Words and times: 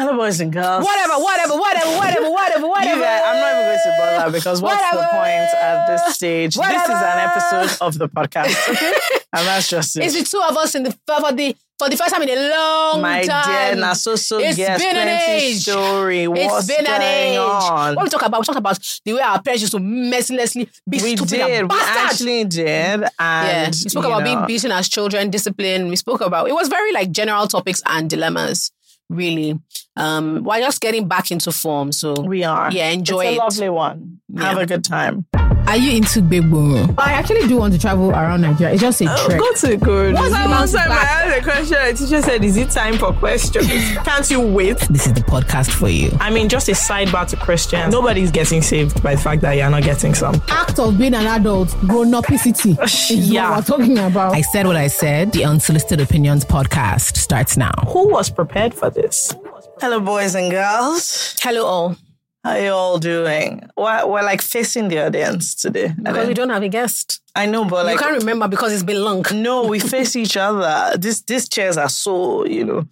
Hello, 0.00 0.16
boys 0.16 0.38
and 0.40 0.52
girls. 0.52 0.84
Whatever, 0.84 1.14
whatever, 1.14 1.54
whatever, 1.58 1.90
whatever, 1.96 2.30
whatever, 2.30 2.68
whatever. 2.68 3.00
guys, 3.00 3.22
I'm 3.26 3.40
not 3.40 3.52
even 3.52 3.64
going 3.66 3.78
to 3.82 3.96
bother 3.98 4.32
because 4.32 4.62
what's 4.62 4.90
the 4.92 4.96
point 5.10 5.50
at 5.60 5.86
this 5.88 6.14
stage? 6.14 6.54
This 6.54 6.84
is 6.84 6.88
an 6.90 7.18
episode 7.18 7.84
of 7.84 7.98
the 7.98 8.08
podcast, 8.08 8.68
okay? 8.70 8.92
and 9.32 9.46
that's 9.48 9.68
just 9.68 9.96
it. 9.96 10.04
It's 10.04 10.14
the 10.16 10.22
two 10.24 10.40
of 10.48 10.56
us 10.56 10.76
in 10.76 10.84
the 10.84 10.92
for 11.04 11.32
the 11.32 11.56
for 11.80 11.88
the 11.88 11.96
first 11.96 12.14
time 12.14 12.22
in 12.22 12.28
a 12.28 12.48
long 12.48 13.02
My 13.02 13.24
time. 13.24 13.74
dear, 13.74 13.80
na 13.80 13.92
so 13.94 14.14
so 14.14 14.38
It's 14.38 14.56
yes, 14.56 14.80
been 14.80 14.96
an 14.96 15.08
age. 15.08 15.62
story. 15.62 16.24
It's 16.24 16.30
What's 16.52 16.66
been 16.68 16.86
an 16.86 17.02
age. 17.02 17.38
on? 17.38 17.96
What 17.96 18.04
we 18.04 18.10
talk 18.10 18.22
about? 18.24 18.40
We 18.40 18.44
talk 18.44 18.56
about 18.56 19.00
the 19.04 19.12
way 19.14 19.20
our 19.20 19.42
parents 19.42 19.62
used 19.62 19.72
to 19.72 19.80
mercilessly 19.80 20.68
be 20.88 21.02
we 21.02 21.16
stupid 21.16 21.28
did. 21.30 21.40
and 21.40 21.70
We 21.72 21.76
actually 21.80 22.44
did. 22.44 22.68
And 22.68 23.10
yeah, 23.18 23.66
we 23.66 23.72
spoke 23.72 24.04
about 24.04 24.20
know, 24.20 24.24
being 24.24 24.46
beaten 24.46 24.70
as 24.70 24.88
children, 24.88 25.30
discipline. 25.30 25.88
We 25.88 25.96
spoke 25.96 26.20
about 26.20 26.48
it 26.48 26.52
was 26.52 26.68
very 26.68 26.92
like 26.92 27.10
general 27.10 27.48
topics 27.48 27.82
and 27.84 28.08
dilemmas. 28.08 28.70
Really, 29.10 29.58
um, 29.98 30.44
we're 30.44 30.60
just 30.60 30.80
getting 30.80 31.08
back 31.08 31.30
into 31.30 31.52
form. 31.52 31.92
So 31.92 32.14
We 32.20 32.44
are. 32.44 32.70
Yeah, 32.72 32.88
enjoy 32.90 33.26
it's 33.26 33.34
it. 33.36 33.38
lovely 33.38 33.68
one. 33.70 34.20
Have 34.36 34.58
a 34.58 34.66
good 34.66 34.84
time. 34.84 35.26
Are 35.66 35.76
you 35.76 35.96
into 35.96 36.22
big 36.22 36.50
boom? 36.50 36.94
I 36.98 37.12
actually 37.12 37.46
do 37.48 37.56
want 37.58 37.74
to 37.74 37.78
travel 37.78 38.10
around 38.10 38.40
Nigeria. 38.42 38.72
It's 38.74 38.80
just 38.82 39.00
a 39.02 39.04
trek. 39.04 39.38
Go 39.38 39.52
to 39.52 39.76
good. 39.76 40.14
What's 40.14 40.30
the 40.34 40.42
the 40.42 40.48
last 40.48 40.72
time 40.74 40.90
I 40.92 40.94
asked 40.96 41.38
a 41.38 41.42
question, 41.42 41.76
the 41.86 41.92
teacher 41.94 42.22
said, 42.22 42.44
Is 42.44 42.56
it 42.56 42.70
time 42.70 42.96
for 42.98 43.12
questions? 43.12 43.66
Can't 44.04 44.30
you 44.30 44.40
wait? 44.40 44.78
This 44.90 45.06
is 45.06 45.12
the 45.14 45.20
podcast 45.22 45.70
for 45.70 45.88
you. 45.88 46.10
I 46.20 46.30
mean, 46.30 46.48
just 46.48 46.68
a 46.68 46.72
sidebar 46.72 47.26
to 47.28 47.36
Christians. 47.36 47.92
Nobody's 47.92 48.30
getting 48.30 48.62
saved 48.62 49.02
by 49.02 49.14
the 49.14 49.20
fact 49.20 49.42
that 49.42 49.54
you're 49.54 49.68
not 49.70 49.82
getting 49.82 50.14
some. 50.14 50.40
Act 50.48 50.78
of 50.78 50.96
being 50.98 51.14
an 51.14 51.26
adult, 51.26 51.70
grown 51.80 52.12
upicity 52.12 52.78
is 52.82 53.28
Yeah. 53.30 53.50
what 53.50 53.68
we're 53.68 53.76
talking 53.76 53.98
about. 53.98 54.34
I 54.34 54.40
said 54.42 54.66
what 54.66 54.76
I 54.76 54.86
said. 54.88 55.32
The 55.32 55.44
Unsolicited 55.44 56.00
Opinions 56.00 56.44
podcast 56.46 57.16
starts 57.16 57.56
now. 57.58 57.72
Who 57.88 58.08
was 58.10 58.30
prepared 58.30 58.72
for 58.74 58.88
this? 58.90 59.34
Hello, 59.80 60.00
boys 60.00 60.34
and 60.34 60.50
girls. 60.50 61.34
hello 61.40 61.64
all. 61.66 61.96
How 62.44 62.50
are 62.52 62.60
you 62.60 62.70
all 62.70 62.98
doing? 62.98 63.68
We're, 63.76 64.06
we're 64.06 64.22
like 64.22 64.40
facing 64.42 64.88
the 64.88 65.06
audience 65.06 65.54
today. 65.54 65.92
Because 65.96 66.26
we 66.28 66.34
don't- 66.34 66.50
have 66.50 66.62
a 66.62 66.68
guest. 66.68 67.20
I 67.34 67.46
know, 67.46 67.64
but 67.64 67.84
like 67.86 67.94
you 67.94 68.00
can't 68.00 68.18
remember 68.18 68.48
because 68.48 68.72
it's 68.72 68.82
been 68.82 69.02
long. 69.02 69.24
no, 69.34 69.66
we 69.66 69.78
face 69.78 70.16
each 70.16 70.36
other. 70.36 70.96
This 70.98 71.20
these 71.22 71.48
chairs 71.48 71.76
are 71.76 71.88
so 71.88 72.44
you 72.46 72.64
know. 72.64 72.88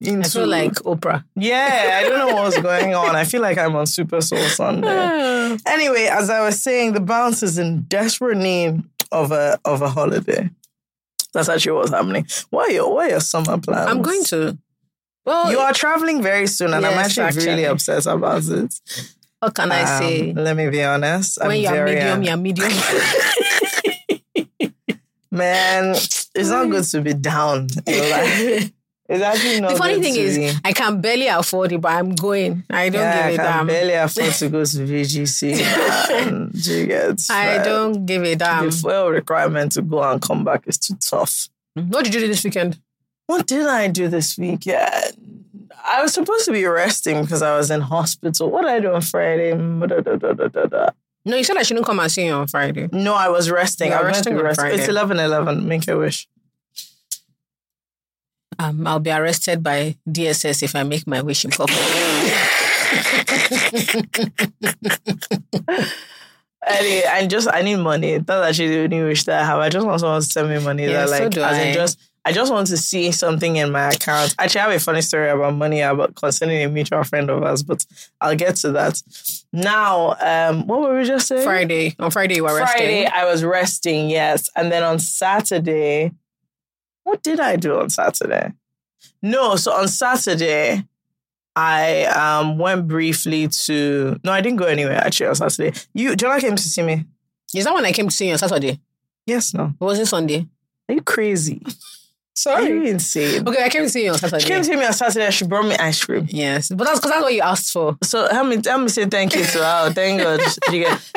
Into, 0.00 0.20
I 0.20 0.28
feel 0.28 0.46
like 0.46 0.72
Oprah. 0.84 1.24
yeah, 1.34 2.00
I 2.04 2.08
don't 2.08 2.18
know 2.28 2.34
what's 2.34 2.60
going 2.60 2.94
on. 3.02 3.16
I 3.16 3.24
feel 3.24 3.40
like 3.40 3.56
I'm 3.58 3.74
on 3.74 3.86
Super 3.86 4.20
Soul 4.20 4.38
Sunday. 4.48 5.56
Anyway, 5.66 6.06
as 6.10 6.30
I 6.30 6.40
was 6.44 6.60
saying, 6.62 6.92
the 6.94 7.00
bounce 7.00 7.42
is 7.42 7.58
in 7.58 7.82
desperate 7.82 8.36
need 8.38 8.82
of 9.12 9.32
a 9.32 9.58
of 9.64 9.82
a 9.82 9.88
holiday. 9.88 10.50
That's 11.32 11.48
actually 11.48 11.72
what's 11.72 11.90
happening. 11.90 12.26
What 12.50 12.70
are 12.70 12.72
your 12.72 12.92
what 12.92 13.06
are 13.06 13.10
your 13.10 13.20
summer 13.20 13.58
plans? 13.58 13.88
I'm 13.90 14.02
going 14.02 14.22
to. 14.24 14.56
Well, 15.24 15.50
You 15.50 15.58
are 15.58 15.72
traveling 15.72 16.22
very 16.22 16.46
soon, 16.46 16.74
and 16.74 16.84
I'm 16.84 16.92
Yes, 16.92 17.18
actually, 17.18 17.46
really 17.46 17.64
actually. 17.66 17.96
upset 17.96 18.06
about 18.12 18.44
it. 18.48 18.74
what 19.40 19.54
can 19.54 19.72
I 19.72 19.80
Um, 19.82 20.02
say? 20.02 20.32
Let 20.34 20.56
me 20.56 20.68
be 20.70 20.82
honest. 20.84 21.38
When 21.40 21.50
I'm 21.50 21.60
you're 21.60 21.72
very, 21.72 21.94
medium, 21.94 22.20
uh, 22.20 22.24
you're 22.24 22.36
medium. 22.36 22.72
Man, 25.30 25.90
it's 25.94 26.48
not 26.50 26.70
good 26.70 26.84
to 26.84 27.00
be 27.00 27.14
down. 27.14 27.68
It's 29.06 29.22
actually 29.22 29.60
not 29.60 29.72
the 29.72 29.76
funny 29.76 30.00
thing 30.00 30.16
is, 30.16 30.38
be. 30.38 30.50
I 30.64 30.72
can 30.72 31.02
barely 31.02 31.26
afford 31.26 31.72
it, 31.72 31.78
but 31.82 31.92
I'm 31.92 32.14
going. 32.14 32.64
I 32.70 32.88
don't 32.88 33.02
yeah, 33.02 33.30
give 33.32 33.40
I 33.40 33.42
can 33.44 33.56
damn. 33.58 33.66
barely 33.66 33.92
afford 33.92 34.32
to 34.32 34.48
go 34.48 34.64
to 34.64 34.78
VGC. 34.88 35.60
man. 35.60 36.50
Do 36.54 36.72
you 36.74 36.86
get? 36.86 37.20
I 37.28 37.56
Right. 37.58 37.64
don't 37.66 38.06
give 38.06 38.22
a 38.22 38.34
damn. 38.34 38.64
The 38.64 38.72
fuel 38.72 39.10
requirement 39.10 39.72
to 39.72 39.82
go 39.82 40.02
and 40.02 40.22
come 40.22 40.42
back 40.42 40.62
is 40.66 40.78
too 40.78 40.94
tough. 40.98 41.48
What 41.74 42.06
did 42.06 42.14
you 42.14 42.20
do 42.20 42.28
this 42.28 42.44
weekend? 42.44 42.80
What 43.26 43.46
did 43.46 43.66
I 43.66 43.88
do 43.88 44.08
this 44.08 44.36
weekend? 44.36 45.44
I 45.82 46.02
was 46.02 46.14
supposed 46.14 46.44
to 46.46 46.52
be 46.52 46.64
resting 46.64 47.22
because 47.22 47.42
I 47.42 47.56
was 47.56 47.70
in 47.70 47.80
hospital. 47.80 48.50
What 48.50 48.62
did 48.62 48.70
I 48.70 48.80
do 48.80 48.92
on 48.92 49.02
Friday? 49.02 49.54
No, 49.54 51.36
you 51.36 51.44
said 51.44 51.56
I 51.56 51.62
shouldn't 51.62 51.86
come 51.86 52.00
and 52.00 52.12
see 52.12 52.26
you 52.26 52.32
on 52.32 52.48
Friday. 52.48 52.88
No, 52.92 53.14
I 53.14 53.28
was 53.28 53.50
resting. 53.50 53.92
I 53.92 54.02
was 54.02 54.16
resting. 54.16 54.38
Friday. 54.38 54.76
It's 54.76 54.88
11 54.88 55.18
11. 55.18 55.66
Make 55.66 55.88
a 55.88 55.96
wish. 55.96 56.28
Um, 58.58 58.86
I'll 58.86 59.00
be 59.00 59.10
arrested 59.10 59.62
by 59.62 59.96
DSS 60.08 60.62
if 60.62 60.76
I 60.76 60.84
make 60.84 61.06
my 61.06 61.22
wish 61.22 61.44
in 61.44 61.50
public. 61.50 61.76
Anyway, 66.66 67.04
I 67.06 67.26
just 67.26 67.48
I 67.52 67.62
need 67.62 67.76
money. 67.76 68.18
That's 68.18 68.48
actually 68.48 68.68
the 68.68 68.84
only 68.84 69.02
wish 69.02 69.24
that 69.24 69.42
I 69.42 69.44
have. 69.44 69.58
I 69.58 69.68
just 69.68 69.86
want 69.86 70.00
someone 70.00 70.20
to 70.20 70.26
send 70.26 70.48
me 70.48 70.58
money. 70.60 70.84
Yeah, 70.84 71.06
that 71.06 71.08
so 71.08 71.24
like 71.24 71.32
do 71.32 71.42
as 71.42 71.58
in 71.58 71.68
I. 71.68 71.74
just 71.74 71.98
I 72.26 72.32
just 72.32 72.50
want 72.50 72.68
to 72.68 72.76
see 72.78 73.12
something 73.12 73.56
in 73.56 73.70
my 73.70 73.90
account. 73.90 74.34
Actually, 74.38 74.60
I 74.62 74.64
have 74.64 74.80
a 74.80 74.80
funny 74.80 75.02
story 75.02 75.28
about 75.28 75.54
money 75.54 75.80
about 75.82 76.14
concerning 76.14 76.62
a 76.64 76.68
mutual 76.68 77.04
friend 77.04 77.28
of 77.28 77.42
ours, 77.42 77.62
but 77.62 77.84
I'll 78.20 78.34
get 78.34 78.56
to 78.56 78.72
that. 78.72 79.02
Now, 79.52 80.16
um, 80.20 80.66
what 80.66 80.80
were 80.80 80.98
we 80.98 81.04
just 81.04 81.28
saying? 81.28 81.44
Friday. 81.44 81.94
On 81.98 82.10
Friday, 82.10 82.36
you 82.36 82.44
were 82.44 82.58
Friday, 82.58 83.02
resting. 83.02 83.12
I 83.12 83.24
was 83.26 83.44
resting, 83.44 84.08
yes. 84.08 84.48
And 84.56 84.72
then 84.72 84.82
on 84.82 84.98
Saturday, 84.98 86.12
what 87.02 87.22
did 87.22 87.40
I 87.40 87.56
do 87.56 87.78
on 87.78 87.90
Saturday? 87.90 88.52
No, 89.20 89.56
so 89.56 89.72
on 89.72 89.88
Saturday, 89.88 90.86
I 91.56 92.04
um 92.06 92.58
went 92.58 92.88
briefly 92.88 93.48
to 93.48 94.18
no, 94.24 94.32
I 94.32 94.40
didn't 94.40 94.58
go 94.58 94.66
anywhere 94.66 94.96
actually 94.96 95.26
on 95.26 95.34
Saturday. 95.34 95.78
You 95.92 96.16
Jonah 96.16 96.40
came 96.40 96.56
to 96.56 96.62
see 96.62 96.82
me. 96.82 97.04
Is 97.54 97.64
that 97.64 97.74
when 97.74 97.84
I 97.84 97.92
came 97.92 98.08
to 98.08 98.14
see 98.14 98.26
you 98.26 98.32
on 98.32 98.38
Saturday? 98.38 98.80
Yes, 99.26 99.54
no. 99.54 99.74
It 99.78 99.84
was 99.84 99.98
it 99.98 100.06
Sunday? 100.06 100.48
Are 100.88 100.94
you 100.94 101.02
crazy? 101.02 101.62
Are 102.46 102.62
you 102.62 102.82
insane? 102.82 103.46
Okay, 103.48 103.62
I 103.64 103.68
came 103.68 103.84
to 103.84 103.88
see 103.88 104.04
you 104.04 104.10
on 104.10 104.18
Saturday. 104.18 104.42
She 104.42 104.48
came 104.48 104.58
to 104.58 104.64
see 104.64 104.74
me 104.76 104.84
on 104.84 104.92
Saturday. 104.92 105.30
She 105.30 105.46
brought 105.46 105.66
me 105.66 105.76
ice 105.76 106.04
cream. 106.04 106.26
yes, 106.28 106.68
but 106.68 106.84
that's 106.84 106.98
because 106.98 107.12
that's 107.12 107.22
what 107.22 107.32
you 107.32 107.40
asked 107.42 107.72
for. 107.72 107.96
So 108.02 108.28
help 108.28 108.48
me, 108.48 108.58
help 108.64 108.82
me 108.82 108.88
say 108.88 109.06
thank 109.06 109.34
you 109.36 109.44
to 109.44 109.58
her. 109.64 109.90
Thank 109.94 110.20
God. 110.20 110.40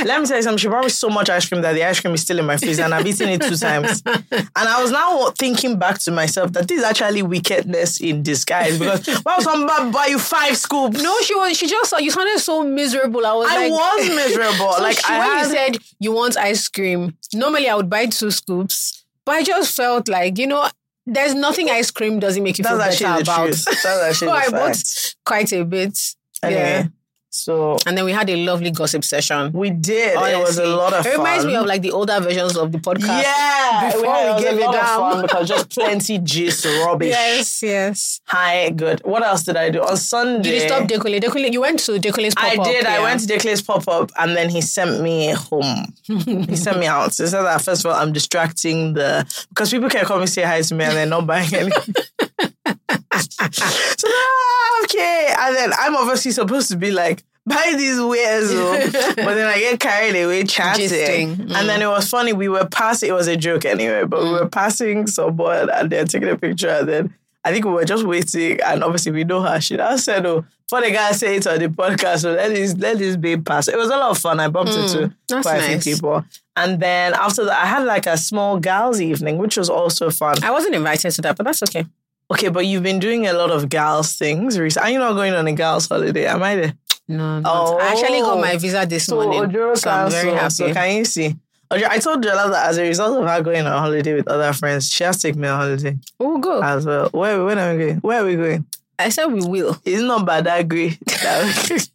Let 0.06 0.22
me 0.22 0.28
tell 0.28 0.38
you 0.38 0.44
something. 0.44 0.58
She 0.58 0.68
brought 0.68 0.84
me 0.84 0.90
so 0.92 1.10
much 1.10 1.30
ice 1.30 1.50
cream 1.50 1.62
that 1.64 1.74
the 1.74 1.84
ice 1.84 2.00
cream 2.00 2.14
is 2.14 2.22
still 2.22 2.38
in 2.38 2.46
my 2.46 2.58
freezer, 2.58 2.84
and 2.84 2.94
I've 2.94 3.06
eaten 3.08 3.30
it 3.30 3.42
two 3.42 3.56
times. 3.56 4.04
And 4.32 4.68
I 4.70 4.82
was 4.82 4.92
now 4.92 5.30
thinking 5.32 5.78
back 5.80 5.98
to 6.00 6.12
myself 6.12 6.54
that 6.54 6.68
this 6.68 6.80
is 6.80 6.84
actually 6.84 7.24
wickedness 7.24 8.00
in 8.00 8.22
disguise. 8.24 8.78
Because 8.78 9.08
why 9.24 9.36
would 9.38 9.44
somebody 9.44 9.92
buy 9.92 10.06
you 10.08 10.20
five 10.20 10.56
scoops? 10.58 11.02
No, 11.02 11.20
she 11.22 11.34
was. 11.36 11.58
She 11.58 11.68
just 11.68 11.90
saw 11.90 11.98
you 11.98 12.12
sounded 12.12 12.40
so 12.40 12.64
miserable. 12.64 13.26
I 13.26 13.34
was. 13.34 13.48
I 13.50 13.56
like, 13.68 13.72
was 13.72 14.08
miserable. 14.16 14.74
So 14.74 14.82
like 14.84 14.98
she- 14.98 15.14
I 15.14 15.20
when 15.20 15.28
had, 15.30 15.46
you 15.48 15.52
said 15.52 15.78
you 16.00 16.12
want 16.12 16.38
ice 16.38 16.68
cream, 16.68 17.18
normally 17.34 17.70
I 17.70 17.76
would 17.76 17.90
buy 17.90 18.06
two 18.06 18.30
scoops, 18.32 19.04
but 19.26 19.34
I 19.36 19.44
just 19.44 19.76
felt 19.76 20.08
like 20.08 20.38
you 20.38 20.48
know, 20.48 20.68
there's 21.08 21.34
nothing 21.34 21.70
ice 21.70 21.90
cream 21.90 22.20
doesn't 22.20 22.44
make 22.44 22.58
you 22.58 22.64
feel 22.64 22.78
that's 22.78 23.00
better 23.00 23.14
actually 23.14 23.24
the 23.24 23.32
about. 23.32 23.50
That's 23.50 23.86
actually 23.86 24.28
So 24.28 24.32
I 24.32 24.50
bought 24.50 25.16
quite 25.26 25.52
a 25.54 25.66
bit. 25.66 25.98
Anyway, 26.44 26.62
Yeah. 26.62 26.88
So 27.38 27.78
And 27.86 27.98
then 27.98 28.06
we 28.06 28.12
had 28.12 28.30
a 28.30 28.36
lovely 28.36 28.72
gossip 28.72 29.04
session. 29.04 29.52
we 29.54 29.70
did. 29.70 30.16
It 30.18 30.40
was 30.40 30.58
a 30.58 30.66
lot 30.66 30.94
of 30.94 31.06
It 31.06 31.18
reminds 31.18 31.46
me 31.46 31.56
of 31.56 31.66
like 31.66 31.82
the 31.82 31.92
older 31.92 32.20
versions 32.20 32.56
of 32.58 32.72
the 32.72 32.78
podcast. 32.80 33.22
yeah, 33.24 33.92
before 33.92 34.14
had- 34.14 34.36
we 34.38 34.44
gave 34.44 34.60
it 34.60 34.66
of 34.66 34.74
down. 34.74 35.12
fun 35.12 35.22
because 35.22 35.48
just 35.48 35.70
plenty 35.78 36.20
gist 36.20 36.66
rubbish. 36.66 37.10
Yes, 37.10 37.62
yes. 37.64 38.22
Hi, 38.26 38.70
good. 38.72 39.02
What 39.06 39.24
else 39.24 39.44
did 39.44 39.58
I 39.58 39.70
do 39.70 39.82
on 39.82 39.98
Sunday? 39.98 40.42
Did 40.50 40.62
you 40.62 40.68
stop 40.68 40.84
Dekule? 40.88 41.20
Dekule, 41.22 41.52
you 41.52 41.62
went 41.62 41.80
to 41.80 41.94
Dekule's 41.94 42.36
pop 42.36 42.46
I 42.46 42.56
up. 42.58 42.66
did. 42.66 42.86
I 42.86 43.02
went 43.02 43.22
to 43.22 43.28
Declan's 43.28 43.62
pop 43.62 43.88
up, 43.88 44.12
and 44.18 44.36
then 44.36 44.50
he 44.50 44.62
sent 44.62 45.02
me 45.02 45.32
home. 45.32 45.94
he 46.04 46.56
sent 46.56 46.80
me 46.80 46.86
out. 46.88 47.14
So 47.14 47.24
he 47.24 47.30
said 47.30 47.44
that 47.44 47.62
first 47.62 47.86
of 47.86 47.92
all, 47.92 47.98
I'm 48.00 48.14
distracting 48.14 48.94
the 48.94 49.26
because 49.50 49.72
people 49.72 49.90
can 49.90 50.06
come 50.06 50.22
and 50.22 50.30
say 50.30 50.44
hi 50.44 50.62
to 50.62 50.76
me, 50.76 50.84
and 50.86 50.94
they're 50.96 51.06
not 51.06 51.26
buying 51.28 51.54
anything. 51.54 51.96
so 53.52 54.08
ah, 54.08 54.84
okay, 54.84 55.34
and 55.38 55.56
then 55.56 55.74
I'm 55.78 55.96
obviously 55.96 56.32
supposed 56.32 56.70
to 56.70 56.78
be 56.78 56.92
like. 56.92 57.24
Buy 57.46 57.76
these 57.78 57.98
wares, 58.02 58.50
oh." 58.52 58.92
but 59.16 59.36
then 59.36 59.48
I 59.48 59.58
get 59.58 59.80
carried 59.80 60.22
away 60.22 60.44
chatting. 60.44 61.38
Mm. 61.38 61.56
And 61.56 61.70
then 61.70 61.82
it 61.82 61.88
was 61.88 62.10
funny. 62.10 62.34
We 62.34 62.50
were 62.50 62.66
passing, 62.66 63.08
it 63.08 63.14
was 63.14 63.28
a 63.28 63.38
joke 63.38 63.64
anyway, 63.64 64.04
but 64.04 64.22
we 64.22 64.32
were 64.32 64.50
passing 64.50 65.08
someone 65.08 65.70
and 65.70 65.90
they're 65.90 66.04
taking 66.04 66.28
a 66.28 66.38
picture. 66.38 66.68
And 66.68 66.90
then 66.90 67.14
I 67.46 67.54
think 67.54 67.64
we 67.64 67.72
were 67.72 67.86
just 67.86 68.04
waiting. 68.04 68.60
And 68.60 68.84
obviously, 68.84 69.14
we 69.14 69.24
know 69.24 69.42
her. 69.44 69.62
She 69.62 69.78
now 69.78 69.96
said, 69.96 70.26
Oh, 70.26 70.44
for 70.68 70.82
the 70.82 70.92
guy 70.92 71.14
say 71.14 71.38
it 71.38 71.48
on 71.48 71.60
the 71.60 71.68
podcast, 71.70 72.20
so 72.24 72.34
let 72.34 72.54
this, 72.54 72.76
let 72.76 72.98
this 72.98 73.16
be 73.16 73.38
pass. 73.38 73.70
It 73.70 73.78
was 73.78 73.88
a 73.88 73.96
lot 73.96 74.12
of 74.12 74.18
fun. 74.18 74.42
I 74.42 74.50
bumped 74.50 74.74
into 74.74 74.98
Mm, 74.98 75.14
that's 75.30 75.48
quite 75.48 75.62
a 75.62 75.80
few 75.80 75.94
people. 75.94 76.26
And 76.58 76.82
then 76.82 77.14
after 77.14 77.46
that, 77.46 77.64
I 77.64 77.66
had 77.66 77.86
like 77.86 78.08
a 78.08 78.18
small 78.18 78.60
gals 78.60 79.00
evening, 79.00 79.38
which 79.38 79.56
was 79.56 79.70
also 79.70 80.10
fun. 80.10 80.44
I 80.44 80.52
wasn't 80.52 80.76
invited 80.76 81.12
to 81.12 81.22
that, 81.22 81.38
but 81.38 81.46
that's 81.46 81.64
okay. 81.64 81.86
Okay, 82.32 82.50
but 82.50 82.66
you've 82.66 82.84
been 82.84 83.00
doing 83.00 83.26
a 83.26 83.34
lot 83.34 83.52
of 83.52 83.70
girls 83.70 84.16
things 84.18 84.60
recently. 84.60 84.90
Are 84.90 84.92
you 84.92 85.00
not 85.00 85.14
going 85.14 85.34
on 85.34 85.48
a 85.48 85.54
girls 85.54 85.88
holiday? 85.88 86.26
Am 86.26 86.44
I 86.44 86.56
there? 86.56 86.74
No, 87.08 87.42
Oh. 87.46 87.78
I 87.80 87.88
actually 87.94 88.20
got 88.20 88.40
my 88.42 88.58
visa 88.58 88.86
this 88.86 89.06
So 89.06 89.16
morning. 89.16 89.44
Ojoro 89.44 89.78
so 89.78 89.90
I'm 89.90 90.12
very 90.12 90.32
happy. 90.34 90.50
So 90.50 90.74
can 90.74 90.96
you 90.98 91.06
see? 91.06 91.36
I 91.72 92.00
told 92.00 92.24
Jola 92.24 92.50
that 92.52 92.70
as 92.70 92.78
a 92.78 92.84
result 92.84 93.22
of 93.22 93.28
her 93.28 93.42
going 93.42 93.66
on 93.66 93.72
holiday 93.80 94.14
with 94.16 94.28
other 94.28 94.52
friends, 94.54 94.90
she 94.92 95.04
has 95.06 95.18
to 95.18 95.28
take 95.30 95.36
me 95.36 95.48
on 95.48 95.60
holiday 95.60 95.98
we'll 96.20 96.38
go. 96.38 96.62
as 96.62 96.86
well. 96.86 97.10
Where 97.12 97.44
when 97.44 97.58
are 97.60 97.74
we 97.76 97.78
going? 97.86 97.98
Where 97.98 98.22
are 98.22 98.26
we 98.26 98.36
going? 98.36 98.66
I 99.00 99.10
said 99.10 99.28
we 99.28 99.42
will. 99.46 99.78
It's 99.86 100.02
not 100.02 100.26
bad. 100.26 100.48
I 100.48 100.58
agree. 100.60 100.98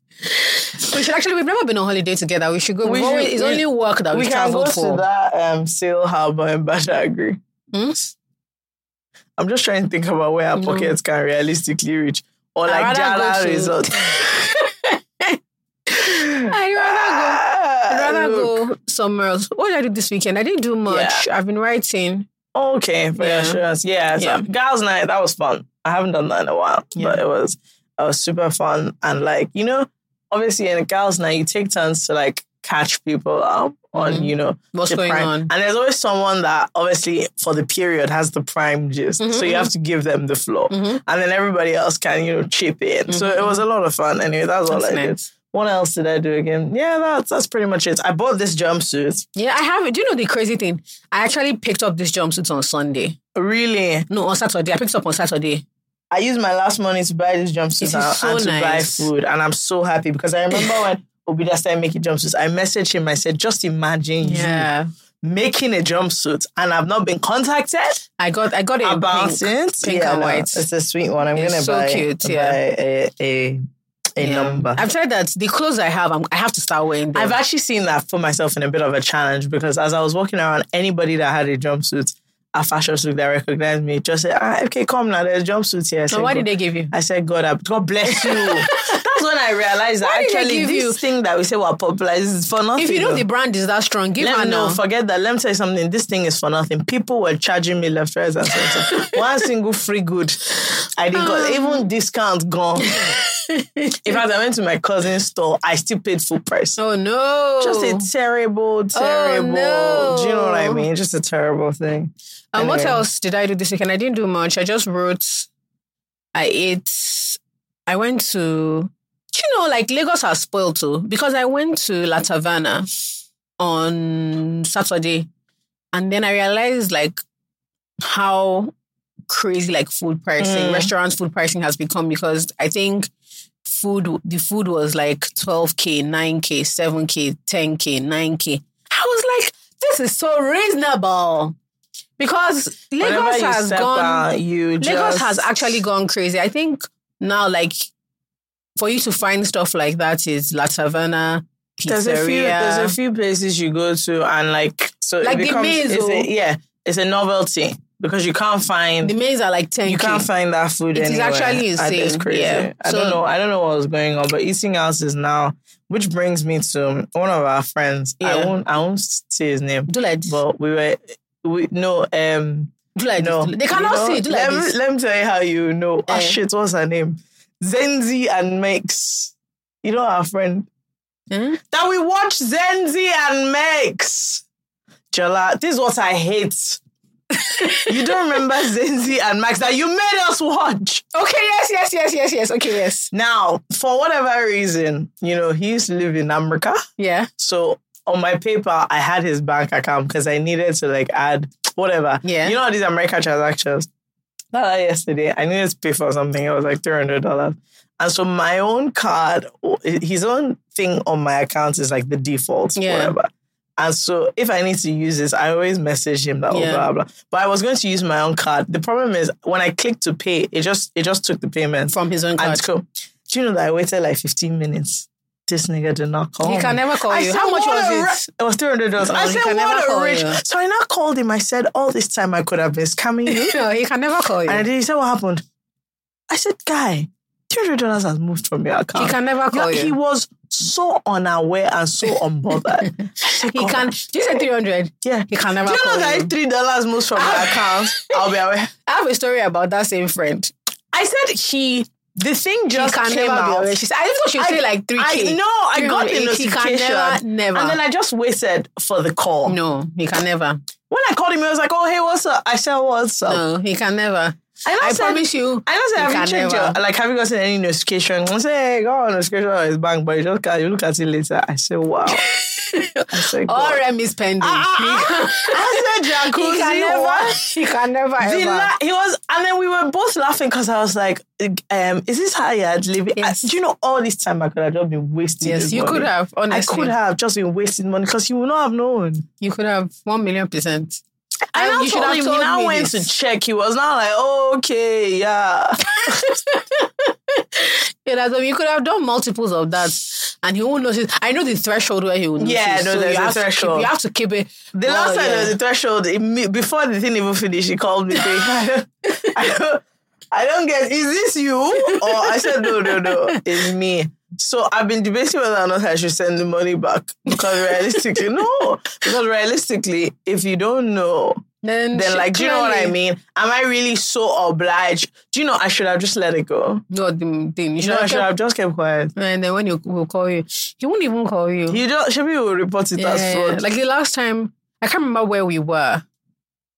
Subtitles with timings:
[0.94, 1.34] We should actually.
[1.34, 2.52] We've never been on holiday together.
[2.52, 2.84] We should go.
[2.86, 4.96] We We've always- it's we- only work that we we've can go to for.
[4.98, 7.40] that um, sail harbor in Badagry.
[7.74, 7.90] Hmm?
[9.38, 10.66] I'm just trying to think about where our No.
[10.66, 12.22] pockets can realistically reach.
[12.54, 13.88] or like Jala Resort.
[15.88, 16.78] I'd rather go.
[16.78, 19.48] Ah, I'd rather go somewhere else.
[19.54, 20.38] What did I do this weekend?
[20.38, 21.28] I didn't do much.
[21.28, 22.28] I've been writing.
[22.54, 23.38] Okay, for Yeah.
[23.40, 23.84] assurance.
[23.84, 24.40] Yeah, so Yeah.
[24.42, 25.66] girls' night that was fun.
[25.84, 27.08] I haven't done that in a while, Yeah.
[27.10, 27.56] but it was
[27.98, 28.96] it was super fun.
[29.02, 29.86] And like you know,
[30.30, 34.24] obviously in a girls' night you take turns to like catch people up on Mhm.
[34.24, 35.28] you know What's going prime.
[35.28, 35.40] on?
[35.42, 39.44] And there's always someone that obviously for the period has the prime gist, Mhm, so
[39.44, 41.02] you have to give them the floor, Mhm.
[41.06, 43.12] and then everybody else can you know chip in.
[43.12, 44.20] So it was a lot of fun.
[44.20, 45.20] Anyway, that's all That's I did.
[45.50, 46.74] What else did I do again?
[46.74, 48.00] Yeah, that's that's pretty much it.
[48.02, 49.26] I bought this jumpsuit.
[49.34, 49.92] Yeah, I have it.
[49.92, 50.80] Do you know the crazy thing?
[51.10, 53.18] I actually picked up this jumpsuit on Sunday.
[53.36, 54.72] Really, No, on Saturday.
[54.72, 55.66] I picked it up on Saturday.
[56.10, 59.24] I used my last money to buy this jumpsuit and, so and to buy food,
[59.24, 62.34] and I'm so happy because I remember when Obida started making jumpsuits.
[62.38, 63.06] I messaged him.
[63.08, 64.84] I said, "Just imagine Yeah.
[64.84, 64.90] you
[65.24, 67.78] making a jumpsuit, and I've not been contacted
[68.18, 69.42] I got I got it about pink.
[69.42, 69.78] it.
[69.84, 70.40] pink and no, white.
[70.40, 71.28] It's a sweet one.
[71.28, 72.52] I'm It's gonna so buy, cute, buy yeah.
[72.52, 73.60] a a,
[74.16, 74.42] a Yeah.
[74.42, 74.74] number.
[74.76, 75.28] I've tried that.
[75.36, 77.22] The clothes I have, I'm, I have to start wearing them.
[77.22, 80.00] I've actually seen that for myself in a bit of a challenge because as I
[80.02, 82.14] was walking around, anybody that had a jumpsuit,
[82.54, 86.02] a fashion show that recognized me just said, ah, okay, come now, there's jumpsuits here.
[86.02, 86.88] I so said, "God." did they give you?
[86.92, 88.32] I said, God, God bless you.
[89.42, 92.12] I realized that Why did they actually this you- thing that we say we're popular
[92.12, 92.84] is for nothing.
[92.84, 93.16] If you know though.
[93.16, 94.68] the brand is that strong, give let her now.
[94.70, 95.20] Forget that.
[95.20, 95.90] Let me tell you something.
[95.90, 96.84] This thing is for nothing.
[96.84, 99.06] People were charging me left, right, and center.
[99.18, 100.32] One single free good.
[100.98, 101.64] I didn't got Um.
[101.76, 102.80] even discount gone.
[103.48, 105.58] In fact, I went to my cousin's store.
[105.62, 106.78] I still paid full price.
[106.78, 107.60] Oh no!
[107.64, 109.48] Just a terrible, terrible.
[109.52, 110.16] no.
[110.18, 110.94] Do you know what I mean?
[110.96, 112.14] Just a terrible thing.
[112.54, 113.90] And what else did I do this weekend?
[113.90, 114.56] I didn't do much.
[114.58, 115.46] I just wrote.
[116.34, 117.38] I ate.
[117.86, 118.88] I went to.
[119.32, 122.84] Do You know, like Lagos are spoiled too because I went to La Taverna
[123.58, 125.28] on Saturday,
[125.92, 127.20] and then I realized like
[128.02, 128.74] how
[129.28, 130.72] crazy like food pricing, Mm.
[130.72, 133.08] restaurants food pricing has become because I think
[133.64, 138.62] food the food was like 12k, 9k, 7k, 10k, 9k.
[138.90, 141.54] I was like, this is so reasonable.
[142.18, 146.38] Because Lagos has gone out, you Lagos just, has actually gone crazy.
[146.38, 146.84] I think
[147.20, 147.72] now like
[148.78, 151.44] for you to find stuff like that is La Taverna,
[151.80, 151.86] pizzeria.
[151.88, 152.42] There's a few.
[152.42, 155.92] There's a few places you go to, and like so, Like it the becomes maze,
[155.92, 156.10] it's oh.
[156.10, 159.90] a, yeah, it's a novelty because you can't find the mains are like 10k.
[159.90, 161.26] you can't find that food It is anywhere.
[161.42, 162.40] actually And It's crazy.
[162.40, 162.72] yeah.
[162.84, 163.24] I So- don't know.
[163.24, 165.54] I don't know what was going on, but eating out is now.
[165.88, 168.16] Which brings me to one of our friends.
[168.18, 168.34] Yeah.
[168.36, 168.66] I won't.
[168.66, 168.98] I won't
[169.28, 170.30] say his name, do like this.
[170.30, 170.96] but we were.
[171.44, 172.06] We no.
[172.12, 172.72] Um.
[172.96, 173.44] do like No.
[173.44, 173.56] this.
[173.58, 174.20] They cannot You know, see.
[174.22, 174.72] Do like let, this.
[174.72, 176.02] Me, let me tell you how you know.
[176.08, 176.20] Ah Eh.
[176.20, 176.52] shit.
[176.52, 177.18] What's her name?
[177.62, 179.34] Zenzi and Mex.
[179.82, 180.66] You know our friend
[181.30, 181.54] Hmm?
[181.70, 184.44] that we watch Zenzi and Mex.
[185.14, 186.80] Jola, this is what I hate.
[187.90, 191.04] you don't remember Zenzi and Max that you made us watch.
[191.14, 192.50] Okay, yes, yes, yes, yes, yes.
[192.50, 193.08] Okay, yes.
[193.12, 196.74] Now, for whatever reason, you know, he used to live in America.
[196.98, 197.26] Yeah.
[197.38, 201.48] So on my paper, I had his bank account because I needed to like add
[201.76, 202.20] whatever.
[202.24, 202.48] Yeah.
[202.48, 203.88] You know these America transactions.
[204.52, 205.32] Like yesterday.
[205.36, 206.44] I needed to pay for something.
[206.44, 207.54] It was like three hundred dollars.
[208.00, 212.16] And so my own card, oh, his own thing on my account is like the
[212.16, 212.94] default, Yeah.
[212.96, 213.28] whatever.
[213.78, 216.72] And so if I need to use this, I always message him that oh, Yeah.
[216.72, 217.04] blah blah.
[217.30, 218.66] But I was going to use my own card.
[218.68, 221.92] The problem is when I clicked to pay, it just it just took the payment.
[221.92, 222.58] From his own And card.
[222.58, 222.86] so,
[223.28, 225.08] do you know that I waited like 15 minutes?
[225.52, 226.62] This nigga did not call He me.
[226.62, 227.30] can never call I you.
[227.32, 228.00] said, How much was it?
[228.02, 229.08] ra-" It was three hundred dollars.
[229.10, 230.32] No, I said, "What a rich." you.
[230.44, 231.30] So I now called him.
[231.30, 234.22] I said, "All this time I could have been scamming you." No, he can never
[234.22, 234.48] call you.
[234.50, 235.42] and he said, "What happened?"
[236.30, 237.08] I said, "Guy,
[237.50, 239.84] three hundred dollars has moved from your account." he can never call Yeah, you.
[239.86, 243.16] He was so unaware and so unbothered.
[243.18, 243.90] Said, He can.
[243.90, 244.92] Do you say 300?
[245.04, 245.24] Yeah.
[245.28, 248.36] He can never Do you know that three dollars moves from my account, I'll be
[248.38, 248.68] aware.
[248.86, 250.50] I have a story about that same friend.
[250.94, 251.86] I said he.
[252.14, 253.76] The thing just came never out.
[253.78, 255.00] She said, I thought she would I- say like 3K.
[255.00, 255.44] I know.
[255.44, 256.36] I got the 300.
[256.36, 256.88] He can notification.
[256.94, 257.58] never, never.
[257.58, 259.48] And then I just waited for the call.
[259.48, 260.60] no, he can never.
[260.88, 263.32] When I called him, he was like, "Oh, hey, what's up?" I said, "What's up?"
[263.34, 264.34] No, he can never.
[264.66, 265.62] I, I promise you.
[265.66, 265.72] I.
[265.94, 266.94] Say, he have can you checked your like?
[266.96, 268.22] Have you gotten any notification?
[268.28, 270.60] I say, "Hey, go on notification on his bank," but you just can't.
[270.60, 271.40] You look at it later.
[271.46, 272.06] I say, "Wow."
[272.74, 273.74] I All God.
[273.78, 274.40] rem is pending.
[274.42, 274.64] Ah,
[275.54, 276.52] I said, jacuzzi.
[276.52, 277.32] he, can never.
[277.54, 278.08] He can never.
[278.16, 278.50] The Ever.
[278.50, 282.18] la- he was, and then we were both laughing because I was like, um, "Is
[282.18, 283.42] this how you had living?" Yes.
[283.42, 285.48] do you know all this time I could have just been wasting?
[285.48, 285.92] yes, you money.
[285.98, 286.32] could have.
[286.36, 289.14] I could have just been wasting money because you would not have known.
[289.40, 291.02] You could have one million percent.
[291.54, 293.44] I Um, now you should have told he now went to check.
[293.44, 295.74] He was not like, oh, okay, yeah.
[298.04, 301.10] Yeah, that's, you could have done multiples of that, and he won't notice.
[301.22, 302.52] I know the threshold where he will notice.
[302.52, 303.80] Yeah, no, so there's a to keep- threshold.
[303.80, 304.48] you have to keep it.
[304.74, 305.30] The Oh, last time yeah.
[305.30, 308.16] there was a threshold, imme- before the thing even finished, he called me.
[308.18, 308.88] I don't,
[309.36, 309.82] I don't,
[310.32, 311.56] I don't get, is this you?
[311.56, 314.08] Or I said, no, no, no, it's me.
[314.38, 318.28] So I've been debating whether or not I should send the money back because realistically,
[318.30, 318.78] no.
[319.02, 323.12] Because realistically, if you don't know, Then, then like, do you know what I mean?
[323.36, 325.12] Am I really so obliged?
[325.30, 326.80] Do you know I should have just let it go?
[326.90, 327.76] No, the thing.
[327.76, 329.12] You should know, I should kept- have just kept quiet.
[329.16, 330.44] And then when you will call you,
[330.78, 331.70] he won't even call you.
[331.72, 333.62] You don't, Shabi will report it as Yeah, fraud.
[333.62, 336.02] Like the last time, I can't remember where we were,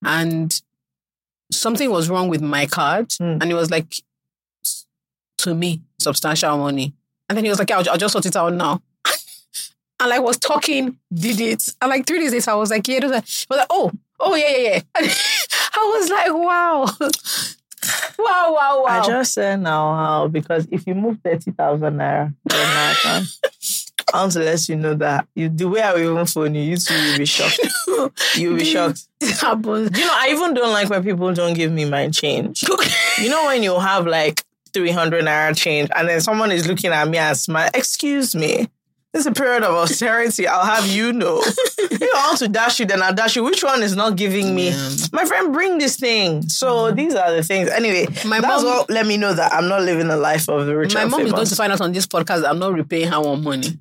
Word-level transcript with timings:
and 0.05 0.61
something 1.51 1.91
was 1.91 2.11
wrong 2.11 2.29
with 2.29 2.43
my 2.43 2.67
card, 2.67 3.13
Hmm. 3.19 3.39
and 3.41 3.45
it 3.51 3.55
was 3.55 3.71
like 3.71 3.95
to 5.39 5.55
me 5.55 5.81
substantial 5.99 6.59
money, 6.59 6.93
and 7.29 7.37
then 7.37 7.45
he 7.45 7.51
was 7.51 7.59
like, 7.59 7.71
"I'll, 7.71 7.89
I'll 7.91 7.99
just 7.99 8.13
sort 8.13 8.27
it 8.27 8.37
out 8.37 8.53
now." 8.53 8.83
and 10.01 10.11
like 10.11 10.23
was 10.23 10.39
talking, 10.39 10.99
did 11.13 11.41
it, 11.41 11.69
and 11.81 11.91
like 11.91 12.07
three 12.07 12.21
days 12.21 12.33
later, 12.33 12.51
I 12.51 12.55
was 12.55 12.71
like, 12.71 12.87
"Yeah," 12.89 13.01
was 13.01 13.13
like, 13.13 13.25
was 13.25 13.59
like, 13.59 13.67
"Oh, 13.71 13.93
oh 14.21 14.35
yeah, 14.35 14.57
yeah, 14.57 14.69
yeah." 14.69 14.81
And 14.97 15.07
I 15.75 15.99
was 15.99 16.11
like, 16.11 16.33
"Wow." 16.33 16.87
Wow, 18.19 18.55
wow, 18.55 18.83
wow. 18.85 18.85
I 18.87 19.07
just 19.07 19.35
said 19.35 19.61
now 19.61 19.95
how 19.95 20.29
because 20.29 20.67
if 20.71 20.87
you 20.87 20.95
move 20.95 21.19
thirty 21.23 21.51
thousand 21.51 21.97
naira, 21.97 22.35
then 22.45 22.67
I 22.67 22.95
can. 23.03 23.25
I 24.13 24.23
want 24.23 24.69
you 24.69 24.77
know 24.77 24.95
that 24.95 25.27
you, 25.35 25.49
the 25.49 25.69
way 25.69 25.81
I 25.81 25.93
will 25.93 26.13
even 26.13 26.27
phone 26.27 26.55
you, 26.55 26.63
you 26.63 26.77
too 26.77 26.95
will 26.95 27.19
be 27.19 27.25
shocked. 27.25 27.59
You 28.37 28.51
will 28.51 28.59
be 28.59 28.65
shocked. 28.65 29.09
it 29.21 29.37
happens. 29.39 29.99
You 29.99 30.05
know, 30.05 30.13
I 30.13 30.29
even 30.31 30.55
don't 30.55 30.73
like 30.73 30.89
when 30.89 31.03
people 31.03 31.33
don't 31.35 31.55
give 31.55 31.73
me 31.73 31.85
my 31.85 32.09
change. 32.11 32.65
You 33.21 33.29
know, 33.29 33.47
when 33.47 33.63
you 33.63 33.79
have 33.79 34.07
like 34.07 34.45
300 34.75 35.25
naira 35.25 35.57
change 35.57 35.89
and 35.95 36.09
then 36.09 36.21
someone 36.21 36.53
is 36.53 36.67
looking 36.67 36.91
at 36.91 37.09
me 37.09 37.19
and 37.19 37.37
smile, 37.37 37.71
excuse 37.73 38.35
me. 38.35 38.69
This 39.15 39.21
is 39.21 39.27
a 39.27 39.33
period 39.33 39.63
of 39.63 39.77
austerity. 39.77 40.49
I'll 40.49 40.65
have 40.65 40.89
you 40.89 41.13
know. 41.13 41.41
if 41.45 42.03
I 42.03 42.27
want 42.27 42.39
to 42.39 42.49
dash 42.49 42.81
you, 42.81 42.87
then 42.87 43.01
I'll 43.01 43.15
dash 43.15 43.37
you. 43.37 43.45
Which 43.45 43.63
one 43.63 43.85
is 43.85 43.95
not 43.95 44.17
giving 44.17 44.57
me? 44.57 44.73
My 45.13 45.25
friend, 45.25 45.53
bring 45.53 45.79
this 45.79 45.97
thing. 45.97 46.43
So 46.49 46.67
mm-hmm. 46.67 46.97
these 46.97 47.15
are 47.15 47.33
the 47.33 47.45
things. 47.45 47.69
Anyway, 47.69 48.09
My 48.27 48.41
that's 48.41 48.65
mom- 48.65 48.87
let 48.89 49.07
me 49.07 49.17
know 49.17 49.33
that 49.33 49.53
I'm 49.53 49.69
not 49.69 49.83
living 49.83 50.11
a 50.11 50.17
life 50.17 50.49
of 50.49 50.67
the 50.67 50.77
rich 50.77 50.95
My 50.95 51.05
mom 51.05 51.21
is 51.21 51.33
going 51.33 51.47
to 51.47 51.55
find 51.55 51.73
out 51.73 51.81
on 51.81 51.93
this 51.93 52.09
podcast 52.09 52.45
I'm 52.45 52.59
not 52.59 52.73
repaying 52.73 53.07
her 53.07 53.21
one 53.21 53.45
money. 53.45 53.79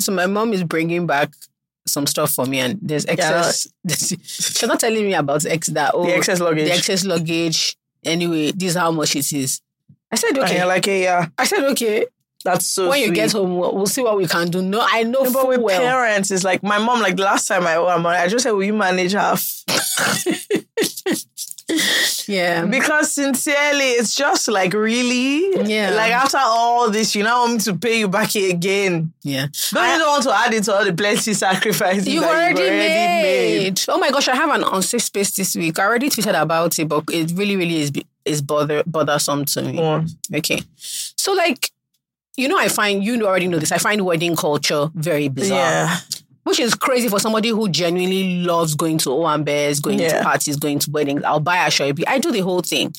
So 0.00 0.12
my 0.12 0.26
mom 0.26 0.52
is 0.52 0.62
bringing 0.62 1.08
back 1.08 1.32
some 1.86 2.06
stuff 2.06 2.30
for 2.30 2.46
me, 2.46 2.60
and 2.60 2.78
there's 2.80 3.04
excess. 3.06 3.66
she's 3.88 4.62
not 4.62 4.78
telling 4.78 5.04
me 5.04 5.14
about 5.14 5.44
ex 5.44 5.68
that 5.68 5.92
oh 5.94 6.06
the 6.06 6.16
excess 6.16 6.40
luggage. 6.40 6.68
the 6.68 6.74
excess 6.74 7.04
luggage. 7.04 7.76
Anyway, 8.04 8.52
this 8.52 8.70
is 8.70 8.76
how 8.76 8.90
much 8.90 9.16
it 9.16 9.32
is. 9.32 9.60
I 10.12 10.16
said 10.16 10.38
okay. 10.38 10.58
you're 10.58 10.66
like, 10.66 10.84
hey, 10.84 11.02
yeah, 11.04 11.26
I 11.38 11.44
said 11.44 11.64
okay. 11.72 12.06
that's 12.44 12.66
so 12.66 12.88
when 12.90 13.00
you 13.00 13.12
get 13.12 13.32
home, 13.32 13.56
we'll, 13.56 13.74
we'll 13.74 13.86
see 13.86 14.02
what 14.02 14.16
we 14.16 14.26
can 14.26 14.48
do. 14.50 14.60
No, 14.60 14.84
I 14.86 15.02
know 15.04 15.22
No, 15.22 15.32
but 15.32 15.48
with 15.48 15.60
well. 15.60 15.80
parents, 15.80 16.30
it's 16.30 16.44
like 16.44 16.62
my 16.62 16.78
mom. 16.78 17.00
Like 17.00 17.16
the 17.16 17.22
last 17.24 17.46
time 17.48 17.66
I 17.66 17.76
owe 17.76 17.88
her 17.88 17.98
money, 17.98 18.18
I 18.18 18.28
just 18.28 18.42
said, 18.44 18.52
"Will 18.52 18.64
you 18.64 18.74
manage 18.74 19.12
half?" 19.12 19.64
Yeah, 22.28 22.66
Because 22.66 23.12
sincerely, 23.12 23.92
it's 23.92 24.14
just 24.14 24.46
like 24.48 24.72
really, 24.74 25.50
Yeah. 25.68 25.90
Like 25.90 26.12
after 26.12 26.38
all 26.40 26.90
this, 26.90 27.14
you 27.14 27.24
now 27.24 27.40
want 27.40 27.52
me 27.54 27.58
to 27.60 27.74
pay 27.76 27.98
you 28.00 28.08
back 28.08 28.34
again. 28.34 29.12
yeah. 29.22 29.46
Don't 29.72 29.98
you 29.98 30.06
want 30.06 30.22
to 30.24 30.34
add 30.34 30.54
it 30.54 30.64
to 30.64 30.74
all 30.74 30.84
the 30.84 30.92
plenty 30.92 31.34
sacrifices 31.34 32.06
You've 32.06 32.24
already, 32.24 32.60
you've 32.60 32.68
already 32.70 33.22
made. 33.22 33.80
Oh 33.88 33.98
my 33.98 34.10
gosh, 34.10 34.28
I 34.28 34.36
have 34.36 34.50
an 34.50 34.64
unsafe 34.64 35.02
space 35.02 35.30
this 35.32 35.56
week. 35.56 35.78
I 35.78 35.84
already 35.84 36.10
tweeted 36.10 36.40
about 36.40 36.78
it, 36.78 36.88
but 36.88 37.04
it 37.10 37.32
really, 37.34 37.56
really 37.56 37.76
is 37.80 37.90
is 38.24 38.42
bother 38.42 38.82
bothersome 38.86 39.44
to 39.46 39.62
me. 39.62 39.78
On. 39.78 40.06
Okay. 40.34 40.60
So 40.76 41.32
like, 41.32 41.70
you 42.36 42.48
know, 42.48 42.58
I 42.58 42.68
find 42.68 43.04
you 43.04 43.24
already 43.26 43.48
know 43.48 43.58
this. 43.58 43.72
I 43.72 43.78
find 43.78 44.04
wedding 44.04 44.36
culture 44.36 44.90
very 44.94 45.28
bizarre. 45.28 45.58
Yeah, 45.58 45.96
Which 46.44 46.60
is 46.60 46.74
crazy 46.74 47.08
for 47.08 47.20
somebody 47.20 47.50
who 47.50 47.68
genuinely 47.68 48.42
loves 48.44 48.74
going 48.74 48.98
to 48.98 49.10
Owambes, 49.10 49.82
going 49.82 49.98
to 49.98 50.04
Yeah. 50.04 50.22
parties, 50.22 50.24
parties, 50.24 50.56
going 50.56 50.78
to 50.80 50.90
weddings. 50.90 51.22
I'll 51.24 51.40
buy 51.40 51.58
aso 51.58 51.92
ebi. 51.92 52.04
I 52.06 52.18
do 52.18 52.32
the 52.32 52.40
whole 52.40 52.62
thing. 52.62 52.94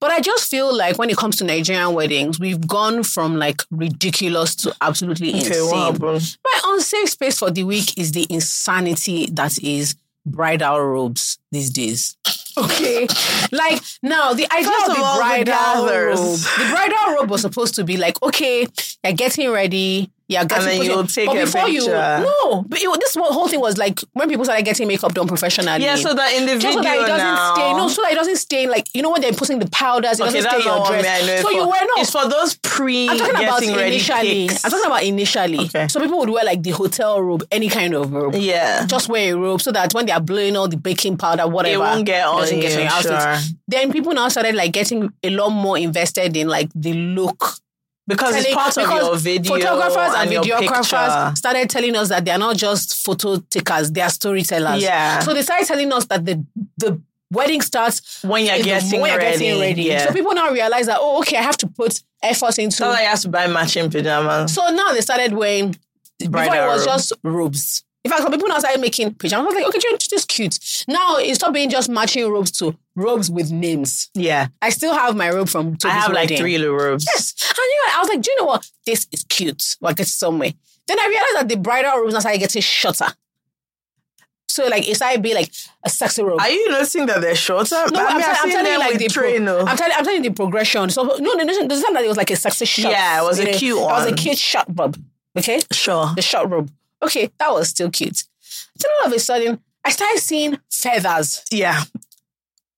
But 0.00 0.10
I 0.10 0.20
just 0.20 0.50
feel 0.50 0.76
like 0.76 0.98
when 0.98 1.08
it 1.08 1.16
comes 1.16 1.36
to 1.36 1.44
Nigerian 1.44 1.94
weddings, 1.94 2.38
we've 2.38 2.66
gone 2.66 3.04
from 3.04 3.36
like 3.38 3.62
ridiculous 3.70 4.54
to 4.56 4.74
absolutely 4.82 5.30
okay. 5.30 5.38
insane. 5.38 5.74
Happened? 5.74 6.36
My 6.44 6.60
unsafe 6.66 7.08
space 7.08 7.38
for 7.38 7.50
the 7.50 7.64
week 7.64 7.96
is 7.96 8.12
the 8.12 8.26
insanity 8.28 9.26
that 9.32 9.56
is 9.62 9.94
bridal 10.26 10.80
robes 10.80 11.38
these 11.52 11.70
days. 11.70 12.16
Okay. 12.56 13.06
like 13.52 13.82
now 14.02 14.32
the 14.32 14.46
idea 14.52 14.70
First 14.70 14.90
of 14.90 14.90
of 14.90 14.96
the 14.96 15.18
bridal 15.18 15.86
robe. 15.86 16.38
The 16.38 16.68
bridal 16.70 17.14
robe 17.14 17.30
was 17.30 17.42
supposed 17.42 17.74
to 17.76 17.84
be 17.84 17.96
like, 17.96 18.22
okay, 18.22 18.66
you're 19.02 19.12
getting 19.12 19.50
ready. 19.50 20.10
You're 20.26 20.44
getting 20.46 20.66
then 20.66 20.82
you'll 20.84 21.06
take 21.06 21.26
but 21.26 21.36
a 21.36 21.40
before 21.40 21.68
you 21.68 21.80
picture. 21.80 21.92
no, 22.40 22.62
but 22.66 22.80
it, 22.80 23.00
this 23.00 23.14
whole 23.14 23.46
thing 23.48 23.60
was 23.60 23.76
like 23.76 24.00
when 24.14 24.28
people 24.28 24.44
started 24.44 24.64
getting 24.64 24.88
makeup 24.88 25.12
done 25.12 25.28
professionally. 25.28 25.84
Yeah, 25.84 25.96
so 25.96 26.14
that 26.14 26.32
in 26.32 26.46
the 26.46 26.58
just 26.58 26.78
video 26.78 26.78
so 26.78 26.82
that 26.82 26.96
it 26.96 27.06
doesn't 27.06 27.18
now. 27.18 27.54
stain. 27.54 27.76
No, 27.76 27.88
so 27.88 28.02
that 28.02 28.12
it 28.12 28.14
doesn't 28.14 28.36
stain. 28.36 28.70
Like 28.70 28.86
you 28.94 29.02
know 29.02 29.10
when 29.10 29.20
they're 29.20 29.32
putting 29.34 29.58
the 29.58 29.68
powders, 29.68 30.20
it 30.20 30.22
okay, 30.22 30.40
doesn't 30.40 30.50
stain 30.50 30.62
your 30.64 30.86
dress. 30.86 31.02
me 31.02 31.08
I 31.08 31.20
know. 31.26 31.32
it 31.34 31.42
so 31.42 31.48
for. 31.48 31.52
you 31.52 31.68
wear 31.68 31.80
no. 31.82 31.92
It's 31.98 32.10
for 32.10 32.28
those 32.28 32.54
pre 32.56 33.08
I'm 33.08 33.18
talking 33.18 33.34
about 33.44 33.62
initially. 33.62 34.48
pics. 34.48 34.64
I'm 34.64 34.70
talking 34.70 34.86
about 34.86 35.02
initially. 35.04 35.58
Okay. 35.66 35.88
So 35.88 36.00
people 36.00 36.18
would 36.20 36.30
wear 36.30 36.44
like 36.44 36.62
the 36.62 36.70
hotel 36.70 37.20
robe, 37.20 37.44
any 37.50 37.68
kind 37.68 37.94
of 37.94 38.10
robe. 38.12 38.34
Yeah, 38.34 38.86
Just 38.86 39.08
wear 39.10 39.34
a 39.34 39.38
robe 39.38 39.60
so 39.60 39.72
that 39.72 39.92
when 39.92 40.06
they 40.06 40.12
are 40.12 40.20
blowing 40.20 40.56
all 40.56 40.68
the 40.68 40.76
baking 40.78 41.18
powder, 41.18 41.46
whatever, 41.46 41.74
it 41.74 41.86
won't 41.86 42.06
get 42.06 42.26
on 42.26 42.46
you. 42.48 42.62
get 42.62 42.90
outfit. 42.90 43.20
sure. 43.20 43.56
Then 43.68 43.92
people 43.92 44.12
now 44.14 44.28
started 44.28 44.54
like 44.54 44.72
getting 44.72 45.12
a 45.22 45.30
lot 45.30 45.50
more 45.50 45.76
invested 45.76 46.34
in 46.36 46.48
like 46.48 46.70
the 46.74 46.94
look. 46.94 47.58
Because 48.06 48.36
it's 48.36 48.44
Telling- 48.44 48.58
part 48.58 48.76
of 48.78 48.90
your 48.90 49.16
video 49.16 49.54
Photographers 49.54 50.14
and, 50.18 50.30
your 50.30 50.42
videographers 50.42 51.38
started 51.38 51.70
telling 51.70 51.96
us 51.96 52.10
that 52.10 52.24
they 52.24 52.30
are 52.30 52.38
not 52.38 52.56
just 52.56 52.96
photo 52.96 53.36
takers, 53.38 53.90
they 53.90 54.02
are 54.02 54.10
storytellers. 54.10 54.82
Yeah. 54.82 55.20
So 55.20 55.32
they 55.32 55.42
started 55.42 55.66
telling 55.66 55.92
us 55.92 56.04
that 56.06 56.24
the 56.24 56.44
the 56.76 57.00
wedding 57.30 57.62
starts 57.62 58.22
when 58.22 58.44
you're 58.44 58.62
getting 58.62 59.00
when 59.00 59.10
you're 59.10 59.18
ready. 59.18 59.38
getting 59.38 59.60
ready. 59.60 59.82
Yeah. 59.84 60.06
So 60.06 60.12
people 60.12 60.34
now 60.34 60.50
realize 60.50 60.86
that 60.86 60.98
oh 61.00 61.20
okay, 61.20 61.38
I 61.38 61.42
have 61.42 61.56
to 61.58 61.66
put 61.66 62.02
effort 62.22 62.58
into 62.58 62.76
So 62.76 62.90
you 62.90 62.96
have 63.06 63.20
to 63.20 63.28
buy 63.28 63.46
matching 63.46 63.90
pajamas. 63.90 64.52
So 64.52 64.68
now 64.70 64.92
they 64.92 65.00
started 65.00 65.32
wearing. 65.32 65.76
Bridal 66.28 66.52
before 66.52 66.64
it 66.64 66.68
was 66.68 66.84
just 66.84 67.12
robes. 67.22 67.83
In 68.04 68.10
fact, 68.10 68.22
some 68.22 68.30
people 68.32 68.48
now 68.48 68.58
started 68.58 68.80
making 68.82 69.14
pajamas. 69.14 69.44
I 69.44 69.46
was 69.46 69.54
like, 69.54 69.66
okay, 69.74 69.96
this 69.98 70.12
is 70.12 70.24
cute. 70.26 70.84
Now 70.88 71.16
it 71.16 71.34
stopped 71.36 71.54
being 71.54 71.70
just 71.70 71.88
matching 71.88 72.30
robes 72.30 72.50
to 72.58 72.76
robes 72.94 73.30
with 73.30 73.50
names. 73.50 74.10
yeah, 74.14 74.48
I 74.60 74.68
still 74.70 74.92
have 74.92 75.16
my 75.16 75.30
robe 75.30 75.48
from 75.48 75.76
Toby's 75.76 75.96
I 75.96 76.00
have 76.00 76.12
like 76.12 76.28
three 76.36 76.58
little 76.58 76.76
robes. 76.76 77.06
Yes, 77.06 77.32
and 77.48 77.56
you 77.56 77.86
know, 77.86 77.92
I 77.96 77.98
was 78.00 78.08
like, 78.10 78.20
do 78.20 78.30
you 78.30 78.36
know 78.38 78.44
what? 78.44 78.70
This 78.84 79.06
is 79.10 79.24
cute. 79.24 79.76
Like 79.80 79.98
it's 80.00 80.12
somewhere. 80.12 80.52
Then 80.86 81.00
I 81.00 81.06
realized 81.08 81.36
that 81.36 81.48
the 81.48 81.56
bridal 81.56 81.98
robes 81.98 82.12
now 82.12 82.20
started 82.20 82.38
getting 82.40 82.60
shorter. 82.60 83.06
So 84.48 84.66
like 84.68 84.86
it 84.88 84.94
started 84.96 85.22
being 85.22 85.34
like 85.34 85.50
a 85.84 85.90
sexy 85.90 86.22
robe. 86.22 86.40
Are 86.40 86.48
you 86.50 86.70
noticing 86.70 87.06
that 87.06 87.20
they're 87.20 87.34
shorter? 87.34 87.86
no, 87.90 88.00
I 88.00 88.04
I'm, 88.10 88.16
mean, 88.16 88.22
tell- 88.22 88.30
I've 88.30 88.38
I'm 88.44 88.50
telling 88.50 88.72
you 88.72 88.78
like 88.78 88.98
the 88.98 89.08
pro- 89.08 89.22
train. 89.22 89.48
I'm 89.48 89.76
telling 89.76 89.92
I'm 89.96 90.04
telling 90.04 90.22
you 90.24 90.30
the 90.30 90.34
progression. 90.36 90.90
So 90.90 91.02
no, 91.04 91.16
no, 91.16 91.32
no, 91.42 91.66
there's 91.66 91.82
time 91.82 91.94
that 91.94 92.04
it 92.04 92.08
was 92.08 92.16
like 92.18 92.30
a 92.30 92.36
sexy 92.36 92.66
shot. 92.66 92.92
Yeah, 92.92 93.22
it 93.22 93.24
was 93.24 93.38
a 93.40 93.44
You 93.46 93.50
know, 93.52 93.58
cute 93.58 93.78
It 93.78 93.82
was 93.82 94.06
a 94.06 94.14
cute 94.14 94.38
short 94.38 94.66
robe. 94.68 95.02
Okay, 95.36 95.60
Sure. 95.72 96.12
the 96.14 96.22
short 96.22 96.50
robe. 96.50 96.70
Okay, 97.04 97.30
that 97.38 97.50
was 97.52 97.68
still 97.68 97.90
cute. 97.90 98.24
Then 98.78 98.90
all 99.00 99.06
of 99.08 99.12
a 99.12 99.18
sudden, 99.18 99.60
I 99.84 99.90
started 99.90 100.18
seeing 100.20 100.58
feathers 100.70 101.44
Yeah, 101.50 101.82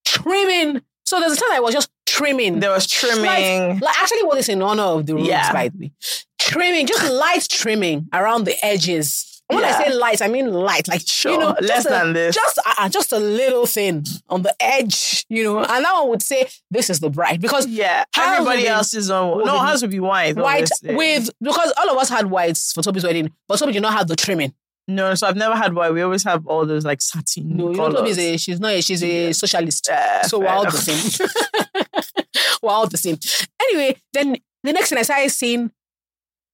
trimming. 0.04 0.83
So 1.04 1.21
there's 1.21 1.33
a 1.35 1.37
time 1.37 1.52
I 1.52 1.61
was 1.61 1.73
just 1.75 1.90
trimming. 2.04 2.61
there 2.61 2.71
was 2.71 2.87
trimming. 2.87 3.25
Like, 3.25 3.80
like 3.83 4.00
actually, 4.00 4.25
what 4.25 4.38
is 4.38 4.49
in 4.49 4.61
honor 4.62 4.83
of 4.83 5.06
the 5.06 5.14
robes, 5.14 5.28
Yeah. 5.28 5.52
by 5.52 5.68
the 5.68 5.78
way. 5.78 5.92
Trimming, 6.38 6.87
just 6.87 7.11
light 7.12 7.47
trimming 7.49 8.09
around 8.12 8.45
the 8.45 8.56
edges. 8.64 9.36
When 9.49 9.61
Yeah. 9.61 9.79
I 9.79 9.85
say 9.85 9.95
light, 9.95 10.23
I 10.23 10.29
mean 10.29 10.53
light, 10.53 10.88
like 10.88 11.03
Sure, 11.07 11.33
you 11.33 11.38
know, 11.38 11.55
less 11.61 11.87
a, 11.87 11.88
than 11.88 12.12
this. 12.15 12.35
just 12.35 12.59
uh, 12.59 12.75
uh, 12.79 12.88
just 12.88 13.12
a 13.12 13.19
little 13.19 13.65
thing 13.67 14.05
on 14.29 14.43
the 14.43 14.55
edge, 14.61 15.25
you 15.29 15.45
know. 15.45 15.59
And 15.61 15.85
that 15.85 15.93
one 15.95 16.09
would 16.09 16.23
say, 16.23 16.49
"This 16.71 16.91
is 16.91 16.99
the 16.99 17.11
bride," 17.11 17.41
because 17.41 17.67
yeah, 17.69 18.05
everybody 18.17 18.67
else 18.67 18.93
is 18.93 19.09
on. 19.09 19.45
No, 19.45 19.61
hers 19.61 19.83
would 19.83 19.93
be 19.93 20.00
white. 20.00 20.35
white 20.37 20.69
with 20.83 21.31
because 21.41 21.73
all 21.76 21.91
of 21.91 21.97
us 21.97 22.09
had 22.09 22.26
whites 22.29 22.73
for 22.73 22.83
Toby's 22.83 23.05
wedding, 23.05 23.31
but 23.47 23.59
Toby 23.59 23.73
did 23.73 23.83
not 23.83 23.93
have 23.93 24.09
the 24.09 24.17
trimming. 24.17 24.53
No, 24.88 25.15
so 25.15 25.26
I've 25.29 25.37
never 25.37 25.55
had 25.57 25.75
white. 25.75 25.93
We 25.93 26.03
always 26.03 26.25
have 26.25 26.47
all 26.47 26.65
those 26.67 26.85
like 26.85 27.00
satin. 27.00 27.57
No, 27.57 27.71
you 27.71 27.76
know. 27.76 27.91
Toby's 27.93 28.19
a 28.19 28.37
she's 28.38 28.59
not 28.59 28.73
a, 28.73 28.83
she's 28.83 29.03
a 29.05 29.33
socialist. 29.33 29.87
Yeah, 29.88 30.23
so 30.23 30.41
we're 30.41 30.49
all 30.49 30.65
the 30.65 30.71
same. 30.73 31.29
we're 32.62 32.71
all 32.71 32.87
the 32.88 32.97
same. 32.97 33.19
Anyway, 33.62 33.97
then 34.12 34.37
the 34.65 34.73
next 34.73 34.88
thing 34.88 34.99
I 34.99 35.03
started 35.03 35.31
seeing 35.31 35.71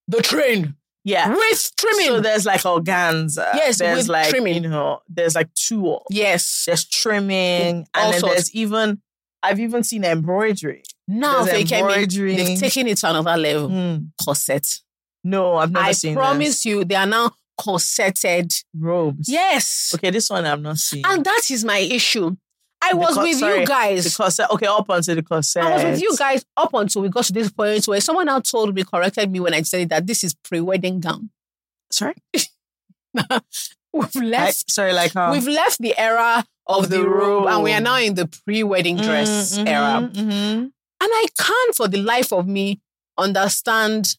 the 0.09 0.21
train 0.23 0.77
Yeah. 1.05 1.31
with 1.35 1.71
trimming. 1.77 2.07
So 2.07 2.21
there's 2.21 2.47
like 2.47 2.61
organza. 2.63 3.55
Yes, 3.55 3.79
there's 3.79 3.99
with 3.99 4.09
like 4.09 4.29
trimming. 4.29 4.63
you 4.63 4.69
know, 4.69 5.01
there's 5.09 5.35
like 5.35 5.53
two. 5.55 5.99
yes. 6.11 6.65
There's 6.67 6.85
trimming, 6.85 7.87
All 7.95 8.05
and 8.05 8.13
then 8.15 8.21
sorts. 8.21 8.35
there's 8.35 8.55
even 8.55 9.01
I've 9.43 9.59
even 9.59 9.83
seen 9.83 10.05
embroidery. 10.05 10.85
Now 11.09 11.43
they 11.45 11.65
came 11.65 11.85
in, 11.87 11.91
embroidery. 11.91 12.37
they've 12.37 12.59
taken 12.59 12.87
it 12.87 12.99
to 12.99 13.11
another 13.11 13.37
level. 13.41 13.69
Hmm. 13.69 13.97
Corset. 14.25 14.81
No, 15.25 15.57
I've 15.57 15.73
never 15.73 15.87
I 15.87 15.93
seen 15.93 16.15
promise 16.15 16.65
you, 16.65 16.85
they 16.85 16.95
are 16.95 17.07
now 17.07 17.33
corseted. 17.59 18.53
robes. 18.77 19.29
Yes. 19.29 19.93
Okay, 19.97 20.11
this 20.11 20.31
one 20.31 20.45
I've 20.47 20.61
not 20.61 20.79
seen. 20.79 21.03
And 21.07 21.25
that 21.25 21.43
is 21.51 21.65
my 21.65 21.79
issue. 21.79 22.37
I 22.85 22.95
was 22.95 23.17
with 23.17 23.37
sorry, 23.39 23.61
you 23.61 23.67
guys. 23.67 24.17
The. 24.17 24.49
Okay, 24.53 24.67
up 24.67 24.89
until 24.89 25.15
the 25.15 25.23
corset. 25.23 25.63
I 25.63 25.75
was 25.75 25.85
with 25.85 26.03
you 26.03 26.17
guys 26.17 26.45
up 26.57 26.75
until 26.75 27.03
we 27.03 27.09
got 27.09 27.25
to 27.27 27.33
this 27.33 27.51
point 27.51 27.87
where 27.87 28.01
someone 28.01 28.27
now 28.27 28.41
told 28.41 28.75
me, 28.75 28.83
corrected 28.85 29.31
me 29.31 29.41
when 29.41 29.55
I 29.55 29.63
said 29.63 29.89
that 29.91 30.07
this 30.07 30.25
is 30.25 30.35
pre-wedding 30.35 31.01
gown. 31.01 31.31
Sorry. 31.91 32.15
We've 33.93 34.15
left. 34.17 34.71
sorry, 34.71 34.93
like 34.95 35.13
how? 35.13 35.33
We've 35.33 35.47
left 35.47 35.79
the 35.79 35.97
era 35.99 36.45
of, 36.67 36.85
Of 36.85 36.91
the, 36.91 36.99
the 36.99 37.09
robe, 37.09 37.47
and 37.47 37.63
we 37.63 37.73
are 37.73 37.81
now 37.81 37.99
in 37.99 38.15
the 38.15 38.27
pre-wedding 38.27 38.97
dress 38.97 39.59
Mm, 39.59 39.69
era. 39.69 40.09
mhm, 40.09 40.15
mhm. 40.15 40.59
And 40.65 40.73
I 41.01 41.27
can't, 41.39 41.75
for 41.75 41.89
the 41.89 41.99
life 41.99 42.33
of 42.33 42.47
me, 42.47 42.81
understand 43.19 44.17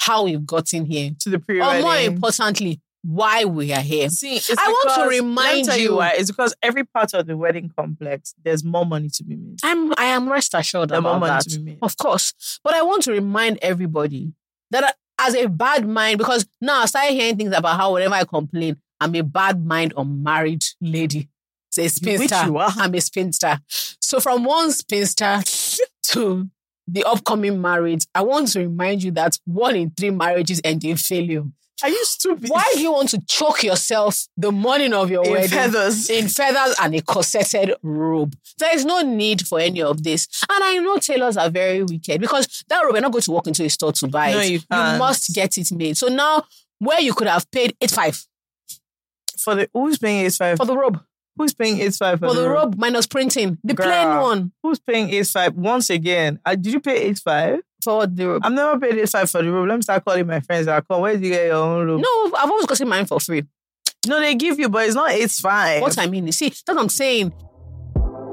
how 0.00 0.24
we've 0.24 0.46
gotten 0.46 0.86
here. 0.86 1.10
To 1.20 1.30
the 1.30 1.38
pre-wedding. 1.38 1.82
more 1.82 1.96
importantly, 1.96 2.80
why 3.02 3.44
we 3.44 3.72
are 3.72 3.80
here. 3.80 4.08
See, 4.10 4.36
it's 4.36 4.50
I 4.50 4.54
want 4.68 4.82
to 4.82 4.88
because- 4.88 4.98
let 4.98 5.10
me 5.10 5.16
remind 5.18 5.64
tell 5.66 5.78
you- 5.78 5.96
why. 5.96 6.10
It's 6.18 6.30
because 6.30 6.54
every 6.62 6.84
part 6.84 7.14
of 7.14 7.26
the 7.26 7.36
wedding 7.36 7.72
complex, 7.76 8.34
there's 8.44 8.62
more 8.62 8.84
money 8.84 9.08
to 9.10 9.24
be 9.24 9.36
made. 9.36 9.58
I'm 9.62 9.92
I 9.96 10.04
am 10.06 10.30
rest 10.30 10.54
assured 10.54 10.90
There's 10.90 11.02
more 11.02 11.12
about 11.16 11.20
money 11.20 11.32
that. 11.32 11.50
to 11.50 11.58
be 11.58 11.64
made. 11.72 11.78
Of 11.82 11.96
course. 11.96 12.60
But 12.62 12.74
I 12.74 12.82
want 12.82 13.02
to 13.04 13.12
remind 13.12 13.58
everybody 13.62 14.32
that 14.70 14.96
as 15.18 15.34
a 15.34 15.46
bad 15.48 15.86
mind, 15.88 16.18
because 16.18 16.46
now 16.60 16.80
I 16.82 16.86
started 16.86 17.12
hearing 17.12 17.36
things 17.36 17.54
about 17.54 17.76
how 17.76 17.94
whenever 17.94 18.14
I 18.14 18.24
complain, 18.24 18.76
I'm 19.00 19.14
a 19.14 19.22
bad 19.22 19.64
mind 19.64 19.92
unmarried 19.96 20.64
lady. 20.80 21.28
Say 21.70 21.88
spinster. 21.88 22.42
you 22.46 22.58
are. 22.58 22.70
I'm 22.76 22.94
a 22.94 23.00
spinster. 23.00 23.60
So 23.68 24.18
from 24.20 24.44
one 24.44 24.72
spinster 24.72 25.40
to 26.04 26.48
the 26.88 27.04
upcoming 27.04 27.60
marriage, 27.62 28.04
I 28.14 28.22
want 28.22 28.48
to 28.52 28.58
remind 28.60 29.02
you 29.02 29.10
that 29.12 29.38
one 29.44 29.76
in 29.76 29.90
three 29.90 30.10
marriages 30.10 30.60
end 30.64 30.84
in 30.84 30.96
failure. 30.96 31.44
Are 31.82 31.88
you 31.88 32.04
stupid? 32.04 32.48
Why 32.50 32.64
do 32.74 32.80
you 32.80 32.92
want 32.92 33.08
to 33.10 33.20
choke 33.26 33.62
yourself 33.62 34.26
the 34.36 34.52
morning 34.52 34.92
of 34.92 35.10
your 35.10 35.24
In 35.24 35.32
wedding? 35.32 35.48
feathers. 35.50 36.10
in 36.10 36.28
feathers 36.28 36.76
and 36.80 36.94
a 36.94 37.00
corseted 37.02 37.74
robe. 37.82 38.34
There 38.58 38.74
is 38.74 38.84
no 38.84 39.00
need 39.02 39.46
for 39.46 39.58
any 39.60 39.80
of 39.82 40.02
this. 40.02 40.28
And 40.50 40.62
I 40.64 40.76
know 40.78 40.98
tailors 40.98 41.36
are 41.36 41.48
very 41.50 41.82
wicked 41.82 42.20
because 42.20 42.64
that 42.68 42.80
robe, 42.82 42.92
you're 42.94 43.00
not 43.02 43.12
going 43.12 43.22
to 43.22 43.30
walk 43.30 43.46
into 43.46 43.64
a 43.64 43.70
store 43.70 43.92
to 43.92 44.08
buy 44.08 44.32
No, 44.32 44.40
it. 44.40 44.50
you 44.50 44.60
can't. 44.70 44.98
must 44.98 45.34
get 45.34 45.56
it 45.58 45.72
made. 45.72 45.96
So 45.96 46.08
now, 46.08 46.44
where 46.78 47.00
you 47.00 47.14
could 47.14 47.28
have 47.28 47.50
paid 47.50 47.76
eight 47.80 47.90
five 47.90 48.22
For 49.38 49.54
the 49.54 49.68
who's 49.72 49.98
paying 49.98 50.26
eight 50.26 50.34
five? 50.34 50.56
for 50.58 50.66
the 50.66 50.76
robe, 50.76 51.00
Who's 51.36 51.54
paying 51.54 51.80
eight 51.80 51.94
five 51.94 52.18
for, 52.18 52.28
for 52.28 52.34
the 52.34 52.48
robe 52.48 52.74
minus 52.76 53.06
printing, 53.06 53.56
the 53.64 53.74
plain 53.74 54.08
one 54.18 54.52
Who's 54.62 54.78
paying 54.80 55.08
eight 55.10 55.26
five? 55.26 55.54
Once 55.54 55.88
again, 55.88 56.38
uh, 56.44 56.54
did 56.54 56.72
you 56.74 56.80
pay 56.80 56.96
eight 57.04 57.18
five? 57.18 57.60
For 57.82 58.06
the 58.06 58.26
robe. 58.28 58.42
I've 58.44 58.52
never 58.52 58.78
paid 58.78 59.08
five 59.08 59.30
for 59.30 59.42
the 59.42 59.50
robe. 59.50 59.68
Let 59.68 59.76
me 59.76 59.82
start 59.82 60.04
calling 60.04 60.26
my 60.26 60.40
friends. 60.40 60.68
I 60.68 60.80
call. 60.80 61.02
Where 61.02 61.12
did 61.12 61.24
you 61.24 61.30
get 61.30 61.46
your 61.46 61.56
own 61.56 61.86
robe? 61.86 62.00
No, 62.02 62.36
I've 62.36 62.50
always 62.50 62.66
gotten 62.66 62.88
mine 62.88 63.06
for 63.06 63.20
free. 63.20 63.44
No, 64.06 64.18
they 64.18 64.34
give 64.34 64.58
you, 64.58 64.68
but 64.68 64.86
it's 64.86 64.94
not 64.94 65.10
eight 65.10 65.30
five. 65.30 65.82
What 65.82 65.98
I 65.98 66.06
mean, 66.06 66.26
you 66.26 66.32
see, 66.32 66.48
that's 66.48 66.62
what 66.66 66.78
I'm 66.78 66.88
saying. 66.88 67.32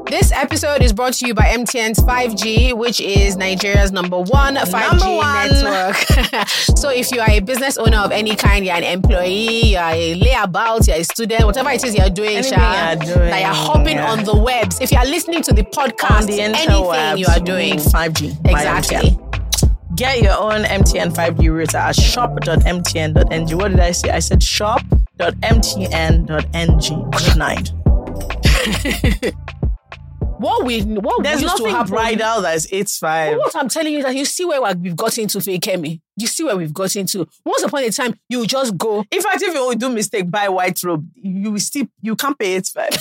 This 0.10 0.32
episode 0.32 0.82
is 0.82 0.94
brought 0.94 1.14
to 1.16 1.28
you 1.28 1.34
by 1.34 1.44
MTN's 1.44 2.00
5G, 2.00 2.74
which 2.78 3.02
is 3.02 3.36
Nigeria's 3.36 3.92
number 3.92 4.18
one 4.18 4.56
5G 4.56 4.90
Number 4.90 5.18
one. 5.18 5.50
network. 5.50 6.48
so 6.78 6.90
if 6.90 7.12
you 7.12 7.20
are 7.20 7.30
a 7.30 7.42
business 7.42 7.78
owner 7.78 7.98
of 7.98 8.12
any 8.12 8.34
kind, 8.38 8.66
you're 8.66 8.76
an 8.76 8.84
employee, 8.86 9.72
you're 9.74 9.82
a 9.82 10.18
layabout, 10.18 10.88
you're 10.88 10.96
a 10.96 11.04
student, 11.04 11.44
whatever 11.44 11.72
it 11.72 11.84
is 11.84 11.94
you're 11.94 12.10
doing, 12.10 12.42
Sha, 12.42 12.92
you're 12.94 13.04
doing, 13.04 13.30
that 13.30 13.42
you're 13.42 13.54
hopping 13.54 13.98
yeah. 13.98 14.12
on 14.12 14.24
the 14.24 14.38
webs, 14.38 14.80
if 14.80 14.94
you're 14.94 15.04
listening 15.04 15.42
to 15.42 15.52
the 15.52 15.64
podcast, 15.64 16.22
on 16.22 16.26
the 16.28 16.40
anything 16.40 17.18
you 17.18 17.28
are 17.28 17.40
doing. 17.42 17.78
five 17.78 18.14
G. 18.14 18.32
Exactly. 18.46 19.20
Get 19.98 20.22
your 20.22 20.38
own 20.38 20.64
MTN 20.64 21.14
5G 21.16 21.58
router 21.58 21.78
at 21.78 21.96
shop.mtn.ng. 21.96 23.58
What 23.58 23.72
did 23.72 23.80
I 23.80 23.92
say? 23.92 24.12
I 24.12 24.20
said 24.20 24.44
shop.mtn.ng. 24.44 26.28
Good 27.12 27.38
night. 27.38 27.72
What 30.40 30.66
we 30.66 30.82
what 30.84 31.24
There's 31.24 31.42
used 31.42 31.58
to 31.58 31.64
nothing 31.64 31.76
happen. 31.76 31.94
bridal 31.94 32.42
that's 32.42 32.72
eight 32.72 32.90
five. 32.90 33.38
What 33.38 33.56
I'm 33.56 33.70
telling 33.70 33.94
you 33.94 34.00
is 34.00 34.06
that 34.06 34.16
you 34.16 34.24
see 34.24 34.46
where 34.46 34.62
we've 34.76 34.96
got 34.96 35.18
into 35.18 35.40
Fakemi. 35.40 36.02
You 36.18 36.28
see 36.28 36.44
where 36.44 36.58
we've 36.58 36.74
got 36.74 36.96
into. 36.96 37.28
Once 37.46 37.64
upon 37.64 37.84
a 37.84 37.92
time, 37.92 38.20
you 38.28 38.46
just 38.46 38.78
go. 38.78 39.06
In 39.12 39.22
fact, 39.22 39.42
if 39.42 39.54
you 39.54 39.76
do 39.76 39.90
mistake, 39.90 40.30
buy 40.30 40.50
white 40.50 40.82
robe. 40.84 41.08
You 41.16 41.52
will 41.52 41.60
still 41.60 41.88
you 42.02 42.16
can't 42.16 42.38
pay 42.38 42.56
eight 42.56 42.68
five. 42.74 42.90
But 42.92 43.00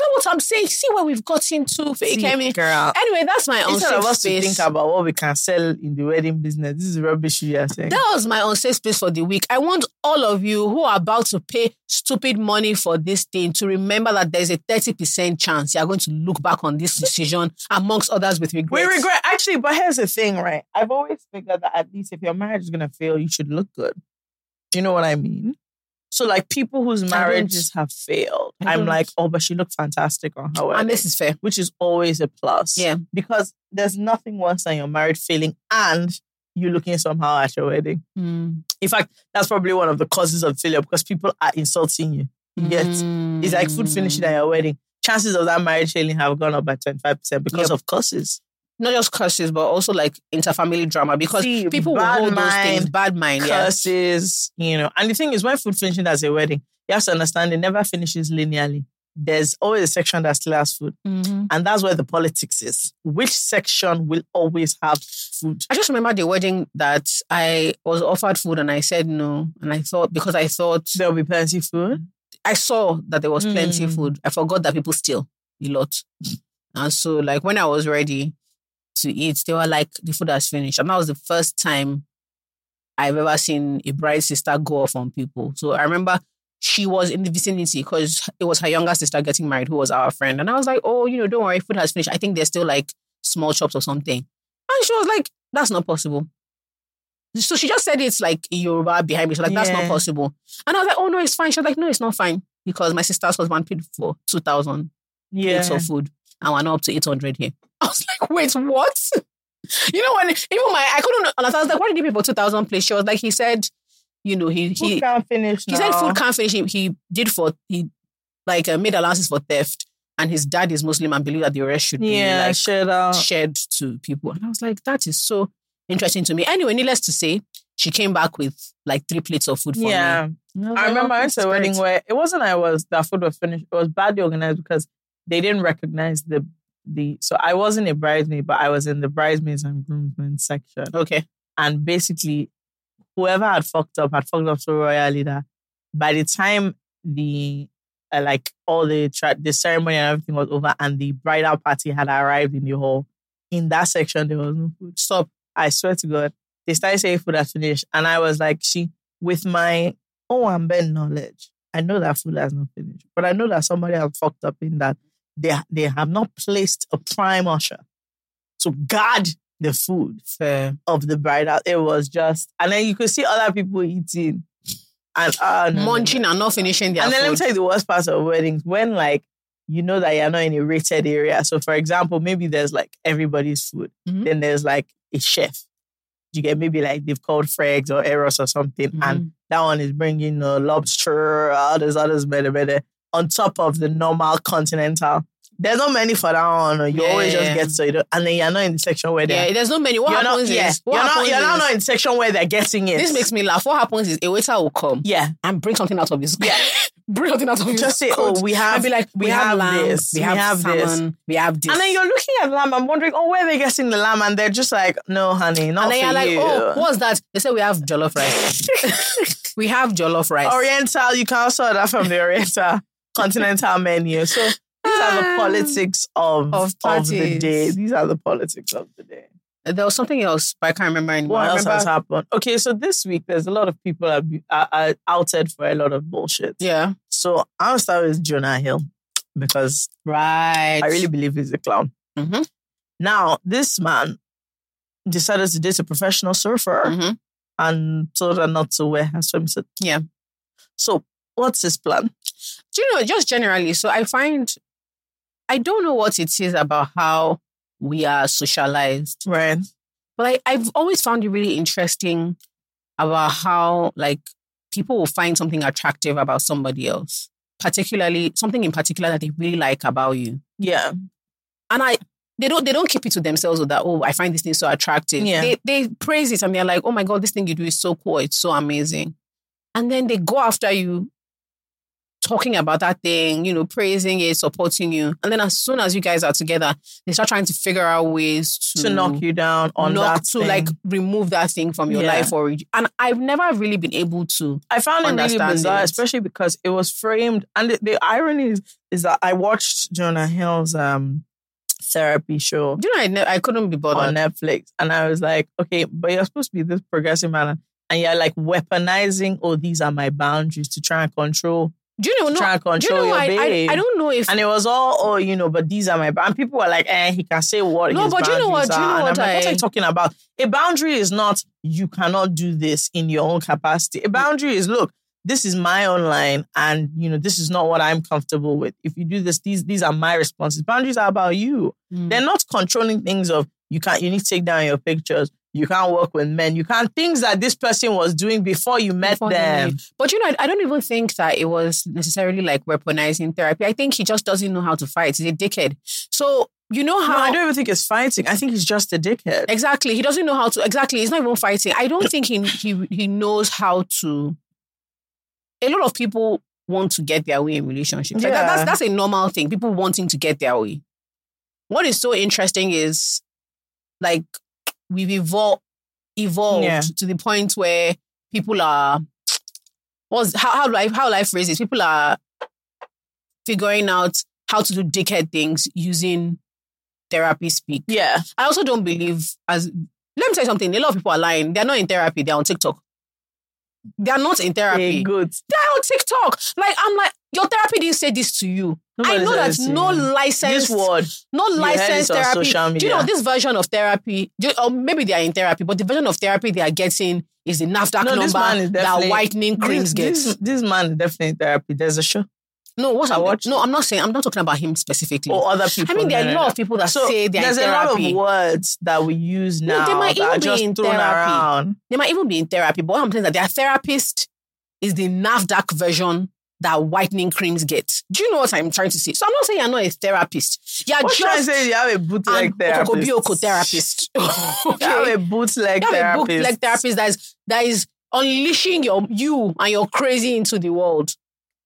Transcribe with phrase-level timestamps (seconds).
[0.00, 0.66] that's what I'm saying.
[0.68, 2.52] See where we've got into Fakemi.
[2.54, 2.92] girl.
[2.96, 4.56] Anyway, that's my Instead unsafe of us to space.
[4.56, 7.68] think about what we can sell in the wedding business, this is rubbish you are
[7.68, 7.88] saying.
[7.88, 9.46] that was my unsafe space for the week.
[9.50, 13.52] I want all of you who are about to pay stupid money for this thing
[13.54, 17.52] to remember that there's a 30% chance you're going to look back on this decision
[17.70, 18.86] amongst others with regret.
[18.86, 20.64] We regret actually, but here's the thing, right?
[20.74, 23.68] I've always figured that at least if your marriage is gonna fail, you should look
[23.76, 23.94] good.
[24.70, 25.54] Do you know what I mean?
[26.10, 30.54] So like people whose marriages have failed, I'm like, oh, but she looked fantastic on
[30.56, 31.36] her wedding, And this is fair.
[31.40, 32.78] which is always a plus.
[32.78, 32.96] Yeah.
[33.12, 36.10] because there's nothing worse than your marriage failing and
[36.54, 38.02] you looking somehow at your wedding.
[38.18, 38.64] Mm.
[38.80, 42.28] In fact, that's probably one of the causes of failure because people are insulting you.
[42.56, 44.78] You get it's like food finishing at your wedding.
[45.04, 47.70] Chances of that marriage failing have gone up by 25% because Yep.
[47.70, 48.40] of curses.
[48.78, 52.88] Not just curses, but also like interfamily drama because See, people will hold those things.
[52.88, 53.64] Bad mind, yeah.
[53.64, 54.90] curses, you know.
[54.96, 57.56] And the thing is, when food finishes as a wedding, you have to understand it
[57.58, 58.84] never finishes linearly.
[59.20, 60.94] There's always a section that still has food.
[61.04, 61.48] Mhm.
[61.50, 62.92] And that's where the politics is.
[63.02, 65.64] Which section will always have food?
[65.68, 69.48] I just remember the wedding that I was offered food and I said no.
[69.60, 72.06] And I thought, because I thought, There'll be plenty food.
[72.44, 73.94] I saw that there was plenty Mm.
[73.94, 74.20] food.
[74.22, 75.28] I forgot that people steal
[75.64, 76.00] a lot.
[76.76, 78.34] And so, like, when I was ready
[79.02, 80.78] to eat, they were like, the food has finished.
[80.78, 82.04] And that was the first time
[82.96, 85.52] I've ever seen a bride's sister go off on people.
[85.56, 86.18] So I remember
[86.60, 89.90] she was in the vicinity because it was her younger sister getting married, who was
[89.92, 90.40] our friend.
[90.40, 92.08] And I was like, oh, you know, don't worry, food has finished.
[92.12, 94.16] I think there's still like small chops or something.
[94.18, 96.26] And she was like, that's not possible.
[97.36, 99.34] So she just said it's like in Yoruba behind me.
[99.36, 100.34] She's like, that's not possible.
[100.66, 101.52] And I was like, oh, no, it's fine.
[101.52, 104.90] She was like, no, it's not fine because my sister's husband paid for 2,000
[105.30, 105.52] Yeah.
[105.52, 106.10] plates of food
[106.42, 107.50] and we're now up to 800 here.
[107.80, 108.98] I was like, wait, what?
[109.92, 111.54] You know, when even my, I couldn't understand.
[111.56, 112.86] I was like, why did you pay for 2,000 plates?
[112.86, 113.66] She was like, he said,
[114.24, 115.78] you know, he, Food he, can't finish he now.
[115.78, 116.52] said food can't finish.
[116.52, 117.90] He, he did for, he
[118.46, 119.84] like uh, made allowances for theft.
[120.16, 122.88] And his dad is Muslim and believe that the rest should Yeah, be like shit
[122.88, 123.14] out.
[123.16, 124.30] shared to people.
[124.30, 125.50] And I was like, that is so
[125.88, 126.46] interesting to me.
[126.46, 127.42] Anyway, needless to say,
[127.76, 130.28] she came back with like three plates of food for Yeah.
[130.28, 130.36] me.
[130.54, 132.86] Yeah, I like, remember oh, I went to a wedding where it wasn't I was
[132.90, 133.66] that food was finished.
[133.70, 134.88] It was badly organized because
[135.26, 136.46] they didn't recognize the
[136.90, 140.84] the so I wasn't a bridesmaid, but I was in the bridesmaids and groomsmen section.
[140.94, 141.26] Okay.
[141.56, 142.50] And basically
[143.16, 145.44] whoever had fucked up had fucked up so royally that
[145.92, 147.68] by the time the
[148.12, 151.90] uh, like all the tra- the ceremony and everything was over and the bridal party
[151.90, 153.06] had arrived in the hall,
[153.50, 154.98] in that section there was no food.
[154.98, 155.28] Stop.
[155.54, 156.32] I swear to God.
[156.66, 157.84] They started saying food has finished.
[157.92, 159.96] And I was like, she, with my
[160.30, 163.06] oh and Ben knowledge, I know that food has not finished.
[163.16, 164.96] But I know that somebody has fucked up in that
[165.38, 167.78] they they have not placed a prime usher
[168.60, 169.28] to guard
[169.60, 170.76] the food Fair.
[170.86, 171.58] of the bridal.
[171.66, 174.44] It was just, and then you could see other people eating
[175.16, 175.70] and uh.
[175.74, 178.24] Munching and not finishing their And then let me tell you the worst part of
[178.24, 179.22] weddings when like
[179.70, 181.44] you know that you're not in a rated area.
[181.44, 183.90] So for example, maybe there's like everybody's food.
[184.08, 184.24] Mhm.
[184.24, 185.64] Then there's like a chef.
[186.32, 189.02] You get maybe like they've called Freg's or Eros or something, Mm-hmm.
[189.02, 193.88] and that one is bringing uh, lobster, others, others, better, better on top of the
[193.88, 195.24] normal continental.
[195.60, 196.94] There's not many for that one.
[196.94, 198.78] You Yeah, always yeah, just get so you don't, and then you're not in the
[198.78, 200.00] section where they're yeah, there's no menu.
[200.02, 202.16] What you're happens not, yeah, is what you're not, you're is- not in the section
[202.16, 202.98] where they're getting it.
[202.98, 203.66] This makes me laugh.
[203.66, 205.30] What happens is a waiter will come yeah.
[205.42, 206.56] and bring something out of his Yeah.
[207.08, 209.24] bring something out of his Just say, coat oh, we have, and be like, we,
[209.26, 210.90] we have, have lamb, this, we we have, have this.
[210.90, 211.72] salmon, we have this.
[211.72, 212.72] And then you're looking at lamb.
[212.74, 214.22] I'm wondering, oh, where are they getting the lamb?
[214.22, 216.40] And they're just like, no, honey, not and then for you're like, you.
[216.40, 217.20] oh, what's that?
[217.34, 219.52] They say we have jollof rice.
[219.56, 220.52] we have jollof rice.
[220.52, 222.80] Oriental, you can also order from the Oriental
[223.16, 224.24] continental menu.
[224.26, 227.70] So these are the politics of, Of of, the day.
[227.70, 229.26] These are the politics of the day.
[229.64, 231.38] There was something else, but I can't remember anymore.
[231.38, 232.26] What else has happened?
[232.32, 235.74] Okay, so this week there's a lot of people are, are, are outed for a
[235.74, 236.56] lot of bullshit.
[236.58, 236.94] Yeah.
[237.10, 238.80] So I'll start with Jonah Hill
[239.36, 240.80] because Right.
[240.82, 241.92] I really believe he's a clown.
[242.18, 242.48] Mhm.
[242.98, 244.18] Now, this man
[245.08, 247.18] decided to date a professional surfer Mhm.
[247.58, 249.66] and told her not to wear her swimsuit.
[249.80, 250.00] Yeah.
[250.76, 252.10] So, what's his plan?
[252.78, 254.54] Do you know, just generally, so I find,
[255.48, 257.40] I don't know what it is about how
[257.80, 259.58] we are socialized, Right.
[260.16, 262.36] but I, I've always found it really interesting
[262.96, 264.20] about how, like,
[264.72, 269.56] people will find something attractive about somebody else, particularly something in particular that they really
[269.56, 270.40] like about you.
[270.56, 270.92] Yeah.
[271.70, 271.98] And I,
[272.38, 273.82] they don't, they don't keep it to themselves with that.
[273.84, 275.26] Oh, I find this thing so attractive.
[275.26, 275.40] Yeah.
[275.40, 277.76] They, they praise it and they're like, oh my god, this thing you do is
[277.76, 278.18] so cool.
[278.18, 279.16] It's so amazing.
[279.74, 281.10] And then they go after you,
[282.28, 285.14] talking about that thing, you know, praising it, supporting you.
[285.22, 286.74] And then as soon as you guys are together,
[287.06, 290.24] they start trying to figure out ways to, To knock you down on knock- that.
[290.26, 290.48] to thing.
[290.48, 292.12] like remove that thing from your Yeah.
[292.14, 294.60] life or and I've never really been able to.
[294.70, 295.84] I found it really bizarre, it.
[295.84, 297.46] especially because it was framed.
[297.56, 301.24] And the, the irony is, is that I watched Jonah Hill's um,
[301.82, 304.14] therapy show Do you know I, ne- I couldn't be bothered on.
[304.14, 307.60] Netflix, and I was like, okay, but you're supposed to be this progressive man,
[307.90, 312.22] and you're like weaponizing, oh, these are my boundaries to try and control, Do you
[312.22, 312.28] know?
[312.28, 313.06] No, try and do you control know?
[313.06, 313.70] your I, I, babe.
[313.70, 316.10] I don't know if and it was all, oh, you know, but these are my,
[316.12, 317.92] ba-" and people were like, eh, he can say what.
[317.92, 318.94] No, but do you know what- do you know.
[318.96, 320.14] And what I'm like, what are you talking about?
[320.38, 324.02] A boundary is not you cannot do this in your own capacity.
[324.02, 324.92] A boundary is look.
[325.24, 328.74] This is my online, and you know this is not what I'm comfortable with.
[328.84, 330.62] If you do this, these these are my responses.
[330.62, 331.74] Boundaries are about you.
[331.92, 332.08] Mm.
[332.08, 334.00] They're not controlling things of you can't.
[334.00, 335.30] You need to take down your pictures.
[335.54, 336.54] You can't work with men.
[336.56, 339.76] You can't things that this person was doing before you met Before them.
[339.96, 343.64] But you know, I, I don't even think that it was necessarily like weaponizing therapy.
[343.64, 345.16] I think he just doesn't know how to fight.
[345.16, 345.76] He's a dickhead.
[345.84, 348.28] So you know No, how I don't even think it's fighting.
[348.28, 349.46] I think he's just a dickhead.
[349.48, 351.00] exactly he doesn't know how to exactly.
[351.00, 351.72] He's not even fighting.
[351.76, 354.36] I don't think he he he knows how to.
[355.62, 358.22] A lot of people want to get their way in relationships.
[358.22, 358.56] Like that- Yeah.
[358.64, 359.48] that's that's a normal thing.
[359.48, 360.82] People wanting to get their way.
[361.68, 363.22] What is so interesting is
[364.00, 364.24] like
[364.90, 365.62] we've evolved
[366.16, 366.80] evolved Yeah.
[366.80, 367.94] to the point where
[368.32, 369.00] people are
[370.08, 371.58] what's how how I how phrase this?
[371.58, 372.16] People are
[373.46, 374.16] figuring out
[374.50, 376.38] how to do dickhead things using
[377.10, 377.84] therapy speak.
[377.86, 378.18] Yeah.
[378.36, 379.66] I also don't believe as
[380.16, 380.74] let me tell you something.
[380.74, 381.52] A lot of people are lying.
[381.52, 382.22] They're not in therapy.
[382.22, 382.80] They're on TikTok.
[383.96, 385.02] They're not in therapy.
[385.02, 385.32] Good.
[385.48, 386.40] They're on TikTok.
[386.56, 388.78] Like I'm like, your therapy didn't say this to you.
[388.96, 389.92] Nobody I know that no
[390.42, 391.06] This word.
[391.32, 392.78] no heard licensed therapy.
[392.78, 394.32] Do you know this version of therapy?
[394.38, 397.24] you- or maybe they are in therapy, but the version of therapy they are getting
[397.44, 400.24] is the NAFDAC No, number that whitening creams gets.
[400.24, 401.74] This, this man is definitely in therapy.
[401.74, 402.24] There's a show.
[402.76, 404.02] no, what's I watched- No, I'm not saying.
[404.02, 405.32] I'm not talking about him specifically.
[405.32, 405.94] Or other people.
[405.94, 407.70] I mean, there are a lot of people that So say they're in there's a
[407.70, 409.80] lot of words that we use now.
[409.80, 410.96] No, they might even be in therapy.
[411.02, 411.76] around.
[411.90, 414.28] They might even be in therapy, but what I'm saying is that their therapist
[414.80, 418.02] is the NAFDAC version that whitening creams get.
[418.10, 419.12] Do you know what I'm trying to say?
[419.12, 420.88] So I'm not saying you're not a therapist.
[420.88, 421.62] You're What just say?
[421.62, 423.40] is You have a bootleg therapist.
[423.40, 424.10] Therapist.
[424.14, 425.12] You have okay.
[425.12, 425.92] a bootleg therapist.
[425.92, 426.44] You have a therapist.
[426.50, 431.12] like therapist that is that is unleashing your you and your crazy into the world.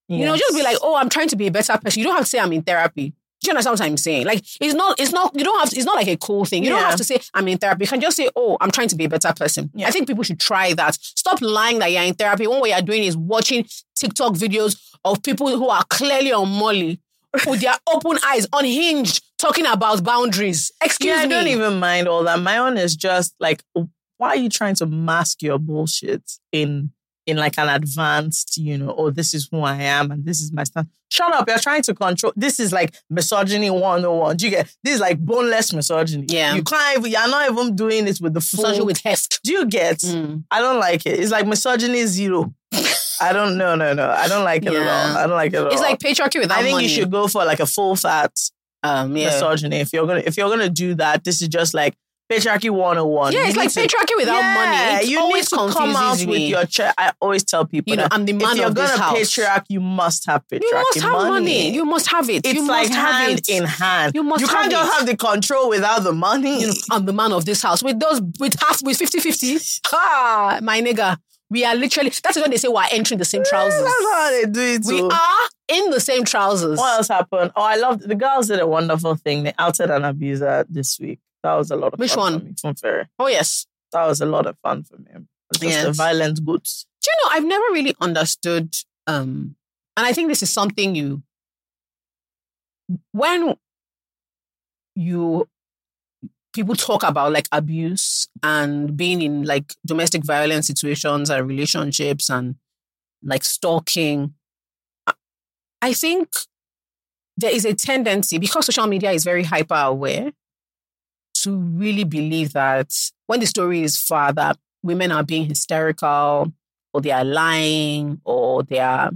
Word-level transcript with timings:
You 0.09 0.25
know, 0.25 0.35
just 0.35 0.55
be 0.55 0.61
like, 0.61 0.77
oh, 0.83 0.95
I'm 0.95 1.09
trying 1.09 1.29
to 1.29 1.35
be 1.35 1.47
a 1.47 1.51
better 1.51 1.75
person. 1.77 1.99
You 1.99 2.05
don't 2.05 2.15
have 2.15 2.25
to 2.25 2.29
say 2.29 2.39
I'm 2.39 2.53
in 2.53 2.61
therapy. 2.61 3.13
Do 3.43 3.49
you 3.49 3.51
understand 3.51 3.77
what 3.77 3.85
I'm 3.85 3.97
saying? 3.97 4.25
Like, 4.25 4.39
it's 4.61 4.73
not, 4.73 4.97
it's 4.99 5.11
not, 5.11 5.37
you 5.37 5.43
don't 5.43 5.59
have 5.59 5.69
to, 5.69 5.75
it's 5.75 5.85
not 5.85 5.95
like 5.95 6.07
a 6.07 6.15
cool 6.15 6.45
thing. 6.45 6.63
You 6.63 6.69
don't 6.69 6.79
have 6.79 6.95
to 6.95 7.03
say 7.03 7.19
I'm 7.33 7.45
in 7.49 7.57
therapy. 7.57 7.83
You 7.83 7.89
can 7.89 7.99
just 7.99 8.15
say, 8.15 8.29
oh, 8.37 8.57
I'm 8.61 8.71
trying 8.71 8.87
to 8.87 8.95
be 8.95 9.03
a 9.03 9.09
better 9.09 9.33
person. 9.33 9.69
Yeah. 9.73 9.87
I 9.87 9.91
think 9.91 10.07
people 10.07 10.23
should 10.23 10.39
try 10.39 10.73
that. 10.73 10.95
Stop 11.01 11.41
lying 11.41 11.79
that 11.79 11.91
you're 11.91 12.03
in 12.03 12.13
therapy. 12.13 12.47
One 12.47 12.61
way 12.61 12.69
you're 12.69 12.81
doing 12.81 13.03
is 13.03 13.17
watching 13.17 13.67
TikTok 13.95 14.35
videos 14.35 14.81
of 15.03 15.21
people 15.23 15.49
who 15.49 15.67
are 15.67 15.83
clearly 15.89 16.31
on 16.31 16.49
Molly 16.49 17.01
with 17.45 17.59
their 17.59 17.75
open 17.93 18.17
eyes, 18.25 18.47
unhinged, 18.53 19.21
talking 19.37 19.65
about 19.65 20.05
boundaries. 20.05 20.71
Excuse 20.81 21.09
Yeah, 21.09 21.21
I 21.23 21.27
don't 21.27 21.47
even 21.47 21.79
mind 21.79 22.07
all 22.07 22.23
that. 22.23 22.39
My 22.39 22.59
own 22.59 22.77
is 22.77 22.95
just 22.95 23.35
like, 23.41 23.61
why 23.73 24.29
are 24.29 24.35
you 24.37 24.47
trying 24.47 24.75
to 24.75 24.85
mask 24.85 25.41
your 25.41 25.59
bullshit 25.59 26.23
in 26.53 26.91
in 27.25 27.37
like 27.37 27.57
an 27.57 27.69
advanced, 27.69 28.57
you 28.57 28.77
know, 28.77 28.93
oh, 28.97 29.09
this 29.09 29.33
is 29.33 29.47
who 29.51 29.61
I 29.61 29.75
am 29.77 30.11
and 30.11 30.25
this 30.25 30.41
is 30.41 30.51
my 30.51 30.63
stuff. 30.63 30.87
Shut 31.09 31.31
up. 31.33 31.47
You're 31.47 31.59
trying 31.59 31.83
to 31.83 31.93
control. 31.93 32.33
This 32.35 32.59
is 32.59 32.73
like 32.73 32.95
misogyny 33.09 33.69
101. 33.69 34.37
Do 34.37 34.45
you 34.45 34.51
get 34.51 34.73
this 34.83 34.95
is 34.95 34.99
like 34.99 35.19
boneless 35.19 35.71
misogyny. 35.71 36.25
Yeah. 36.27 36.55
You 36.55 36.63
can't 36.63 36.97
even, 36.99 37.11
you're 37.11 37.27
not 37.29 37.51
even 37.51 37.75
doing 37.75 38.07
it 38.07 38.19
with 38.19 38.33
the 38.33 38.41
full. 38.41 38.63
Misogyny 38.63 38.85
with 38.85 39.01
heft. 39.01 39.41
do 39.43 39.53
you 39.53 39.65
get? 39.67 39.99
Mm. 39.99 40.43
I 40.51 40.59
don't 40.59 40.79
like 40.79 41.05
it. 41.05 41.19
It's 41.19 41.31
like 41.31 41.45
misogyny 41.47 42.05
zero. 42.07 42.53
I 43.21 43.31
don't 43.31 43.57
no 43.57 43.75
no 43.75 43.93
no. 43.93 44.09
I 44.09 44.27
don't 44.27 44.43
like 44.43 44.63
it 44.65 44.73
at 44.73 44.87
all. 44.87 45.17
I 45.17 45.27
don't 45.27 45.35
like 45.35 45.53
it 45.53 45.57
at 45.57 45.65
all. 45.65 45.71
It's 45.71 45.81
like 45.81 45.99
patriarchy 45.99 46.39
without 46.39 46.57
I 46.57 46.61
think 46.63 46.73
money. 46.73 46.83
you 46.85 46.89
should 46.89 47.11
go 47.11 47.27
for 47.27 47.45
like 47.45 47.59
a 47.59 47.65
full 47.67 47.95
fat 47.95 48.31
Um, 48.81 49.15
yeah. 49.15 49.27
misogyny. 49.27 49.77
If 49.77 49.93
you're 49.93 50.07
gonna 50.07 50.23
if 50.25 50.35
you're 50.35 50.49
gonna 50.49 50.67
do 50.69 50.95
that, 50.95 51.23
this 51.23 51.41
is 51.41 51.47
just 51.47 51.73
like 51.73 51.95
patriarchy 52.37 52.69
101. 52.69 53.33
yeah, 53.33 53.47
it's 53.47 53.55
like 53.57 53.69
patriarchy 53.69 54.15
without 54.17 54.39
yeah, 54.39 54.53
money. 54.53 55.03
It 55.05 55.09
you 55.09 55.19
always 55.19 55.51
need 55.51 55.57
to 55.67 55.73
come 55.73 55.89
out 55.95 55.95
confuses 56.17 56.25
with 56.27 56.35
me. 56.37 56.47
your 56.49 56.65
check. 56.65 56.93
I 56.97 57.11
always 57.21 57.43
tell 57.43 57.65
people, 57.65 57.91
You 57.91 57.97
know, 57.97 58.03
that 58.03 58.13
I'm 58.13 58.25
the 58.25 58.33
man 58.33 58.51
if 58.51 58.57
you're 58.57 58.67
of 58.67 58.75
gonna 58.75 59.13
patriarch, 59.13 59.65
you 59.69 59.79
must 59.79 60.25
have 60.25 60.47
patriarchy 60.47 60.61
You 60.63 60.73
must 60.73 60.99
have 61.01 61.11
money. 61.11 61.29
money. 61.29 61.73
You 61.73 61.85
must 61.85 62.07
have 62.11 62.29
it. 62.29 62.45
it's 62.45 62.53
you 62.53 62.67
like 62.67 62.89
must 62.89 62.99
have 62.99 63.29
it. 63.31 63.49
in 63.49 63.63
hand. 63.65 64.15
You 64.15 64.23
must 64.23 64.41
You 64.41 64.47
can't 64.47 64.71
have 64.71 64.71
just 64.71 64.97
have 64.99 65.07
the 65.07 65.17
control 65.17 65.69
without 65.69 66.03
the 66.03 66.13
money. 66.13 66.61
you 66.61 66.67
know, 66.67 66.73
I'm 66.91 67.05
the 67.05 67.13
man 67.13 67.31
of 67.33 67.45
this 67.45 67.61
house. 67.61 67.81
With 67.83 67.99
those, 67.99 68.21
with 68.39 68.55
half, 68.61 68.81
with 68.83 68.97
50 68.97 69.19
50. 69.19 69.57
Ah, 69.93 70.59
my 70.61 70.81
nigga. 70.81 71.17
We 71.49 71.63
are 71.65 71.75
literally, 71.75 72.09
that's 72.23 72.35
when 72.41 72.49
they 72.49 72.57
say 72.57 72.67
we're 72.67 72.81
entering 72.91 73.19
the 73.19 73.25
same 73.25 73.43
trousers. 73.45 73.79
That's 73.83 74.11
how 74.11 74.31
they 74.31 74.45
do 74.45 74.59
it. 74.59 74.81
We 74.87 75.01
are 75.01 75.47
in 75.67 75.91
the 75.91 75.99
same 75.99 76.23
trousers. 76.23 76.79
What 76.79 76.97
else 76.97 77.09
happened? 77.09 77.51
Oh, 77.55 77.61
I 77.61 77.75
loved 77.75 78.07
the 78.07 78.15
girls 78.15 78.47
did 78.47 78.59
a 78.59 78.65
wonderful 78.65 79.15
thing. 79.17 79.43
They 79.43 79.53
outed 79.59 79.91
an 79.91 80.03
abuser 80.03 80.65
this 80.67 80.99
week. 80.99 81.19
That 81.43 81.53
was 81.55 81.71
a 81.71 81.75
lot 81.75 81.93
of 81.93 81.99
Which 81.99 82.13
fun 82.13 82.33
one? 82.33 82.39
for 82.39 82.45
me. 82.45 82.53
From 82.59 82.75
Ferry. 82.75 83.05
Oh, 83.19 83.27
yes. 83.27 83.67
That 83.91 84.05
was 84.07 84.21
a 84.21 84.25
lot 84.25 84.45
of 84.47 84.57
fun 84.63 84.83
for 84.83 84.97
me. 84.97 85.11
Just 85.53 85.61
the 85.61 85.67
Yes. 85.67 85.95
violent 85.97 86.43
goods. 86.45 86.85
Do 87.01 87.09
you 87.11 87.25
know, 87.29 87.35
I've 87.35 87.45
never 87.45 87.65
really 87.73 87.95
understood, 88.01 88.73
um, 89.07 89.55
and 89.97 90.05
I 90.07 90.13
think 90.13 90.29
this 90.29 90.41
is 90.41 90.49
something 90.51 90.95
you, 90.95 91.21
when 93.11 93.55
you, 94.95 95.47
people 96.53 96.75
talk 96.75 97.03
about 97.03 97.31
like 97.33 97.47
abuse 97.51 98.27
and 98.41 98.95
being 98.95 99.21
in 99.21 99.43
like 99.43 99.73
domestic 99.85 100.23
violence 100.23 100.67
situations 100.67 101.29
and 101.29 101.47
relationships 101.47 102.29
and 102.29 102.55
like 103.23 103.43
stalking, 103.43 104.33
I- 105.07 105.13
I 105.81 105.93
think 105.93 106.29
there 107.37 107.51
is 107.53 107.65
a 107.65 107.73
tendency 107.73 108.37
because 108.37 108.65
social 108.67 108.87
media 108.87 109.11
is 109.11 109.23
very 109.23 109.43
hyper 109.43 109.75
aware 109.75 110.31
to 111.43 111.57
really 111.57 112.03
believe 112.03 112.53
that 112.53 112.91
when 113.27 113.39
the 113.39 113.45
story 113.47 113.81
is 113.81 113.97
far 113.97 114.31
that 114.33 114.57
women 114.83 115.11
are 115.11 115.23
being 115.23 115.45
hysterical 115.45 116.51
or 116.93 117.01
they 117.01 117.11
are 117.11 117.23
lying 117.23 118.19
or 118.25 118.63
they 118.63 118.79
are 118.79 119.11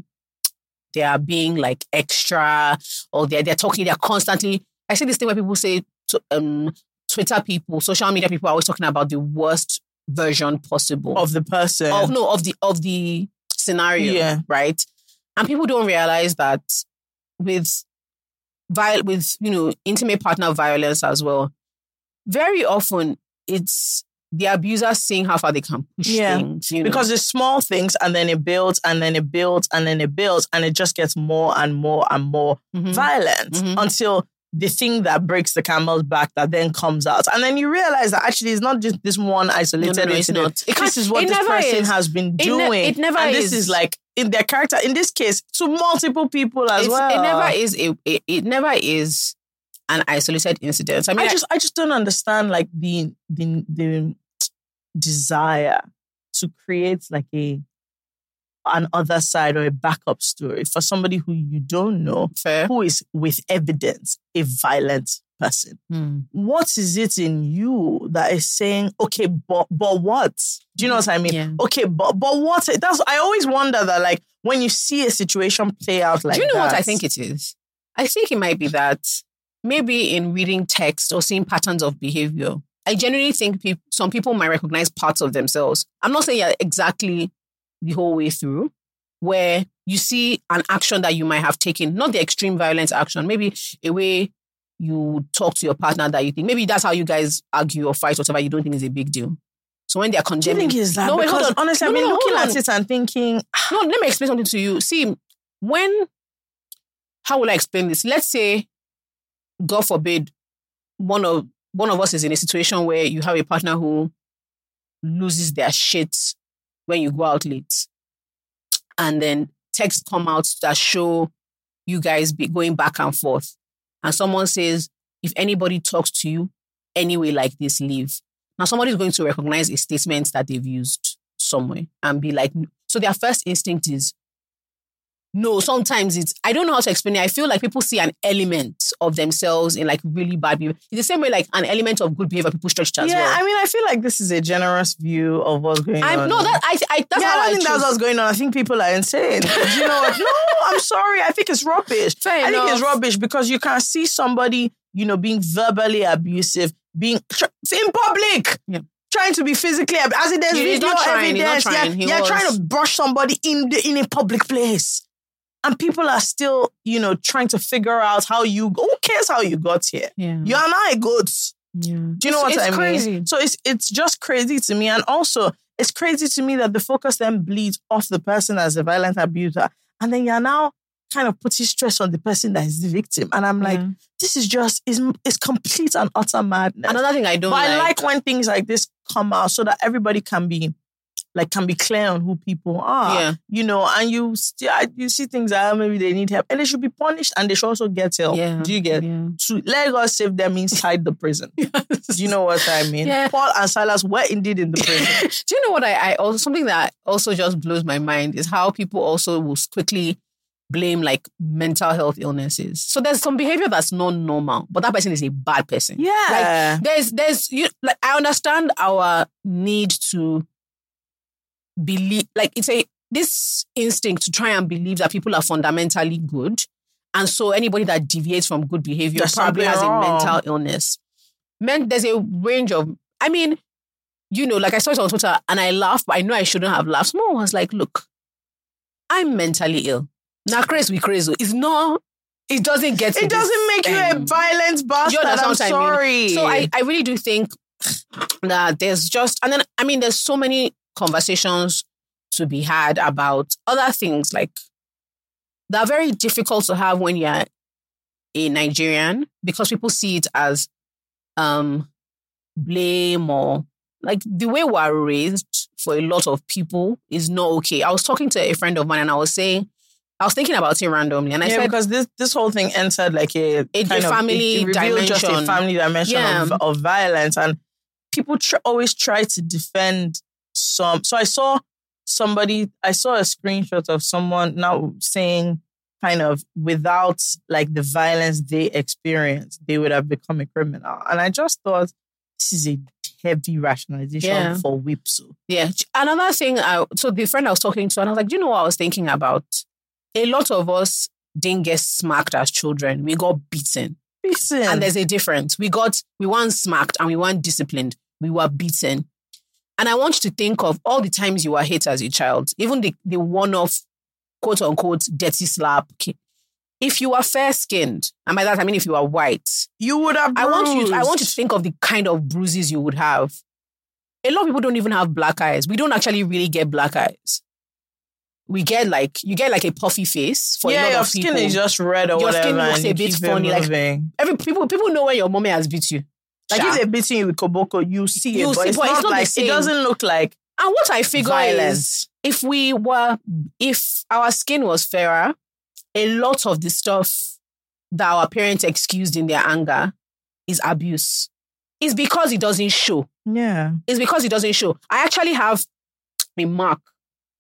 they 0.93 1.03
are 1.03 1.19
being 1.19 1.55
like 1.55 1.85
extra 1.93 2.77
or 3.11 3.27
they're 3.27 3.43
they're 3.43 3.55
talking 3.55 3.85
they're 3.85 3.95
constantly 3.95 4.63
I 4.89 4.93
see 4.95 5.05
this 5.05 5.17
thing 5.17 5.25
where 5.27 5.35
people 5.35 5.55
say 5.55 5.83
to, 6.09 6.21
um 6.31 6.73
Twitter 7.11 7.41
people 7.41 7.81
social 7.81 8.11
media 8.11 8.29
people 8.29 8.47
are 8.47 8.51
always 8.51 8.65
talking 8.65 8.85
about 8.85 9.09
the 9.09 9.19
worst 9.19 9.81
version 10.09 10.57
possible 10.59 11.17
Of 11.17 11.33
the 11.33 11.41
person. 11.43 11.91
of 11.91 12.09
no 12.09 12.31
of 12.31 12.43
the 12.43 12.55
of 12.61 12.81
the 12.81 13.27
scenario 13.51 14.13
Yeah. 14.13 14.39
right 14.47 14.81
and 15.35 15.47
people 15.47 15.65
don't 15.65 15.85
realize 15.85 16.35
that 16.35 16.61
with 17.39 17.83
viol- 18.71 19.03
with 19.03 19.35
you 19.39 19.51
know 19.51 19.73
intimate 19.85 20.21
partner 20.21 20.51
violence 20.53 21.03
as 21.03 21.21
well 21.23 21.51
very 22.27 22.63
often 22.65 23.17
it's 23.47 24.03
the 24.33 24.45
abuser 24.47 24.93
seeing 24.93 25.23
how 25.23 25.37
far 25.37 25.53
they 25.53 25.61
can 25.61 25.87
push 25.97 26.07
Yeah. 26.09 26.37
things 26.37 26.69
you 26.71 26.79
know? 26.79 26.89
because 26.89 27.09
it's 27.09 27.23
small 27.25 27.61
things 27.61 27.95
and 28.01 28.13
then 28.13 28.27
it 28.27 28.43
builds 28.43 28.79
and 28.83 29.01
then 29.01 29.15
it 29.15 29.31
builds 29.31 29.69
and 29.73 29.87
then 29.87 30.01
it 30.01 30.15
builds 30.15 30.47
and 30.51 30.65
it 30.65 30.73
just 30.73 30.95
gets 30.97 31.15
more 31.15 31.57
and 31.57 31.73
more 31.75 32.05
and 32.11 32.25
more 32.25 32.57
Mhm. 32.75 32.93
violent 32.93 33.53
Mhm. 33.53 33.81
until 33.81 34.27
the 34.53 34.67
thing 34.67 35.03
that 35.03 35.25
breaks 35.27 35.53
the 35.53 35.61
camel's 35.61 36.03
back 36.03 36.31
that 36.35 36.51
then 36.51 36.71
comes 36.73 37.05
out. 37.05 37.25
And 37.33 37.43
then 37.43 37.57
you 37.57 37.69
realize 37.69 38.11
that 38.11 38.23
actually 38.23 38.51
it's 38.51 38.61
not 38.61 38.79
just 38.81 38.95
this 39.03 39.17
one 39.17 39.49
isolated 39.49 39.95
No, 39.97 40.03
no, 40.03 40.09
no, 40.09 40.15
it's 40.17 40.29
incident. 40.29 40.63
not. 40.67 40.77
This 40.79 40.97
is 40.97 41.09
what 41.09 41.23
it 41.23 41.29
this 41.29 41.37
person 41.47 41.75
is. 41.83 41.87
has 41.89 42.07
been 42.07 42.27
It 42.27 42.37
ne- 42.37 42.43
doing. 42.45 42.85
it 42.85 42.97
never 42.97 43.19
and 43.19 43.35
this 43.35 43.45
is. 43.45 43.53
is 43.53 43.69
like 43.69 43.97
in 44.15 44.31
their 44.31 44.43
character, 44.43 44.77
in 44.83 44.93
this 44.93 45.11
case, 45.11 45.41
to 45.53 45.67
multiple 45.67 46.27
people 46.27 46.69
as 46.71 46.85
It's- 46.85 46.89
well. 46.99 47.09
it 47.19 47.21
never 47.21 47.49
is 47.57 47.75
a, 47.77 47.95
it, 48.03 48.23
it 48.27 48.43
never 48.45 48.71
is 48.73 49.35
an 49.89 50.03
isolated 50.07 50.57
incident 50.61 51.07
i 51.09 51.13
mean 51.13 51.27
I 51.27 51.31
just 51.31 51.45
I 51.49 51.57
just 51.57 51.75
don't 51.75 51.91
understand 51.91 52.49
like 52.49 52.69
the 52.73 53.13
the 53.29 53.65
the 53.69 54.15
desire 54.97 55.81
to 56.33 56.51
create 56.65 57.05
like 57.09 57.25
a 57.33 57.61
an 58.65 58.87
other 58.91 59.21
side 59.21 59.55
or 59.55 59.65
a 59.65 59.71
backup 59.71 60.21
story 60.21 60.65
for 60.65 60.81
somebody 60.81 61.17
who 61.17 61.31
you 61.31 61.59
don't 61.59 62.03
know 62.03 62.29
fair 62.35 62.67
who 62.67 62.81
is 62.81 63.03
with 63.13 63.39
evidence 63.49 64.19
a 64.35 64.41
violent 64.41 65.09
person. 65.39 65.79
Hmm. 65.91 66.19
What 66.31 66.77
is 66.77 66.97
it 66.97 67.17
in 67.17 67.43
you 67.43 68.07
that 68.11 68.33
is 68.33 68.49
saying, 68.49 68.93
okay, 68.99 69.27
but 69.27 69.67
but 69.69 70.01
what? 70.01 70.35
Do 70.75 70.85
you 70.85 70.89
know 70.89 70.97
what 70.97 71.07
I 71.07 71.17
mean? 71.17 71.33
Yeah. 71.33 71.49
Okay, 71.59 71.85
but 71.85 72.13
but 72.13 72.39
what? 72.41 72.65
That's 72.65 73.01
I 73.07 73.17
always 73.17 73.45
wonder 73.47 73.83
that 73.83 74.01
like 74.01 74.23
when 74.41 74.61
you 74.61 74.69
see 74.69 75.05
a 75.05 75.11
situation 75.11 75.75
play 75.83 76.01
out 76.01 76.23
like 76.23 76.35
Do 76.35 76.41
you 76.41 76.53
know 76.53 76.59
what 76.59 76.73
I 76.73 76.81
think 76.81 77.03
it 77.03 77.17
is? 77.17 77.55
I 77.95 78.07
think 78.07 78.31
it 78.31 78.37
might 78.37 78.59
be 78.59 78.67
that 78.67 79.05
maybe 79.63 80.15
in 80.15 80.33
reading 80.33 80.65
text 80.65 81.11
or 81.13 81.21
seeing 81.21 81.45
patterns 81.45 81.83
of 81.83 81.99
behavior, 81.99 82.55
I 82.85 82.95
generally 82.95 83.31
think 83.31 83.61
peop 83.61 83.79
some 83.91 84.09
people 84.09 84.33
might 84.33 84.49
recognize 84.49 84.89
parts 84.89 85.21
of 85.21 85.33
themselves. 85.33 85.85
I'm 86.01 86.11
not 86.11 86.23
saying 86.23 86.39
yeah, 86.39 86.53
exactly 86.59 87.31
the 87.81 87.91
whole 87.93 88.15
way 88.15 88.29
through, 88.29 88.71
where 89.19 89.65
you 89.85 89.97
see 89.97 90.41
an 90.49 90.63
action 90.69 91.01
that 91.01 91.15
you 91.15 91.25
might 91.25 91.39
have 91.39 91.59
taken, 91.59 91.95
not 91.95 92.11
the 92.11 92.21
extreme 92.21 92.57
violence 92.57 92.91
action, 92.91 93.27
maybe 93.27 93.53
a 93.83 93.89
way 93.91 94.31
you 94.79 95.25
talk 95.33 95.55
to 95.55 95.65
your 95.65 95.75
partner 95.75 96.07
that 96.09 96.23
you 96.23 96.31
think 96.31 96.45
maybe 96.45 96.65
that's 96.65 96.83
how 96.83 96.91
you 96.91 97.03
guys 97.03 97.41
argue 97.51 97.87
or 97.87 97.93
fight, 97.93 98.17
whatever 98.17 98.39
you 98.39 98.49
don't 98.49 98.63
think 98.63 98.75
is 98.75 98.83
a 98.83 98.89
big 98.89 99.11
deal. 99.11 99.35
So 99.87 99.99
when 100.01 100.11
they're 100.11 100.21
Do 100.21 100.29
you 100.29 100.35
condemning, 100.35 100.69
think 100.69 100.81
it's 100.81 100.95
that? 100.95 101.07
No, 101.07 101.17
wait, 101.17 101.29
hold 101.29 101.39
because 101.39 101.51
on. 101.51 101.55
honestly, 101.57 101.85
No, 101.85 101.89
I've 101.89 101.95
been 101.95 102.03
no, 102.03 102.09
no, 102.09 102.13
looking 102.15 102.37
at 102.37 102.55
it 102.55 102.69
and 102.69 102.87
thinking, 102.87 103.35
no, 103.35 103.41
ah. 103.55 103.85
let 103.87 104.01
me 104.01 104.07
explain 104.07 104.27
something 104.27 104.45
to 104.45 104.59
you. 104.59 104.81
See, 104.81 105.15
when, 105.61 106.07
how 107.23 107.39
will 107.39 107.49
I 107.49 107.53
explain 107.53 107.87
this? 107.87 108.05
Let's 108.05 108.27
say, 108.27 108.67
God 109.65 109.85
forbid, 109.85 110.31
one 110.97 111.25
of 111.25 111.47
one 111.73 111.89
of 111.89 111.99
us 111.99 112.13
is 112.13 112.23
in 112.23 112.31
a 112.31 112.35
situation 112.35 112.85
where 112.85 113.03
you 113.03 113.21
have 113.21 113.35
a 113.35 113.43
partner 113.43 113.75
who 113.75 114.11
loses 115.03 115.53
their 115.53 115.71
shit 115.71 116.15
when 116.85 117.01
you 117.01 117.11
go 117.11 117.23
out 117.23 117.45
late, 117.45 117.87
and 118.97 119.21
then 119.21 119.49
texts 119.73 120.03
come 120.09 120.27
out 120.27 120.47
that 120.61 120.75
show 120.75 121.31
you 121.85 121.99
guys 121.99 122.31
be 122.31 122.47
going 122.47 122.75
back 122.75 122.99
and 122.99 123.15
forth, 123.15 123.55
and 124.03 124.13
someone 124.13 124.47
says, 124.47 124.89
if 125.21 125.33
anybody 125.35 125.79
talks 125.79 126.11
to 126.11 126.29
you 126.29 126.49
anyway 126.95 127.31
like 127.31 127.57
this, 127.59 127.81
leave. 127.81 128.19
Now 128.57 128.65
somebody's 128.65 128.95
going 128.95 129.11
to 129.11 129.25
recognize 129.25 129.69
a 129.69 129.77
statement 129.77 130.31
that 130.33 130.47
they've 130.47 130.65
used 130.65 131.17
somewhere 131.37 131.85
and 132.01 132.19
be 132.19 132.31
like, 132.31 132.53
so 132.87 132.99
their 132.99 133.13
first 133.13 133.43
instinct 133.45 133.87
is, 133.87 134.13
no, 135.37 135.59
sometimes 135.59 136.17
it's, 136.17 136.33
I 136.43 136.51
don't 136.51 136.65
know 136.65 136.73
how 136.73 136.79
to 136.79 136.89
explain 136.89 137.15
it. 137.15 137.19
I 137.19 137.27
feel 137.27 137.47
like 137.47 137.61
people 137.61 137.79
see 137.79 137.99
an 137.99 138.11
element 138.23 138.91
of 138.99 139.15
themselves 139.15 139.75
in 139.75 139.85
like 139.85 139.99
really 140.03 140.35
bad 140.35 140.57
behavior. 140.57 140.79
It's 140.91 140.99
the 140.99 141.03
same 141.03 141.21
way 141.21 141.29
like 141.29 141.47
an 141.53 141.63
element 141.63 142.01
of 142.01 142.17
good 142.17 142.27
behavior 142.27 142.49
people 142.49 142.71
stretch 142.71 142.89
it 142.89 142.97
as 142.97 143.11
yeah. 143.11 143.21
well. 143.21 143.39
I 143.39 143.45
mean, 143.45 143.55
I 143.55 143.65
feel 143.65 143.83
like 143.85 144.01
this 144.01 144.19
is 144.19 144.31
a 144.31 144.41
generous 144.41 144.95
view 144.95 145.43
of 145.43 145.61
what's 145.61 145.81
going 145.81 146.01
I'm, 146.01 146.21
on. 146.21 146.29
no, 146.29 146.41
that, 146.41 146.59
I, 146.63 146.77
I, 146.89 147.05
that's 147.07 147.21
yeah, 147.21 147.29
how 147.29 147.37
I 147.37 147.41
I, 147.41 147.49
don't 147.49 147.57
think 147.57 147.67
that's 147.67 147.83
what's 147.83 147.97
going 147.99 148.17
on. 148.17 148.25
I 148.25 148.33
think 148.33 148.51
people 148.51 148.81
are 148.81 148.95
insane. 148.95 149.41
Do 149.41 149.47
you 149.47 149.87
know 149.87 150.01
what? 150.01 150.17
No, 150.17 150.25
I'm 150.69 150.79
sorry. 150.79 151.21
I 151.21 151.29
think 151.29 151.51
it's 151.51 151.63
rubbish. 151.63 152.15
Fair 152.15 152.47
I 152.47 152.49
think 152.49 152.71
it's 152.71 152.81
rubbish 152.81 153.17
because 153.17 153.47
you 153.47 153.59
can 153.59 153.79
see 153.79 154.07
somebody, 154.07 154.73
you 154.93 155.05
know, 155.05 155.17
being 155.17 155.39
verbally 155.39 156.01
abusive, 156.01 156.73
being 156.97 157.19
in 157.19 157.91
public. 157.91 158.57
Yeah. 158.67 158.79
Trying 159.13 159.33
to 159.33 159.43
be 159.43 159.53
physically 159.53 159.99
as 159.99 160.11
there's 160.11 160.57
He- 160.57 160.63
video 160.63 160.89
trying, 161.03 161.37
evidence. 161.37 161.63
trying. 161.63 162.01
Yeah, 162.01 162.07
yeah, 162.07 162.21
trying 162.21 162.51
to 162.51 162.59
brush 162.59 162.95
somebody 162.95 163.37
in 163.43 163.69
the, 163.69 163.87
in 163.87 163.97
a 163.97 164.07
public 164.07 164.47
place, 164.47 165.06
and 165.67 165.77
people 165.77 166.07
are 166.09 166.19
still, 166.19 166.71
you 166.85 166.99
know, 166.99 167.15
trying 167.15 167.47
to 167.49 167.59
figure 167.59 167.99
out 167.99 168.25
how 168.25 168.43
you. 168.43 168.69
Who 168.69 168.89
cares 169.01 169.27
how 169.27 169.41
you 169.41 169.57
got 169.57 169.85
here? 169.85 170.09
Yeah. 170.17 170.39
You 170.43 170.55
are 170.55 170.67
not 170.67 170.93
a 170.93 170.97
goat. 170.97 171.29
yeah. 171.73 171.95
Do 172.17 172.27
you 172.27 172.31
know 172.31 172.47
It's- 172.47 172.55
what 172.55 172.59
I 172.59 172.67
it's 172.67 172.71
mean? 172.71 172.73
crazy. 172.77 173.21
So 173.25 173.37
it's 173.37 173.57
it's 173.65 173.89
just 173.89 174.19
crazy 174.19 174.59
to 174.59 174.75
me, 174.75 174.87
and 174.87 175.03
also 175.07 175.51
it's 175.77 175.91
crazy 175.91 176.27
to 176.27 176.41
me 176.41 176.55
that 176.55 176.73
the 176.73 176.79
focus 176.79 177.17
then 177.17 177.41
bleeds 177.43 177.79
off 177.91 178.07
the 178.07 178.19
person 178.19 178.57
as 178.57 178.77
a 178.77 178.83
violent 178.83 179.17
abuser, 179.17 179.69
and 180.01 180.11
then 180.11 180.25
you're 180.25 180.39
now 180.39 180.71
kind 181.13 181.27
of 181.27 181.39
putting 181.39 181.65
stress 181.65 182.01
on 182.01 182.11
the 182.11 182.17
person 182.17 182.51
that 182.53 182.65
is 182.65 182.81
the 182.81 182.89
victim, 182.89 183.29
and 183.31 183.45
I'm 183.45 183.61
like, 183.61 183.79
Yeah. 183.79 183.89
this 184.19 184.35
is 184.35 184.47
just 184.47 184.81
is 184.85 185.01
it's 185.23 185.37
complete 185.37 185.95
and 185.95 186.09
utter 186.15 186.41
madness. 186.43 186.89
Another 186.89 187.13
thing 187.13 187.25
I 187.25 187.35
don't 187.37 187.51
but 187.51 187.59
I 187.69 187.77
like, 187.77 188.01
like 188.01 188.03
when 188.07 188.21
things 188.21 188.47
like 188.47 188.65
this 188.67 188.87
come 189.13 189.31
out 189.31 189.51
so 189.51 189.63
that 189.63 189.77
everybody 189.81 190.19
can 190.21 190.47
be 190.47 190.73
like 191.37 191.49
can 191.51 191.65
be 191.65 191.73
clear 191.75 192.07
on 192.09 192.21
who 192.21 192.35
people 192.35 192.81
are. 192.81 193.13
Yeah. 193.15 193.33
You 193.47 193.63
know, 193.63 193.87
and 193.95 194.09
you 194.11 194.35
st- 194.35 194.91
you 194.97 195.07
see 195.07 195.25
things 195.27 195.51
that 195.51 195.77
maybe 195.77 195.97
they 195.97 196.11
need 196.11 196.29
help 196.29 196.45
and 196.49 196.59
they 196.59 196.65
should 196.65 196.81
be 196.81 196.89
punished 196.89 197.31
and 197.37 197.49
they 197.49 197.55
should 197.55 197.67
also 197.67 197.87
get 197.87 198.17
help. 198.17 198.35
Yeah. 198.37 198.61
Do 198.61 198.73
you 198.73 198.81
get 198.81 199.03
Yeah. 199.03 199.27
to 199.47 199.61
let 199.65 199.91
God 199.91 200.09
save 200.09 200.35
them 200.35 200.57
inside 200.57 201.05
the 201.05 201.13
prison? 201.13 201.51
Do 201.57 201.69
you 202.23 202.27
know 202.27 202.43
what 202.43 202.67
I 202.69 202.89
mean? 202.89 203.07
Yeah. 203.07 203.27
Paul 203.29 203.51
and 203.55 203.69
Silas 203.69 204.03
were 204.03 204.23
indeed 204.29 204.59
in 204.59 204.71
the 204.71 204.81
prison. 204.83 205.29
Do 205.47 205.55
you 205.55 205.67
know 205.67 205.71
what 205.71 205.83
I, 205.83 206.11
I 206.11 206.15
also 206.15 206.37
something 206.37 206.65
that 206.65 206.93
also 207.05 207.33
just 207.33 207.61
blows 207.61 207.83
my 207.85 207.99
mind 207.99 208.35
is 208.35 208.47
how 208.49 208.71
people 208.71 209.01
also 209.01 209.39
will 209.39 209.55
quickly 209.71 210.17
blame 210.69 211.01
like 211.01 211.29
mental 211.39 211.91
health 211.91 212.17
illnesses. 212.19 212.81
So 212.83 212.99
there's 212.99 213.21
some 213.21 213.37
behavior 213.37 213.69
that's 213.69 213.93
not 213.93 214.15
normal, 214.15 214.67
but 214.69 214.83
that 214.83 214.93
person 214.93 215.13
is 215.13 215.23
a 215.23 215.29
bad 215.29 215.65
person. 215.67 215.95
yeah. 215.97 216.77
Like 216.79 216.83
there's 216.83 217.11
there's 217.11 217.49
you 217.51 217.67
like 217.81 217.95
I 218.03 218.17
understand 218.17 218.71
our 218.77 219.27
need 219.45 219.91
to 219.91 220.45
believe 221.83 222.27
like 222.35 222.51
it's 222.55 222.69
a 222.69 222.85
this 223.11 223.65
instinct 223.75 224.23
to 224.23 224.31
try 224.31 224.49
and 224.49 224.67
believe 224.67 224.97
that 224.97 225.11
people 225.11 225.35
are 225.35 225.41
fundamentally 225.41 226.17
good. 226.17 226.63
And 227.13 227.27
so 227.27 227.51
anybody 227.51 227.85
that 227.85 228.07
deviates 228.07 228.47
from 228.47 228.67
good 228.67 228.83
behavior 228.83 229.19
There's 229.19 229.35
probably 229.35 229.65
has 229.65 229.79
something 229.79 230.09
a 230.09 230.13
mental 230.13 230.41
illness. 230.45 230.99
Men, 231.59 231.87
there's 231.87 232.05
a 232.05 232.19
range 232.19 232.71
of 232.71 232.95
I 233.21 233.29
mean, 233.29 233.57
you 234.29 234.45
know, 234.45 234.57
like 234.57 234.73
I 234.73 234.79
saw 234.79 234.91
it 234.91 234.99
on 234.99 235.09
Twitter 235.09 235.39
and 235.47 235.59
I 235.59 235.71
laughed, 235.71 236.05
but 236.05 236.17
I 236.17 236.21
know 236.21 236.35
I 236.35 236.43
shouldn't 236.43 236.73
have 236.73 236.87
laughed. 236.87 237.09
Someone 237.11 237.35
was 237.35 237.53
like, 237.53 237.73
look, 237.73 238.03
I'm 239.09 239.35
mentally 239.35 239.79
ill. 239.87 240.07
Now 240.47 240.63
crazy 240.63 240.93
we 240.93 240.99
crazy. 240.99 241.33
It's 241.39 241.53
not 241.53 242.01
it 242.49 242.63
doesn't 242.63 242.97
get 242.97 243.17
it 243.17 243.29
doesn't 243.29 243.67
make 243.67 243.87
you 243.87 243.95
a 243.95 244.19
violent 244.19 244.87
bastard. 244.87 245.25
I'm 245.25 245.37
what 245.37 245.61
I 245.61 245.65
mean? 245.65 245.69
sorry. 245.69 246.29
So 246.29 246.45
I, 246.45 246.67
I 246.73 246.81
really 246.81 247.03
do 247.03 247.17
think 247.17 247.49
that 248.41 248.79
there's 248.79 249.09
just, 249.09 249.39
and 249.43 249.51
then, 249.51 249.63
I 249.77 249.83
mean, 249.83 249.99
there's 249.99 250.19
so 250.19 250.37
many 250.37 250.73
conversations 250.97 251.83
to 252.31 252.45
be 252.45 252.61
had 252.61 252.97
about 252.97 253.55
other 253.65 253.91
things 253.93 254.33
like 254.33 254.51
that 255.69 255.83
are 255.83 255.87
very 255.87 256.11
difficult 256.11 256.65
to 256.65 256.75
have 256.75 256.99
when 256.99 257.15
you're 257.17 257.43
a 258.35 258.49
Nigerian 258.49 259.25
because 259.43 259.69
people 259.69 259.89
see 259.89 260.17
it 260.17 260.27
as 260.33 260.67
um 261.37 261.87
blame 262.55 263.29
or 263.29 263.65
like 264.01 264.21
the 264.25 264.47
way 264.47 264.63
we're 264.63 264.93
raised 264.93 265.69
for 265.77 265.95
a 265.95 266.01
lot 266.01 266.27
of 266.27 266.45
people 266.47 266.99
is 267.09 267.29
not 267.29 267.49
okay. 267.57 267.81
I 267.83 267.91
was 267.91 268.03
talking 268.03 268.29
to 268.31 268.39
a 268.39 268.53
friend 268.53 268.77
of 268.77 268.87
mine 268.87 269.01
and 269.01 269.11
I 269.11 269.15
was 269.15 269.33
saying, 269.33 269.69
I 270.19 270.25
was 270.25 270.33
thinking 270.33 270.55
about 270.55 270.81
it 270.81 270.89
randomly 270.89 271.33
and 271.33 271.43
I 271.43 271.47
yeah, 271.47 271.55
said, 271.57 271.63
because 271.69 271.87
this 271.87 272.07
this 272.17 272.33
whole 272.33 272.51
thing 272.51 272.71
entered 272.75 273.13
like 273.13 273.35
a, 273.35 273.59
A 273.73 273.83
kind 273.85 274.03
of- 274.03 274.09
family 274.11 274.55
it, 274.55 274.61
it 274.61 274.65
revealed 274.67 275.07
just 275.07 275.23
a 275.23 275.27
dimension. 275.27 275.45
family 275.47 275.73
dimension 275.73 276.13
Yeah. 276.15 276.43
of, 276.43 276.51
of 276.53 276.77
violence, 276.77 277.37
and 277.37 277.57
people 278.11 278.37
tr- 278.37 278.55
always 278.65 278.93
try 278.93 279.23
to 279.23 279.41
defend 279.41 280.21
some. 280.57 281.03
So 281.03 281.17
I 281.17 281.23
saw 281.23 281.59
somebody, 282.05 282.69
I 282.83 282.91
saw 282.91 283.15
a 283.15 283.21
screenshot 283.21 283.89
of 283.89 284.03
someone 284.03 284.55
now 284.55 284.93
saying, 284.99 285.61
kind 286.03 286.21
of 286.21 286.43
without 286.55 287.21
like 287.49 287.73
the 287.73 287.81
violence 287.81 288.41
they 288.41 288.65
experienced, 288.65 289.65
they 289.67 289.77
would 289.77 289.91
have 289.91 290.07
become 290.07 290.39
a 290.39 290.45
criminal, 290.45 290.99
and 291.09 291.19
I 291.19 291.29
just 291.29 291.59
thought 291.63 291.91
this 292.39 292.53
is 292.53 292.67
a 292.67 292.77
heavy 293.23 293.57
rationalization 293.57 294.29
Yeah. 294.29 294.55
for 294.57 294.79
whipso. 294.79 295.35
Yeah. 295.47 295.69
Another 295.95 296.31
thing, 296.33 296.59
I, 296.59 296.85
so 296.95 297.09
the 297.09 297.25
friend 297.25 297.47
I 297.47 297.51
was 297.51 297.59
talking 297.59 297.89
to, 297.89 298.01
and 298.01 298.09
I 298.09 298.11
was 298.11 298.17
like, 298.17 298.27
do 298.27 298.35
you 298.35 298.39
know 298.39 298.49
what 298.49 298.59
I 298.59 298.63
was 298.63 298.75
thinking 298.75 299.07
about? 299.09 299.43
A 300.13 300.25
lot 300.27 300.51
of 300.51 300.69
us 300.69 301.09
didn't 301.37 301.63
get 301.63 301.79
smacked 301.79 302.35
as 302.35 302.51
children. 302.51 303.03
We 303.03 303.15
got 303.15 303.49
beaten. 303.49 303.97
Listen, 304.23 304.61
And 304.63 304.81
there's 304.83 304.97
a 304.97 305.05
difference. 305.05 305.57
We 305.57 305.67
got, 305.69 306.01
we 306.19 306.27
weren't 306.27 306.53
smacked 306.53 306.97
and 306.99 307.07
we 307.07 307.15
weren't 307.15 307.41
disciplined. 307.41 307.95
We 308.21 308.29
were 308.29 308.49
beaten. 308.49 309.05
And 309.79 309.87
I 309.87 309.95
want 309.95 310.15
you 310.23 310.29
to 310.29 310.35
think 310.35 310.63
of 310.63 310.79
all 310.85 311.01
the 311.01 311.09
times 311.09 311.45
you 311.45 311.51
were 311.51 311.63
hit 311.63 311.85
as 311.85 312.01
a 312.01 312.09
child, 312.09 312.49
even 312.57 312.81
the, 312.81 312.95
the 313.05 313.17
one 313.19 313.53
off, 313.53 313.81
quote 314.41 314.61
unquote, 314.61 315.03
dirty 315.15 315.45
slap. 315.45 315.91
If 316.79 317.01
you 317.01 317.11
were 317.11 317.23
fair 317.23 317.53
skinned, 317.53 318.11
and 318.25 318.35
by 318.35 318.43
that 318.43 318.59
I 318.59 318.63
mean 318.63 318.75
if 318.75 318.85
you 318.85 318.95
are 318.95 319.05
white, 319.05 319.49
you 319.79 319.97
would 319.97 320.15
have. 320.15 320.33
I 320.35 320.45
want 320.45 320.67
you. 320.67 320.93
I 320.93 321.03
want 321.03 321.19
you 321.19 321.25
to 321.25 321.31
think 321.31 321.51
of 321.51 321.63
the 321.63 321.73
kind 321.81 322.07
of 322.07 322.27
bruises 322.27 322.71
you 322.71 322.79
would 322.79 322.93
have. 322.93 323.33
A 324.23 324.31
lot 324.31 324.41
of 324.41 324.47
people 324.47 324.61
don't 324.61 324.75
even 324.75 324.91
have 324.91 325.13
black 325.15 325.41
eyes. 325.41 325.67
We 325.67 325.75
don't 325.75 325.91
actually 325.91 326.23
really 326.23 326.49
get 326.49 326.69
black 326.69 326.95
eyes. 326.95 327.41
We 328.47 328.63
get 328.63 328.87
like 328.87 329.23
you 329.23 329.35
get 329.35 329.51
like 329.51 329.65
a 329.65 329.71
puffy 329.71 330.05
face 330.05 330.55
for 330.57 330.69
a 330.69 330.73
yeah, 330.73 330.83
lot 330.83 330.91
your 330.91 330.99
of 331.01 331.07
skin 331.07 331.37
is 331.37 331.53
just 331.53 331.79
red 331.79 332.11
or 332.11 332.17
whatever. 332.17 332.31
Your 332.31 332.43
skin 332.43 332.55
looks 332.57 332.85
a 332.85 332.93
bit 332.93 333.13
funny, 333.15 333.49
like- 333.49 334.01
Every 334.19 334.37
people 334.37 334.67
people 334.67 334.89
know 334.89 335.05
when 335.05 335.17
your 335.17 335.29
mommy 335.29 335.49
has 335.49 335.67
beat 335.67 335.89
you. 335.91 336.03
Like 336.51 336.61
if 336.63 336.75
they're 336.75 336.87
beating 336.87 337.17
you 337.17 337.27
with 337.27 337.35
koboko, 337.35 337.89
you 337.89 338.07
see 338.07 338.39
You 338.39 338.51
it, 338.51 338.55
but 338.55 338.63
see, 338.63 338.69
it's 338.69 338.77
but 338.77 338.85
not 338.85 338.93
it's 338.93 339.03
not 339.03 339.11
like 339.11 339.37
it 339.37 339.47
doesn't 339.47 339.83
look 339.83 340.01
like 340.03 340.35
And 340.61 340.69
what 340.71 340.89
I 340.91 341.03
figure 341.03 341.29
violence. 341.29 341.77
is 341.77 342.09
if 342.23 342.43
we 342.43 342.73
were 342.73 343.17
if 343.59 344.05
our 344.09 344.31
skin 344.31 344.63
was 344.65 344.85
fairer, 344.85 345.33
a 345.95 346.07
lot 346.15 346.45
of 346.45 346.61
the 346.61 346.69
stuff 346.69 347.37
that 347.91 348.09
our 348.09 348.27
parents 348.29 348.63
excused 348.63 349.15
in 349.17 349.27
their 349.27 349.41
anger 349.45 349.93
is 350.47 350.61
abuse. 350.63 351.29
It's 351.79 351.93
because 351.93 352.31
it 352.31 352.39
doesn't 352.41 352.69
show. 352.71 353.07
yeah. 353.25 353.71
It's 353.85 353.99
because 353.99 354.23
it 354.23 354.29
doesn't 354.29 354.53
show. 354.53 354.77
I 354.89 355.03
actually 355.03 355.33
have 355.33 355.65
a 356.37 356.45
mark 356.45 356.79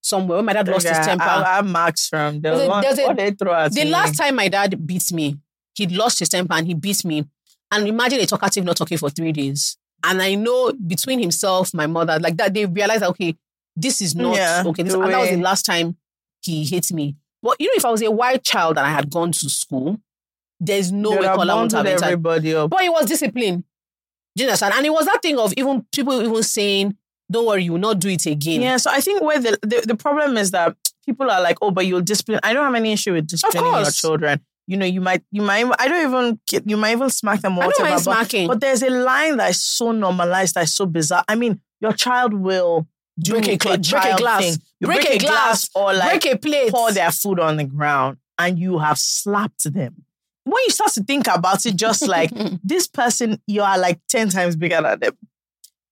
somewhere 0.01 0.37
where 0.37 0.43
my 0.43 0.53
dad 0.53 0.67
lost 0.67 0.87
his 0.87 0.97
temper. 0.99 1.23
I, 1.23 1.41
I 1.43 1.55
have 1.55 1.65
marks 1.65 2.07
from 2.07 2.41
the 2.41 2.51
one, 2.67 2.83
a- 2.85 3.15
they 3.15 3.31
throw 3.31 3.53
at 3.53 3.73
the 3.73 3.83
me. 3.85 3.89
last 3.89 4.15
time 4.17 4.35
my 4.35 4.47
dad 4.47 4.85
beat 4.85 5.11
me, 5.11 5.37
he'd 5.75 5.91
lost 5.91 6.19
his 6.19 6.29
temper 6.29 6.53
and 6.53 6.67
he 6.67 6.73
beat 6.73 7.03
me. 7.05 7.25
And 7.71 7.87
imagine 7.87 8.19
a 8.19 8.25
talkative 8.25 8.63
not 8.63 8.77
talking 8.77 8.97
for 8.97 9.09
three 9.09 9.31
days. 9.31 9.77
And 10.03 10.21
I 10.21 10.35
know 10.35 10.71
between 10.73 11.19
himself, 11.19 11.73
my 11.73 11.87
mother, 11.87 12.19
like 12.19 12.37
that, 12.37 12.53
they 12.53 12.65
realized, 12.65 13.01
that, 13.01 13.09
okay, 13.09 13.35
this 13.75 14.01
is 14.01 14.15
not 14.15 14.35
Yeah, 14.35 14.63
okay. 14.65 14.83
This, 14.83 14.93
and 14.93 15.03
that 15.03 15.19
was 15.19 15.29
the 15.29 15.37
last 15.37 15.65
time 15.65 15.97
he 16.41 16.63
hit 16.63 16.91
me. 16.91 17.15
But 17.43 17.59
you 17.59 17.67
know, 17.67 17.73
if 17.75 17.85
I 17.85 17.91
was 17.91 18.01
a 18.01 18.11
white 18.11 18.43
child 18.43 18.77
and 18.77 18.85
I 18.85 18.91
had 18.91 19.09
gone 19.09 19.31
to 19.31 19.49
school, 19.49 19.99
there's 20.59 20.91
no 20.91 21.11
way 21.11 21.17
would 21.17 21.25
have 21.25 21.35
Kola 21.37 21.55
wouldn't 21.55 21.71
have 21.73 21.85
entered. 21.85 22.03
everybody 22.03 22.55
up. 22.55 22.69
But 22.69 22.81
it 22.83 22.91
was 22.91 23.05
discipline. 23.05 23.63
Do 24.35 24.43
you 24.43 24.49
understand? 24.49 24.73
And 24.75 24.85
it 24.85 24.91
was 24.91 25.05
that 25.05 25.21
thing 25.21 25.37
of 25.37 25.53
even 25.57 25.85
people 25.93 26.21
even 26.21 26.43
saying, 26.43 26.95
don't 27.29 27.45
worry, 27.45 27.63
you 27.65 27.73
will 27.73 27.79
not 27.79 27.99
do 27.99 28.09
it 28.09 28.25
again. 28.25 28.61
Yeah, 28.61 28.77
so 28.77 28.89
I 28.91 29.01
think 29.01 29.21
where 29.21 29.39
the, 29.39 29.57
the 29.61 29.83
the 29.87 29.95
problem 29.95 30.37
is 30.37 30.51
that 30.51 30.75
people 31.05 31.29
are 31.29 31.41
like, 31.41 31.57
oh, 31.61 31.71
but 31.71 31.85
you'll 31.85 32.01
discipline. 32.01 32.39
I 32.43 32.53
don't 32.53 32.63
have 32.65 32.75
any 32.75 32.93
issue 32.93 33.13
with 33.13 33.27
disciplining 33.27 33.71
your 33.73 33.91
children. 33.91 34.41
You 34.67 34.75
know, 34.77 34.85
you 34.85 34.99
might, 35.01 35.23
you 35.31 35.41
might, 35.41 35.65
I 35.79 35.87
don't 35.87 36.09
even, 36.09 36.39
you 36.65 36.75
might 36.77 36.91
even 36.91 37.09
smack 37.09 37.41
them 37.41 37.57
or 37.57 37.63
I 37.63 37.67
don't 37.67 37.79
whatever. 37.81 37.95
but, 37.95 38.01
smacking. 38.01 38.47
but 38.47 38.59
there's 38.59 38.83
a 38.83 38.89
line 38.89 39.37
that 39.37 39.51
is 39.51 39.63
so 39.63 39.91
normalized, 39.93 40.55
that 40.55 40.65
is 40.65 40.73
so 40.75 40.85
bizarre. 40.85 41.23
I 41.27 41.35
mean, 41.35 41.61
your 41.79 41.93
child 41.93 42.33
will 42.33 42.85
do 43.19 43.31
Break 43.31 43.47
a 43.47 43.57
cla- 43.57 43.77
break 43.77 44.03
a 44.13 44.17
glass. 44.17 44.41
thing. 44.43 44.55
You 44.81 44.87
Break 44.87 45.05
a 45.09 45.17
glass. 45.19 45.69
or 45.73 45.93
like 45.93 46.21
Break 46.21 46.35
a 46.35 46.37
plate. 46.37 46.71
pour 46.71 46.91
their 46.91 47.11
food 47.11 47.39
on 47.39 47.55
the 47.57 47.63
ground 47.63 48.17
and 48.37 48.59
you 48.59 48.77
have 48.79 48.97
slapped 48.99 49.71
them. 49.73 50.03
When 50.43 50.61
you 50.65 50.69
start 50.71 50.91
to 50.93 51.03
think 51.03 51.27
about 51.27 51.65
it, 51.65 51.75
just 51.77 52.07
like 52.07 52.31
this 52.63 52.87
person, 52.87 53.41
you 53.47 53.61
are 53.61 53.77
like 53.77 53.99
10 54.09 54.29
times 54.29 54.55
bigger 54.57 54.81
than 54.81 54.99
them. 54.99 55.17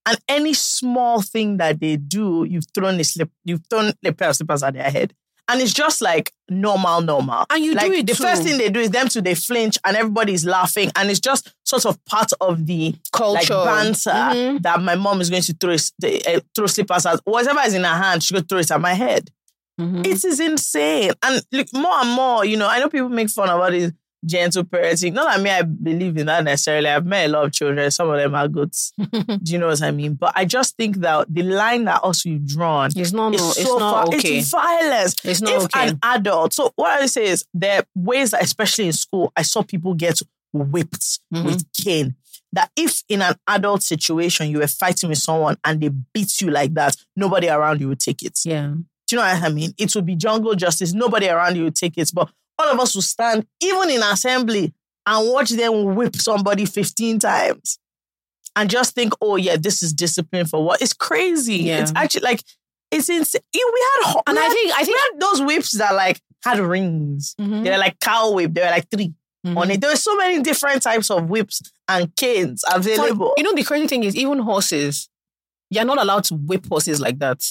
And 0.05 0.19
any 0.27 0.53
small 0.53 1.21
thing 1.21 1.57
that 1.57 1.79
they 1.79 1.95
do, 1.95 2.45
you've 2.47 2.65
thrown 2.75 2.99
a 2.99 3.03
slip, 3.03 3.31
you've 3.43 3.63
thrown 3.69 3.93
a 4.05 4.11
pair 4.11 4.29
of 4.29 4.35
slippers 4.35 4.61
at 4.63 4.73
their 4.75 4.91
head. 4.91 5.13
And 5.47 5.61
it's 5.61 5.73
just 5.73 6.01
like 6.01 6.31
normal, 6.49 7.01
normal. 7.01 7.45
And 7.51 7.63
you 7.63 7.75
do 7.75 7.91
it 7.91 8.07
the 8.07 8.13
too. 8.13 8.23
first 8.23 8.43
thing 8.43 8.57
they 8.57 8.69
do 8.69 8.79
is 8.79 8.89
them 8.89 9.07
to 9.09 9.21
they 9.21 9.35
flinch 9.35 9.77
and 9.85 9.95
everybody's 9.95 10.43
laughing. 10.45 10.91
And 10.95 11.09
it's 11.11 11.19
just 11.19 11.53
sort 11.65 11.85
of 11.85 12.03
part 12.05 12.31
of 12.41 12.65
the 12.65 12.91
like 12.91 13.11
Culture. 13.11 13.63
banter 13.65 14.09
Mhm. 14.11 14.61
that 14.63 14.81
my 14.81 14.95
mom 14.95 15.21
is 15.21 15.29
going 15.29 15.43
to 15.43 15.53
throw 15.53 15.73
uh, 15.75 16.39
throw 16.55 16.65
slippers 16.67 17.05
at 17.05 17.19
whatever 17.25 17.59
is 17.65 17.73
in 17.75 17.83
her 17.83 17.95
hand, 17.95 18.23
she 18.23 18.33
could 18.33 18.49
throw 18.49 18.59
it 18.59 18.71
at 18.71 18.81
my 18.81 18.93
head. 18.93 19.29
Mhm. 19.79 20.05
It 20.05 20.23
is 20.25 20.39
insane. 20.39 21.11
And 21.21 21.43
look, 21.51 21.67
more 21.73 21.99
and 22.01 22.09
more, 22.11 22.43
you 22.45 22.57
know, 22.57 22.67
I 22.67 22.79
know 22.79 22.89
people 22.89 23.09
make 23.09 23.29
fun 23.29 23.49
about 23.49 23.71
this 23.71 23.91
gentle 24.25 24.63
parenting. 24.63 25.13
Not 25.13 25.27
that 25.35 25.41
me, 25.41 25.49
I 25.49 25.61
believe 25.61 26.17
in 26.17 26.25
that 26.25 26.43
necessarily. 26.43 26.87
I've 26.89 27.05
met 27.05 27.25
a 27.25 27.31
lot 27.31 27.45
of 27.45 27.51
children. 27.53 27.89
Some 27.91 28.09
of 28.09 28.17
them 28.17 28.33
are 28.35 28.47
good. 28.47 28.73
Do 29.11 29.39
you 29.51 29.57
know 29.57 29.67
what 29.67 29.81
I 29.81 29.91
mean? 29.91 30.13
But 30.15 30.33
I 30.35 30.45
just 30.45 30.75
think 30.77 30.97
that 30.97 31.27
the 31.33 31.43
line 31.43 31.85
that 31.85 32.01
also 32.01 32.29
you've 32.29 32.47
drawn 32.47 32.89
It's 32.95 33.11
not, 33.11 33.33
is 33.35 33.41
no, 33.41 33.51
so 33.51 33.61
it's 33.61 33.69
not 33.69 33.79
far. 34.07 34.15
okay. 34.15 34.37
It's 34.39 34.49
violence. 34.49 35.15
It's 35.23 35.41
not 35.41 35.53
if 35.53 35.63
okay. 35.65 35.89
an 35.89 35.99
adult, 36.03 36.53
so 36.53 36.71
what 36.75 37.01
I 37.01 37.05
say 37.05 37.25
is 37.27 37.45
there 37.53 37.79
are 37.81 37.85
ways 37.95 38.31
that, 38.31 38.43
especially 38.43 38.87
in 38.87 38.93
school, 38.93 39.31
I 39.35 39.43
saw 39.43 39.61
people 39.63 39.93
get 39.93 40.19
whipped 40.53 41.19
Mhm. 41.33 41.45
with 41.45 41.65
cane. 41.73 42.15
That 42.53 42.71
if 42.77 43.03
in 43.09 43.21
an 43.21 43.35
adult 43.47 43.83
situation 43.83 44.49
you 44.49 44.59
were 44.59 44.67
fighting 44.67 45.09
with 45.09 45.17
someone 45.17 45.57
and 45.65 45.81
they 45.81 45.89
beat 46.13 46.39
you 46.41 46.49
like 46.49 46.73
that, 46.75 46.95
nobody 47.15 47.49
around 47.49 47.81
you 47.81 47.89
would 47.89 47.99
take 47.99 48.23
it. 48.23 48.39
yeah. 48.45 48.73
Do 49.07 49.15
you 49.15 49.21
know 49.21 49.27
what 49.27 49.43
I 49.43 49.49
mean? 49.49 49.73
It 49.77 49.93
would 49.93 50.05
be 50.05 50.15
jungle 50.15 50.55
justice. 50.55 50.93
Nobody 50.93 51.27
around 51.27 51.57
you 51.57 51.65
would 51.65 51.75
take 51.75 51.95
it. 51.97 52.09
But 52.13 52.29
all 52.57 52.69
of 52.71 52.79
us 52.79 52.95
will 52.95 53.01
stand, 53.01 53.45
even 53.61 53.89
in 53.89 54.01
assembly, 54.03 54.73
and 55.05 55.31
watch 55.31 55.49
them 55.51 55.95
whip 55.95 56.15
somebody 56.15 56.65
15 56.65 57.19
times. 57.19 57.79
And 58.55 58.69
just 58.69 58.95
think, 58.95 59.13
oh, 59.21 59.35
yeah, 59.35 59.57
this 59.57 59.83
is 59.83 59.91
discipline 59.93 60.45
for 60.45 60.63
what? 60.63 60.81
It's 60.81 60.93
crazy. 60.93 61.57
Yeah. 61.57 61.81
It's 61.81 61.91
actually 61.95 62.21
like, 62.21 62.41
it's 62.91 63.09
insane. 63.09 63.41
We 63.53 63.85
had, 64.05 64.15
And 64.27 64.35
we 64.37 64.41
I 64.41 64.43
had- 64.45 64.53
think, 64.53 64.71
I 64.73 64.83
think, 64.85 64.97
had 64.97 65.19
those 65.19 65.41
whips 65.41 65.71
that 65.77 65.93
like 65.93 66.21
had 66.43 66.59
rings. 66.59 67.35
Mhm. 67.39 67.63
They 67.65 67.71
were 67.71 67.77
like 67.77 67.99
cow 67.99 68.31
whip. 68.31 68.53
They 68.53 68.61
were 68.61 68.69
like 68.69 68.89
3 68.89 69.13
Mhm. 69.45 69.57
on 69.57 69.71
it. 69.71 69.81
There 69.81 69.89
were 69.89 69.95
so 69.97 70.15
many 70.15 70.41
different 70.41 70.81
types 70.83 71.11
of 71.11 71.29
whips 71.29 71.61
and 71.89 72.15
canes 72.15 72.63
available. 72.73 73.33
you 73.37 73.43
know, 73.43 73.53
the 73.53 73.63
crazy 73.63 73.87
thing 73.87 74.03
is, 74.05 74.15
even 74.15 74.39
horses, 74.39 75.09
you're 75.69 75.83
not 75.83 76.01
allowed 76.01 76.23
to 76.25 76.35
whip 76.35 76.65
horses 76.69 77.01
like 77.01 77.19
that. 77.19 77.41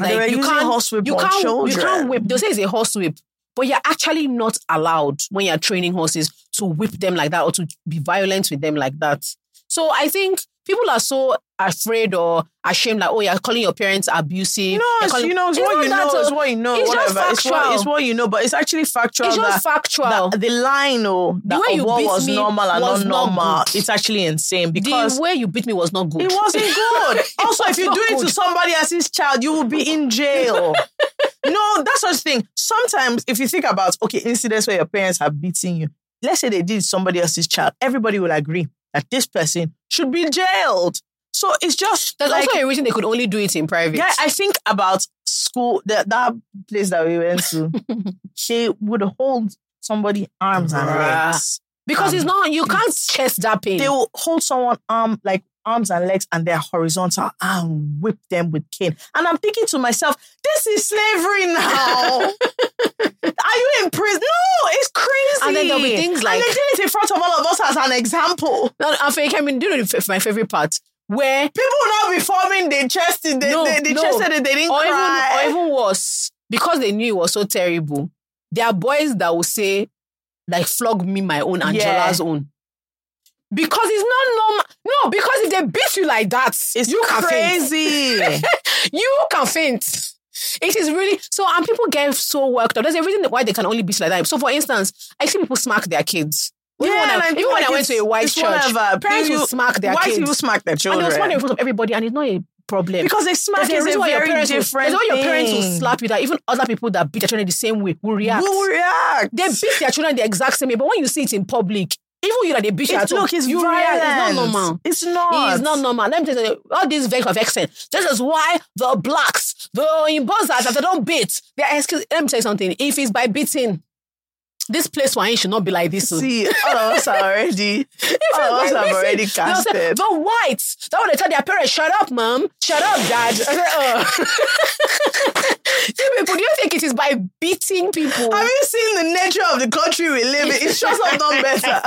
They 0.00 0.16
were 0.16 0.26
you 0.26 0.40
can't 0.42 0.64
horsewhip 0.64 1.06
you 1.06 1.14
can't 1.16 1.68
you 1.70 1.76
can't 1.76 2.08
whip. 2.08 2.22
They'll 2.24 2.38
say 2.38 2.46
it's 2.46 2.58
a 2.58 2.66
horse 2.68 2.94
whip, 2.94 3.16
but 3.54 3.66
you're 3.66 3.80
actually 3.84 4.26
not 4.26 4.56
allowed 4.68 5.20
when 5.30 5.46
you're 5.46 5.58
training 5.58 5.92
horses 5.92 6.30
to 6.52 6.64
whip 6.64 6.92
them 6.92 7.14
like 7.14 7.30
that 7.30 7.42
or 7.44 7.52
to 7.52 7.66
be 7.88 7.98
violent 7.98 8.50
with 8.50 8.60
them 8.60 8.74
like 8.74 8.98
that. 8.98 9.24
So 9.68 9.90
I 9.92 10.08
think 10.08 10.40
people 10.64 10.88
are 10.90 11.00
so 11.00 11.36
afraid 11.58 12.14
or 12.14 12.44
ashamed, 12.64 13.00
like, 13.00 13.10
oh, 13.10 13.20
you're 13.20 13.38
calling 13.38 13.62
your 13.62 13.72
parents 13.72 14.08
abusive. 14.12 14.78
No, 14.78 14.84
it's, 15.02 15.12
calling- 15.12 15.28
you 15.28 15.34
know, 15.34 15.48
it's, 15.50 15.58
It's 15.58 15.66
what 15.66 15.84
you 15.84 15.88
know. 15.90 16.20
It's 16.20 16.30
what 16.30 16.50
you 16.50 16.56
know. 16.56 16.74
it's 16.74 16.90
just 16.90 17.14
whatever. 17.14 17.32
It's 17.32 17.44
what, 17.44 17.74
it's 17.74 17.86
what 17.86 18.04
you 18.04 18.14
know, 18.14 18.28
but 18.28 18.44
it's 18.44 18.54
actually 18.54 18.84
factual. 18.84 19.28
It's 19.28 19.36
just 19.36 19.64
that, 19.64 19.74
factual. 19.74 20.30
that 20.30 20.40
the 20.40 20.50
line, 20.50 21.04
oh, 21.06 21.40
that 21.44 21.60
way 21.60 21.76
you 21.76 21.84
was 21.84 22.26
me 22.26 22.34
normal 22.34 22.64
and 22.64 22.82
was 22.82 23.04
not 23.04 23.26
normal, 23.26 23.64
good. 23.64 23.76
it's 23.76 23.88
actually 23.88 24.24
insane 24.24 24.70
because 24.70 25.16
the 25.16 25.22
way 25.22 25.34
you 25.34 25.46
beat 25.46 25.66
me 25.66 25.72
was 25.72 25.92
not 25.92 26.10
good. 26.10 26.22
it 26.22 26.32
wasn't 26.32 26.64
good. 26.74 27.20
also, 27.44 27.64
if 27.68 27.78
you 27.78 27.92
do 27.92 28.00
it 28.10 28.20
to 28.20 28.30
somebody 28.30 28.72
else's 28.72 29.10
child, 29.10 29.42
you 29.42 29.52
will 29.52 29.64
be 29.64 29.82
in 29.90 30.10
jail. 30.10 30.74
no, 31.46 31.82
that's 31.82 32.00
such 32.00 32.16
thing. 32.18 32.46
Sometimes, 32.56 33.24
if 33.26 33.38
you 33.38 33.48
think 33.48 33.64
about 33.64 33.96
okay, 34.02 34.18
incidents 34.18 34.66
where 34.66 34.76
your 34.76 34.86
parents 34.86 35.18
have 35.18 35.40
beaten 35.40 35.76
you, 35.76 35.88
let's 36.22 36.40
say 36.40 36.48
they 36.48 36.62
did 36.62 36.84
somebody 36.84 37.20
else's 37.20 37.46
child, 37.48 37.72
everybody 37.80 38.18
will 38.18 38.30
agree 38.30 38.68
that 38.92 39.06
this 39.10 39.26
person 39.26 39.74
should 39.88 40.10
be 40.10 40.28
jailed. 40.28 41.00
So 41.32 41.52
it's 41.62 41.76
just 41.76 42.18
There's 42.18 42.30
like 42.30 42.48
also 42.48 42.60
a 42.60 42.66
reason 42.68 42.84
they 42.84 42.90
could 42.90 43.04
only 43.04 43.26
do 43.26 43.38
it 43.38 43.56
in 43.56 43.66
private. 43.66 43.96
yeah, 43.96 44.12
I 44.20 44.28
think 44.28 44.54
about 44.66 45.06
school, 45.24 45.82
that 45.86 46.08
that 46.10 46.34
place 46.68 46.90
that 46.90 47.06
we 47.06 47.18
went 47.18 47.42
to, 47.44 47.70
they 48.48 48.68
would 48.80 49.02
hold 49.18 49.54
somebody 49.80 50.28
arms 50.40 50.72
and 50.72 50.86
legs. 50.86 51.60
because 51.86 52.12
it's 52.12 52.22
um, 52.22 52.28
not 52.28 52.52
you 52.52 52.64
can't 52.66 52.94
chest 52.94 53.40
that 53.42 53.62
pain. 53.62 53.78
They 53.78 53.88
will 53.88 54.10
hold 54.14 54.42
someone 54.42 54.78
arm 54.88 55.20
like 55.24 55.42
arms 55.64 55.90
and 55.90 56.06
legs 56.06 56.26
and 56.32 56.44
they're 56.46 56.58
horizontal 56.58 57.30
and 57.40 58.00
whip 58.02 58.18
them 58.30 58.50
with 58.50 58.70
cane. 58.70 58.96
And 59.14 59.26
I'm 59.26 59.38
thinking 59.38 59.66
to 59.66 59.78
myself, 59.78 60.16
this 60.42 60.66
is 60.66 60.86
slavery 60.86 61.46
now. 61.46 62.30
Are 63.24 63.56
you 63.56 63.70
in 63.84 63.90
prison? 63.90 64.20
No, 64.20 64.68
it's 64.72 64.88
crazy. 64.88 65.40
And 65.46 65.56
then 65.56 65.68
there'll 65.68 65.82
be 65.82 65.96
things 65.96 66.22
like- 66.22 66.34
and 66.36 66.42
they 66.42 66.48
did 66.52 66.58
it 66.74 66.82
in 66.84 66.88
front 66.88 67.10
of 67.10 67.18
all 67.22 67.40
of 67.40 67.46
us 67.46 67.60
as 67.64 67.76
an 67.76 67.92
example. 67.92 68.72
no, 68.80 68.94
I 69.00 69.10
think 69.10 69.34
I 69.36 69.40
mean, 69.40 69.58
do 69.58 69.66
you 69.68 69.76
know 69.76 69.84
my 70.08 70.18
favorite 70.18 70.48
part 70.48 70.78
where 71.08 71.48
People 71.48 71.70
will 71.82 71.92
now 72.10 72.16
be 72.16 72.20
forming 72.20 72.68
the 72.68 72.88
chest. 72.88 73.22
They, 73.24 73.34
No, 73.36 73.64
they, 73.64 73.80
they 73.80 73.92
no. 73.92 74.02
chest 74.02 74.18
said 74.18 74.32
that 74.32 74.44
they 74.44 74.54
didn't 74.54 74.70
or 74.70 74.80
even, 74.82 74.92
cry. 74.92 75.42
or 75.44 75.50
even 75.50 75.74
worse, 75.74 76.30
because 76.48 76.78
they 76.80 76.92
knew 76.92 77.14
it 77.14 77.18
was 77.18 77.32
so 77.32 77.44
terrible, 77.44 78.10
there 78.50 78.66
are 78.66 78.72
boys 78.72 79.14
that 79.16 79.34
will 79.34 79.42
say, 79.42 79.88
like, 80.48 80.66
flog 80.66 81.04
me 81.06 81.20
my 81.20 81.40
own, 81.40 81.60
Angela's 81.62 82.20
own. 82.20 82.48
Because 83.54 83.88
it's 83.90 84.08
not 84.08 84.26
normal. 84.48 84.64
No, 85.04 85.10
because 85.10 85.38
if 85.42 85.50
they 85.50 85.62
beat 85.66 85.96
you 85.96 86.06
like 86.06 86.30
that, 86.30 86.48
it's 86.74 86.88
you 86.88 87.02
can 87.08 87.22
faint. 87.22 87.58
crazy. 87.68 88.42
You 88.92 89.26
can 89.30 89.46
faint. 89.46 89.84
It 90.60 90.74
is 90.76 90.90
really 90.90 91.20
so, 91.30 91.46
and 91.54 91.64
people 91.64 91.86
get 91.90 92.14
so 92.14 92.48
worked 92.48 92.76
up. 92.76 92.82
There's 92.82 92.94
a 92.96 93.02
reason 93.02 93.24
why 93.30 93.44
they 93.44 93.52
can 93.52 93.66
only 93.66 93.82
beat 93.82 93.98
you 94.00 94.04
like 94.04 94.10
that. 94.22 94.26
So, 94.26 94.38
for 94.38 94.50
instance, 94.50 95.10
I 95.20 95.26
see 95.26 95.38
people 95.38 95.56
smack 95.56 95.84
their 95.84 96.02
kids. 96.02 96.52
Even 96.82 96.98
when 96.98 97.10
I, 97.10 97.30
even 97.30 97.46
when 97.52 97.64
I 97.64 97.68
went 97.70 97.86
to 97.86 97.94
a 97.98 98.04
white 98.04 98.28
church, 98.28 98.42
whatever. 98.44 98.98
parents 98.98 99.28
People- 99.28 99.40
will 99.42 99.46
smack 99.46 99.74
their 99.76 99.92
White 99.94 100.04
kids. 100.04 100.18
people 100.18 100.34
smack 100.34 100.64
their 100.64 100.72
and 100.72 100.80
children. 100.80 101.02
they 101.04 101.08
will 101.08 101.14
smack 101.14 101.30
in 101.32 101.38
front 101.40 101.52
of 101.52 101.58
everybody, 101.60 101.94
and 101.94 102.04
it's 102.04 102.12
not 102.14 102.26
a 102.26 102.42
problem. 102.66 103.02
because 103.04 103.24
they 103.24 103.34
smack 103.34 103.68
There's 103.68 103.80
is 103.80 103.84
reason 103.84 103.98
a 103.98 104.00
why 104.00 104.08
your 104.08 104.18
very 104.18 104.30
parents 104.30 104.50
will, 104.50 104.58
different 104.58 104.88
there's 104.90 104.98
why 105.08 105.14
your 105.14 105.24
parents 105.24 105.52
will 105.52 105.62
slap 105.62 106.02
you. 106.02 106.08
That 106.08 106.22
even 106.22 106.38
other 106.48 106.66
people 106.66 106.90
that 106.90 107.12
beat 107.12 107.20
their 107.20 107.28
children 107.28 107.46
the 107.46 107.52
same 107.52 107.80
way 107.80 107.96
will 108.02 108.14
react. 108.16 108.42
Will 108.42 108.68
react. 108.68 109.36
They 109.36 109.46
beat 109.48 109.78
their 109.78 109.90
children 109.90 110.16
the 110.16 110.24
exact 110.24 110.54
same 110.58 110.70
way, 110.70 110.74
but 110.74 110.88
when 110.88 110.98
you 110.98 111.06
see 111.06 111.22
it 111.22 111.32
in 111.34 111.44
public, 111.44 111.96
even 112.22 112.36
you 112.44 112.52
that 112.54 112.62
they 112.62 112.70
beat 112.70 112.88
you 112.90 112.98
It's, 112.98 113.12
at 113.12 113.18
look, 113.18 113.32
it's 113.32 113.46
you 113.48 113.60
violent. 113.60 114.02
It's 114.04 114.16
not 114.16 114.34
normal. 114.34 114.80
It's 114.84 115.02
not. 115.04 115.52
It's 115.54 115.62
not 115.62 115.78
normal. 115.80 116.08
Let 116.08 116.22
me 116.26 116.34
tell 116.34 116.44
you, 116.44 116.62
all 116.70 116.86
these 116.88 117.06
vex 117.08 117.26
of 117.26 117.36
accent. 117.36 117.70
This 117.90 118.10
is 118.10 118.20
why 118.22 118.58
the 118.76 118.96
blacks, 118.96 119.68
the 119.72 119.82
imposers, 120.10 120.64
that 120.64 120.72
they 120.74 120.80
don't 120.80 121.04
beat. 121.04 121.42
They're 121.56 121.76
excuse. 121.76 122.04
Let 122.10 122.22
me 122.22 122.28
tell 122.28 122.38
you 122.38 122.42
something. 122.42 122.74
If 122.78 122.98
it's 122.98 123.10
by 123.10 123.26
beating, 123.26 123.82
this 124.68 124.86
place 124.86 125.16
wine 125.16 125.34
should 125.36 125.50
not 125.50 125.64
be 125.64 125.72
like 125.72 125.90
this. 125.90 126.12
oh. 126.12 126.20
See, 126.20 126.46
all 126.46 126.76
of 126.76 126.96
us 126.96 127.08
are 127.08 127.16
already, 127.16 127.86
all 128.34 128.40
of 128.54 128.62
us 128.62 128.72
Like, 128.72 128.86
have 128.86 128.96
already 128.96 129.16
they'll 129.24 129.28
say, 129.28 129.42
casted. 129.42 129.96
The 129.96 130.06
whites. 130.10 130.88
That 130.90 131.00
when 131.00 131.08
they 131.10 131.16
tell 131.16 131.28
their 131.28 131.42
parents, 131.42 131.70
shut 131.72 131.92
up, 132.00 132.10
mom. 132.12 132.46
Shut 132.62 132.80
up, 132.80 132.96
dad. 133.08 133.34
I 133.34 134.04
said, 134.14 135.34
uh. 135.40 135.44
People, 135.86 136.36
do 136.36 136.42
you 136.42 136.50
think 136.60 136.74
it 136.74 136.82
is 136.82 136.94
by 136.94 137.20
beating 137.40 137.90
people? 137.92 138.30
Have 138.32 138.44
you 138.46 138.60
seen 138.62 138.94
the 138.96 139.02
nature 139.14 139.40
of 139.52 139.60
the 139.60 139.68
country 139.68 140.10
we 140.10 140.24
live 140.24 140.46
in? 140.48 140.68
It's 140.68 140.78
shut 140.78 140.92
up 141.12 141.18
done 141.18 141.42
better. 141.42 141.80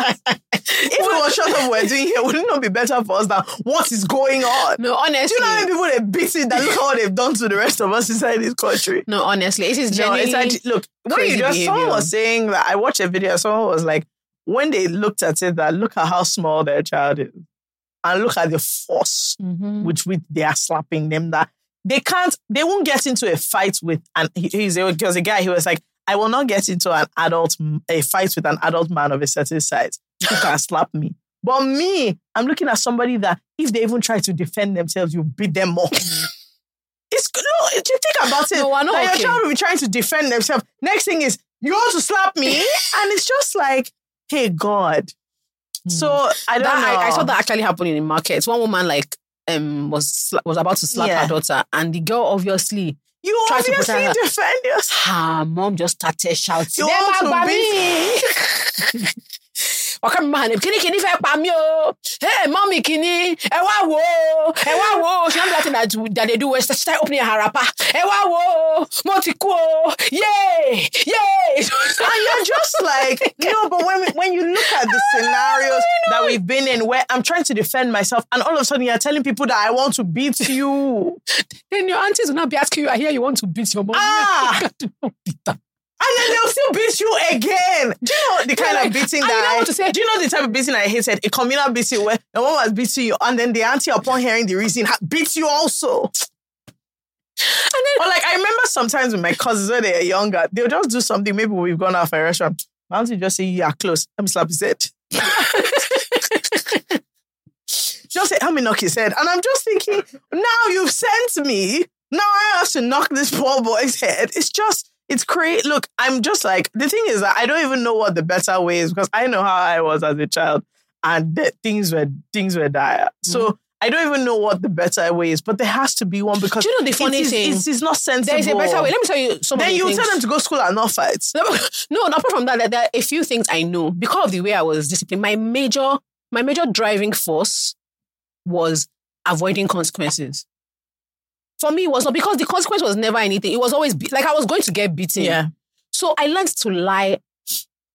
if 0.68 0.94
it 0.94 1.02
was 1.02 1.34
shut 1.34 1.50
up 1.50 1.72
we're 1.72 1.84
doing 1.84 2.08
here, 2.08 2.24
wouldn't 2.24 2.46
it 2.46 2.48
not 2.48 2.62
be 2.62 2.70
better 2.70 3.04
for 3.04 3.20
us 3.20 3.28
than 3.28 3.42
what 3.64 3.92
is 3.92 4.04
going 4.06 4.44
on? 4.44 4.76
no, 4.80 4.90
Do 4.90 4.96
honestly. 4.96 5.36
you 5.36 5.40
know 5.40 5.46
how 5.48 5.56
many 5.56 5.68
people 5.68 5.84
they 5.84 6.20
beat 6.20 6.36
it 6.36 6.50
that 6.50 6.64
look 6.64 6.74
how 6.76 6.96
they've 6.96 7.14
done 7.16 7.34
to 7.36 7.48
the 7.48 7.56
rest 7.56 7.82
of 7.82 7.92
us 7.92 8.10
inside 8.10 8.38
this 8.42 8.54
country? 8.56 9.04
no, 9.08 9.24
honestly. 9.24 9.66
It 9.68 9.78
is 9.78 9.92
No, 9.92 9.98
genuinely. 9.98 10.24
it's 10.26 10.34
actually 10.34 10.72
look. 10.72 10.86
When 11.04 11.30
you 11.30 11.38
just 11.38 11.64
someone 11.64 11.88
was 11.88 12.10
saying 12.10 12.48
that 12.52 12.66
I 12.70 12.76
watched 12.76 13.00
a 13.00 13.08
video. 13.08 13.36
Someone 13.38 13.68
was 13.68 13.84
like, 13.84 14.06
when 14.46 14.72
they 14.72 14.88
looked 14.88 15.24
at 15.24 15.42
it, 15.42 15.56
that 15.58 15.74
look 15.74 15.96
at 15.98 16.08
how 16.08 16.24
small 16.24 16.64
their 16.64 16.82
child 16.84 17.20
is, 17.20 17.30
and 18.04 18.22
look 18.24 18.38
at 18.38 18.50
the 18.52 18.60
force 18.60 19.36
Mhm. 19.42 19.84
which 19.84 20.06
they 20.30 20.44
are 20.44 20.56
slapping 20.56 21.10
them. 21.10 21.32
That 21.32 21.50
they 21.86 22.00
can't, 22.02 22.38
they 22.50 22.64
won't 22.64 22.86
get 22.86 23.06
into 23.06 23.32
a 23.32 23.38
fight 23.38 23.78
with. 23.82 24.02
And 24.16 24.30
he, 24.36 24.50
he's 24.50 24.76
a, 24.78 24.92
because 24.92 25.16
a 25.16 25.22
guy. 25.22 25.42
He 25.44 25.50
was 25.50 25.66
like, 25.66 25.80
I 26.08 26.16
will 26.16 26.30
not 26.30 26.48
get 26.48 26.68
into 26.68 26.92
an 26.92 27.06
adult 27.18 27.56
a 27.90 28.02
fight 28.02 28.36
with 28.36 28.46
an 28.46 28.58
adult 28.62 28.90
man 28.90 29.12
of 29.12 29.22
a 29.22 29.28
certain 29.28 29.62
size. 29.62 30.00
You 30.22 30.28
can 30.42 30.58
slap 30.58 30.94
me. 30.94 31.16
But 31.44 31.62
me, 31.62 32.18
I'm 32.34 32.48
looking 32.48 32.68
at 32.68 32.80
somebody 32.80 33.18
that 33.18 33.40
if 33.58 33.72
they 33.72 33.84
even 33.84 34.02
try 34.02 34.20
to 34.20 34.34
defend 34.34 34.76
themselves, 34.76 35.14
you 35.14 35.24
beat 35.24 35.54
them 35.54 35.70
more. 35.70 35.90
It's 37.12 37.30
no, 37.36 37.68
you 37.76 37.82
think 37.82 38.28
about 38.28 38.52
it. 38.52 38.56
No, 38.58 38.70
we're 38.70 38.84
not 38.84 38.96
okay. 38.96 39.20
your 39.20 39.28
child 39.28 39.42
will 39.44 39.50
be 39.50 39.56
trying 39.56 39.78
to 39.78 39.88
defend 39.88 40.32
themselves. 40.32 40.64
Next 40.82 41.06
thing 41.06 41.22
is 41.22 41.38
you 41.62 41.72
want 41.72 41.94
to 41.94 42.02
slap 42.02 42.36
me, 42.36 42.58
and 42.58 43.12
it's 43.12 43.26
just 43.26 43.56
like, 43.56 43.92
hey 44.28 44.50
God. 44.50 45.12
Hmm. 45.84 45.90
So 45.90 46.30
I 46.48 46.56
don't 46.56 46.64
That- 46.64 46.82
know. 46.82 47.00
I, 47.00 47.08
I 47.08 47.10
saw 47.12 47.24
that 47.24 47.40
actually 47.40 47.62
happen 47.62 47.88
in 47.88 47.96
the 47.96 48.02
market. 48.02 48.46
One 48.46 48.60
woman 48.60 48.88
like 48.88 49.16
um 49.48 49.90
was 49.92 50.34
was 50.46 50.58
about 50.58 50.78
to 50.78 50.88
slap 50.88 51.08
Yeah. 51.08 51.22
her 51.22 51.28
daughter, 51.28 51.64
and 51.74 51.94
the 51.94 52.00
girl 52.00 52.24
obviously 52.24 52.98
You 53.24 53.34
to 53.48 53.54
obviously 53.54 53.76
protect 53.76 54.18
her. 54.18 54.24
defend 54.24 54.60
yourself. 54.64 55.06
her 55.06 55.46
mom 55.46 55.76
just 55.76 55.96
started 55.96 56.36
shouting. 56.38 56.86
You 56.86 56.88
"Ẹ 56.88 57.02
want 57.02 57.28
má 57.34 57.42
to 57.42 57.48
beat- 57.48 59.04
mí!" 59.04 59.14
ọkọ 60.08 60.18
mi 60.24 60.28
máa 60.34 60.48
ní 60.50 60.56
kíní 60.64 60.78
kíní 60.84 60.98
fẹ́ 61.06 61.16
pa 61.24 61.32
mí 61.42 61.50
o 61.52 61.94
ẹ 62.32 62.48
mọ́mì 62.54 62.78
kíní 62.88 63.14
ẹ 63.58 63.60
wá 63.68 63.76
wò 63.92 64.00
ó 64.46 64.54
ẹ 64.72 64.74
wá 64.82 64.90
wò 65.04 65.10
ó 65.26 65.30
ṣé 65.34 65.42
láti 65.52 65.96
that 66.16 66.28
they 66.28 66.38
do 66.38 66.48
was 66.48 66.66
start 66.82 67.00
opening 67.02 67.24
her 67.28 67.38
wrapper 67.40 67.68
ẹ 67.94 68.02
wá 68.10 68.20
wò 68.34 68.42
ó 68.80 68.86
mo 69.06 69.20
ti 69.24 69.32
kú 69.42 69.50
o 69.52 69.94
yay 70.12 70.90
yay. 71.14 71.36
And 72.16 72.22
you're 72.26 72.46
just 72.46 72.76
like, 72.84 73.36
no, 73.44 73.70
but 73.70 73.86
when, 73.86 74.12
when 74.14 74.34
you 74.34 74.44
look 74.46 74.72
at 74.80 74.86
the 74.86 75.02
scenarios 75.16 75.84
that 76.12 76.26
we've 76.26 76.46
been 76.46 76.68
in 76.68 76.86
where 76.86 77.06
I'm 77.10 77.24
trying 77.24 77.44
to 77.46 77.54
defend 77.54 77.92
myself, 77.92 78.26
and 78.32 78.42
all 78.44 78.56
of 78.56 78.62
a 78.62 78.66
sudden 78.66 78.86
you're 78.86 78.98
telling 78.98 79.24
people 79.24 79.46
that 79.48 79.56
I 79.58 79.72
want 79.72 79.94
to 79.96 80.04
beat 80.04 80.40
you. 80.50 81.22
then 81.72 81.88
your 81.88 81.98
aunties 81.98 82.28
will 82.28 82.36
not 82.36 82.50
be 82.50 82.58
asking 82.58 82.84
you 82.86 82.90
I 82.90 82.98
hear 82.98 83.12
you 83.12 83.22
want 83.22 83.38
to 83.38 83.48
beat 83.48 83.74
your 83.74 83.84
mom. 83.84 83.96
Ah! 83.98 84.70
Don't 84.80 85.14
beat 85.24 85.38
her. 85.48 85.58
And 85.98 86.18
then 86.18 86.30
they'll 86.30 86.52
still 86.52 86.72
beat 86.74 87.00
you 87.00 87.18
again. 87.32 87.94
Do 88.04 88.14
you 88.14 88.30
know 88.30 88.46
the 88.46 88.56
kind 88.56 88.76
like, 88.76 88.88
of 88.88 88.94
beating 88.94 89.22
and 89.22 89.30
you 89.30 89.36
know 89.36 89.42
that 89.42 89.52
I, 89.54 89.58
what 89.58 89.66
to 89.68 89.74
say? 89.74 89.92
Do 89.92 90.02
you 90.02 90.06
know 90.06 90.22
the 90.24 90.30
type 90.30 90.44
of 90.44 90.52
beating 90.52 90.76
I 90.76 90.88
hated? 90.88 91.26
A 91.26 91.30
communal 91.30 91.72
beating 91.72 92.04
where 92.04 92.18
the 92.34 92.42
one 92.42 92.54
was 92.54 92.74
beating 92.74 93.06
you, 93.06 93.16
and 93.22 93.40
then 93.40 93.54
the 93.54 93.64
auntie, 93.64 93.92
upon 93.92 94.20
hearing 94.20 94.46
the 94.46 94.56
reason, 94.56 94.86
beats 95.08 95.36
you 95.36 95.48
also. 95.48 96.12
And 97.38 97.84
then 97.84 98.08
Or 98.08 98.10
like 98.10 98.24
I 98.26 98.36
remember 98.36 98.62
sometimes 98.66 99.14
with 99.14 99.22
my 99.22 99.34
cousins 99.34 99.70
when 99.70 99.84
they're 99.84 100.02
younger, 100.04 100.48
they'll 100.52 100.68
just 100.68 100.90
do 100.90 101.02
something. 101.02 101.36
Maybe 101.36 101.52
we've 101.52 101.78
gone 101.78 101.96
out 101.96 102.10
for 102.10 102.20
a 102.20 102.24
restaurant. 102.24 102.66
My 102.90 103.00
auntie 103.00 103.18
just 103.18 103.38
say, 103.38 103.46
"You 103.46 103.64
are 103.64 103.74
close." 103.74 104.08
Let 104.18 104.24
me 104.24 104.28
slap 104.28 104.48
his 104.48 104.62
head. 104.62 104.78
just 108.08 108.30
say, 108.30 108.38
"Let 108.42 108.54
me 108.54 108.62
knock 108.62 108.80
his 108.80 108.96
head." 108.96 109.14
And 109.18 109.28
I'm 109.28 109.42
just 109.42 109.64
thinking, 109.66 110.02
now 110.32 110.68
you've 110.70 110.92
sent 110.92 111.46
me. 111.46 111.86
Now 112.12 112.20
I 112.22 112.54
have 112.60 112.70
to 112.70 112.82
knock 112.82 113.10
this 113.10 113.32
poor 113.38 113.62
boy's 113.62 114.00
head. 114.00 114.32
It's 114.36 114.50
just, 114.50 114.92
it's 115.10 115.24
crazy. 115.24 115.68
Look, 115.68 115.88
I'm 115.98 116.22
just 116.22 116.44
like 116.44 116.72
the 116.74 116.90
thing 116.90 117.04
is 117.08 117.22
that 117.22 117.36
I 117.38 117.46
don't 117.46 117.64
even 117.66 117.84
know 117.84 117.94
what 117.96 118.16
the 118.16 118.24
better 118.24 118.60
way 118.62 118.80
is 118.80 118.94
because 118.94 119.10
I 119.14 119.28
know 119.28 119.42
how 119.44 119.56
I 119.56 119.82
was 119.82 120.04
as 120.04 120.18
a 120.18 120.28
child, 120.28 120.64
and 121.04 121.40
things 121.64 121.94
were 121.94 122.08
things 122.34 122.58
were 122.58 122.70
dire. 122.70 123.10
So. 123.24 123.40
Mm-hmm. 123.40 123.56
I 123.82 123.90
don't 123.90 124.08
even 124.08 124.26
know 124.26 124.38
what 124.38 124.62
the 124.64 124.70
better 124.70 125.14
way 125.14 125.30
is, 125.30 125.42
but 125.42 125.58
there 125.60 125.68
has 125.68 125.94
to 125.96 126.06
be 126.06 126.22
one 126.24 126.40
because 126.40 126.64
Do 126.64 126.70
you 126.70 126.80
know 126.80 126.86
the 126.86 126.94
funny 126.94 127.18
it 127.18 127.22
is, 127.24 127.30
thing? 127.30 127.52
It 127.52 127.68
is 127.68 127.82
not 127.84 127.98
sensible. 127.98 128.32
there 128.32 128.40
is 128.40 128.48
a 128.48 128.56
better 128.56 128.82
way. 128.82 128.90
Let 128.90 129.02
me 129.02 129.06
tell 129.06 129.18
you 129.18 129.40
some 129.44 129.60
of 129.60 129.66
Then 129.66 129.76
you 129.76 129.86
things. 129.86 129.98
tell 129.98 130.10
them 130.10 130.20
to 130.22 130.28
go 130.28 130.36
to 130.36 130.40
school 130.40 130.62
and 130.62 130.74
not 130.76 130.92
fight. 130.92 131.24
No, 131.92 132.02
apart 132.06 132.24
from 132.32 132.46
that, 132.46 132.72
there 132.72 132.82
are 132.84 132.90
a 132.94 133.02
few 133.02 133.24
things 133.24 133.46
I 133.50 133.62
know 133.62 133.92
because 133.92 134.26
of 134.26 134.32
the 134.32 134.42
way 134.42 134.54
I 134.54 134.64
was 134.64 134.88
disciplined. 134.88 135.22
My 135.22 135.36
major, 135.36 135.98
my 136.32 136.42
major 136.42 136.66
driving 136.66 137.12
force 137.12 137.76
was 138.46 138.88
avoiding 139.28 139.68
consequences. 139.68 140.48
For 141.66 141.72
me, 141.72 141.86
it 141.86 141.92
was 141.92 142.06
not 142.06 142.14
because 142.14 142.38
the 142.38 142.46
consequence 142.46 142.84
was 142.84 142.96
never 142.96 143.18
anything. 143.18 143.52
It 143.52 143.60
was 143.60 143.74
always 143.74 143.96
be, 143.96 144.08
like 144.12 144.24
I 144.24 144.34
was 144.34 144.46
going 144.46 144.62
to 144.62 144.72
get 144.72 144.96
beaten. 144.96 145.24
Yeah. 145.24 145.48
So 145.92 146.14
I 146.16 146.28
learned 146.28 146.50
to 146.58 146.70
lie 146.70 147.18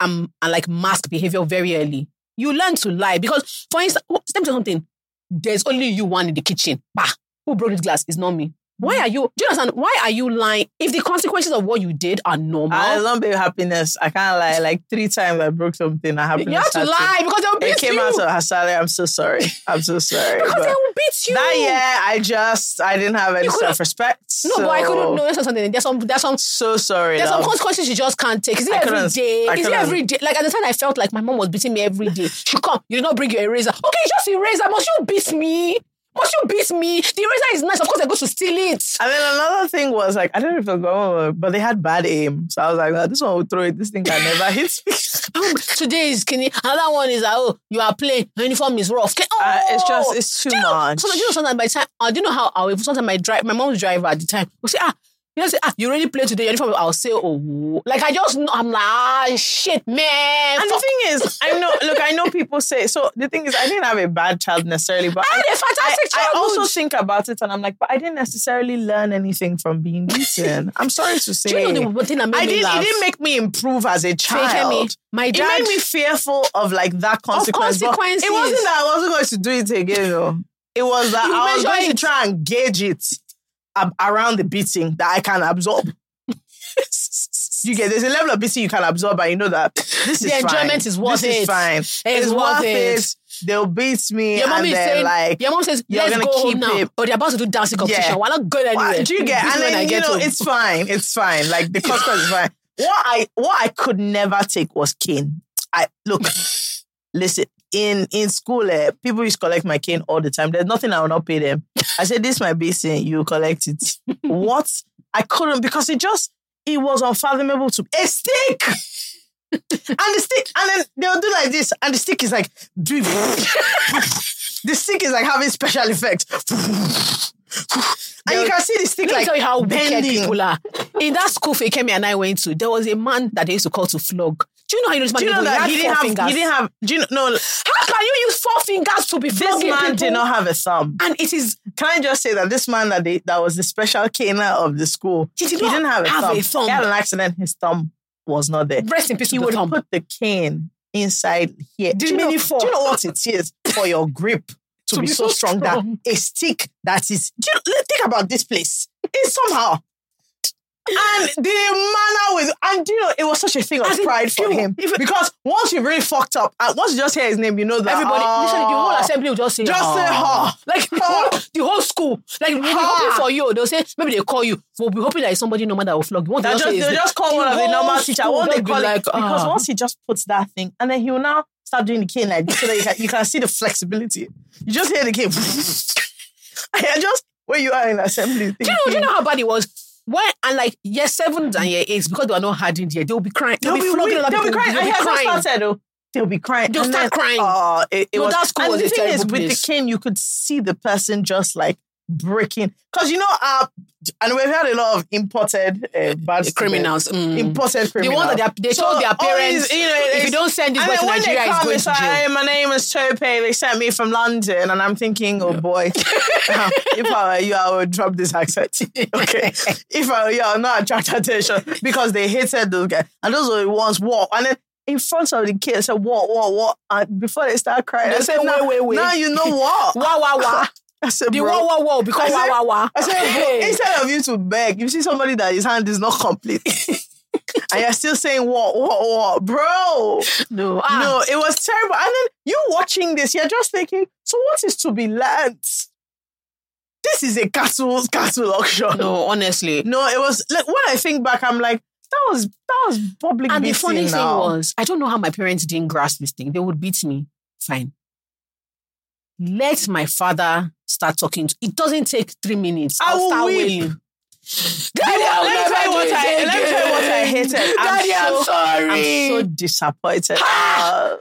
um, 0.00 0.32
and 0.42 0.50
like 0.50 0.66
mask 0.66 1.08
behavior 1.08 1.44
very 1.44 1.76
early. 1.76 2.08
You 2.36 2.52
learn 2.52 2.74
to 2.74 2.90
lie 2.90 3.18
because, 3.18 3.68
for 3.70 3.80
instance, 3.80 4.04
oh, 4.10 4.14
let 4.14 4.22
me 4.40 4.44
tell 4.44 4.54
you 4.54 4.56
something. 4.56 4.86
There's 5.30 5.62
only 5.66 5.86
you 5.86 6.04
one 6.04 6.26
in 6.26 6.34
the 6.34 6.42
kitchen. 6.42 6.82
Bah, 6.92 7.12
who 7.46 7.54
broke 7.54 7.70
this 7.70 7.80
glass? 7.80 8.04
It's 8.08 8.16
not 8.16 8.32
me. 8.32 8.52
Why 8.80 8.98
are 9.00 9.08
you? 9.08 9.30
Do 9.36 9.44
you 9.44 9.48
understand? 9.50 9.72
Why 9.74 9.94
are 10.02 10.10
you 10.10 10.30
lying? 10.30 10.66
If 10.78 10.92
the 10.92 11.00
consequences 11.00 11.52
of 11.52 11.64
what 11.64 11.80
you 11.82 11.92
did 11.92 12.20
are 12.24 12.36
normal, 12.38 12.78
I 12.78 12.96
love 12.96 13.20
baby 13.20 13.36
happiness. 13.36 13.96
I 14.00 14.08
can't 14.10 14.38
lie. 14.38 14.58
Like 14.58 14.82
three 14.88 15.08
times 15.08 15.38
I 15.40 15.50
broke 15.50 15.74
something. 15.74 16.18
I 16.18 16.26
happiness. 16.26 16.52
you 16.52 16.58
have 16.58 16.70
to 16.70 16.84
lie 16.84 17.20
because 17.22 17.42
they'll 17.42 17.58
beat 17.58 17.72
It 17.72 17.78
came 17.78 17.94
you. 17.94 18.00
out 18.00 18.18
of 18.18 18.30
her 18.30 18.40
salary. 18.40 18.74
I'm 18.74 18.88
so 18.88 19.04
sorry. 19.04 19.42
I'm 19.66 19.82
so 19.82 19.98
sorry. 19.98 20.40
because 20.42 20.64
they 20.64 20.70
will 20.70 20.92
beat 20.96 21.28
you. 21.28 21.34
that 21.34 21.54
year, 21.56 22.12
I 22.12 22.18
just 22.20 22.80
I 22.80 22.96
didn't 22.96 23.16
have 23.16 23.34
any 23.34 23.48
self 23.48 23.78
respect. 23.78 24.22
no, 24.46 24.56
but 24.58 24.70
I 24.70 24.82
couldn't 24.82 25.14
know 25.14 25.32
something. 25.32 25.70
There's 25.70 25.82
some. 25.82 25.98
There's 26.00 26.22
some. 26.22 26.38
So 26.38 26.76
sorry. 26.78 27.18
There's 27.18 27.28
some 27.28 27.40
love. 27.40 27.48
consequences 27.48 27.88
you 27.88 27.94
just 27.94 28.16
can't 28.18 28.42
take. 28.42 28.60
Is 28.60 28.66
it 28.66 28.72
I 28.72 28.78
every 28.78 28.98
I 28.98 29.54
Is 29.54 29.66
it 29.66 29.72
every 29.72 30.02
day? 30.04 30.18
Like 30.22 30.36
at 30.36 30.44
the 30.44 30.50
time, 30.50 30.64
I 30.64 30.72
felt 30.72 30.96
like 30.96 31.12
my 31.12 31.20
mom 31.20 31.36
was 31.36 31.48
beating 31.48 31.74
me 31.74 31.82
every 31.82 32.08
day. 32.08 32.28
She 32.28 32.56
come, 32.60 32.80
you 32.88 32.96
did 32.98 33.02
not 33.02 33.16
bring 33.16 33.30
your 33.30 33.42
eraser. 33.42 33.70
Okay, 33.70 34.08
just 34.08 34.28
eraser. 34.28 34.70
Must 34.70 34.88
you 34.98 35.04
beat 35.04 35.32
me? 35.32 35.78
Must 36.16 36.34
you 36.42 36.48
beat 36.48 36.70
me? 36.72 37.00
The 37.00 37.22
eraser 37.22 37.54
is 37.54 37.62
nice. 37.62 37.80
Of 37.80 37.86
course, 37.88 38.00
I 38.02 38.06
go 38.06 38.14
to 38.16 38.26
steal 38.26 38.56
it. 38.56 38.96
And 39.00 39.10
then 39.10 39.34
another 39.34 39.68
thing 39.68 39.92
was 39.92 40.16
like, 40.16 40.30
I 40.34 40.40
don't 40.40 40.52
know 40.54 40.58
if 40.58 40.68
it 40.68 40.72
was 40.72 40.80
going, 40.80 41.32
but 41.34 41.52
they 41.52 41.60
had 41.60 41.82
bad 41.82 42.04
aim. 42.04 42.48
So 42.50 42.62
I 42.62 42.68
was 42.70 42.78
like, 42.78 42.92
"Oh, 42.94 43.06
this 43.06 43.20
one 43.20 43.36
will 43.36 43.44
throw 43.44 43.62
it. 43.62 43.78
This 43.78 43.90
thing 43.90 44.02
can 44.04 44.22
never 44.24 44.50
hit 44.50 44.80
me. 44.86 44.92
Oh, 45.32 45.54
today 45.76 46.10
is 46.10 46.22
skinny. 46.22 46.50
Another 46.64 46.92
one 46.92 47.08
is 47.10 47.22
oh, 47.24 47.56
you 47.68 47.78
are 47.80 47.94
playing. 47.94 48.28
Your 48.36 48.44
uniform 48.44 48.76
is 48.78 48.90
rough. 48.90 49.14
Oh, 49.20 49.38
Uh, 49.40 49.60
it's 49.70 49.84
just, 49.86 50.16
it's 50.16 50.42
too 50.42 50.50
do 50.50 50.56
you 50.56 50.62
know, 50.62 50.74
much. 50.74 50.98
Sometimes, 50.98 51.20
you 51.20 51.26
know, 51.28 51.32
sometimes 51.32 51.56
by 51.56 51.64
the 51.64 51.70
time, 51.70 51.86
uh, 52.00 52.10
do 52.10 52.16
you 52.18 52.22
know 52.22 52.32
how 52.32 52.50
I 52.56 52.64
will, 52.64 52.76
sometimes 52.78 53.06
my 53.06 53.16
drive, 53.16 53.44
my 53.44 53.52
mom's 53.52 53.78
driver 53.78 54.08
at 54.08 54.18
the 54.18 54.26
time 54.26 54.50
will 54.60 54.68
say, 54.70 54.78
ah, 54.80 54.92
you 55.40 55.44
know, 55.46 55.48
say, 55.48 55.58
ah, 55.62 55.72
you 55.78 55.88
already 55.88 56.06
played 56.08 56.28
today, 56.28 56.44
your 56.44 56.52
uniform. 56.52 56.74
I'll 56.76 56.92
say, 56.92 57.10
oh, 57.12 57.82
like 57.86 58.02
I 58.02 58.12
just 58.12 58.36
know, 58.36 58.46
I'm 58.52 58.70
like, 58.70 58.82
ah, 58.84 59.26
shit, 59.36 59.86
man. 59.86 60.60
And 60.60 60.70
the 60.70 60.80
thing 60.80 61.14
is, 61.14 61.38
I 61.42 61.58
know, 61.58 61.72
look, 61.82 61.98
I 62.00 62.10
know 62.12 62.30
people 62.30 62.60
say, 62.60 62.86
so 62.86 63.10
the 63.16 63.28
thing 63.28 63.46
is, 63.46 63.54
I 63.58 63.66
didn't 63.66 63.84
have 63.84 63.96
a 63.98 64.06
bad 64.08 64.40
child 64.40 64.66
necessarily, 64.66 65.08
but 65.10 65.24
I 65.32 65.36
had 65.36 65.44
a 65.46 65.50
I, 65.50 65.54
fantastic 65.56 66.10
I 66.14 66.32
also 66.36 66.64
think 66.66 66.92
about 66.92 67.28
it 67.28 67.40
and 67.40 67.50
I'm 67.52 67.62
like, 67.62 67.78
but 67.78 67.90
I 67.90 67.96
didn't 67.96 68.16
necessarily 68.16 68.76
learn 68.76 69.12
anything 69.12 69.56
from 69.56 69.80
being 69.80 70.06
beaten. 70.06 70.72
I'm 70.76 70.90
sorry 70.90 71.18
to 71.18 71.34
say. 71.34 71.50
Do 71.50 71.58
you 71.58 71.72
know 71.72 71.92
the 71.92 72.04
thing 72.04 72.18
that 72.18 72.28
made 72.28 72.36
I 72.38 72.40
me 72.46 72.46
didn't, 72.52 72.64
laugh? 72.64 72.82
it 72.82 72.84
didn't 72.84 73.00
make 73.00 73.20
me 73.20 73.36
improve 73.38 73.86
as 73.86 74.04
a 74.04 74.14
child. 74.14 74.94
My 75.12 75.26
It 75.26 75.36
dad. 75.36 75.60
made 75.60 75.68
me 75.68 75.78
fearful 75.78 76.44
of 76.54 76.72
like 76.72 76.92
that 76.98 77.22
consequence. 77.22 77.78
but 77.78 77.86
consequences. 77.86 78.24
It 78.24 78.32
wasn't 78.32 78.60
that 78.62 78.78
I 78.82 78.94
wasn't 78.94 79.12
going 79.12 79.24
to 79.24 79.38
do 79.38 79.50
it 79.50 79.80
again. 79.80 80.10
Though. 80.10 80.38
It 80.74 80.82
was 80.84 81.10
that 81.12 81.26
You 81.26 81.34
I 81.34 81.54
was 81.56 81.64
going 81.64 81.84
it. 81.90 81.96
to 81.96 81.96
try 81.96 82.24
and 82.26 82.44
gauge 82.44 82.82
it 82.82 83.04
around 84.00 84.38
the 84.38 84.44
beating 84.44 84.94
that 84.96 85.14
I 85.16 85.20
can 85.20 85.42
absorb. 85.42 85.92
you 87.64 87.74
get 87.74 87.90
there's 87.90 88.02
a 88.02 88.08
level 88.08 88.30
of 88.30 88.40
beating 88.40 88.62
you 88.62 88.68
can 88.68 88.82
absorb, 88.84 89.20
and 89.20 89.30
you 89.30 89.36
know 89.36 89.48
that 89.48 89.74
this 89.74 90.22
is 90.22 90.30
The 90.30 90.38
enjoyment 90.38 90.70
fine. 90.70 90.86
is 90.86 90.98
worth 90.98 91.20
this 91.20 91.36
it. 91.36 91.40
Is 91.42 91.46
fine. 91.46 91.78
It's, 91.78 92.30
worth 92.30 92.36
worth 92.36 92.64
it. 92.64 92.98
it. 93.00 93.16
They'll 93.46 93.66
beat 93.66 94.10
me, 94.12 94.38
your 94.38 94.48
mom 94.48 94.64
is 94.64 94.74
saying, 94.74 95.04
like 95.04 95.40
your 95.40 95.50
mom 95.50 95.62
says, 95.62 95.82
you're 95.88 96.04
let's 96.04 96.16
go 96.24 96.30
home 96.30 96.58
now. 96.60 96.76
it. 96.76 96.90
But 96.94 97.06
they're 97.06 97.14
about 97.14 97.30
to 97.30 97.36
do 97.38 97.46
dancing 97.46 97.78
competition. 97.78 98.10
Yeah. 98.12 98.16
We're 98.16 98.28
not 98.28 98.48
going 98.48 98.66
anywhere. 98.66 99.02
Do 99.02 99.14
you 99.14 99.24
get? 99.24 99.42
And 99.44 99.52
I 99.52 99.58
then 99.70 99.82
you 99.84 99.88
get 99.88 100.00
know 100.02 100.12
home. 100.12 100.20
it's 100.20 100.44
fine. 100.44 100.88
It's 100.88 101.12
fine. 101.14 101.48
Like 101.48 101.72
the 101.72 101.80
consequence 101.80 102.22
is 102.22 102.30
fine. 102.30 102.50
What 102.76 103.02
I 103.06 103.26
what 103.34 103.62
I 103.62 103.68
could 103.68 103.98
never 103.98 104.38
take 104.46 104.74
was 104.74 104.92
cane. 104.94 105.42
I 105.72 105.86
look, 106.06 106.22
listen. 107.14 107.44
In 107.72 108.08
in 108.10 108.28
school, 108.28 108.68
eh, 108.70 108.90
people 109.02 109.22
used 109.22 109.40
to 109.40 109.46
collect 109.46 109.64
my 109.64 109.78
cane 109.78 110.02
all 110.08 110.20
the 110.20 110.30
time. 110.30 110.50
There's 110.50 110.64
nothing 110.64 110.92
I 110.92 111.00
will 111.00 111.08
not 111.08 111.24
pay 111.24 111.38
them. 111.38 111.64
I 111.98 112.04
said, 112.04 112.22
"This 112.22 112.40
my 112.40 112.52
basin. 112.52 113.06
You 113.06 113.24
collect 113.24 113.68
it." 113.68 113.96
what? 114.22 114.70
I 115.14 115.22
couldn't 115.22 115.60
because 115.62 115.88
it 115.88 116.00
just 116.00 116.32
it 116.66 116.78
was 116.78 117.00
unfathomable 117.02 117.70
to 117.70 117.84
a 118.02 118.06
stick. 118.06 118.62
and 119.52 119.60
the 119.70 120.20
stick, 120.20 120.48
and 120.56 120.68
then 120.68 120.84
they'll 120.96 121.20
do 121.20 121.30
like 121.32 121.50
this, 121.50 121.72
and 121.82 121.92
the 121.94 121.98
stick 121.98 122.22
is 122.22 122.30
like, 122.32 122.48
the 122.76 124.74
stick 124.74 125.02
is 125.02 125.10
like 125.12 125.24
having 125.24 125.48
special 125.48 125.82
effects. 125.88 127.32
And 128.28 128.40
you 128.42 128.46
can 128.48 128.60
see 128.60 128.76
the 128.78 128.86
stick 128.86 129.06
Let 129.06 129.12
me 129.12 129.18
like 129.18 129.26
tell 129.26 129.36
you 129.36 129.42
how 129.42 129.60
wicked 129.60 129.90
bending. 129.90 130.20
people 130.20 130.40
are. 130.40 130.58
In 131.00 131.14
that 131.14 131.30
school 131.30 131.54
Fekemi 131.54 131.90
and 131.90 132.06
I 132.06 132.14
went 132.14 132.38
to, 132.44 132.54
there 132.54 132.70
was 132.70 132.86
a 132.86 132.94
man 132.94 133.30
that 133.32 133.46
they 133.48 133.54
used 133.54 133.64
to 133.64 133.70
call 133.70 133.86
to 133.86 133.98
flog. 133.98 134.44
Do 134.70 134.76
you 134.76 134.82
know 134.82 134.88
how 134.88 134.94
you 134.94 135.00
know 135.00 135.04
this 135.04 135.12
man? 135.12 135.20
Do 135.20 135.26
you 135.26 135.32
know 135.32 135.44
that 135.44 135.60
had 135.62 135.70
he 135.70 135.76
didn't 135.76 135.92
have? 135.94 136.00
fingers. 136.02 136.26
He 136.28 136.34
didn't 136.34 136.52
have. 136.52 136.70
Do 136.84 136.94
you 136.94 137.00
know? 137.00 137.06
No, 137.10 137.24
How 137.26 137.86
can 137.86 138.00
you 138.02 138.24
use 138.26 138.38
four 138.40 138.60
fingers 138.62 139.06
to 139.06 139.18
be 139.18 139.28
this 139.30 139.40
man 139.40 139.78
people? 139.80 139.96
did 139.96 140.12
not 140.12 140.34
have 140.34 140.46
a 140.46 140.54
thumb. 140.54 140.96
And 141.00 141.20
it 141.20 141.32
is 141.32 141.58
Can 141.76 141.88
I 141.88 142.00
just 142.00 142.22
say 142.22 142.34
that 142.34 142.48
this 142.50 142.68
man 142.68 142.88
that 142.90 143.02
they, 143.04 143.18
that 143.24 143.42
was 143.42 143.56
the 143.56 143.62
special 143.64 144.02
caner 144.04 144.52
of 144.64 144.78
the 144.78 144.86
school, 144.86 145.28
He 145.36 145.46
did 145.46 145.60
not 145.60 145.72
didn't 145.72 145.86
have, 145.90 146.04
a, 146.04 146.08
have 146.08 146.24
thumb. 146.24 146.36
a 146.38 146.42
thumb. 146.42 146.64
He 146.64 146.70
had 146.70 146.84
an 146.84 146.90
accident. 146.92 147.36
His 147.38 147.54
thumb 147.54 147.90
was 148.26 148.48
not 148.48 148.68
there. 148.68 148.82
rest 148.84 149.10
in 149.10 149.16
peace 149.16 149.30
He 149.32 149.38
would 149.40 149.54
thumb. 149.54 149.70
put 149.70 149.86
the 149.90 150.00
cane 150.02 150.70
inside 150.92 151.54
here. 151.76 151.92
Do 151.94 152.06
you, 152.06 152.16
know, 152.16 152.28
do 152.30 152.36
you 152.36 152.70
know 152.70 152.82
what 152.82 153.04
it 153.04 153.26
is 153.26 153.52
for 153.72 153.86
your 153.86 154.08
grip 154.08 154.46
to, 154.88 154.94
To 154.96 155.00
be, 155.00 155.06
be 155.06 155.12
so 155.12 155.28
strong, 155.28 155.58
strong. 155.58 155.98
that 156.04 156.12
a 156.12 156.16
stick 156.16 156.68
that 156.84 157.10
is? 157.10 157.32
You, 157.44 157.60
let- 157.66 157.86
think 157.88 158.06
about 158.06 158.28
this 158.28 158.44
place. 158.44 158.86
It's 159.12 159.34
somehow. 159.34 159.80
And 160.90 161.30
the 161.36 161.42
manner 161.42 162.34
with, 162.34 162.54
and 162.62 162.88
you 162.88 163.00
know, 163.00 163.12
it 163.18 163.24
was 163.24 163.38
such 163.38 163.56
a 163.56 163.62
thing 163.62 163.80
of 163.80 163.86
As 163.86 164.00
pride 164.00 164.32
for 164.32 164.50
him. 164.50 164.72
because 164.72 165.32
once 165.44 165.72
you 165.72 165.80
really 165.82 166.00
fucked 166.00 166.36
up, 166.36 166.54
and 166.58 166.76
once 166.76 166.92
you 166.92 166.98
just 166.98 167.14
hear 167.14 167.28
his 167.28 167.38
name, 167.38 167.58
you 167.58 167.64
know 167.64 167.80
that 167.80 167.92
Everybody, 167.92 168.24
oh, 168.26 168.42
literally, 168.44 168.64
the 168.64 168.78
whole 168.80 168.90
assembly 168.98 169.28
will 169.30 169.36
just 169.36 169.56
say, 169.56 169.64
Just 169.64 169.94
say, 169.94 170.06
"Ah." 170.08 170.56
"Ah." 170.56 170.58
Like 170.66 170.88
the 170.90 171.00
whole, 171.02 171.40
the 171.54 171.60
whole 171.60 171.80
school. 171.82 172.20
Like 172.40 172.54
we'll 172.54 172.62
be 172.62 172.68
hoping 172.72 173.16
for 173.22 173.30
you. 173.30 173.54
They'll 173.54 173.66
say, 173.66 173.84
maybe 173.98 174.12
they 174.16 174.22
call 174.22 174.44
you. 174.44 174.62
We'll 174.78 174.90
be 174.90 175.00
hoping 175.00 175.22
that 175.22 175.30
it's 175.32 175.40
somebody 175.40 175.66
normal 175.66 175.84
that 175.84 175.94
will 175.94 176.02
flog 176.02 176.28
you. 176.28 176.40
They'll 176.40 176.52
just, 176.58 176.64
say 176.64 176.80
they'll 176.80 176.92
just 176.92 177.14
call 177.14 177.36
one 177.36 177.48
of 177.48 177.56
the 177.56 177.66
normal 177.68 178.00
teacher. 178.00 178.22
Won't 178.24 178.50
they 178.52 178.62
call 178.62 178.82
like? 178.82 179.04
Because 179.04 179.46
once 179.46 179.66
he 179.66 179.74
just 179.74 179.98
puts 180.06 180.24
that 180.24 180.50
thing, 180.50 180.72
and 180.80 180.90
then 180.90 181.00
he 181.00 181.10
will 181.10 181.18
now 181.18 181.44
start 181.64 181.86
doing 181.86 182.00
the 182.00 182.06
cane 182.06 182.28
like 182.28 182.46
this, 182.46 182.58
so 182.58 182.66
that 182.66 182.76
you 182.76 182.82
can, 182.82 182.94
you 182.98 183.08
can 183.08 183.24
see 183.24 183.38
the 183.38 183.48
flexibility. 183.48 184.28
You 184.64 184.72
just 184.72 184.92
hear 184.92 185.04
the 185.04 185.12
cane. 185.12 185.30
I 186.74 187.00
just 187.00 187.24
where 187.46 187.58
you 187.58 187.72
are 187.72 187.88
in 187.88 187.98
assembly. 187.98 188.52
Do 188.52 188.56
you 188.60 188.66
know, 188.70 188.76
do 188.86 188.92
you 188.92 189.00
know 189.00 189.12
how 189.12 189.24
bad 189.24 189.38
it 189.40 189.46
was? 189.46 189.66
When 190.10 190.24
and 190.44 190.56
like 190.56 190.76
year 190.82 191.06
sevens 191.06 191.54
mm. 191.54 191.60
and 191.60 191.70
year 191.70 191.84
eights, 191.86 192.08
because 192.08 192.26
they 192.26 192.34
were 192.34 192.40
not 192.40 192.54
hardened 192.56 192.92
yet, 192.92 193.06
they'll 193.06 193.20
be 193.20 193.30
crying. 193.30 193.58
They'll, 193.62 193.74
be, 193.76 193.82
flogging 193.82 194.18
other 194.18 194.30
They'll 194.30 194.40
be 194.42 194.48
people. 194.48 194.60
crying. 194.60 194.74
They'll 194.74 194.82
I 194.82 194.98
be 194.98 195.04
crying. 195.04 195.40
started, 195.40 195.62
though. 195.62 195.80
They'll 196.12 196.26
be 196.26 196.38
crying. 196.40 196.72
They'll 196.72 196.82
And 196.82 196.92
start 196.92 197.12
then, 197.12 197.18
crying. 197.20 197.38
Oh, 197.40 197.84
it, 197.92 198.08
it 198.10 198.18
No, 198.18 198.24
was. 198.24 198.34
that 198.34 198.46
school 198.48 198.72
and 198.72 198.82
the 198.82 198.88
thing 198.88 199.08
is, 199.08 199.20
terrible 199.20 199.38
with 199.38 199.48
the 199.50 199.66
cane, 199.72 199.86
you 199.86 199.98
could 199.98 200.18
see 200.18 200.58
the 200.58 200.74
person 200.74 201.22
just 201.22 201.54
like 201.54 201.78
breaking. 202.10 202.72
Because 202.92 203.10
you 203.10 203.18
know, 203.18 203.26
uh, 203.42 203.66
and 204.22 204.34
we've 204.34 204.46
had 204.46 204.66
a 204.66 204.74
lot 204.74 204.96
of 204.96 205.06
imported 205.10 205.88
uh, 205.94 206.14
bad 206.16 206.46
criminals. 206.56 207.06
mm. 207.08 207.38
Imported 207.38 207.86
The 207.86 207.90
criminals. 207.92 208.16
ones 208.24 208.36
that 208.38 208.56
they, 208.56 208.68
they 208.68 208.74
So 208.74 208.82
told 208.90 209.02
their 209.02 209.14
parents, 209.14 209.68
these, 209.68 209.78
you 209.78 209.86
know, 209.86 210.00
if 210.14 210.24
you 210.24 210.30
don't 210.30 210.50
send 210.50 210.74
this 210.76 210.86
boy 210.86 210.96
to 210.96 211.06
Nigeria, 211.06 211.42
he's 211.54 211.64
going 211.64 211.78
to 211.78 211.84
jail. 211.84 211.94
"Hey, 211.94 212.28
my 212.28 212.42
name 212.42 212.72
is 212.72 212.90
Tope. 212.90 213.18
They 213.18 213.52
sent 213.52 213.78
me 213.78 213.90
from 213.90 214.10
London, 214.10 214.70
and 214.70 214.80
I'm 214.82 214.96
thinking, 214.96 215.42
oh 215.42 215.52
boy, 215.60 215.92
if 215.94 217.06
I 217.12 217.36
were 217.38 217.44
you, 217.44 217.54
I 217.54 217.76
would 217.76 217.90
drop 217.90 218.16
this 218.16 218.34
accent. 218.34 218.80
Okay, 219.14 219.52
if 219.90 220.10
I 220.10 220.24
were 220.24 220.30
you, 220.30 220.42
I 220.42 220.52
would 220.54 220.62
not 220.62 220.82
attract 220.82 221.12
attention 221.12 221.62
because 221.82 222.12
they 222.12 222.26
hated 222.28 222.70
those 222.70 222.86
guys, 222.88 223.04
and 223.22 223.34
those 223.34 223.48
were 223.48 223.60
the 223.62 223.68
ones 223.70 224.00
walk, 224.00 224.28
and 224.32 224.46
then. 224.46 224.56
In 224.86 224.98
front 224.98 225.32
of 225.34 225.46
the 225.46 225.54
kids, 225.54 225.86
said, 225.86 225.92
what, 226.02 226.28
what, 226.28 226.52
what? 226.52 226.76
And 226.90 227.20
before 227.20 227.46
they 227.46 227.56
start 227.58 227.86
crying, 227.86 228.10
They 228.10 228.20
said, 228.24 228.38
now, 228.42 228.62
wait, 228.62 228.80
wait, 228.80 228.84
wait. 228.86 228.96
now 228.96 229.12
you 229.12 229.28
know 229.32 229.44
what? 229.44 229.94
Wah, 229.94 230.18
wah, 230.18 230.36
wah. 230.36 230.66
I 231.02 231.08
said, 231.08 231.32
The 231.32 231.40
bro. 231.40 231.64
wah, 231.64 231.78
wah, 231.78 231.84
wah 231.84 232.02
because 232.02 232.30
I 232.30 232.34
wah, 232.34 232.42
said- 232.42 232.50
wah, 232.50 232.62
wah. 232.64 232.88
I 232.94 233.00
said, 233.00 233.14
Hey. 233.16 233.68
instead 233.68 234.02
of 234.02 234.10
you 234.10 234.22
to 234.22 234.36
beg, 234.38 234.80
you 234.80 234.88
see 234.88 235.02
somebody 235.02 235.34
that 235.36 235.54
his 235.54 235.64
hand 235.64 235.88
is 235.88 235.98
not 235.98 236.18
complete. 236.20 236.62
and 237.72 237.80
you're 237.80 237.92
still 237.92 238.16
saying, 238.16 238.46
what, 238.46 238.76
what, 238.76 239.00
what? 239.00 239.44
Bro. 239.44 240.20
No, 240.50 240.80
ah, 240.84 241.00
No, 241.00 241.34
it 241.34 241.38
was 241.38 241.56
terrible. 241.64 241.94
And 241.94 242.04
then 242.06 242.28
you 242.44 242.62
watching 242.68 243.14
this, 243.14 243.34
you're 243.34 243.48
just 243.48 243.70
thinking, 243.70 244.06
so 244.24 244.36
what 244.50 244.62
is 244.64 244.76
to 244.78 244.92
be 244.92 245.08
learned? 245.08 245.58
This 247.02 247.22
is 247.22 247.38
a 247.38 247.48
cattle 247.48 248.02
cattle 248.08 248.52
auction. 248.52 248.98
no, 248.98 249.24
honestly. 249.24 249.82
No, 249.84 250.06
it 250.06 250.18
was 250.18 250.44
like 250.50 250.66
when 250.66 250.76
I 250.88 250.96
think 250.96 251.24
back, 251.24 251.42
I'm 251.42 251.58
like, 251.58 251.80
that 252.10 252.26
was 252.28 252.46
that 252.46 252.84
was 252.88 252.98
public 253.20 253.50
And 253.50 253.64
the 253.64 253.72
funny 253.72 254.02
thing 254.04 254.10
now. 254.12 254.40
was, 254.40 254.74
I 254.76 254.84
don't 254.84 254.98
know 254.98 255.06
how 255.08 255.16
my 255.16 255.30
parents 255.30 255.64
didn't 255.64 255.88
grasp 255.88 256.18
this 256.20 256.32
thing. 256.32 256.52
They 256.52 256.58
would 256.58 256.78
beat 256.78 257.02
me. 257.04 257.26
Fine. 257.58 257.92
Let 259.38 259.88
my 259.88 260.04
father 260.04 260.72
start 260.90 261.16
talking. 261.16 261.46
To, 261.48 261.56
it 261.60 261.74
doesn't 261.76 262.04
take 262.06 262.32
three 262.42 262.56
minutes. 262.56 263.00
I 263.00 263.12
I'll 263.12 263.18
will 263.18 263.28
start 263.30 263.46
weep. 263.46 263.56
wailing. 263.80 264.00
Daddy, 264.94 265.24
I'll 265.24 265.44
let 265.44 265.68
me 265.68 265.74
tell 265.74 265.84
you 265.84 265.90
what 265.90 266.12
I 266.12 266.44
let 266.44 266.62
me 266.62 266.70
tell 266.70 266.86
you 266.86 266.92
what 266.92 267.04
I 267.04 267.24
hated. 267.26 267.54
I'm 267.78 267.86
Daddy, 267.98 268.14
I'm 268.14 268.34
so- 268.34 268.42
sorry. 268.42 268.90
I'm 268.90 269.30
so 269.44 269.48
disappointed. 269.48 270.38
Uh, 270.42 271.16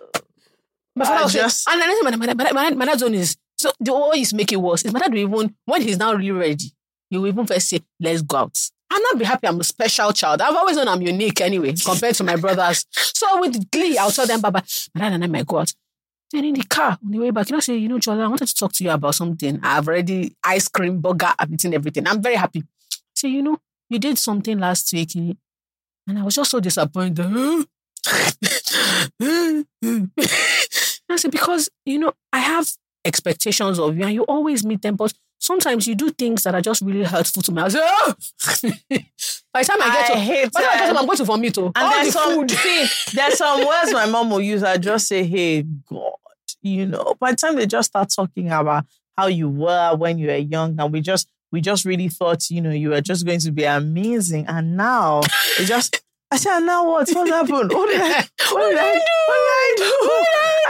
My 0.95 1.05
father 1.05 1.23
was 1.25 1.33
just- 1.33 1.67
and 1.69 1.79
my, 1.79 2.15
my, 2.15 2.33
my, 2.33 2.51
my, 2.51 2.69
my 2.71 2.85
dad's 2.85 3.03
own 3.03 3.13
is, 3.13 3.37
so 3.57 3.71
the 3.79 3.93
is 4.15 4.33
make 4.33 4.51
it 4.51 4.57
worse 4.57 4.83
is 4.85 4.93
my 4.93 4.99
dad 4.99 5.11
will 5.11 5.19
even, 5.19 5.55
when 5.65 5.81
he's 5.81 5.97
now 5.97 6.13
really 6.13 6.31
ready, 6.31 6.71
he 7.09 7.17
will 7.17 7.27
even 7.27 7.45
first 7.45 7.69
say, 7.69 7.79
let's 7.99 8.21
go 8.21 8.37
out. 8.37 8.57
I'll 8.91 9.01
not 9.01 9.19
be 9.19 9.25
happy 9.25 9.47
I'm 9.47 9.59
a 9.59 9.63
special 9.63 10.11
child. 10.13 10.41
I've 10.41 10.55
always 10.55 10.75
known 10.77 10.87
I'm 10.87 11.01
unique 11.01 11.41
anyway, 11.41 11.73
compared 11.73 12.15
to 12.15 12.23
my 12.23 12.37
brothers. 12.37 12.85
So 12.91 13.39
with 13.41 13.69
glee, 13.69 13.97
I'll 13.97 14.11
tell 14.11 14.25
them, 14.25 14.41
Baba, 14.41 14.63
my 14.95 15.01
dad 15.01 15.13
and 15.13 15.23
I 15.23 15.27
might 15.27 15.45
go 15.45 15.59
out. 15.59 15.71
In 16.31 16.53
the 16.53 16.63
car, 16.63 16.97
on 17.03 17.11
the 17.11 17.17
way 17.17 17.31
back, 17.31 17.49
you 17.49 17.55
know, 17.55 17.59
say, 17.59 17.75
you 17.75 17.87
know, 17.87 17.97
Jola, 17.97 18.25
I 18.25 18.27
wanted 18.27 18.47
to 18.47 18.53
talk 18.53 18.71
to 18.73 18.83
you 18.83 18.91
about 18.91 19.15
something. 19.15 19.59
I've 19.63 19.87
already 19.87 20.35
ice 20.43 20.67
cream, 20.67 21.01
burger, 21.01 21.33
I've 21.39 21.51
eaten 21.51 21.73
everything. 21.73 22.07
I'm 22.07 22.21
very 22.21 22.35
happy. 22.35 22.63
So, 23.15 23.25
you 23.27 23.41
know, 23.41 23.57
you 23.89 23.97
did 23.97 24.19
something 24.19 24.59
last 24.59 24.93
week 24.93 25.15
eh? 25.15 25.33
and 26.07 26.19
I 26.19 26.23
was 26.23 26.35
just 26.35 26.51
so 26.51 26.59
disappointed. 26.59 27.25
I 31.11 31.15
said, 31.15 31.31
because, 31.31 31.69
you 31.85 31.97
know, 31.97 32.13
I 32.31 32.39
have 32.39 32.69
expectations 33.03 33.79
of 33.79 33.97
you 33.97 34.03
and 34.03 34.13
you 34.13 34.23
always 34.23 34.63
meet 34.63 34.83
them, 34.83 34.95
but 34.95 35.13
sometimes 35.39 35.87
you 35.87 35.95
do 35.95 36.09
things 36.11 36.43
that 36.43 36.53
are 36.53 36.61
just 36.61 36.81
really 36.81 37.03
hurtful 37.03 37.41
to 37.43 37.51
me. 37.51 37.61
I 37.61 37.65
like, 37.65 37.73
oh! 37.77 38.13
Ah! 38.45 38.55
by 39.53 39.61
the 39.63 39.67
time 39.67 39.81
I 39.81 39.89
get 39.93 40.09
I 40.11 40.13
to, 40.13 40.19
hate 40.19 40.51
by 40.51 40.61
the 40.61 40.67
time 40.67 40.75
I 40.75 40.77
get 40.79 40.93
to, 40.93 40.99
I'm 40.99 41.05
going 41.05 41.17
to 41.17 41.23
vomit. 41.25 41.57
Oh, 41.57 41.65
And 41.67 41.77
all 41.77 41.91
there's 41.91 42.07
the 42.07 42.11
some, 42.11 42.33
food. 42.35 42.51
see, 42.51 42.87
there's 43.15 43.37
some 43.37 43.59
words 43.67 43.93
my 43.93 44.05
mom 44.05 44.29
will 44.29 44.41
use. 44.41 44.61
I 44.63 44.77
just 44.77 45.07
say, 45.07 45.23
"Hey 45.23 45.63
God," 45.63 46.13
you 46.61 46.85
know. 46.85 47.15
By 47.19 47.31
the 47.31 47.37
time 47.37 47.55
they 47.55 47.65
just 47.65 47.89
start 47.89 48.09
talking 48.15 48.51
about 48.51 48.85
how 49.17 49.27
you 49.27 49.49
were 49.49 49.95
when 49.95 50.17
you 50.17 50.27
were 50.27 50.35
young, 50.35 50.79
and 50.79 50.93
we 50.93 51.01
just 51.01 51.27
we 51.51 51.61
just 51.61 51.85
really 51.85 52.09
thought, 52.09 52.49
you 52.49 52.61
know, 52.61 52.71
you 52.71 52.89
were 52.89 53.01
just 53.01 53.25
going 53.25 53.39
to 53.39 53.51
be 53.51 53.63
amazing, 53.63 54.45
and 54.47 54.77
now 54.77 55.21
it 55.59 55.65
just. 55.65 56.01
I 56.31 56.37
said, 56.37 56.57
and 56.57 56.65
now 56.67 56.85
what? 56.85 57.09
What 57.09 57.27
happened? 57.27 57.71
What 57.73 57.89
did 57.89 58.01
I? 58.01 58.19
What 58.51 58.69
did 58.69 58.77
I 58.77 58.93
do? 58.93 59.15
What 59.29 59.39
did 59.39 59.55
I 59.57 59.73
do? 59.77 59.91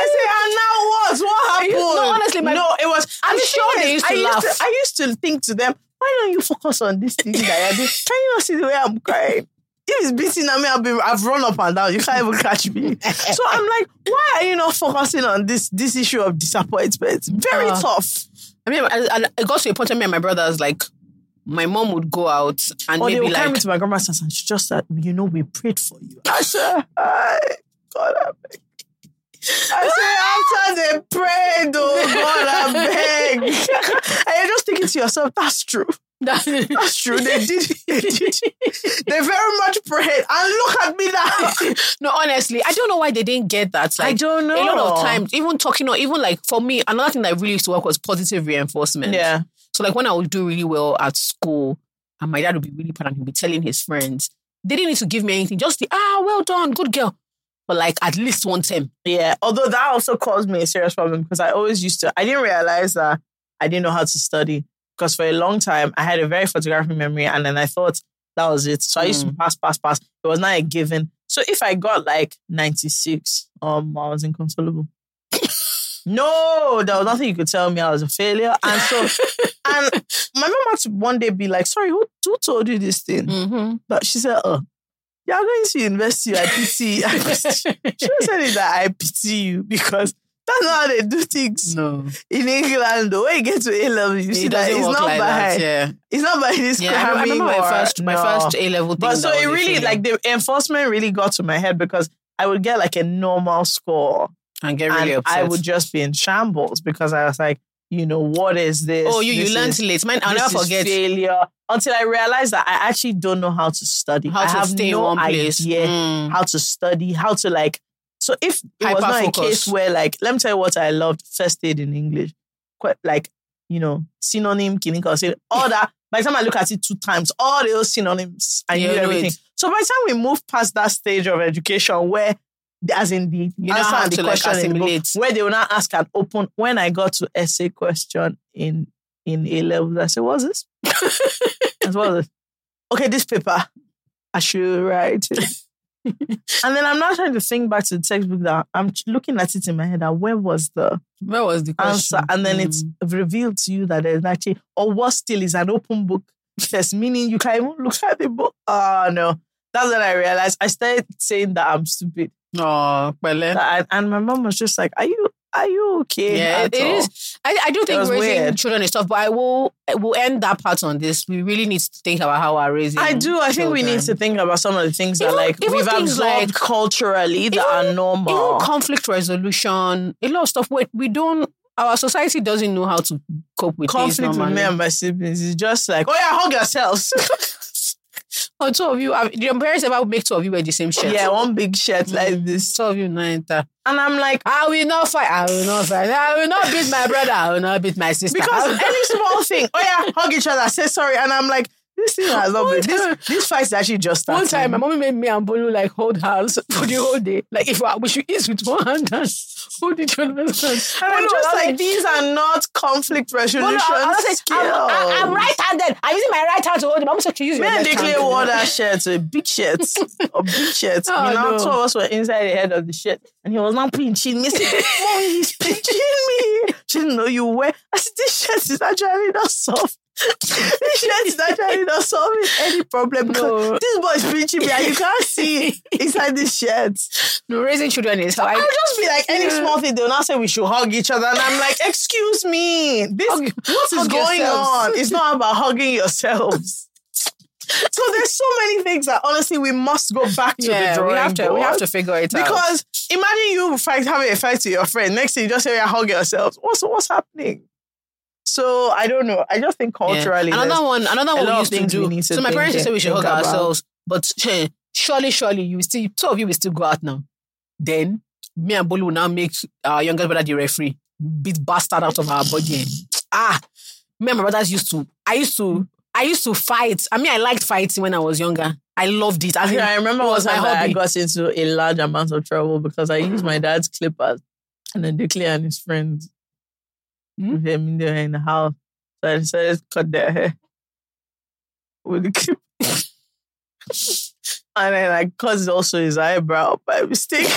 I 0.02 0.06
said, 0.14 0.30
and 0.40 0.52
now 0.56 0.76
what? 0.90 1.20
What 1.20 1.52
happened? 1.52 1.74
No, 1.74 2.14
honestly, 2.14 2.42
my- 2.42 2.54
no, 2.54 2.66
it 2.80 2.88
was. 2.88 3.20
I'm 3.24 3.40
sure 3.40 3.72
they 3.78 3.94
used 3.94 4.06
to 4.06 4.14
I 4.14 4.16
laugh. 4.18 4.44
Used 4.44 4.58
to, 4.58 4.64
I 4.64 4.68
used 4.82 4.98
to 4.98 5.16
think 5.16 5.42
to 5.44 5.56
them, 5.56 5.74
why 5.98 6.18
don't 6.22 6.32
you 6.32 6.42
focus 6.42 6.82
on 6.82 7.00
this 7.00 7.16
thing 7.16 7.34
that 7.34 7.42
you're 7.42 7.76
doing? 7.78 7.90
Can 8.06 8.18
you 8.24 8.34
not 8.36 8.44
see 8.44 8.56
the 8.56 8.68
way 8.68 8.74
I'm 8.74 9.00
crying? 9.02 9.48
If 9.92 10.12
it's 10.12 10.12
beating 10.12 10.48
at 10.50 10.60
me, 10.62 10.68
I've 10.68 10.84
been 10.84 11.00
I've 11.04 11.24
run 11.26 11.44
up 11.44 11.58
and 11.60 11.76
down. 11.76 11.92
You 11.94 12.00
can't 12.00 12.26
even 12.26 12.40
catch 12.40 12.70
me. 12.70 12.96
So 13.02 13.44
I'm 13.50 13.68
like, 13.68 13.88
why 14.08 14.32
are 14.36 14.44
you 14.44 14.56
not 14.56 14.76
focusing 14.76 15.24
on 15.26 15.46
this 15.46 15.68
this 15.70 15.96
issue 15.96 16.22
of 16.22 16.38
disappointment? 16.40 17.26
Very 17.26 17.70
Uh, 17.70 17.82
tough. 17.82 18.26
I 18.68 18.70
mean, 18.70 18.84
I, 18.86 19.08
I, 19.12 19.26
it 19.38 19.48
got 19.48 19.60
to 19.62 19.70
a 19.72 19.74
point 19.74 19.90
where 19.90 19.98
me 19.98 20.04
and 20.06 20.12
my 20.12 20.20
brothers, 20.20 20.60
like, 20.60 20.84
my 21.50 21.66
mom 21.66 21.92
would 21.94 22.12
go 22.12 22.28
out 22.28 22.62
and 22.88 23.02
Or 23.02 23.10
they 23.10 23.16
maybe 23.16 23.28
will 23.28 23.34
carry 23.34 23.48
like, 23.48 23.54
me 23.56 23.60
to 23.62 23.68
my 23.68 23.78
grandma's 23.78 24.08
house 24.08 24.22
and 24.22 24.32
she 24.32 24.46
just 24.46 24.68
said, 24.68 24.86
you 24.94 25.14
know, 25.14 25.24
we 25.26 25.44
prayed 25.44 25.80
for 25.80 25.98
you. 26.02 26.22
I 26.26 26.42
said, 26.42 26.86
hi, 26.98 27.40
God, 27.94 28.14
I 28.22 28.32
beg. 28.42 28.62
I 29.72 29.90
said, 29.96 30.60
after 30.60 30.76
they 30.76 31.18
prayed, 31.18 31.76
oh 31.76 32.04
God, 32.14 32.48
I 32.48 32.74
beg. 32.74 33.38
and 33.38 33.44
you're 33.44 34.48
just 34.48 34.66
thinking 34.66 34.88
to 34.88 35.00
yourself, 35.00 35.34
that's 35.36 35.64
true. 35.64 35.88
That's 36.22 37.02
true. 37.02 37.18
They 37.18 37.46
did. 37.46 37.64
They 37.88 38.02
did. 38.02 38.34
They 39.08 39.22
very 39.22 39.58
much 39.58 39.78
prayed. 39.86 40.26
And 40.30 40.54
look 40.54 40.82
at 40.82 40.98
me 40.98 41.12
now. 41.12 41.74
no, 42.02 42.12
honestly, 42.12 42.62
I 42.66 42.74
don't 42.74 42.90
know 42.90 42.98
why 42.98 43.12
they 43.12 43.24
didn't 43.24 43.48
get 43.48 43.72
that. 43.72 43.98
Like, 43.98 44.10
I 44.10 44.14
don't 44.14 44.46
know. 44.46 44.62
A 44.62 44.66
lot 44.66 44.78
of 44.78 45.02
times, 45.02 45.34
even 45.34 45.58
talking 45.58 45.88
or 45.88 45.96
even 45.96 46.22
like 46.22 46.40
for 46.46 46.60
me, 46.60 46.84
another 46.88 47.14
thing 47.14 47.22
that 47.22 47.36
really 47.36 47.54
used 47.54 47.66
to 47.66 47.72
work 47.72 47.86
was 47.86 47.98
positive 47.98 48.46
reinforcement. 48.46 49.14
Yeah. 49.14 49.44
So 49.80 49.86
like 49.86 49.96
when 49.96 50.08
I 50.08 50.12
would 50.12 50.30
do 50.30 50.46
really 50.46 50.66
well 50.66 50.98
at 51.00 51.16
school 51.16 51.80
and 52.20 52.30
my 52.30 52.42
dad 52.42 52.54
would 52.54 52.66
be 52.66 52.72
really 52.72 52.92
proud 52.92 53.12
and 53.12 53.16
he'd 53.16 53.26
be 53.26 53.32
telling 53.32 53.62
his 53.62 53.82
friends, 53.82 54.30
they 54.62 54.76
didn't 54.76 54.90
need 54.90 54.98
to 54.98 55.06
give 55.06 55.24
me 55.24 55.36
anything, 55.36 55.58
just 55.58 55.80
the 55.80 55.88
ah, 55.90 56.22
well 56.26 56.44
done, 56.44 56.72
good 56.72 56.92
girl. 56.92 57.16
But 57.66 57.78
like 57.78 57.98
at 58.02 58.18
least 58.18 58.46
one 58.46 58.62
time. 58.62 58.92
Yeah. 59.06 59.36
Although 59.42 59.70
that 59.70 59.88
also 59.94 60.18
caused 60.18 60.50
me 60.50 60.64
a 60.64 60.68
serious 60.68 60.96
problem 60.96 61.22
because 61.22 61.40
I 61.40 61.52
always 61.52 61.82
used 61.82 62.02
to, 62.02 62.12
I 62.18 62.26
didn't 62.26 62.44
realize 62.44 62.96
that 62.96 63.22
I 63.62 63.70
didn't 63.70 63.84
know 63.84 63.92
how 63.92 64.02
to 64.02 64.08
study 64.08 64.66
because 64.98 65.16
for 65.16 65.24
a 65.24 65.32
long 65.32 65.62
time 65.62 65.94
I 65.96 66.04
had 66.04 66.20
a 66.20 66.28
very 66.28 66.46
photographic 66.46 66.98
memory 66.98 67.24
and 67.24 67.46
then 67.46 67.58
I 67.58 67.66
thought 67.66 68.02
that 68.36 68.50
was 68.50 68.68
it. 68.68 68.84
So 68.84 69.00
I 69.00 69.06
used 69.06 69.26
to 69.26 69.34
pass, 69.34 69.56
pass, 69.56 69.78
pass. 69.78 70.02
It 70.02 70.28
was 70.28 70.40
not 70.40 70.58
a 70.58 70.62
given. 70.62 71.10
So 71.28 71.42
if 71.48 71.64
I 71.64 71.76
got 71.76 72.06
like 72.06 72.36
96, 72.50 73.50
um, 73.62 73.98
I 73.98 74.10
was 74.10 74.26
inconsolable. 74.26 74.90
No, 76.10 76.84
there 76.84 76.98
was 76.98 77.06
nothing 77.06 77.30
you 77.30 77.36
could 77.36 77.48
tell 77.48 77.70
me 77.70 77.80
I 77.82 77.90
was 77.92 78.02
a 78.02 78.08
failure. 78.08 78.56
And 78.64 78.82
so, 78.82 79.02
and 79.68 79.92
my 80.36 80.42
mom 80.48 80.54
had 80.72 80.80
to 80.80 80.90
one 80.90 81.20
day 81.20 81.30
be 81.30 81.48
like, 81.48 81.68
sorry, 81.68 81.90
who, 81.90 82.06
who 82.26 82.38
told 82.38 82.68
you 82.68 82.80
this 82.80 83.02
thing? 83.04 83.28
Mm-hmm. 83.28 83.76
But 83.88 84.06
she 84.06 84.20
said, 84.20 84.42
oh, 84.44 84.62
you're 85.28 85.38
going 85.38 85.64
to 85.66 85.80
university, 85.80 86.36
I 86.38 86.46
pity. 86.48 87.06
I 87.06 87.12
pity. 87.12 87.96
She 88.00 88.10
was 88.10 88.28
it 88.30 88.56
that 88.56 88.82
I 88.84 88.88
pity 88.88 89.36
you 89.36 89.64
because 89.64 90.16
that's 90.48 90.64
not 90.64 90.82
how 90.82 90.88
they 90.88 91.02
do 91.02 91.22
things 91.22 91.76
No. 91.76 92.08
in 92.32 92.48
England. 92.48 93.12
The 93.12 93.22
way 93.22 93.36
you 93.36 93.44
get 93.44 93.62
to 93.62 93.72
A 93.72 93.90
level, 93.90 94.18
you 94.18 94.34
see 94.34 94.48
that 94.48 94.72
it's 94.72 94.80
not 94.80 95.06
by 95.20 95.56
Yeah. 95.58 95.92
it's 96.10 96.24
not 96.24 96.42
by 96.42 96.56
this 96.56 96.82
Yeah, 96.82 96.94
I 97.16 97.22
remember 97.22 97.44
my 97.44 97.58
or- 97.60 97.70
first 97.70 98.02
my 98.02 98.16
no. 98.16 98.24
first 98.24 98.56
A 98.56 98.70
level 98.70 98.90
thing. 98.96 99.00
But 99.02 99.18
so 99.18 99.30
it 99.32 99.46
really 99.46 99.80
like 99.80 100.02
the 100.02 100.20
enforcement 100.28 100.90
really 100.90 101.12
got 101.12 101.34
to 101.34 101.44
my 101.44 101.60
head 101.60 101.78
because 101.78 102.10
I 102.40 102.48
would 102.48 102.64
get 102.64 102.80
like 102.80 102.96
a 102.96 103.04
normal 103.04 103.64
score 103.66 104.30
and 104.64 104.78
get 104.78 104.90
really 104.92 105.12
and 105.14 105.20
upset. 105.20 105.38
I 105.40 105.44
would 105.44 105.62
just 105.62 105.92
be 105.94 106.02
in 106.02 106.14
shambles 106.14 106.82
because 106.82 107.14
I 107.14 107.26
was 107.26 107.40
like, 107.40 107.60
you 107.90 108.06
know, 108.06 108.20
what 108.20 108.56
is 108.58 108.86
this? 108.86 109.08
oh, 109.10 109.20
you 109.22 109.36
This 109.36 109.50
you 109.50 109.56
learned 109.56 109.70
is- 109.70 109.82
late. 109.82 110.06
Man, 110.06 110.20
I'll 110.24 110.36
never 110.36 110.60
forget 110.60 110.86
failure 110.86 111.42
until 111.70 111.94
I 111.94 112.04
realized 112.04 112.52
that 112.54 112.68
I 112.68 112.90
actually 112.90 113.14
don't 113.14 113.40
know 113.40 113.52
how 113.52 113.70
to 113.70 113.86
study. 113.86 114.30
how 114.30 114.42
I 114.42 114.46
to 114.46 114.52
have 114.52 114.70
stay 114.70 114.92
no 114.92 115.00
in 115.00 115.04
one 115.04 115.18
place. 115.18 115.62
idea 115.62 115.88
Mm. 115.88 116.30
how 116.32 116.44
to 116.44 116.60
study, 116.60 117.14
how 117.14 117.34
to 117.36 117.50
like. 117.50 117.80
So 118.20 118.36
if 118.42 118.62
it 118.80 118.94
was 118.94 119.02
not 119.02 119.28
a 119.28 119.32
case 119.32 119.68
where 119.68 119.90
like, 119.90 120.18
let 120.22 120.34
me 120.34 120.40
tell 120.40 120.52
you 120.52 120.58
what 120.58 120.78
I 120.78 120.92
loved 120.92 121.24
first 121.32 121.60
aid 121.64 121.80
in 121.80 121.96
English, 121.96 122.34
quite 122.80 122.98
like 123.04 123.30
you 123.70 123.80
know 123.80 124.04
synonym, 124.22 124.78
clinical, 124.78 125.16
say 125.18 125.34
all 125.50 125.70
that. 125.76 125.92
By 126.12 126.22
the 126.22 126.26
time 126.26 126.36
I 126.38 126.42
look 126.42 126.56
at 126.56 126.72
it 126.72 126.82
two 126.82 126.96
times, 126.96 127.32
all 127.40 127.64
those 127.64 127.94
synonyms, 127.94 128.64
I 128.68 128.76
You 128.76 128.88
knew 128.88 128.94
everything. 128.96 129.26
it. 129.28 129.38
So 129.56 129.70
by 129.70 129.78
the 129.80 129.86
time 129.86 130.16
we 130.16 130.22
move 130.22 130.46
past 130.48 130.74
that 130.74 130.92
stage 130.92 131.28
of 131.28 131.40
education 131.40 132.10
where 132.10 132.36
as 132.96 133.12
in 133.12 133.30
the 133.30 133.52
You 133.58 133.74
know 133.74 133.78
answer 133.80 133.96
how 133.96 134.04
and 134.04 134.12
the 134.12 134.16
to, 134.18 134.24
like, 134.24 134.42
question 134.42 134.66
in 134.72 134.74
the 134.74 135.00
book, 135.00 135.04
where 135.16 135.32
they 135.32 135.42
will 135.44 135.50
not 135.50 135.72
ask 135.72 135.94
an 135.94 136.08
open 136.14 136.48
when 136.56 136.78
I 136.78 136.90
got 136.90 137.14
to 137.14 137.30
essay 137.36 137.70
question 137.70 138.38
in 138.54 138.88
in 139.26 139.46
A 139.48 139.62
levels, 139.62 139.98
I 139.98 140.08
said, 140.08 140.22
What's 140.24 140.44
this? 140.46 140.66
As 141.86 141.96
well 141.96 142.18
as 142.18 142.30
okay, 142.92 143.08
this 143.08 143.26
paper, 143.26 143.58
I 144.34 144.40
should 144.40 144.82
write 144.84 145.28
it. 145.32 145.44
and 146.06 146.76
then 146.76 146.86
I'm 146.86 146.98
now 146.98 147.14
trying 147.14 147.34
to 147.34 147.42
think 147.42 147.70
back 147.70 147.84
to 147.86 147.98
the 147.98 148.04
textbook 148.04 148.40
that 148.42 148.68
I'm 148.74 148.92
looking 149.06 149.38
at 149.40 149.54
it 149.54 149.68
in 149.68 149.76
my 149.76 149.86
head 149.86 150.00
that 150.00 150.16
where 150.16 150.38
was 150.38 150.70
the 150.74 151.00
Where 151.22 151.44
was 151.44 151.64
the 151.66 151.74
question? 151.74 152.18
answer? 152.18 152.26
And 152.30 152.46
then 152.46 152.58
Mm. 152.58 152.66
it's 152.66 152.84
revealed 153.14 153.58
to 153.58 153.74
you 153.74 153.86
that 153.88 154.04
there's 154.04 154.24
actually, 154.26 154.58
or 154.76 154.92
what 154.92 155.12
still 155.12 155.42
is 155.44 155.54
an 155.56 155.70
open 155.70 156.06
book 156.08 156.24
test, 156.60 156.94
meaning 156.94 157.30
you 157.30 157.38
can 157.38 157.56
even 157.58 157.76
look 157.84 158.02
at 158.04 158.18
the 158.18 158.30
book. 158.30 158.56
Oh 158.68 159.10
no. 159.12 159.40
That's 159.74 159.90
when 159.92 160.02
I 160.02 160.14
realized 160.14 160.58
I 160.62 160.68
started 160.68 161.06
saying 161.20 161.54
that 161.56 161.68
I'm 161.68 161.86
stupid. 161.86 162.32
Oh. 162.58 163.14
That 163.22 163.58
I- 163.58 163.86
and 163.98 164.10
my 164.10 164.20
mom 164.20 164.44
was 164.44 164.58
just 164.58 164.78
like, 164.78 164.92
Are 164.98 165.06
you 165.06 165.28
are 165.52 165.68
you 165.68 166.00
okay? 166.02 166.38
Yeah, 166.38 166.66
it 166.72 166.76
all?" 166.80 166.98
is. 167.00 167.38
I, 167.44 167.58
I 167.66 167.72
do 167.72 167.84
think 167.84 168.02
raising 168.02 168.20
weird. 168.20 168.58
children 168.58 168.84
is 168.84 168.92
tough, 168.92 169.08
but 169.08 169.18
I 169.18 169.30
will 169.30 169.74
I 169.90 169.96
will 169.96 170.16
end 170.16 170.44
that 170.44 170.62
part 170.62 170.84
on 170.84 171.00
this. 171.00 171.26
We 171.28 171.42
really 171.42 171.66
need 171.66 171.80
to 171.82 171.90
think 172.04 172.20
about 172.22 172.40
how 172.40 172.56
we're 172.56 172.72
raising. 172.74 173.00
I 173.00 173.14
do. 173.14 173.40
I 173.40 173.52
think 173.52 173.72
we 173.74 173.82
need 173.82 174.02
to 174.02 174.16
think 174.16 174.38
about 174.40 174.60
some 174.60 174.78
of 174.78 174.84
the 174.84 174.92
things 174.92 175.18
that 175.20 175.34
like 175.34 175.58
we've 175.60 175.88
absorbed 175.88 176.20
like- 176.20 176.54
culturally 176.54 177.50
that 177.50 177.66
are 177.66 177.94
normal. 177.94 178.32
Even 178.58 178.60
conflict 178.60 179.08
resolution, 179.08 180.16
a 180.22 180.28
lot 180.28 180.44
of 180.44 180.50
stuff. 180.50 180.70
Where 180.70 180.86
we 180.94 181.08
don't. 181.10 181.52
Our 181.78 181.96
society 181.96 182.42
doesn't 182.42 182.76
know 182.76 182.86
how 182.86 182.98
to 182.98 183.22
cope 183.58 183.78
with 183.78 183.90
conflict 183.90 184.36
with 184.38 184.52
me 184.52 184.62
and 184.62 184.78
my 184.78 184.90
siblings 184.90 185.42
is 185.42 185.56
just 185.56 185.88
like, 185.88 186.08
oh 186.10 186.14
yeah, 186.14 186.38
hug 186.38 186.52
yourselves. 186.52 187.14
Oh, 188.62 188.72
two 188.72 188.84
of 188.84 189.00
you. 189.00 189.14
have- 189.14 189.34
Your 189.34 189.58
parents 189.58 189.86
ever 189.86 190.06
make 190.06 190.24
two 190.26 190.36
of 190.36 190.44
you 190.44 190.52
wear 190.52 190.62
the 190.62 190.72
same 190.72 190.92
shirt? 190.92 191.14
yeah, 191.14 191.30
one 191.30 191.54
big 191.56 191.76
shirt 191.76 192.12
like 192.12 192.34
mm. 192.34 192.46
this. 192.46 192.74
Two 192.74 192.84
of 192.84 192.98
you 192.98 193.06
enter. 193.06 193.66
And 193.86 194.00
I'm 194.00 194.18
like, 194.18 194.42
I 194.46 194.68
will 194.68 194.86
not 194.86 195.08
fight. 195.08 195.32
I 195.32 195.46
will 195.46 195.66
not 195.66 195.86
fight. 195.86 196.10
I 196.10 196.36
will 196.36 196.48
not 196.48 196.70
beat 196.72 196.90
my 196.92 197.08
brother. 197.08 197.32
I 197.32 197.54
will 197.54 197.62
not 197.62 197.82
beat 197.82 197.96
my 197.98 198.12
sister. 198.12 198.38
because 198.38 198.80
any 198.84 199.04
small 199.06 199.44
thing, 199.44 199.68
oh 199.74 199.80
yeah, 199.80 200.12
hug 200.16 200.34
each 200.34 200.48
other, 200.48 200.68
say 200.70 200.88
sorry. 200.88 201.16
And 201.18 201.32
I'm 201.32 201.48
like, 201.48 201.70
this 202.00 202.16
thing 202.16 202.28
has 202.28 202.54
not 202.54 202.72
been, 202.72 202.82
this, 202.82 203.28
this 203.28 203.48
fight 203.48 203.64
is 203.64 203.74
actually 203.74 203.98
just 203.98 204.28
One 204.28 204.48
time, 204.48 204.72
my 204.72 204.78
mommy 204.78 204.98
made 204.98 205.16
me 205.16 205.28
and 205.28 205.46
Bolu 205.46 205.72
like 205.72 205.92
hold 205.92 206.18
hands 206.22 206.60
for 206.72 206.86
the 206.86 206.96
whole 206.96 207.20
day. 207.20 207.44
Like 207.52 207.68
if 207.68 207.84
I, 207.84 207.98
we 207.98 208.10
should 208.10 208.26
eat 208.30 208.48
with 208.48 208.66
one 208.66 208.86
hand 208.86 209.10
and 209.12 209.32
hold 209.80 210.00
each 210.00 210.18
other's 210.18 210.62
hands. 210.62 211.00
And 211.02 211.14
I'm 211.14 211.24
just 211.30 211.54
like, 211.54 211.78
these 211.78 212.06
are 212.06 212.34
not 212.34 212.72
conflict 212.74 213.32
resolution 213.34 213.80
Bolu, 213.80 213.96
I, 213.96 214.16
I 214.18 214.34
skills. 214.34 214.60
I'm, 214.60 214.90
I, 214.90 215.20
am 215.22 215.34
right-handed. 215.34 215.98
I'm 216.04 216.16
using 216.16 216.32
my 216.32 216.46
right 216.54 216.66
hand 216.66 216.82
to 216.82 216.88
hold 216.88 217.02
it. 217.02 217.06
Mom 217.06 217.20
said 217.20 217.36
to 217.36 217.46
use 217.46 217.58
your 217.58 217.68
Me 217.68 217.76
left 217.76 217.88
hand. 217.88 218.00
Declan 218.00 218.24
wore 218.24 218.46
that 218.46 218.68
shirt, 218.68 219.06
a 219.08 219.20
big 219.20 219.48
shirt, 219.48 219.82
a 220.34 220.44
big 220.44 220.74
shirt. 220.74 221.06
Oh, 221.12 221.30
you 221.30 221.36
know, 221.36 221.52
no. 221.52 221.58
two 221.58 221.70
of 221.70 221.76
us 221.76 221.96
were 221.96 222.06
inside 222.06 222.44
the 222.46 222.56
head 222.56 222.72
of 222.72 222.86
the 222.86 222.94
shirt, 222.94 223.20
and 223.44 223.54
he 223.54 223.60
was 223.60 223.74
now 223.74 223.90
pinching 223.90 224.42
me. 224.42 224.50
Mom, 224.50 225.22
he's 225.22 225.56
pinching 225.60 225.96
me. 226.28 226.74
She 226.88 227.00
didn't 227.00 227.16
know 227.18 227.26
you 227.26 227.46
wear. 227.46 227.74
I 227.94 227.98
said, 227.98 228.14
this 228.18 228.46
shirt 228.46 228.70
is 228.70 228.82
actually 228.82 229.32
not 229.32 229.50
soft. 229.52 229.98
This 230.20 231.00
shirt 231.00 231.26
is 231.28 231.40
actually 231.40 231.84
not 231.86 232.04
solving 232.04 232.44
any 232.62 232.84
problem 232.84 233.28
No. 233.30 233.78
this 233.80 234.00
boy 234.00 234.12
is 234.16 234.24
pinching 234.26 234.60
me, 234.62 234.72
and 234.72 234.88
you 234.88 234.96
can't 234.96 235.24
see 235.24 235.82
inside 236.00 236.36
this 236.36 236.56
shirt. 236.58 236.98
No, 237.48 237.62
raising 237.62 237.90
children 237.90 238.20
is 238.20 238.36
how 238.36 238.46
I'll 238.48 238.56
just 238.58 239.00
be 239.00 239.08
like, 239.08 239.26
any 239.30 239.50
small 239.50 239.80
thing, 239.80 239.96
they'll 239.96 240.10
not 240.10 240.26
say 240.26 240.36
we 240.38 240.48
should 240.48 240.66
hug 240.68 240.94
each 240.94 241.10
other. 241.12 241.26
And 241.28 241.38
I'm 241.40 241.60
like, 241.60 241.78
excuse 241.86 242.46
me, 242.46 243.06
this 243.08 243.30
Hug- 243.30 243.54
what 243.68 243.94
is 243.94 244.08
going 244.08 244.40
yourselves. 244.40 244.70
on? 244.96 245.00
It's 245.00 245.12
not 245.12 245.36
about 245.36 245.56
hugging 245.56 245.94
yourselves. 245.94 246.88
so 247.62 248.02
there's 248.12 248.34
so 248.34 248.44
many 248.62 248.84
things 248.84 249.06
that 249.06 249.22
honestly 249.24 249.58
we 249.58 249.72
must 249.72 250.14
go 250.14 250.26
back 250.36 250.58
to 250.58 250.68
the 250.68 250.74
Yeah, 250.74 250.96
drawing 250.96 251.12
we 251.14 251.18
have 251.20 251.34
to. 251.36 251.54
We 251.54 251.62
have 251.62 251.78
to 251.78 251.88
figure 251.88 252.16
it 252.18 252.34
out. 252.34 252.44
because 252.46 252.86
imagine 253.12 253.52
you 253.52 253.78
fight 253.78 254.06
having 254.06 254.32
a 254.32 254.36
fight 254.36 254.56
with 254.56 254.66
your 254.66 254.86
friend. 254.86 255.14
Next 255.16 255.34
thing 255.34 255.44
you 255.44 255.50
just 255.50 255.64
say, 255.66 255.76
yeah, 255.76 255.88
hug 255.88 256.10
yourselves. 256.10 256.58
What's 256.62 256.82
what's 256.82 257.08
happening? 257.08 257.64
So 258.50 258.90
I 258.92 259.08
don't 259.08 259.28
know. 259.28 259.46
I 259.50 259.60
just 259.60 259.78
think 259.78 259.96
Yeah. 260.00 260.08
culturally, 260.08 260.52
Another 260.52 260.84
one, 260.84 261.06
another 261.08 261.36
one 261.36 261.46
we 261.46 261.60
used 261.60 261.74
to 261.74 261.86
do. 261.86 262.10
to 262.10 262.24
so 262.24 262.42
my 262.42 262.52
parents 262.52 262.74
used 262.76 262.86
to 262.86 262.90
say 262.90 262.94
we 262.94 263.00
should 263.00 263.14
hug 263.14 263.24
about. 263.26 263.46
ourselves, 263.46 263.84
but 264.08 264.32
surely, 264.94 265.32
surely 265.32 265.64
you 265.64 265.78
will 265.78 265.84
still 265.84 266.08
two 266.16 266.28
of 266.28 266.40
you 266.40 266.48
will 266.48 266.54
still 266.54 266.72
go 266.72 266.84
out 266.86 267.02
now. 267.04 267.24
Then 267.80 268.22
me 268.56 268.74
and 268.74 268.90
Bolu 268.90 269.04
will 269.04 269.12
now 269.12 269.28
make 269.28 269.54
our 269.84 270.04
younger 270.04 270.28
brother 270.28 270.44
the 270.44 270.54
referee, 270.54 270.98
beat 271.42 271.64
bastard 271.66 272.04
out 272.04 272.18
of 272.18 272.30
our 272.30 272.44
body. 272.46 272.84
Ah, 273.32 273.60
me 274.20 274.32
and 274.32 274.38
my 274.40 274.44
brothers 274.50 274.72
used 274.72 274.90
to. 274.92 275.08
I 275.26 275.36
used 275.36 275.56
to. 275.58 275.88
I 276.14 276.24
used 276.24 276.44
to 276.46 276.54
fight. 276.56 277.06
I 277.12 277.18
mean, 277.18 277.32
I 277.32 277.38
liked 277.38 277.64
fighting 277.64 278.02
when 278.02 278.14
I 278.14 278.20
was 278.20 278.40
younger. 278.40 278.76
I 278.98 279.06
loved 279.06 279.44
it. 279.46 279.56
As 279.56 279.72
in, 279.72 279.80
I 279.80 279.96
remember 279.96 280.26
was 280.26 280.46
my 280.46 280.56
that 280.60 280.84
I 280.84 280.92
got 280.92 281.16
into 281.16 281.58
a 281.58 281.66
large 281.76 282.00
amount 282.00 282.32
of 282.32 282.44
trouble 282.44 282.80
because 282.80 283.10
I 283.10 283.18
used 283.18 283.46
my 283.46 283.60
dad's 283.60 283.88
clippers 283.88 284.42
and 284.96 285.04
then 285.06 285.18
Declan 285.18 285.56
and 285.56 285.66
his 285.66 285.80
friends 285.80 286.30
Hmm? 287.40 287.64
them 287.64 287.98
they 287.98 288.06
were 288.06 288.18
in 288.18 288.32
the 288.32 288.40
house. 288.40 288.74
So 289.24 289.30
I 289.30 289.38
decided 289.38 289.78
to 289.78 289.86
cut 289.92 290.12
their 290.12 290.32
hair 290.32 290.58
with 292.04 292.24
the 292.24 292.32
clip. 292.32 292.60
and 294.76 294.96
then 294.96 295.12
I 295.12 295.32
cut 295.38 295.68
also 295.68 296.00
his 296.00 296.18
eyebrow 296.18 296.80
by 296.86 297.04
mistake. 297.04 297.48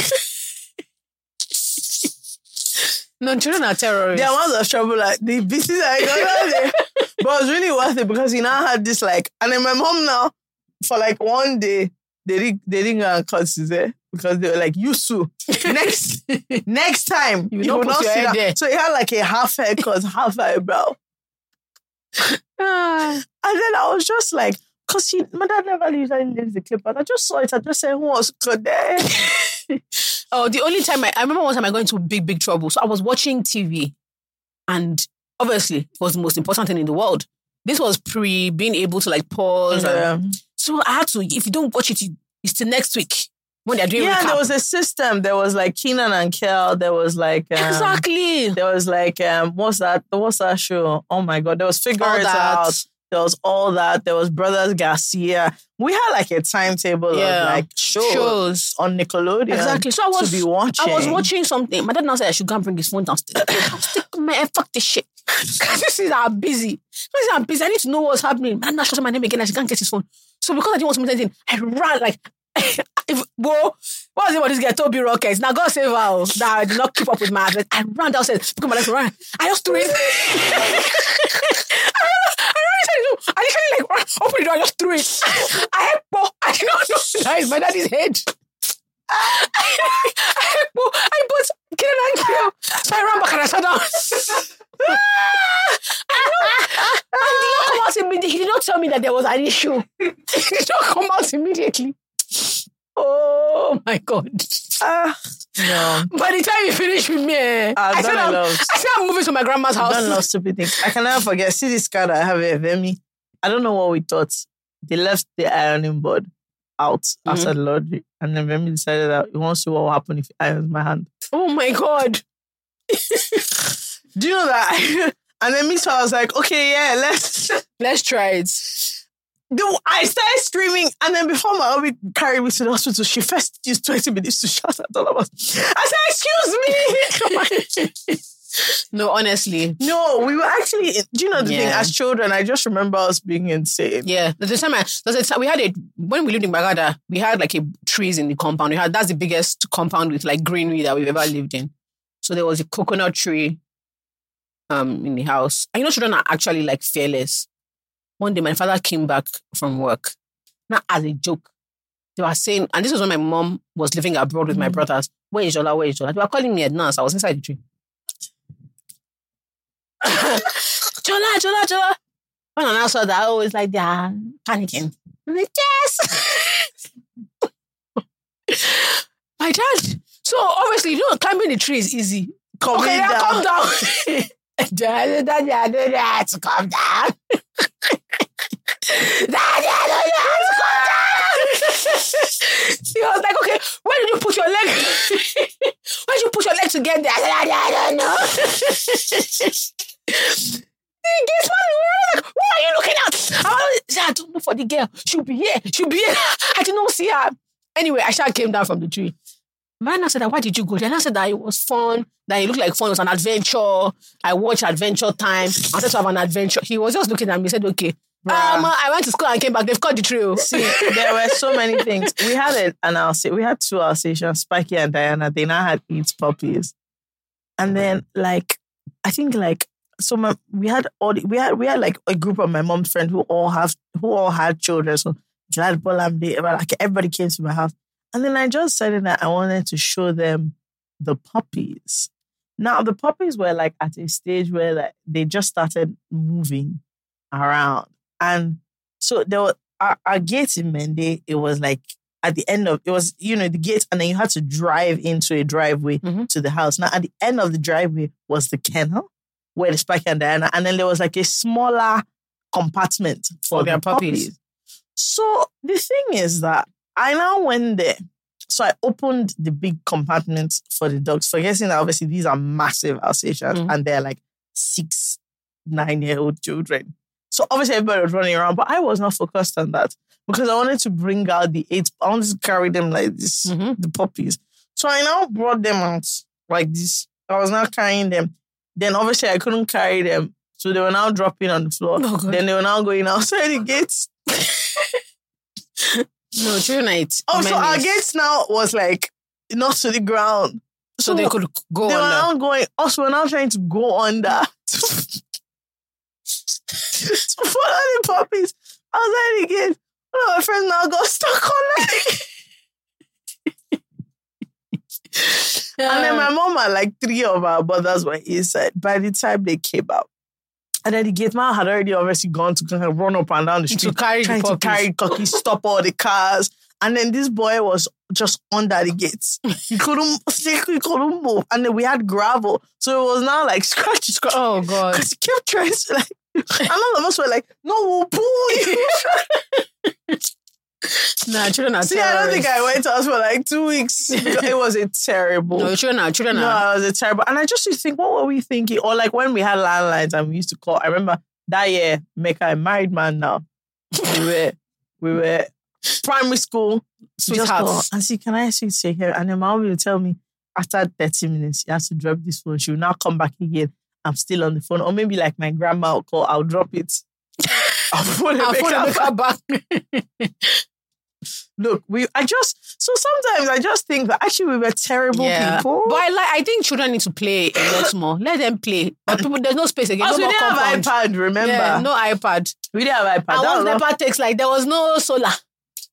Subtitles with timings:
[3.21, 4.21] No, children are terrorists.
[4.21, 6.73] the amount of trouble, like the pieces I got there.
[7.19, 9.75] But it was really worth it because he now had this like, and then my
[9.75, 10.33] mom now,
[10.85, 11.93] for like one day,
[12.27, 15.31] they didn't they didn't go and cut his hair because they were like, you sue.
[15.65, 16.25] Next
[16.67, 18.35] next time You you, don't will not see that.
[18.35, 18.55] there.
[18.57, 20.95] So he had like a half haircut, half eyebrow.
[23.45, 24.55] And then I was just like,
[24.87, 27.53] because he my dad never usually leaves the clip, and I just saw it.
[27.53, 28.99] I just said, who to cut there?
[30.35, 32.71] Oh, the only time I, I remember one time I got into big, big trouble.
[32.71, 33.93] So I was watching TV
[34.67, 35.07] and
[35.39, 37.27] obviously it was the most important thing in the world.
[37.67, 39.85] This was pre being able to like pause.
[39.85, 42.97] and- Um, so I had to, if you don't watch it, you, it's till next
[42.97, 43.29] week
[43.65, 44.27] when they're doing yeah, recap.
[44.27, 45.23] there was a system.
[45.23, 46.77] There was like Kenan and Kel.
[46.77, 48.49] There was like um, exactly.
[48.51, 50.05] There was like um, what's that?
[50.11, 51.05] What's that show?
[51.11, 51.59] Oh my god!
[51.59, 52.59] There was Figure All It that.
[52.59, 52.85] Out.
[53.11, 54.07] There was all that.
[54.07, 55.55] There was Brothers Garcia.
[55.79, 57.43] We had like a timetable Yeah.
[57.43, 58.75] of like shows, Shows.
[58.79, 59.53] on Nickelodeon.
[59.53, 59.91] Exactly.
[59.91, 60.89] So I was to be watching.
[60.91, 61.85] I was watching something.
[61.85, 63.45] My dad now said I should go and bring his phone downstairs.
[63.85, 65.07] Stick, man, fuck this shit.
[65.27, 66.81] this is I'm busy.
[66.91, 67.63] This is I'm busy.
[67.65, 68.59] I need to know what's happening.
[68.59, 69.43] Man, not shouting my name again.
[69.43, 70.05] I should go and get his phone.
[70.41, 72.19] So because I didn't want to miss anything, I ran like.
[73.09, 73.75] if, what
[74.17, 74.71] was it about this guy?
[74.73, 75.41] Toby Rockets.
[75.41, 75.95] Now God save her.
[75.97, 77.67] oh, That I did not keep up with my address.
[77.73, 79.13] I ran downstairs, up my life, ran.
[79.41, 79.91] I just threw it.
[79.91, 79.95] I.
[83.37, 85.21] I literally like ran, opened the door, I just threw it.
[85.75, 86.29] I had Bo.
[86.43, 88.19] I did not know that is my daddy's head.
[89.11, 92.53] I, I, bought, I bought Kenan and Kel.
[92.83, 93.79] So I ran back and I sat down.
[96.11, 96.49] I know.
[97.13, 98.31] And he did not come out immediately.
[98.31, 99.83] He did not tell me that there was an issue.
[99.99, 101.95] He did not come out immediately.
[102.97, 104.31] Oh my God.
[104.81, 105.19] Ah,
[105.59, 106.05] no.
[106.19, 109.25] By the time you finish with me, I've I, said I'm, I said I'm moving
[109.25, 109.93] to my grandma's house.
[110.09, 110.81] lot of stupid things.
[110.85, 111.53] I can never forget.
[111.53, 112.99] See this car that I have here, Vemi.
[113.43, 114.33] I don't know what we thought.
[114.83, 116.27] They left the ironing board
[116.79, 117.31] out mm-hmm.
[117.31, 120.19] outside the laundry, and then Vemi decided that he wants to see what will happen
[120.19, 121.09] if he irons my hand.
[121.33, 122.23] Oh my God.
[124.19, 125.13] Do you know that?
[125.41, 127.51] and then me, so I was like, okay, yeah, let's.
[127.81, 128.49] Let's try it.
[129.55, 133.21] Do I started screaming, and then before my hubby carried me to the hospital, she
[133.21, 135.29] first used 20 minutes to shout at all of us.
[135.77, 136.57] I said, excuse
[138.09, 138.17] me.
[138.93, 139.75] No, honestly.
[139.81, 141.61] no, we were actually, do you know the thing?
[141.61, 144.03] As children, I just remember us being insane.
[144.05, 146.53] Yeah, there's a time I, there's a time we had it, when we lived in
[146.53, 148.71] Bagada, we had like a trees in the compound.
[148.71, 151.71] We had that's the biggest compound with like greenery that we've ever lived in.
[152.21, 153.59] So there was a coconut tree
[154.69, 155.67] um in the house.
[155.73, 157.49] And you know, children are actually like fearless.
[158.23, 160.13] One day my father came back from work.
[160.71, 161.51] Not as a joke.
[162.17, 164.75] They were saying, and this was when my mom was living abroad with my mm-hmm.
[164.75, 165.11] brothers.
[165.31, 165.77] Where is Jola?
[165.77, 166.15] Where is Jola?
[166.15, 166.99] They were calling me a nurse.
[166.99, 167.59] I was inside the tree.
[170.05, 171.95] Jola, Jola, Jola.
[172.55, 174.15] When I saw that, I was like, they're
[174.49, 174.95] panicking.
[175.27, 176.93] I'm like, yes.
[179.41, 180.01] My dad.
[180.23, 182.29] So obviously, you know, climbing the tree is easy.
[182.61, 183.21] Calm okay, down.
[183.21, 183.67] calm down.
[184.73, 185.47] Daddy, daddy,
[185.91, 187.42] daddy, calm down.
[192.93, 194.67] he was like, okay, where did you put your leg?
[194.67, 197.09] where did you put your leg together?
[197.09, 198.17] I said, "Daddy, I don't know.
[201.05, 201.75] He gets money.
[201.75, 203.13] We were like, what are you looking at?
[203.45, 204.89] I like, I don't know for the girl.
[205.07, 205.61] She'll be here.
[205.73, 206.15] She'll be here.
[206.57, 207.31] I did not see her.
[207.77, 209.15] Anyway, I shall came down from the tree.
[209.83, 210.87] Man, I said, why did you go there?
[210.87, 212.89] And I said that it was fun, that it looked like fun.
[212.89, 213.91] It was an adventure.
[214.23, 215.51] I watched Adventure Time.
[215.51, 216.61] I wanted to have an adventure.
[216.63, 217.89] He was just looking at me, said, okay.
[217.89, 219.67] Um, I went to school and came back.
[219.67, 220.23] They've caught the tree.
[220.23, 220.37] oh.
[220.37, 220.63] See,
[220.95, 222.15] there were so many things.
[222.21, 225.31] We had a, an Alsatian, we had two Alsatians, Spiky and Diana.
[225.33, 226.75] They now had eight puppies.
[227.59, 228.59] And then, like,
[229.03, 229.67] I think, like,
[230.01, 232.63] so my, we had all the, we had we had like a group of my
[232.63, 234.97] mom's friends who all have who all had children.
[234.97, 235.17] So
[235.55, 237.73] Glad Bolamde, like everybody came to my house.
[238.15, 240.55] And then I just decided that I wanted to show them
[241.01, 242.11] the puppies.
[242.59, 246.81] Now the puppies were like at a stage where like they just started moving
[247.33, 247.89] around.
[248.21, 248.59] And
[249.01, 251.81] so there was our, our gate in Mende, it was like
[252.23, 254.41] at the end of it was, you know, the gate, and then you had to
[254.41, 256.29] drive into a driveway Mhm.
[256.29, 256.79] to the house.
[256.79, 259.11] Now at the end of the driveway was the kennel
[259.55, 262.03] where the Spike and Diana, and then there was like a smaller
[262.55, 264.25] compartment for, For their the puppies.
[264.27, 264.39] puppies.
[264.95, 267.97] So the thing is that I now went there.
[268.49, 272.99] So I opened the big compartment for the dogs, forgetting that obviously these are massive
[273.03, 273.73] Alsatians Mhm.
[273.73, 274.19] and they're like
[274.53, 275.19] six,
[275.65, 276.95] nine year old children.
[277.31, 279.95] So obviously everybody was running around, but I was not focused on that
[280.27, 281.91] because I wanted to bring out the eight.
[282.01, 283.77] I wanted to carry them like this, Mhm.
[283.79, 284.39] the puppies.
[284.77, 286.07] So I now brought them out
[286.51, 287.07] like this.
[287.31, 288.37] I was now carrying them.
[288.77, 290.35] Then obviously I couldn't carry them.
[290.59, 291.99] So they were now dropping on the floor.
[292.03, 294.09] Oh, then they were now going outside the gates.
[296.39, 297.07] No, children are.
[297.29, 299.11] Oh, so our gates now was like
[299.53, 300.63] not to the ground.
[300.99, 302.15] So they could go they were under.
[302.15, 302.65] now going.
[302.79, 305.23] Also, we're now trying to go under to, to
[307.45, 308.55] follow the puppies
[308.95, 309.77] outside the gate.
[310.11, 312.23] One of my friends now got stuck on it.
[315.79, 318.73] And then my mom and like three of our brothers were inside.
[318.75, 320.09] By the time they came out,
[320.85, 323.47] and then the gate man had already obviously gone to kind of run up and
[323.47, 326.51] down the street, carry the trying to carry cookies, stop all the cars.
[326.81, 329.39] And then this boy was just under the gates.
[329.69, 331.45] He couldn't, he couldn't move.
[331.53, 332.61] And then we had gravel.
[332.81, 334.35] So it was now like scratch, scratch.
[334.37, 334.95] Oh God.
[334.95, 336.13] Because he kept trying to like,
[336.61, 338.87] and all of us were like, no, we'll pull you.
[341.29, 342.47] Nah, children are See, I don't think.
[342.47, 344.11] I went out for like two weeks.
[344.13, 345.59] It was a terrible.
[345.59, 346.73] No, children are children No, are.
[346.73, 347.25] it was a terrible.
[347.27, 348.79] And I just used to think, what were we thinking?
[348.81, 350.81] Or like when we had landlines and we used to call.
[350.83, 351.19] I remember
[351.49, 353.45] that year, Mecca, a married man now.
[354.19, 354.53] We were,
[355.01, 355.47] we were
[356.03, 356.85] primary school.
[357.19, 357.91] Sweethearts.
[357.93, 359.13] and see, can I ask you to say here?
[359.17, 360.17] And then my mom will tell me
[360.59, 362.59] after 30 minutes, she has to drop this phone.
[362.59, 363.73] She will now come back again.
[364.05, 364.81] I'm still on the phone.
[364.81, 366.93] Or maybe like my grandma will call, I'll drop it.
[367.95, 369.39] I'll phone I'll phone back.
[369.49, 370.33] Back.
[371.59, 375.83] Look, we I just so sometimes I just think that actually we were terrible people.
[375.89, 376.29] But I like.
[376.33, 378.19] I think children need to play a lot more.
[378.19, 378.95] Let them play.
[379.07, 380.07] But people, there's no space again.
[380.07, 381.53] Also, no we didn't have iPad, remember?
[381.53, 382.55] Yeah, no iPad.
[382.75, 383.35] we didn't have iPad.
[383.35, 385.31] And once was NEPA takes like there was no solar,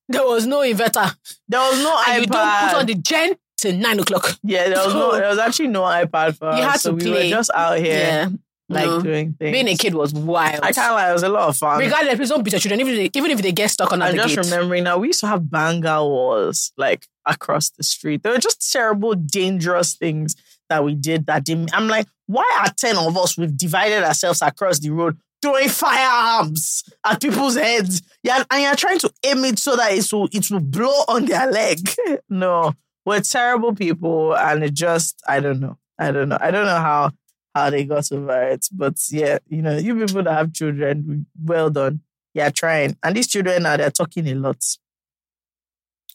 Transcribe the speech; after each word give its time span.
there 0.08 0.26
was 0.26 0.46
no 0.46 0.60
inverter, 0.60 1.14
there 1.48 1.60
was 1.60 1.82
no 1.82 2.02
and 2.08 2.16
iPad. 2.16 2.20
you 2.20 2.26
don't 2.26 2.68
put 2.70 2.78
on 2.80 2.86
the 2.86 2.94
gen 2.94 3.34
till 3.56 3.74
nine 3.76 4.00
o'clock. 4.00 4.36
Yeah, 4.42 4.68
there 4.70 4.84
was 4.84 4.94
no, 4.94 5.12
there 5.18 5.28
was 5.28 5.38
actually 5.38 5.68
no 5.68 5.82
iPad 5.82 6.36
for 6.38 6.46
You 6.56 6.62
us. 6.62 6.72
had 6.72 6.80
so 6.80 6.96
to 6.96 7.04
we 7.04 7.10
were 7.10 7.28
just 7.28 7.50
out 7.54 7.78
here 7.78 7.94
Yeah, 7.94 8.28
like 8.70 8.86
no. 8.86 9.02
doing 9.02 9.32
things. 9.32 9.52
being 9.52 9.68
a 9.68 9.76
kid 9.76 9.94
was 9.94 10.14
wild. 10.14 10.60
I 10.62 10.72
can't 10.72 10.94
lie, 10.94 11.10
it 11.10 11.12
was 11.12 11.24
a 11.24 11.28
lot 11.28 11.48
of 11.48 11.56
fun. 11.56 11.80
Regardless, 11.80 12.14
please 12.14 12.28
don't 12.28 12.44
beat 12.44 12.52
your 12.52 12.60
children, 12.60 12.80
even 12.80 12.94
if 12.94 13.12
they, 13.12 13.18
even 13.18 13.30
if 13.32 13.42
they 13.42 13.52
get 13.52 13.70
stuck 13.70 13.92
on 13.92 14.00
I'm 14.00 14.14
just 14.14 14.36
gate. 14.36 14.44
remembering 14.44 14.84
now, 14.84 14.98
we 14.98 15.08
used 15.08 15.20
to 15.20 15.26
have 15.26 15.50
banger 15.50 16.00
walls 16.02 16.72
like 16.76 17.06
across 17.26 17.70
the 17.70 17.82
street. 17.82 18.22
They 18.22 18.30
were 18.30 18.38
just 18.38 18.72
terrible, 18.72 19.14
dangerous 19.14 19.94
things 19.94 20.36
that 20.68 20.84
we 20.84 20.94
did 20.94 21.26
that 21.26 21.44
didn't. 21.44 21.74
I'm 21.74 21.88
like, 21.88 22.06
why 22.26 22.44
are 22.60 22.72
10 22.72 22.96
of 22.96 23.16
us, 23.16 23.36
we've 23.36 23.56
divided 23.56 24.04
ourselves 24.04 24.40
across 24.40 24.78
the 24.78 24.90
road, 24.90 25.18
throwing 25.42 25.68
firearms 25.68 26.84
at 27.04 27.20
people's 27.20 27.56
heads? 27.56 28.02
Yeah, 28.22 28.44
and 28.50 28.62
you're 28.62 28.76
trying 28.76 29.00
to 29.00 29.12
aim 29.24 29.44
it 29.46 29.58
so 29.58 29.74
that 29.74 29.92
it 29.92 30.12
will, 30.12 30.28
it 30.32 30.48
will 30.48 30.60
blow 30.60 31.04
on 31.08 31.24
their 31.24 31.50
leg. 31.50 31.78
no, 32.28 32.74
we're 33.04 33.20
terrible 33.20 33.74
people. 33.74 34.36
And 34.36 34.62
it 34.62 34.74
just, 34.74 35.20
I 35.26 35.40
don't 35.40 35.58
know. 35.58 35.76
I 35.98 36.12
don't 36.12 36.28
know. 36.28 36.38
I 36.40 36.50
don't 36.52 36.66
know 36.66 36.78
how 36.78 37.10
how 37.54 37.70
they 37.70 37.84
got 37.84 38.10
over 38.12 38.42
it. 38.42 38.68
But 38.72 38.98
yeah, 39.10 39.38
you 39.48 39.62
know, 39.62 39.76
you 39.76 39.94
people 39.94 40.22
that 40.22 40.32
have 40.32 40.52
children, 40.52 41.26
well 41.42 41.70
done. 41.70 42.00
Yeah, 42.34 42.50
trying. 42.50 42.96
And 43.02 43.16
these 43.16 43.26
children 43.26 43.62
now 43.64 43.76
they're 43.76 43.90
talking 43.90 44.28
a 44.28 44.34
lot. 44.34 44.64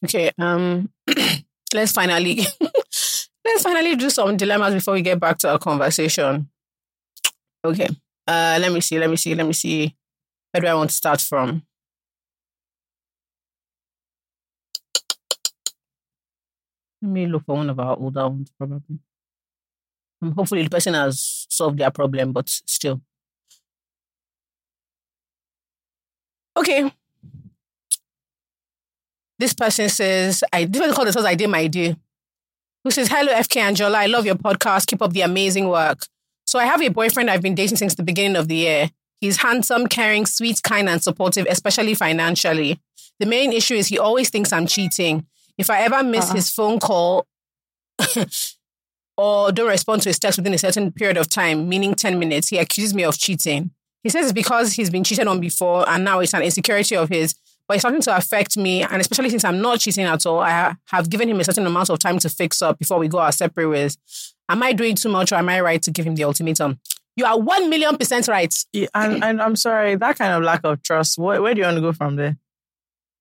Okay, 0.03 0.31
um, 0.37 0.89
let's 1.73 1.91
finally 1.91 2.39
let's 3.45 3.63
finally 3.63 3.95
do 3.95 4.09
some 4.09 4.37
dilemmas 4.37 4.73
before 4.73 4.93
we 4.93 5.01
get 5.01 5.19
back 5.19 5.37
to 5.39 5.51
our 5.51 5.59
conversation. 5.59 6.49
Okay, 7.63 7.87
uh, 8.27 8.57
let 8.61 8.71
me 8.71 8.81
see, 8.81 8.99
let 8.99 9.09
me 9.09 9.15
see, 9.15 9.35
let 9.35 9.47
me 9.47 9.53
see. 9.53 9.95
Where 10.51 10.61
do 10.61 10.67
I 10.67 10.73
want 10.75 10.89
to 10.91 10.95
start 10.95 11.21
from? 11.21 11.63
Let 17.01 17.11
me 17.11 17.25
look 17.27 17.45
for 17.45 17.55
one 17.55 17.69
of 17.69 17.79
our 17.79 17.97
older 17.97 18.27
ones, 18.27 18.51
probably. 18.57 18.99
Hopefully, 20.33 20.63
the 20.63 20.69
person 20.69 20.93
has 20.93 21.45
solved 21.49 21.77
their 21.77 21.91
problem, 21.91 22.31
but 22.31 22.49
still. 22.49 23.01
Okay. 26.57 26.91
This 29.37 29.53
person 29.53 29.89
says, 29.89 30.43
I 30.53 30.65
this 30.65 30.79
person 30.79 30.95
called 30.95 31.07
themselves 31.07 31.27
I 31.27 31.35
did 31.35 31.49
my 31.49 31.67
day. 31.67 31.95
Who 32.83 32.91
says, 32.91 33.09
Hello, 33.09 33.33
FK 33.33 33.57
and 33.57 33.75
Jola. 33.75 33.95
I 33.95 34.05
love 34.05 34.25
your 34.25 34.35
podcast. 34.35 34.87
Keep 34.87 35.01
up 35.01 35.11
the 35.11 35.21
amazing 35.21 35.67
work. 35.67 36.05
So 36.45 36.59
I 36.59 36.65
have 36.65 36.81
a 36.81 36.89
boyfriend 36.89 37.29
I've 37.29 37.41
been 37.41 37.55
dating 37.55 37.77
since 37.77 37.95
the 37.95 38.03
beginning 38.03 38.37
of 38.37 38.47
the 38.47 38.55
year. 38.55 38.91
He's 39.19 39.37
handsome, 39.37 39.87
caring, 39.87 40.25
sweet, 40.25 40.61
kind, 40.63 40.87
and 40.87 41.01
supportive, 41.01 41.47
especially 41.49 41.95
financially. 41.95 42.79
The 43.19 43.25
main 43.25 43.51
issue 43.53 43.73
is 43.73 43.87
he 43.87 43.97
always 43.97 44.29
thinks 44.29 44.53
I'm 44.53 44.67
cheating. 44.67 45.25
If 45.57 45.69
I 45.69 45.81
ever 45.81 46.03
miss 46.03 46.29
ah. 46.29 46.33
his 46.35 46.49
phone 46.51 46.79
call 46.79 47.25
or 49.17 49.51
don't 49.51 49.69
respond 49.69 50.01
to 50.03 50.09
his 50.09 50.19
text 50.19 50.37
within 50.37 50.53
a 50.53 50.57
certain 50.57 50.91
period 50.91 51.17
of 51.17 51.29
time, 51.29 51.69
meaning 51.69 51.95
10 51.95 52.19
minutes, 52.19 52.49
he 52.49 52.57
accuses 52.57 52.93
me 52.93 53.03
of 53.03 53.17
cheating. 53.17 53.71
He 54.03 54.09
says 54.09 54.25
it's 54.25 54.33
because 54.33 54.73
he's 54.73 54.89
been 54.89 55.03
cheated 55.03 55.27
on 55.27 55.39
before 55.39 55.87
and 55.89 56.03
now 56.03 56.19
it's 56.19 56.33
an 56.33 56.43
insecurity 56.43 56.95
of 56.95 57.09
his, 57.09 57.33
but 57.67 57.75
it's 57.75 57.81
starting 57.81 58.01
to 58.01 58.15
affect 58.15 58.57
me. 58.57 58.83
And 58.83 59.01
especially 59.01 59.29
since 59.29 59.43
I'm 59.43 59.61
not 59.61 59.79
cheating 59.79 60.05
at 60.05 60.25
all, 60.25 60.39
I 60.39 60.75
have 60.87 61.09
given 61.09 61.29
him 61.29 61.39
a 61.39 61.43
certain 61.43 61.65
amount 61.65 61.89
of 61.89 61.99
time 61.99 62.19
to 62.19 62.29
fix 62.29 62.61
up 62.61 62.77
before 62.77 62.99
we 62.99 63.07
go 63.07 63.19
our 63.19 63.31
separate 63.31 63.67
ways. 63.67 63.97
Am 64.47 64.61
I 64.61 64.73
doing 64.73 64.95
too 64.95 65.09
much 65.09 65.31
or 65.31 65.35
am 65.35 65.49
I 65.49 65.59
right 65.61 65.81
to 65.81 65.91
give 65.91 66.05
him 66.05 66.15
the 66.15 66.23
ultimatum? 66.23 66.79
You 67.15 67.25
are 67.25 67.39
1 67.39 67.69
million 67.69 67.97
percent 67.97 68.27
right. 68.27 68.53
Yeah, 68.73 68.87
and, 68.93 69.23
and 69.23 69.41
I'm 69.41 69.55
sorry, 69.55 69.95
that 69.95 70.17
kind 70.17 70.33
of 70.33 70.43
lack 70.43 70.61
of 70.63 70.83
trust. 70.83 71.17
Where, 71.17 71.41
where 71.41 71.53
do 71.53 71.61
you 71.61 71.65
want 71.65 71.77
to 71.77 71.81
go 71.81 71.93
from 71.93 72.17
there? 72.17 72.37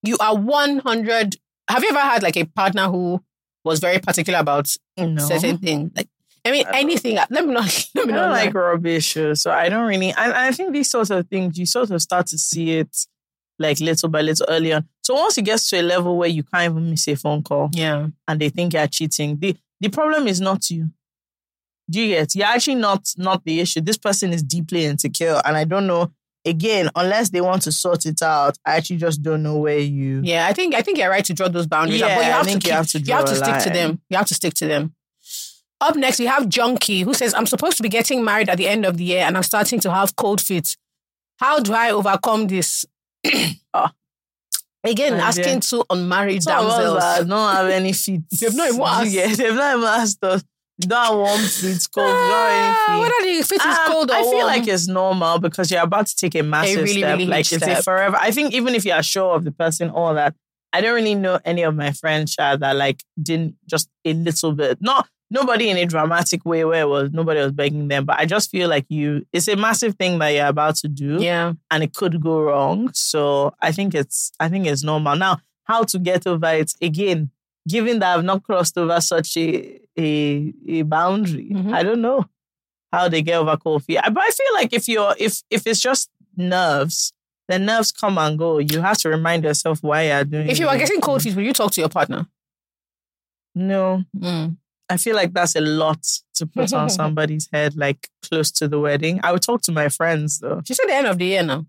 You 0.02 0.16
are 0.20 0.36
100. 0.36 1.36
Have 1.70 1.82
you 1.82 1.88
ever 1.88 1.98
had 1.98 2.22
like 2.22 2.36
a 2.36 2.44
partner 2.44 2.88
who 2.88 3.22
was 3.64 3.80
very 3.80 3.98
particular 3.98 4.38
about 4.38 4.74
No, 4.98 5.16
certain 5.26 5.58
things? 5.58 5.90
Like, 5.96 6.08
I 6.44 6.50
mean, 6.50 6.66
anything. 6.74 7.16
Let 7.16 7.30
me 7.30 7.54
not. 7.54 7.64
Let 7.94 8.04
I 8.04 8.06
me 8.06 8.12
don't 8.12 8.30
like 8.30 8.54
lie. 8.54 8.60
rubbish, 8.60 9.16
uh, 9.16 9.34
so 9.34 9.50
I 9.50 9.68
don't 9.70 9.86
really. 9.88 10.10
And 10.10 10.32
I 10.32 10.52
think 10.52 10.72
these 10.72 10.90
sorts 10.90 11.10
of 11.10 11.26
things 11.28 11.58
you 11.58 11.64
sort 11.66 11.90
of 11.90 12.02
start 12.02 12.26
to 12.28 12.38
see 12.38 12.72
it 12.78 12.94
like 13.58 13.80
little 13.80 14.08
by 14.08 14.20
little 14.20 14.46
early 14.48 14.72
on. 14.72 14.86
So 15.02 15.14
once 15.14 15.38
it 15.38 15.42
gets 15.42 15.70
to 15.70 15.80
a 15.80 15.82
level 15.82 16.16
where 16.18 16.28
you 16.28 16.42
can't 16.42 16.72
even 16.72 16.90
miss 16.90 17.06
a 17.08 17.14
phone 17.16 17.42
call 17.42 17.70
Yeah. 17.72 18.08
and 18.28 18.40
they 18.40 18.48
think 18.50 18.74
you're 18.74 18.86
cheating, 18.88 19.38
the 19.38 19.56
the 19.80 19.88
problem 19.88 20.26
is 20.26 20.40
not 20.40 20.68
you. 20.70 20.90
Do 21.90 22.00
you 22.00 22.08
get? 22.16 22.34
You're 22.34 22.46
actually 22.46 22.76
not 22.76 23.08
not 23.16 23.44
the 23.44 23.60
issue. 23.60 23.80
This 23.80 23.96
person 23.98 24.32
is 24.32 24.42
deeply 24.42 24.84
insecure, 24.86 25.40
and 25.44 25.56
I 25.56 25.64
don't 25.64 25.86
know. 25.86 26.12
Again, 26.46 26.90
unless 26.94 27.30
they 27.30 27.40
want 27.40 27.62
to 27.62 27.72
sort 27.72 28.04
it 28.04 28.20
out, 28.20 28.58
I 28.66 28.76
actually 28.76 28.98
just 28.98 29.22
don't 29.22 29.42
know 29.42 29.56
where 29.56 29.78
you. 29.78 30.20
Yeah, 30.22 30.46
I 30.46 30.52
think 30.52 30.74
I 30.74 30.82
think 30.82 30.98
you're 30.98 31.08
right 31.08 31.24
to 31.24 31.32
draw 31.32 31.48
those 31.48 31.66
boundaries. 31.66 32.00
Yeah, 32.00 32.14
but 32.16 32.26
you 32.26 32.32
have 32.32 32.46
to 32.46 32.52
you 32.52 32.58
keep, 32.58 32.72
have 32.72 32.88
to 32.88 33.00
you 33.00 33.14
have 33.14 33.24
to 33.24 33.34
stick 33.36 33.58
to 33.62 33.70
them. 33.70 34.00
You 34.10 34.16
have 34.18 34.26
to 34.26 34.34
stick 34.34 34.54
to 34.54 34.66
them. 34.66 34.94
Up 35.80 35.96
next, 35.96 36.18
we 36.18 36.26
have 36.26 36.48
Junkie, 36.48 37.00
who 37.00 37.14
says, 37.14 37.32
"I'm 37.34 37.46
supposed 37.46 37.78
to 37.78 37.82
be 37.82 37.88
getting 37.88 38.24
married 38.24 38.48
at 38.50 38.58
the 38.58 38.68
end 38.68 38.84
of 38.84 38.98
the 38.98 39.04
year, 39.04 39.24
and 39.24 39.36
I'm 39.36 39.42
starting 39.42 39.80
to 39.80 39.90
have 39.92 40.16
cold 40.16 40.40
feet. 40.40 40.76
How 41.38 41.60
do 41.60 41.72
I 41.72 41.90
overcome 41.90 42.46
this?" 42.46 42.86
Ah. 43.74 43.92
Again, 44.84 45.14
My 45.14 45.20
asking 45.20 45.44
dear. 45.44 45.60
two 45.60 45.84
unmarried 45.88 46.38
us 46.38 46.44
damsels. 46.44 47.26
don't 47.26 47.54
have 47.54 47.70
any 47.70 47.92
feet. 47.94 48.20
They've 48.40 48.54
not 48.54 48.68
even 48.68 48.80
asked. 48.82 49.10
Yeah, 49.10 49.34
they've 49.34 49.54
not 49.54 49.76
even 49.78 49.88
asked 49.88 50.22
us. 50.22 50.44
You 50.78 50.88
don't 50.88 51.04
have 51.04 51.14
warm 51.14 51.40
feet, 51.40 51.86
cold. 51.94 52.06
you 52.08 52.12
don't 52.12 52.32
Ah, 52.32 52.86
have 52.88 53.22
any 53.22 53.42
feet. 53.42 53.60
whether 53.60 53.64
the 53.70 53.70
is 53.70 53.78
Um, 53.78 53.92
cold 53.92 54.10
I 54.10 54.22
feel 54.22 54.32
warm. 54.32 54.46
like 54.46 54.66
it's 54.66 54.88
normal 54.88 55.38
because 55.38 55.70
you're 55.70 55.82
about 55.82 56.06
to 56.08 56.16
take 56.16 56.34
a 56.34 56.42
massive 56.42 56.82
really, 56.82 56.98
step. 56.98 57.12
really 57.18 57.26
like 57.26 57.52
it's 57.52 57.66
a 57.66 57.82
forever. 57.82 58.16
I 58.20 58.30
think 58.32 58.54
even 58.54 58.74
if 58.74 58.84
you 58.84 58.92
are 58.92 59.02
sure 59.02 59.34
of 59.36 59.44
the 59.44 59.52
person, 59.52 59.90
all 59.90 60.14
that. 60.14 60.34
I 60.72 60.80
don't 60.80 60.94
really 60.94 61.14
know 61.14 61.38
any 61.44 61.62
of 61.62 61.76
my 61.76 61.92
friends 61.92 62.32
Sha, 62.32 62.56
that 62.56 62.74
like 62.74 63.04
didn't 63.22 63.54
just 63.70 63.88
a 64.04 64.12
little 64.12 64.50
bit. 64.52 64.78
Not 64.80 65.06
nobody 65.30 65.70
in 65.70 65.76
a 65.76 65.86
dramatic 65.86 66.44
way 66.44 66.64
where 66.64 66.82
it 66.82 66.88
was 66.88 67.10
nobody 67.12 67.38
was 67.38 67.52
begging 67.52 67.86
them, 67.86 68.04
but 68.04 68.18
I 68.18 68.26
just 68.26 68.50
feel 68.50 68.68
like 68.68 68.86
you 68.88 69.24
it's 69.32 69.46
a 69.46 69.54
massive 69.54 69.94
thing 69.94 70.18
that 70.18 70.30
you're 70.30 70.48
about 70.48 70.74
to 70.78 70.88
do 70.88 71.22
Yeah. 71.22 71.52
and 71.70 71.84
it 71.84 71.94
could 71.94 72.20
go 72.20 72.40
wrong. 72.42 72.90
So 72.92 73.54
I 73.62 73.70
think 73.70 73.94
it's 73.94 74.32
I 74.40 74.48
think 74.48 74.66
it's 74.66 74.82
normal. 74.82 75.14
Now, 75.14 75.38
how 75.66 75.84
to 75.84 75.98
get 76.00 76.26
over 76.26 76.48
it 76.54 76.72
again, 76.82 77.30
given 77.68 77.98
that 78.00 78.16
I've 78.18 78.24
not 78.24 78.42
crossed 78.42 78.76
over 78.78 79.00
such 79.00 79.36
a 79.36 79.80
a, 79.98 80.52
a 80.68 80.82
boundary, 80.82 81.50
Mhm. 81.52 81.72
I 81.72 81.82
don't 81.82 82.00
know 82.02 82.24
how 82.92 83.08
they 83.08 83.22
get 83.22 83.36
over 83.38 83.56
cold 83.56 83.84
feet. 83.84 83.98
I- 84.02 84.10
But 84.10 84.22
I 84.24 84.30
feel 84.30 84.54
like 84.54 84.72
if 84.72 84.88
you're 84.88 85.14
if 85.18 85.42
if 85.50 85.66
it's 85.66 85.80
just 85.80 86.10
nerves, 86.36 87.12
the 87.48 87.58
nerves 87.58 87.92
come 87.92 88.18
and 88.18 88.38
go. 88.38 88.58
You 88.58 88.80
have 88.80 88.98
to 88.98 89.08
remind 89.08 89.44
yourself 89.44 89.82
why 89.82 90.08
you're 90.08 90.24
doing 90.24 90.48
If 90.48 90.58
you 90.58 90.68
are 90.68 90.78
getting 90.78 91.00
cold 91.00 91.22
feet, 91.22 91.34
would 91.36 91.44
you 91.44 91.52
talk 91.52 91.72
to 91.72 91.80
your 91.80 91.90
partner? 91.90 92.26
No, 93.54 94.04
Mm. 94.16 94.56
I 94.90 94.96
feel 94.96 95.14
like 95.16 95.32
that's 95.32 95.54
a 95.56 95.60
lot 95.60 96.02
to 96.34 96.46
put 96.46 96.72
on 96.72 96.90
somebody's 97.00 97.48
head, 97.52 97.76
like 97.76 98.08
close 98.28 98.50
to 98.52 98.68
the 98.68 98.78
wedding. 98.80 99.20
I 99.22 99.32
would 99.32 99.42
talk 99.42 99.62
to 99.62 99.72
my 99.72 99.88
friends 99.88 100.40
though. 100.40 100.60
She 100.66 100.74
said 100.74 100.86
the 100.88 100.94
end 100.94 101.06
of 101.06 101.18
the 101.18 101.24
year 101.26 101.42
now. 101.42 101.66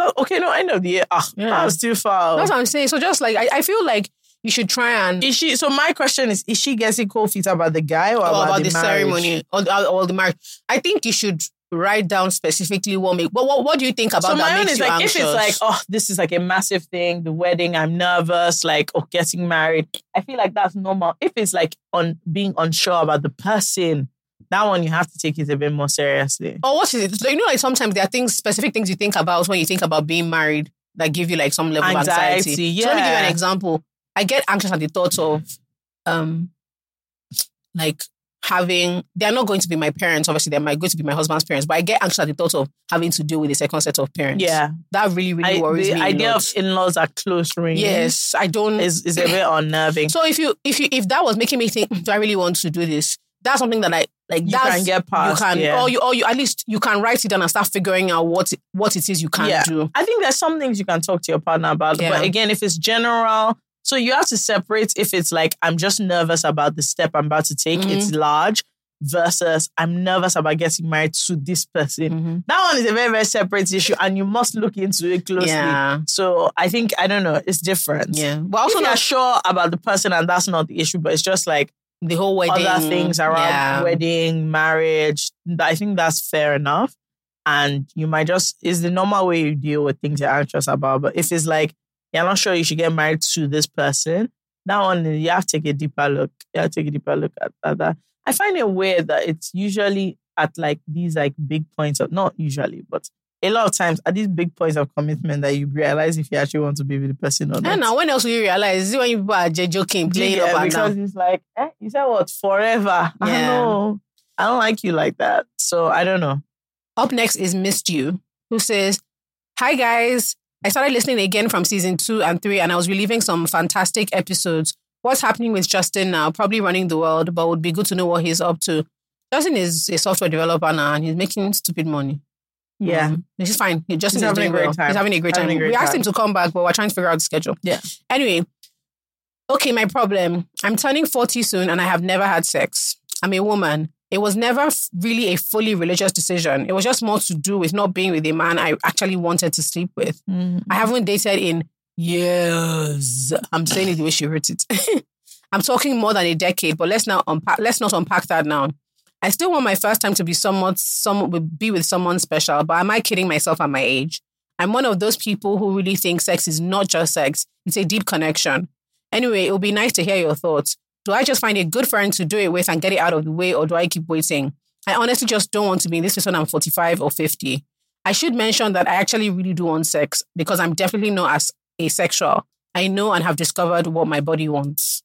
Oh, 0.00 0.12
okay, 0.18 0.38
no, 0.38 0.52
end 0.52 0.70
of 0.70 0.82
the 0.82 0.90
year. 0.90 1.04
Ah, 1.10 1.26
Yeah. 1.36 1.50
that 1.50 1.64
was 1.64 1.76
too 1.78 1.94
far. 1.94 2.36
That's 2.36 2.50
what 2.50 2.58
I'm 2.58 2.66
saying. 2.66 2.88
So 2.88 2.98
just 2.98 3.20
like 3.20 3.36
I, 3.36 3.48
I 3.58 3.62
feel 3.62 3.84
like 3.84 4.10
you 4.42 4.50
should 4.50 4.68
try 4.68 5.08
and 5.08 5.22
Is 5.24 5.36
she? 5.36 5.56
So 5.56 5.68
my 5.68 5.92
question 5.92 6.30
is: 6.30 6.44
Is 6.46 6.58
she 6.58 6.76
getting 6.76 7.08
cold 7.08 7.32
feet 7.32 7.46
about 7.46 7.72
the 7.72 7.80
guy 7.80 8.14
or 8.14 8.18
or 8.18 8.26
about, 8.28 8.44
about 8.48 8.62
the, 8.62 8.70
marriage? 8.70 8.72
ceremony 8.98 9.42
or, 9.52 9.62
the- 9.62 9.88
or 9.88 10.06
the 10.06 10.12
marriage. 10.12 10.36
I 10.68 10.78
think 10.78 11.04
you 11.04 11.12
should 11.12 11.42
write 11.70 12.08
down 12.08 12.30
specifically 12.30 12.96
what 12.96 13.16
make. 13.16 13.30
But 13.32 13.46
what, 13.46 13.62
what 13.64 13.78
do 13.78 13.84
you 13.84 13.92
think 13.92 14.12
about 14.12 14.22
So 14.22 14.28
that 14.36 14.38
my 14.38 14.58
own 14.60 14.68
is 14.68 14.80
like, 14.80 14.90
anxious? 14.92 15.16
if 15.16 15.22
it's 15.22 15.34
like, 15.34 15.54
oh, 15.60 15.78
this 15.88 16.08
is 16.08 16.16
like 16.16 16.32
a 16.32 16.38
massive 16.38 16.84
thing, 16.84 17.24
the 17.24 17.32
wedding, 17.32 17.76
I'm 17.76 17.98
nervous, 17.98 18.64
like, 18.64 18.90
oh, 18.94 19.06
getting 19.10 19.48
married. 19.48 19.86
I 20.16 20.22
feel 20.22 20.38
like 20.38 20.54
that's 20.54 20.74
normal. 20.74 21.14
If 21.20 21.32
it's 21.36 21.52
like 21.52 21.76
on 21.92 22.20
being 22.30 22.54
unsure 22.56 23.02
about 23.02 23.20
the 23.22 23.28
person, 23.28 24.08
that 24.50 24.64
one 24.64 24.82
you 24.82 24.88
have 24.88 25.10
to 25.12 25.18
take 25.18 25.38
it 25.38 25.50
a 25.50 25.56
bit 25.58 25.72
more 25.72 25.90
seriously. 25.90 26.58
or 26.64 26.76
what 26.76 26.94
is 26.94 27.02
it? 27.12 27.16
So, 27.20 27.28
you 27.28 27.36
know, 27.36 27.44
like 27.44 27.58
sometimes 27.58 27.92
there 27.92 28.04
are 28.04 28.08
things, 28.08 28.34
specific 28.34 28.72
things 28.72 28.88
you 28.88 28.96
think 28.96 29.14
about 29.16 29.46
when 29.46 29.58
you 29.58 29.66
think 29.66 29.82
about 29.82 30.06
being 30.06 30.30
married 30.30 30.72
that 30.94 31.12
give 31.12 31.28
you 31.30 31.36
like 31.36 31.52
some 31.52 31.70
level 31.70 31.90
of 31.90 31.96
Anxiety, 31.96 32.50
anxiety. 32.50 32.80
So 32.80 32.88
let 32.88 32.96
me 32.96 33.02
give 33.02 33.10
you 33.10 33.16
an 33.26 33.30
example. 33.30 33.84
I 34.18 34.24
get 34.24 34.44
anxious 34.48 34.72
at 34.72 34.80
the 34.80 34.88
thought 34.88 35.18
of, 35.18 35.42
um, 36.06 36.50
like 37.74 38.02
having. 38.42 39.04
They 39.14 39.26
are 39.26 39.32
not 39.32 39.46
going 39.46 39.60
to 39.60 39.68
be 39.68 39.76
my 39.76 39.90
parents. 39.90 40.28
Obviously, 40.28 40.50
they're 40.50 40.60
my, 40.60 40.74
going 40.74 40.90
to 40.90 40.96
be 40.96 41.02
my 41.02 41.14
husband's 41.14 41.44
parents. 41.44 41.66
But 41.66 41.74
I 41.74 41.80
get 41.82 42.02
anxious 42.02 42.18
at 42.18 42.28
the 42.28 42.34
thought 42.34 42.54
of 42.54 42.68
having 42.90 43.10
to 43.12 43.22
deal 43.24 43.40
with 43.40 43.50
a 43.50 43.54
second 43.54 43.80
set 43.80 43.98
of 43.98 44.12
parents. 44.14 44.42
Yeah, 44.42 44.70
that 44.92 45.10
really, 45.10 45.34
really 45.34 45.58
I, 45.58 45.60
worries 45.60 45.88
the 45.88 45.94
me. 45.94 46.00
idea 46.00 46.32
of 46.34 46.44
in-laws 46.56 46.96
are 46.96 47.08
close 47.14 47.56
range. 47.56 47.80
yes, 47.80 48.34
I 48.36 48.46
don't. 48.46 48.80
is 48.80 49.04
is 49.04 49.18
a 49.18 49.24
bit 49.24 49.46
unnerving. 49.48 50.08
So 50.08 50.24
if 50.24 50.38
you 50.38 50.54
if 50.64 50.80
you 50.80 50.88
if 50.90 51.08
that 51.08 51.22
was 51.22 51.36
making 51.36 51.58
me 51.58 51.68
think, 51.68 51.88
do 52.04 52.10
I 52.10 52.16
really 52.16 52.36
want 52.36 52.56
to 52.56 52.70
do 52.70 52.84
this? 52.86 53.16
That's 53.42 53.60
something 53.60 53.80
that 53.82 53.94
I 53.94 54.06
like. 54.28 54.42
You 54.44 54.50
that's, 54.50 54.76
can 54.76 54.84
get 54.84 55.06
past, 55.06 55.40
You 55.40 55.46
can, 55.46 55.58
yeah. 55.60 55.80
or 55.80 55.88
you, 55.88 56.00
or 56.00 56.12
you 56.12 56.24
at 56.24 56.36
least 56.36 56.64
you 56.66 56.80
can 56.80 57.00
write 57.00 57.24
it 57.24 57.28
down 57.28 57.40
and 57.40 57.48
start 57.48 57.68
figuring 57.68 58.10
out 58.10 58.26
what 58.26 58.52
what 58.72 58.96
it 58.96 59.08
is 59.08 59.22
you 59.22 59.28
can 59.28 59.48
Yeah. 59.48 59.62
do. 59.64 59.88
I 59.94 60.04
think 60.04 60.20
there's 60.22 60.34
some 60.36 60.58
things 60.58 60.76
you 60.78 60.84
can 60.84 61.00
talk 61.00 61.22
to 61.22 61.32
your 61.32 61.38
partner 61.38 61.70
about. 61.70 62.00
Yeah. 62.02 62.10
But 62.10 62.24
again, 62.24 62.50
if 62.50 62.64
it's 62.64 62.76
general, 62.76 63.56
so 63.88 63.96
you 63.96 64.12
have 64.12 64.26
to 64.28 64.36
separate 64.36 64.92
if 64.96 65.08
it's 65.14 65.32
like, 65.32 65.52
I'm 65.62 65.76
just 65.76 65.98
nervous 66.00 66.42
about 66.44 66.76
the 66.76 66.82
step 66.82 67.10
I'm 67.14 67.26
about 67.26 67.46
to 67.46 67.56
take, 67.56 67.80
Mm-hmm. 67.80 67.90
it's 67.96 68.10
large, 68.12 68.62
versus 69.00 69.70
I'm 69.78 70.02
nervous 70.04 70.34
about 70.36 70.56
getting 70.58 70.88
married 70.90 71.14
to 71.26 71.36
this 71.36 71.64
person. 71.64 72.10
Mhm. 72.10 72.44
That 72.48 72.60
one 72.68 72.76
is 72.82 72.90
a 72.90 72.94
very, 72.94 73.10
very 73.12 73.24
separate 73.24 73.72
issue 73.72 73.94
and 74.00 74.16
you 74.18 74.24
must 74.24 74.54
look 74.56 74.76
into 74.76 75.10
it 75.12 75.24
closely. 75.26 75.48
Yeah, 75.50 76.00
So 76.06 76.50
I 76.56 76.68
think, 76.68 76.92
I 76.98 77.06
don't 77.06 77.22
know, 77.22 77.40
it's 77.46 77.60
different. 77.60 78.16
yeah. 78.16 78.36
But 78.36 78.58
Also, 78.62 78.78
if 78.78 78.84
not 78.84 78.98
sure 78.98 79.40
about 79.44 79.70
the 79.70 79.76
person 79.76 80.12
and 80.12 80.28
that's 80.28 80.48
not 80.48 80.66
the 80.68 80.78
issue, 80.80 80.98
but 80.98 81.12
it's 81.12 81.22
just 81.22 81.46
like 81.46 81.72
the 82.02 82.16
whole 82.16 82.36
wedding, 82.36 82.66
other 82.66 82.88
things 82.88 83.18
around 83.20 83.48
yeah. 83.48 83.82
wedding, 83.82 84.50
marriage. 84.50 85.30
I 85.60 85.74
think 85.74 85.96
that's 85.96 86.28
fair 86.28 86.54
enough. 86.54 86.94
And 87.46 87.88
you 87.94 88.06
might 88.06 88.26
just, 88.26 88.56
it's 88.62 88.80
the 88.80 88.90
normal 88.90 89.26
way 89.28 89.40
you 89.42 89.54
deal 89.54 89.82
with 89.84 89.98
things 90.00 90.20
you're 90.20 90.28
anxious 90.30 90.66
about. 90.68 91.02
But 91.02 91.16
if 91.16 91.32
it's 91.32 91.46
like, 91.46 91.72
you're 92.12 92.24
not 92.24 92.38
sure 92.38 92.54
you 92.54 92.64
should 92.64 92.78
get 92.78 92.92
married 92.92 93.22
to 93.22 93.46
this 93.46 93.66
person, 93.66 94.30
that 94.66 94.80
one, 94.80 95.04
you 95.04 95.30
have 95.30 95.46
to 95.46 95.60
take 95.60 95.66
a 95.66 95.72
deeper 95.72 96.08
look. 96.08 96.30
You 96.54 96.62
have 96.62 96.70
to 96.70 96.80
take 96.80 96.88
a 96.88 96.90
deeper 96.90 97.16
look 97.16 97.32
at, 97.40 97.52
at 97.64 97.78
that. 97.78 97.96
I 98.26 98.32
find 98.32 98.56
it 98.56 98.68
weird 98.68 99.08
that 99.08 99.26
it's 99.28 99.50
usually 99.54 100.18
at 100.36 100.56
like 100.58 100.80
these 100.86 101.16
like 101.16 101.34
big 101.46 101.64
points 101.76 102.00
of, 102.00 102.12
not 102.12 102.34
usually, 102.36 102.84
but 102.88 103.08
a 103.42 103.50
lot 103.50 103.66
of 103.66 103.72
times 103.76 104.00
at 104.04 104.14
these 104.14 104.26
big 104.28 104.54
points 104.56 104.76
of 104.76 104.92
commitment 104.96 105.42
that 105.42 105.56
you 105.56 105.66
realize 105.68 106.18
if 106.18 106.28
you 106.30 106.38
actually 106.38 106.60
want 106.60 106.76
to 106.76 106.84
be 106.84 106.98
with 106.98 107.08
the 107.08 107.14
person 107.14 107.50
or 107.52 107.60
not. 107.60 107.72
And 107.72 107.80
now, 107.80 107.96
when 107.96 108.10
else 108.10 108.24
will 108.24 108.32
you 108.32 108.40
realize? 108.40 108.82
Is 108.82 108.94
it 108.94 108.98
when 108.98 109.10
you 109.10 109.18
people 109.18 109.34
are 109.34 109.48
joking, 109.48 110.10
playing 110.10 110.36
Yeah, 110.38 110.44
up 110.44 110.60
and 110.60 110.70
because 110.70 110.94
down? 110.94 111.04
it's 111.04 111.14
like, 111.14 111.42
eh, 111.56 111.68
you 111.80 111.88
said 111.88 112.04
what, 112.04 112.28
forever? 112.30 113.12
I 113.20 113.30
Yeah. 113.30 113.46
know. 113.46 114.00
I 114.36 114.46
don't 114.46 114.58
like 114.58 114.82
you 114.84 114.92
like 114.92 115.18
that. 115.18 115.46
So 115.56 115.86
I 115.86 116.04
don't 116.04 116.20
know. 116.20 116.42
Up 116.96 117.12
next 117.12 117.36
is 117.36 117.54
Missed 117.54 117.88
You, 117.90 118.20
who 118.50 118.58
says, 118.58 119.00
Hi 119.58 119.74
guys. 119.74 120.36
I 120.64 120.70
started 120.70 120.92
listening 120.92 121.20
again 121.20 121.48
from 121.48 121.64
season 121.64 121.96
two 121.96 122.22
and 122.22 122.42
three, 122.42 122.60
and 122.60 122.72
I 122.72 122.76
was 122.76 122.88
reliving 122.88 123.20
some 123.20 123.46
fantastic 123.46 124.08
episodes. 124.12 124.74
What's 125.02 125.20
happening 125.20 125.52
with 125.52 125.68
Justin 125.68 126.10
now? 126.10 126.30
Probably 126.32 126.60
running 126.60 126.88
the 126.88 126.98
world, 126.98 127.34
but 127.34 127.48
would 127.48 127.62
be 127.62 127.70
good 127.72 127.86
to 127.86 127.94
know 127.94 128.06
what 128.06 128.24
he's 128.24 128.40
up 128.40 128.58
to. 128.60 128.84
Justin 129.32 129.56
is 129.56 129.88
a 129.88 129.98
software 129.98 130.28
developer 130.28 130.72
now, 130.72 130.94
and 130.94 131.04
he's 131.04 131.14
making 131.14 131.52
stupid 131.52 131.86
money. 131.86 132.20
Yeah. 132.80 133.06
Um, 133.08 133.24
which 133.36 133.50
is 133.50 133.56
fine. 133.56 133.84
He 133.88 133.96
Justin 133.96 134.18
He's 134.20 134.22
is 134.22 134.28
having 134.28 134.42
a 134.42 134.44
doing 134.46 134.52
great 134.52 134.64
well. 134.66 134.74
time. 134.74 134.86
He's 134.88 134.96
having 134.96 135.12
a 135.14 135.20
great 135.20 135.36
Having 135.36 135.48
time. 135.48 135.56
a 135.56 135.60
great 135.60 135.68
we 135.70 135.74
asked 135.76 135.92
time. 135.92 135.96
him 135.96 136.02
to 136.04 136.12
come 136.12 136.32
back, 136.32 136.52
but 136.52 136.64
we're 136.64 136.72
trying 136.72 136.88
to 136.88 136.94
figure 136.94 137.08
out 137.08 137.14
the 137.16 137.20
schedule. 137.20 137.56
Yeah. 137.62 137.80
Anyway, 138.10 138.46
okay, 139.50 139.72
my 139.72 139.84
problem. 139.84 140.48
I'm 140.64 140.76
turning 140.76 141.06
40 141.06 141.42
soon, 141.42 141.70
and 141.70 141.80
I 141.80 141.84
have 141.84 142.02
never 142.02 142.24
had 142.26 142.44
sex. 142.46 142.96
I'm 143.22 143.32
a 143.32 143.40
woman. 143.40 143.92
It 144.10 144.18
was 144.18 144.36
never 144.36 144.68
really 144.98 145.28
a 145.28 145.36
fully 145.36 145.74
religious 145.74 146.12
decision. 146.12 146.66
It 146.66 146.72
was 146.72 146.84
just 146.84 147.02
more 147.02 147.18
to 147.20 147.34
do 147.34 147.58
with 147.58 147.72
not 147.72 147.92
being 147.92 148.10
with 148.10 148.24
a 148.26 148.32
man 148.32 148.58
I 148.58 148.74
actually 148.84 149.16
wanted 149.16 149.52
to 149.52 149.62
sleep 149.62 149.90
with. 149.96 150.22
Mm-hmm. 150.26 150.70
I 150.70 150.76
haven't 150.76 151.04
dated 151.04 151.38
in 151.38 151.68
years. 151.96 153.32
I'm 153.52 153.66
saying 153.66 153.88
it 153.88 153.94
the 153.96 154.04
way 154.04 154.10
she 154.10 154.26
wrote 154.26 154.48
it. 154.48 154.64
I'm 155.52 155.62
talking 155.62 155.98
more 155.98 156.14
than 156.14 156.26
a 156.26 156.34
decade, 156.34 156.76
but 156.78 156.88
let's 156.88 157.06
now 157.06 157.22
unpack. 157.26 157.58
Let's 157.58 157.80
not 157.80 157.92
unpack 157.92 158.26
that 158.26 158.46
now. 158.46 158.70
I 159.20 159.30
still 159.30 159.50
want 159.50 159.64
my 159.64 159.74
first 159.74 160.00
time 160.00 160.14
to 160.14 160.24
be 160.24 160.32
somewhat, 160.32 160.78
some 160.78 161.30
be 161.58 161.70
with 161.70 161.84
someone 161.84 162.18
special. 162.18 162.62
But 162.64 162.78
am 162.78 162.90
I 162.90 163.00
kidding 163.00 163.28
myself 163.28 163.60
at 163.60 163.70
my 163.70 163.80
age? 163.80 164.22
I'm 164.58 164.72
one 164.72 164.84
of 164.84 165.00
those 165.00 165.16
people 165.16 165.58
who 165.58 165.76
really 165.76 165.96
think 165.96 166.20
sex 166.20 166.48
is 166.48 166.60
not 166.60 166.88
just 166.88 167.14
sex; 167.14 167.46
it's 167.66 167.76
a 167.76 167.84
deep 167.84 168.06
connection. 168.06 168.68
Anyway, 169.10 169.46
it 169.46 169.52
would 169.52 169.60
be 169.60 169.72
nice 169.72 169.92
to 169.92 170.04
hear 170.04 170.16
your 170.16 170.34
thoughts. 170.34 170.76
Do 171.08 171.14
I 171.14 171.24
just 171.24 171.40
find 171.40 171.56
a 171.56 171.64
good 171.64 171.88
friend 171.88 172.12
to 172.12 172.26
do 172.26 172.36
it 172.36 172.52
with 172.52 172.68
and 172.68 172.82
get 172.82 172.92
it 172.92 172.98
out 172.98 173.14
of 173.14 173.24
the 173.24 173.32
way, 173.32 173.54
or 173.54 173.66
do 173.66 173.74
I 173.74 173.86
keep 173.86 174.06
waiting? 174.08 174.52
I 174.86 174.94
honestly 174.94 175.26
just 175.26 175.50
don't 175.50 175.66
want 175.66 175.80
to 175.80 175.88
be 175.88 175.96
in 175.96 176.02
this 176.02 176.16
person. 176.16 176.34
I'm 176.34 176.44
45 176.44 177.00
or 177.00 177.10
50. 177.10 177.64
I 178.04 178.12
should 178.12 178.34
mention 178.34 178.74
that 178.74 178.86
I 178.86 178.96
actually 178.96 179.30
really 179.30 179.54
do 179.54 179.64
want 179.64 179.86
sex 179.86 180.22
because 180.36 180.60
I'm 180.60 180.74
definitely 180.74 181.08
not 181.08 181.34
as 181.34 181.50
asexual. 181.80 182.46
I 182.74 182.88
know 182.88 183.14
and 183.14 183.24
have 183.24 183.36
discovered 183.36 183.86
what 183.86 184.06
my 184.06 184.20
body 184.20 184.50
wants. 184.50 185.02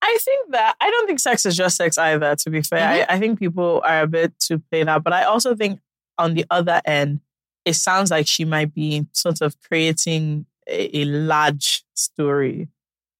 I 0.00 0.16
think 0.18 0.50
that 0.52 0.76
I 0.80 0.88
don't 0.90 1.06
think 1.06 1.20
sex 1.20 1.44
is 1.44 1.58
just 1.58 1.76
sex 1.76 1.98
either, 1.98 2.34
to 2.34 2.48
be 2.48 2.62
fair. 2.62 2.80
Mm-hmm. 2.80 3.10
I, 3.10 3.16
I 3.16 3.18
think 3.18 3.38
people 3.38 3.82
are 3.84 4.00
a 4.00 4.06
bit 4.06 4.32
too 4.38 4.62
played 4.70 4.88
out. 4.88 5.04
But 5.04 5.12
I 5.12 5.24
also 5.24 5.54
think 5.54 5.78
on 6.16 6.32
the 6.32 6.46
other 6.50 6.80
end, 6.86 7.20
it 7.66 7.74
sounds 7.74 8.10
like 8.10 8.26
she 8.26 8.46
might 8.46 8.72
be 8.72 9.06
sort 9.12 9.42
of 9.42 9.60
creating 9.60 10.46
a, 10.66 11.00
a 11.00 11.04
large 11.04 11.84
story 11.92 12.68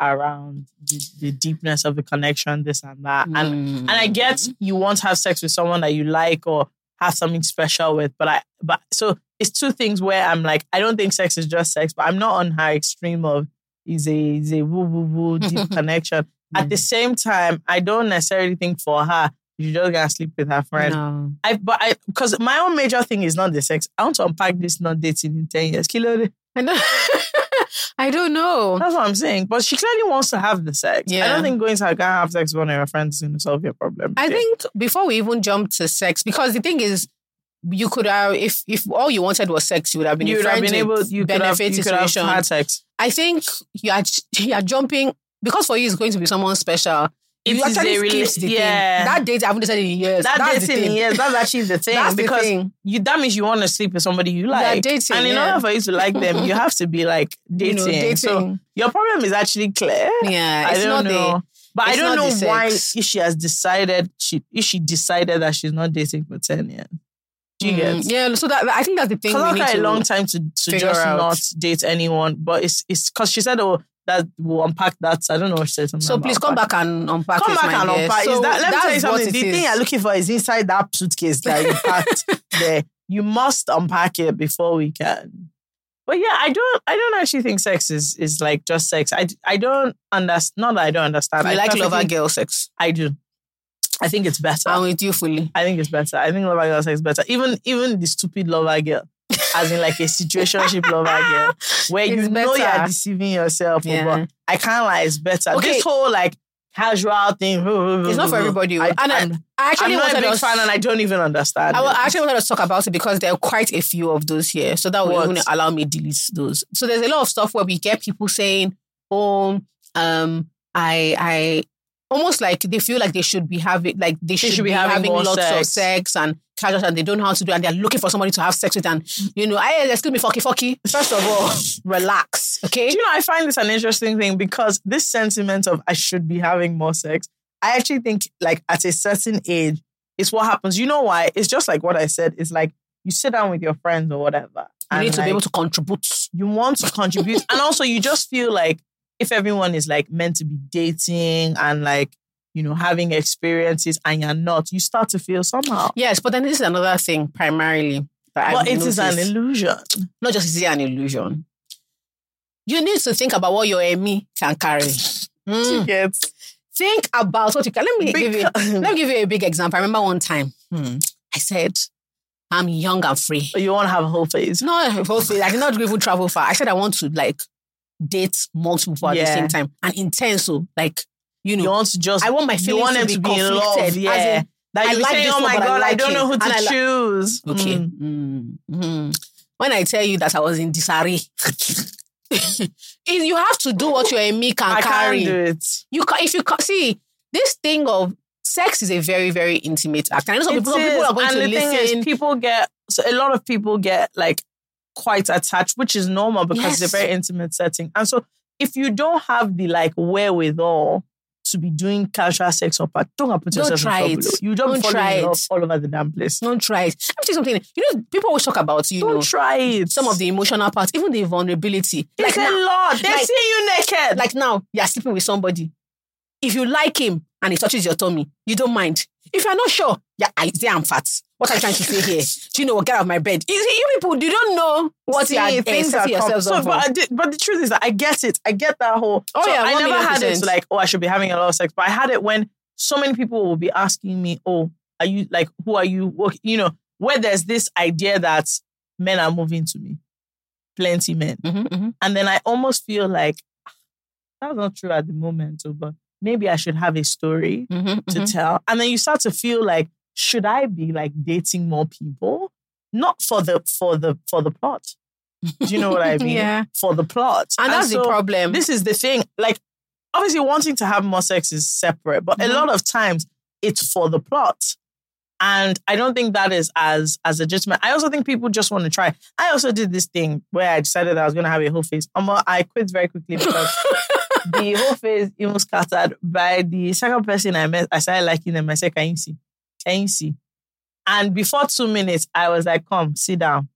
around 0.00 0.66
the, 0.84 1.00
the 1.20 1.32
deepness 1.32 1.84
of 1.84 1.96
the 1.96 2.02
connection, 2.02 2.64
this 2.64 2.82
and 2.82 3.04
that. 3.04 3.26
And 3.28 3.36
and 3.36 3.90
I 3.90 4.06
get 4.06 4.36
mm. 4.36 4.56
you 4.58 4.76
want 4.76 4.98
to 4.98 5.08
have 5.08 5.18
sex 5.18 5.42
with 5.42 5.52
someone 5.52 5.80
that 5.82 5.94
you 5.94 6.04
like 6.04 6.46
or 6.46 6.68
have 7.00 7.14
something 7.14 7.42
special 7.42 7.96
with, 7.96 8.12
but 8.18 8.28
I 8.28 8.42
but 8.62 8.80
so 8.90 9.18
it's 9.38 9.50
two 9.50 9.72
things 9.72 10.00
where 10.00 10.26
I'm 10.26 10.42
like, 10.42 10.64
I 10.72 10.80
don't 10.80 10.96
think 10.96 11.12
sex 11.12 11.36
is 11.36 11.46
just 11.46 11.72
sex, 11.72 11.92
but 11.92 12.06
I'm 12.06 12.18
not 12.18 12.34
on 12.34 12.52
her 12.52 12.70
extreme 12.70 13.24
of 13.24 13.48
is 13.86 14.06
a 14.06 14.36
is 14.36 14.52
a 14.52 14.62
woo 14.62 14.84
woo 14.84 15.00
woo 15.02 15.38
deep 15.38 15.70
connection. 15.72 16.26
At 16.54 16.68
the 16.68 16.76
same 16.76 17.14
time, 17.14 17.62
I 17.66 17.80
don't 17.80 18.10
necessarily 18.10 18.56
think 18.56 18.78
for 18.80 19.04
her 19.04 19.30
you 19.58 19.72
just 19.72 19.92
gonna 19.92 20.10
sleep 20.10 20.32
with 20.36 20.50
her 20.50 20.62
friend. 20.62 20.94
No. 20.94 21.32
I 21.44 21.56
but 21.56 21.78
I 21.80 21.94
because 22.06 22.38
my 22.40 22.58
own 22.58 22.74
major 22.76 23.02
thing 23.02 23.22
is 23.22 23.36
not 23.36 23.52
the 23.52 23.62
sex. 23.62 23.88
I 23.96 24.04
want 24.04 24.16
to 24.16 24.26
unpack 24.26 24.58
this 24.58 24.80
not 24.80 25.00
dating 25.00 25.36
in 25.36 25.46
ten 25.46 25.72
years. 25.72 25.86
Kilo, 25.86 26.26
I 26.56 26.60
know. 26.62 26.76
I 27.98 28.10
don't 28.10 28.32
know. 28.32 28.78
that's 28.78 28.94
what 28.94 29.06
I'm 29.06 29.14
saying. 29.14 29.46
But 29.46 29.64
she 29.64 29.76
clearly 29.76 30.10
wants 30.10 30.30
to 30.30 30.38
have 30.38 30.64
the 30.64 30.74
sex. 30.74 31.12
I 31.12 31.28
don't 31.28 31.42
think 31.42 31.60
going 31.60 31.76
to 31.76 31.84
her 31.84 31.90
and 31.90 32.00
have 32.00 32.30
sex 32.32 32.52
with 32.52 32.58
one 32.58 32.70
of 32.70 32.76
your 32.76 32.86
friends 32.86 33.16
is 33.16 33.22
going 33.22 33.34
to 33.34 33.40
solve 33.40 33.64
your 33.64 33.72
problem. 33.74 34.14
I 34.16 34.26
Okay. 34.26 34.34
think 34.34 34.62
before 34.76 35.06
we 35.06 35.16
even 35.16 35.42
jump 35.42 35.70
to 35.72 35.88
sex, 35.88 36.22
because 36.22 36.54
the 36.54 36.60
thing 36.60 36.80
is, 36.80 37.08
you 37.70 37.88
could 37.88 38.06
have 38.06 38.34
if 38.34 38.62
if 38.66 38.90
all 38.90 39.10
you 39.10 39.22
wanted 39.22 39.48
was 39.48 39.64
sex, 39.64 39.94
you 39.94 39.98
would 39.98 40.06
have 40.08 40.18
been 40.18 40.26
you 40.26 40.36
would 40.38 40.46
have 40.46 40.60
been 40.60 40.74
able. 40.74 41.00
You 41.04 41.22
could 41.24 41.30
have, 41.30 41.58
benefit 41.58 41.76
you 41.76 41.82
could 41.84 41.92
have 41.92 42.10
had 42.10 42.44
sex. 42.44 42.84
I 42.98 43.08
think 43.10 43.44
you 43.74 43.92
are 43.92 44.02
you 44.38 44.52
are 44.54 44.62
jumping 44.62 45.14
because 45.42 45.66
for 45.66 45.76
you 45.76 45.86
it's 45.86 45.94
going 45.94 46.10
to 46.12 46.18
be 46.18 46.26
someone 46.26 46.56
special. 46.56 47.08
It 47.44 47.56
you 47.56 47.62
actually 47.64 48.08
skipped 48.08 48.40
the 48.40 48.48
yeah. 48.50 48.98
thing. 48.98 49.04
That 49.06 49.24
date 49.24 49.42
I 49.42 49.46
haven't 49.48 49.60
decided 49.62 49.84
in 49.84 49.98
years. 49.98 50.24
That 50.24 50.38
That's 50.38 50.66
dating, 50.66 50.84
thing. 50.84 50.96
yes, 50.96 51.16
that's 51.16 51.34
actually 51.34 51.62
the 51.62 51.78
thing 51.86 51.94
That's 51.96 52.14
the 52.14 52.22
because 52.22 52.42
thing. 52.42 52.72
you 52.84 53.00
that 53.00 53.18
means 53.18 53.36
you 53.36 53.42
want 53.44 53.62
to 53.62 53.68
sleep 53.68 53.92
with 53.94 54.02
somebody 54.04 54.30
you 54.30 54.46
like. 54.46 54.62
like. 54.64 54.82
dating, 54.82 55.16
and 55.16 55.26
in 55.26 55.34
yeah. 55.34 55.54
order 55.54 55.60
for 55.60 55.70
you 55.72 55.80
to 55.80 55.92
like 55.92 56.14
them, 56.14 56.44
you 56.44 56.54
have 56.54 56.72
to 56.76 56.86
be 56.86 57.04
like 57.04 57.36
You 57.48 57.56
dating. 57.58 57.76
know, 57.76 57.84
dating. 57.86 58.16
So 58.16 58.58
your 58.76 58.90
problem 58.92 59.24
is 59.24 59.32
actually 59.32 59.72
clear. 59.72 60.08
Yeah, 60.22 60.68
I 60.70 60.74
don't 60.74 60.88
not 60.88 61.04
know. 61.04 61.10
the 61.38 61.42
But 61.74 61.88
I 61.88 61.96
don't 61.96 62.14
know 62.16 62.46
why 62.46 62.66
if 62.66 63.04
she 63.04 63.18
has 63.18 63.34
decided 63.34 64.10
she 64.18 64.44
if 64.52 64.64
she 64.64 64.78
decided 64.78 65.42
that 65.42 65.56
she's 65.56 65.72
not 65.72 65.92
dating 65.92 66.26
for 66.26 66.38
ten 66.38 66.70
years. 66.70 66.86
Do 67.58 67.68
you 67.68 67.82
Mm? 67.82 68.02
Yeah, 68.10 68.34
so 68.34 68.48
that 68.48 68.68
I 68.68 68.82
think 68.82 68.98
that's 68.98 69.08
the 69.08 69.16
thing 69.16 69.32
Because 69.32 69.56
that's 69.58 69.74
a 69.74 69.78
long 69.78 70.02
time 70.02 70.26
to, 70.26 70.40
to 70.40 70.78
just 70.78 71.00
out. 71.00 71.16
not 71.16 71.38
date 71.58 71.82
anyone. 71.84 72.36
But 72.38 72.64
it's 72.64 72.84
it's 72.88 73.08
because 73.10 73.30
she 73.30 73.40
said, 73.40 73.60
oh, 73.60 73.82
that 74.06 74.26
will 74.38 74.64
unpack 74.64 74.96
that. 75.00 75.20
I 75.30 75.38
don't 75.38 75.50
know 75.50 75.56
what 75.56 75.68
she 75.68 75.86
said. 75.86 76.02
So 76.02 76.18
please 76.18 76.38
come 76.38 76.50
unpack. 76.50 76.70
back 76.70 76.82
and 76.82 77.08
unpack 77.10 77.42
Come 77.42 77.54
back 77.54 77.72
and 77.74 77.90
dear. 77.90 78.04
unpack. 78.04 78.24
So 78.24 78.32
is 78.34 78.40
that, 78.40 78.60
let 78.60 78.70
me 78.70 78.80
tell 78.80 78.94
you 78.94 79.00
something. 79.00 79.32
The 79.32 79.40
thing 79.52 79.62
you're 79.62 79.78
looking 79.78 80.00
for 80.00 80.14
is 80.14 80.28
inside 80.30 80.66
that 80.68 80.94
suitcase 80.94 81.40
that 81.42 81.64
you 81.64 81.74
packed 81.84 82.42
there. 82.58 82.84
You 83.08 83.22
must 83.22 83.68
unpack 83.68 84.18
it 84.18 84.36
before 84.36 84.74
we 84.74 84.90
can. 84.92 85.50
But 86.06 86.18
yeah, 86.18 86.36
I 86.38 86.50
don't. 86.50 86.82
I 86.86 86.96
don't 86.96 87.20
actually 87.20 87.42
think 87.42 87.60
sex 87.60 87.90
is 87.90 88.16
is 88.16 88.40
like 88.40 88.64
just 88.64 88.88
sex. 88.88 89.12
I 89.12 89.28
I 89.44 89.56
don't 89.56 89.96
understand. 90.10 90.60
Not 90.60 90.74
that 90.74 90.84
I 90.84 90.90
don't 90.90 91.04
understand. 91.04 91.46
I 91.46 91.54
like 91.54 91.74
lover 91.76 92.02
girl 92.04 92.28
sex. 92.28 92.70
I 92.78 92.90
do. 92.90 93.10
I 94.00 94.08
think 94.08 94.26
it's 94.26 94.40
better. 94.40 94.68
I'm 94.68 94.82
with 94.82 95.00
you 95.00 95.12
fully. 95.12 95.52
I 95.54 95.62
think 95.62 95.78
it's 95.78 95.90
better. 95.90 96.16
I 96.16 96.32
think 96.32 96.44
lover 96.44 96.62
girl 96.62 96.82
sex 96.82 96.94
is 96.94 97.02
better. 97.02 97.22
Even 97.28 97.56
even 97.64 98.00
the 98.00 98.06
stupid 98.06 98.48
lover 98.48 98.80
girl, 98.82 99.08
as 99.54 99.70
in 99.72 99.80
like 99.80 99.98
a 100.00 100.04
situationship 100.04 100.90
lover 100.90 101.04
girl, 101.30 101.52
where 101.90 102.04
you 102.06 102.20
It's 102.20 102.28
know 102.28 102.54
you're 102.54 102.86
deceiving 102.86 103.32
yourself. 103.32 103.84
oh, 103.86 103.90
Yeah. 103.90 104.04
But 104.04 104.30
I 104.48 104.56
can't 104.56 104.84
lie, 104.84 105.02
it's 105.02 105.18
better. 105.18 105.50
Okay. 105.50 105.72
This 105.74 105.82
whole 105.82 106.10
like 106.10 106.34
casual 106.74 107.32
thing. 107.38 107.62
It's 108.06 108.16
not 108.16 108.30
for 108.30 108.36
everybody. 108.36 108.80
I, 108.80 108.88
and 108.88 109.12
I, 109.12 109.20
I'm, 109.20 109.44
actually 109.58 109.86
I'm 109.86 109.92
not 109.92 110.02
a 110.02 110.14
wanted 110.14 110.20
big 110.22 110.32
us. 110.32 110.40
fan, 110.40 110.58
and 110.58 110.70
I 110.70 110.78
don't 110.78 111.00
even 111.00 111.20
understand. 111.20 111.76
I 111.76 111.80
I 111.82 112.06
actually 112.06 112.26
wanted 112.26 112.40
to 112.40 112.46
talk 112.46 112.60
about 112.60 112.86
it 112.86 112.90
because 112.90 113.18
there 113.18 113.32
are 113.32 113.36
quite 113.38 113.72
a 113.72 113.80
few 113.82 114.10
of 114.10 114.26
those 114.26 114.50
here. 114.50 114.76
So 114.76 114.88
that 114.90 115.06
will 115.06 115.22
even 115.30 115.42
allow 115.48 115.70
me 115.70 115.84
delete 115.84 116.30
those. 116.32 116.64
So 116.74 116.86
there's 116.86 117.02
a 117.02 117.08
lot 117.08 117.22
of 117.22 117.28
stuff 117.28 117.54
where 117.54 117.64
we 117.64 117.78
get 117.78 118.00
people 118.00 118.28
saying, 118.28 118.76
"Oh, 119.10 119.60
um, 119.94 120.48
I, 120.74 121.16
I." 121.18 121.62
Almost 122.12 122.40
like 122.42 122.60
they 122.60 122.78
feel 122.78 122.98
like 122.98 123.12
they 123.12 123.22
should 123.22 123.48
be 123.48 123.58
having, 123.58 123.98
like 123.98 124.18
they 124.20 124.36
should, 124.36 124.62
be, 124.62 124.70
having, 124.70 125.10
more 125.10 125.22
lots 125.22 125.38
of 125.38 125.44
sex. 125.44 125.68
sex 125.70 126.16
and 126.16 126.36
casual, 126.56 126.84
and 126.84 126.96
they 126.96 127.02
don't 127.02 127.16
know 127.16 127.24
how 127.24 127.32
to 127.32 127.42
do, 127.42 127.52
it, 127.52 127.54
and 127.54 127.64
they're 127.64 127.72
looking 127.72 128.00
for 128.00 128.10
somebody 128.10 128.30
to 128.32 128.42
have 128.42 128.54
sex 128.54 128.76
with. 128.76 128.84
And 128.84 129.02
you 129.34 129.46
know, 129.46 129.56
I 129.56 129.88
excuse 129.90 130.12
me, 130.12 130.18
fucky, 130.18 130.42
fucky. 130.42 130.78
First 130.90 131.12
of 131.12 131.26
all, 131.26 131.50
relax, 131.84 132.58
okay? 132.66 132.88
Do 132.90 132.96
you 132.96 133.02
know, 133.02 133.08
I 133.10 133.22
find 133.22 133.48
this 133.48 133.56
an 133.56 133.70
interesting 133.70 134.18
thing 134.18 134.36
because 134.36 134.80
this 134.84 135.08
sentiment 135.08 135.66
of 135.66 135.80
I 135.88 135.94
should 135.94 136.28
be 136.28 136.38
having 136.38 136.76
more 136.76 136.92
sex, 136.92 137.28
I 137.62 137.76
actually 137.76 138.00
think 138.00 138.30
like 138.40 138.62
at 138.68 138.84
a 138.84 138.92
certain 138.92 139.40
age, 139.48 139.82
it's 140.18 140.32
what 140.32 140.44
happens. 140.44 140.78
You 140.78 140.86
know 140.86 141.02
why? 141.02 141.30
It's 141.34 141.48
just 141.48 141.68
like 141.68 141.82
what 141.82 141.96
I 141.96 142.06
said. 142.06 142.34
It's 142.36 142.52
like 142.52 142.72
you 143.04 143.10
sit 143.10 143.32
down 143.32 143.50
with 143.50 143.62
your 143.62 143.74
friends 143.74 144.12
or 144.12 144.18
whatever. 144.18 144.68
You 144.92 144.98
need 145.00 145.12
to 145.14 145.20
like, 145.20 145.26
be 145.26 145.30
able 145.30 145.40
to 145.40 145.48
contribute. 145.48 146.28
you 146.32 146.46
want 146.46 146.78
to 146.78 146.90
contribute. 146.90 147.42
and 147.50 147.60
also 147.60 147.82
you 147.84 148.00
just 148.00 148.28
feel 148.28 148.52
like 148.52 148.80
if 149.22 149.32
everyone 149.32 149.74
is 149.74 149.88
like 149.88 150.10
meant 150.10 150.36
to 150.36 150.44
be 150.44 150.56
dating 150.70 151.56
and 151.56 151.82
like, 151.82 152.16
you 152.54 152.62
know, 152.62 152.74
having 152.74 153.12
experiences 153.12 153.98
and 154.04 154.20
you're 154.20 154.34
not, 154.34 154.70
you 154.72 154.80
start 154.80 155.08
to 155.10 155.18
feel 155.18 155.42
somehow. 155.42 155.90
Yes, 155.94 156.20
but 156.20 156.32
then 156.32 156.42
this 156.42 156.60
is 156.60 156.66
another 156.66 156.98
thing 156.98 157.28
primarily. 157.28 158.06
That 158.34 158.52
But 158.52 158.68
I've 158.68 158.68
it 158.68 158.86
is 158.86 158.98
an 158.98 159.18
illusion. 159.18 159.76
not 160.20 160.32
just 160.32 160.46
is 160.46 160.60
it 160.60 160.66
an 160.66 160.80
illusion. 160.80 161.44
You 162.66 162.82
need 162.84 163.00
to 163.00 163.14
think 163.14 163.32
about 163.32 163.52
what 163.52 163.68
your 163.68 163.82
Emmy 163.82 164.26
can 164.38 164.54
carry. 164.54 164.82
Mm. 165.48 165.86
Get 165.86 166.14
Think 166.74 167.08
about 167.12 167.54
what 167.54 167.66
you 167.66 167.72
can. 167.72 167.84
Let 167.84 167.98
me 168.00 168.12
give 168.12 168.34
you. 168.34 168.48
Let 168.54 168.80
me 168.80 168.96
give 168.96 169.08
you 169.10 169.16
a 169.16 169.24
big 169.26 169.42
example. 169.42 169.76
I 169.76 169.80
remember 169.80 170.00
one 170.00 170.18
time 170.20 170.52
hmm, 170.70 170.96
I 171.34 171.38
said, 171.38 171.74
"I'm 172.50 172.68
young 172.68 173.04
and 173.04 173.18
free." 173.18 173.50
you 173.56 173.72
want 173.72 173.86
to 173.86 173.90
have 173.90 174.04
a 174.04 174.08
whole 174.08 174.24
phase. 174.26 174.62
No, 174.62 174.90
hopefully, 174.90 175.42
I 175.42 175.50
did 175.50 175.60
not 175.60 175.78
even 175.78 176.00
travel 176.00 176.28
far. 176.28 176.46
I 176.48 176.54
said 176.54 176.68
I 176.68 176.72
want 176.72 176.94
to 176.98 177.10
like 177.10 177.42
date 178.08 178.48
multiple 178.54 178.94
people 178.94 179.08
at 179.10 179.16
the 179.16 179.26
same 179.26 179.48
time 179.48 179.70
and 179.82 179.94
intense. 179.94 180.44
So, 180.44 180.66
like 180.76 181.00
you 181.44 181.56
know, 181.56 181.64
You 181.64 181.70
want 181.70 181.88
to 181.88 181.98
just 181.98 182.24
I 182.24 182.30
want 182.30 182.46
my 182.46 182.56
feelings 182.56 182.82
want 182.82 182.94
to 182.96 182.98
them 183.00 183.06
be 183.08 183.14
to 183.14 183.20
be 183.20 183.28
conflicted, 183.28 183.84
as 183.84 183.96
Yeah. 183.96 184.38
in, 184.40 184.48
that 184.74 184.86
I 184.86 184.92
like 184.94 185.06
say, 185.12 185.22
this 185.24 185.34
oh 185.36 185.40
my 185.40 185.48
I 185.48 185.56
God, 185.58 185.70
I, 185.70 185.78
like 185.78 185.98
don't 185.98 186.12
know 186.14 186.26
who 186.28 186.38
to 186.38 186.48
like- 186.48 186.68
choose. 186.68 187.42
Okay. 187.48 187.78
Mm. 187.78 188.58
Mm. 188.70 189.18
When 189.58 189.72
I 189.72 189.82
tell 189.84 190.02
you 190.04 190.18
that 190.18 190.34
I 190.34 190.40
was 190.40 190.58
in 190.58 190.72
disarray, 190.72 191.18
you 193.06 193.36
have 193.36 193.58
to 193.58 193.72
do 193.72 193.90
what 193.90 194.10
your 194.10 194.20
Emmy 194.20 194.52
can 194.52 194.70
I 194.76 194.80
carry. 194.80 195.24
can't 195.24 195.34
do 195.34 195.40
it. 195.52 195.64
You 195.90 196.04
can, 196.04 196.18
if 196.22 196.34
you 196.34 196.42
can 196.42 196.58
see 196.60 197.00
this 197.32 197.54
thing 197.54 197.86
of 197.88 198.14
sex 198.44 198.82
is 198.82 198.90
a 198.90 198.98
very 199.00 199.30
very 199.30 199.56
intimate 199.56 200.10
act. 200.12 200.28
And 200.28 200.36
I 200.36 200.38
know 200.38 200.44
some 200.44 200.54
people, 200.56 200.72
people 200.74 201.04
are 201.04 201.14
going 201.14 201.26
and 201.26 201.34
to 201.36 201.40
the 201.40 201.50
thing 201.52 201.70
listen. 201.70 201.98
is, 201.98 202.04
people 202.04 202.34
get 202.36 202.70
so 202.90 203.02
a 203.08 203.14
lot 203.14 203.34
of 203.34 203.44
people 203.44 203.78
get 203.78 204.10
like 204.16 204.42
quite 204.94 205.28
attached, 205.28 205.76
which 205.76 205.96
is 205.96 206.08
normal 206.08 206.44
because 206.46 206.80
it's 206.82 206.92
a 206.92 206.96
very 206.96 207.10
intimate 207.12 207.54
setting. 207.54 207.90
And 207.94 208.06
so, 208.08 208.24
if 208.58 208.76
you 208.76 208.90
don't 208.90 209.22
have 209.24 209.56
the 209.56 209.68
like 209.68 209.92
wherewithal 209.96 211.04
to 211.44 211.58
be 211.58 211.70
doing 211.70 212.06
casual 212.06 212.52
sex 212.52 212.78
or 212.80 212.86
part, 212.86 213.08
don't 213.18 213.28
put 213.42 213.52
Don't 213.52 213.64
yourself 213.68 213.80
try 213.80 214.00
in 214.02 214.18
it. 214.18 214.22
trouble. 214.22 214.38
You 214.42 214.54
don't, 214.54 214.80
Don't 214.80 214.90
try 214.92 215.12
it. 215.14 215.24
all 215.50 215.62
over 215.62 215.78
the 215.78 215.88
damn 215.88 216.12
place. 216.12 216.38
Don't 216.38 216.60
try 216.62 216.84
it. 216.84 216.96
Let 217.08 217.16
me 217.18 217.24
tell 217.24 217.28
you 217.28 217.34
something. 217.34 217.62
You 217.76 217.82
know, 217.94 218.02
people 218.12 218.28
always 218.28 218.44
talk 218.44 218.56
about 218.56 218.90
you 218.90 219.00
Don't 219.00 219.14
know 219.16 219.20
try 219.22 219.56
it. 219.58 219.90
some 219.90 220.06
of 220.06 220.18
the 220.18 220.28
emotional 220.28 220.70
parts, 220.70 220.92
even 220.94 221.10
the 221.12 221.24
vulnerability. 221.24 222.08
it's 222.16 222.36
Like 222.36 222.36
a 222.36 222.50
now, 222.50 222.64
lot. 222.66 222.96
They 223.02 223.08
like- 223.10 223.26
see 223.26 223.34
you 223.34 223.66
naked. 223.76 224.18
like 224.18 224.34
now, 224.34 224.62
you're 224.72 224.86
sleeping 224.86 225.12
with 225.12 225.24
somebody. 225.24 225.72
If 226.40 226.54
you 226.54 226.64
like 226.64 226.98
him 227.00 227.24
and 227.42 227.52
he 227.52 227.56
touches 227.56 227.84
your 227.84 227.94
tummy, 227.94 228.30
you 228.46 228.54
don't 228.56 228.72
mind. 228.72 229.06
If 229.32 229.44
you're 229.44 229.56
not 229.56 229.70
sure, 229.70 229.96
yeah, 230.18 230.28
I 230.36 230.50
say 230.54 230.68
I'm 230.68 230.82
fat. 230.84 231.08
What 231.42 231.50
are 231.50 231.54
you 231.54 231.60
trying 231.60 231.74
to 231.74 231.82
say 231.82 232.00
here? 232.12 232.22
Do 232.54 232.62
you 232.62 232.66
know 232.66 232.76
what? 232.76 232.86
Get 232.86 232.94
out 232.94 233.00
of 233.00 233.08
my 233.08 233.18
bed. 233.18 233.44
You, 233.48 233.56
you 233.56 233.86
people, 233.94 234.14
you 234.16 234.30
don't 234.30 234.54
know 234.54 234.92
what 235.06 235.26
See, 235.26 235.34
you 235.34 235.40
are 235.40 235.62
things 235.62 235.92
are 235.92 236.08
yourselves 236.08 236.46
so, 236.46 236.62
but. 236.62 236.94
Did, 236.94 237.08
but 237.10 237.32
the 237.32 237.36
truth 237.36 237.64
is 237.64 237.70
that 237.70 237.80
I 237.82 237.90
get 237.90 238.22
it. 238.22 238.38
I 238.46 238.52
get 238.52 238.78
that 238.78 238.98
whole. 238.98 239.24
Oh, 239.34 239.42
so 239.44 239.50
yeah, 239.50 239.62
I 239.64 239.74
never 239.74 239.96
had 240.00 240.22
it 240.22 240.40
like, 240.46 240.64
oh, 240.70 240.76
I 240.76 240.84
should 240.84 241.00
be 241.00 241.08
having 241.08 241.32
a 241.32 241.36
lot 241.36 241.48
of 241.48 241.56
sex. 241.56 241.72
But 241.74 241.88
I 241.88 241.90
had 241.90 242.10
it 242.10 242.22
when 242.22 242.48
so 242.76 242.96
many 242.96 243.14
people 243.14 243.44
will 243.44 243.56
be 243.56 243.72
asking 243.72 244.22
me, 244.22 244.40
oh, 244.46 244.70
are 245.00 245.06
you 245.06 245.26
like, 245.32 245.48
who 245.64 245.74
are 245.74 245.84
you? 245.84 246.14
You 246.44 246.58
know, 246.58 246.70
where 246.98 247.18
there's 247.18 247.42
this 247.42 247.68
idea 247.76 248.20
that 248.20 248.48
men 249.00 249.18
are 249.18 249.32
moving 249.32 249.64
to 249.64 249.80
me, 249.80 249.98
plenty 250.76 251.14
men, 251.14 251.38
Mhm, 251.44 251.66
mhm. 251.68 251.94
and 252.00 252.16
then 252.16 252.28
I 252.28 252.38
almost 252.46 252.84
feel 252.86 253.08
like 253.08 253.34
"Ah, 253.66 253.72
that's 254.40 254.56
not 254.56 254.76
true 254.76 254.92
at 254.92 255.08
the 255.08 255.12
moment, 255.12 255.62
oh, 255.66 255.72
but 255.72 255.94
maybe 256.20 256.48
I 256.48 256.54
should 256.54 256.76
have 256.76 256.96
a 256.96 257.02
story 257.02 257.66
Mhm, 257.68 258.06
to 258.06 258.20
mhm. 258.20 258.30
tell. 258.32 258.62
And 258.68 258.78
then 258.80 258.90
you 258.90 258.98
start 258.98 259.18
to 259.22 259.32
feel 259.32 259.64
like, 259.64 259.88
should 260.14 260.44
I 260.46 260.66
be 260.66 260.92
like 260.92 261.12
dating 261.24 261.68
more 261.68 261.86
people? 261.86 262.52
Not 262.92 263.22
for 263.22 263.42
the 263.42 263.62
for 263.66 263.96
the 263.96 264.18
for 264.28 264.42
the 264.42 264.50
plot. 264.50 264.94
Do 265.42 265.66
you 265.66 265.78
know 265.80 265.90
what 265.90 266.02
I 266.02 266.16
mean? 266.24 266.36
Yeah. 266.36 266.64
For 266.74 266.94
the 266.94 267.04
plot. 267.04 267.54
And 267.58 267.72
that's 267.72 267.90
the 267.90 268.02
problem. 268.02 268.52
This 268.52 268.68
is 268.68 268.84
the 268.84 268.94
thing. 268.94 269.24
Like, 269.38 269.58
obviously, 270.14 270.40
wanting 270.40 270.76
to 270.76 270.86
have 270.86 271.04
more 271.04 271.22
sex 271.22 271.52
is 271.52 271.68
separate, 271.68 272.24
but 272.24 272.38
Mhm. 272.38 272.50
a 272.50 272.52
lot 272.52 272.68
of 272.72 272.84
times 272.84 273.26
it's 273.62 273.92
for 273.92 274.08
the 274.08 274.20
plot. 274.20 274.76
And 275.40 275.80
I 275.88 275.96
don't 275.96 276.14
think 276.14 276.34
that 276.34 276.52
is 276.52 276.70
as 276.76 277.18
as 277.24 277.40
legitimate. 277.40 277.80
I 277.82 277.90
also 277.90 278.08
think 278.08 278.24
people 278.26 278.48
just 278.48 278.70
want 278.70 278.84
to 278.84 278.90
try. 278.90 279.12
I 279.38 279.50
also 279.50 279.72
did 279.72 279.90
this 279.92 280.06
thing 280.06 280.42
where 280.52 280.70
I 280.70 280.80
decided 280.80 281.16
that 281.16 281.22
I 281.22 281.24
was 281.24 281.34
going 281.34 281.44
to 281.44 281.50
have 281.50 281.62
a 281.62 281.68
whole 281.68 281.82
face. 281.82 282.06
Um, 282.14 282.30
I 282.30 282.62
quit 282.62 282.90
very 282.92 283.08
quickly 283.08 283.38
because 283.38 283.50
the 284.52 284.74
whole 284.78 284.94
face 284.94 285.30
even 285.38 285.58
scattered. 285.58 286.16
By 286.22 286.62
the 286.62 286.92
second 286.92 287.24
person 287.24 287.56
I 287.56 287.66
met, 287.66 287.88
I 287.90 287.98
started 287.98 288.24
liking 288.24 288.52
them. 288.52 288.70
I 288.70 288.74
said, 288.74 288.94
"Can 288.94 289.08
you 289.08 289.16
see? 289.16 289.36
Can 289.84 290.02
you 290.02 290.08
see?" 290.08 290.34
And 291.06 291.34
before 291.34 291.66
two 291.66 291.88
minutes, 291.88 292.28
I 292.34 292.48
was 292.48 292.66
like, 292.66 292.88
"Come, 292.88 293.16
sit 293.16 293.38
down. 293.40 293.68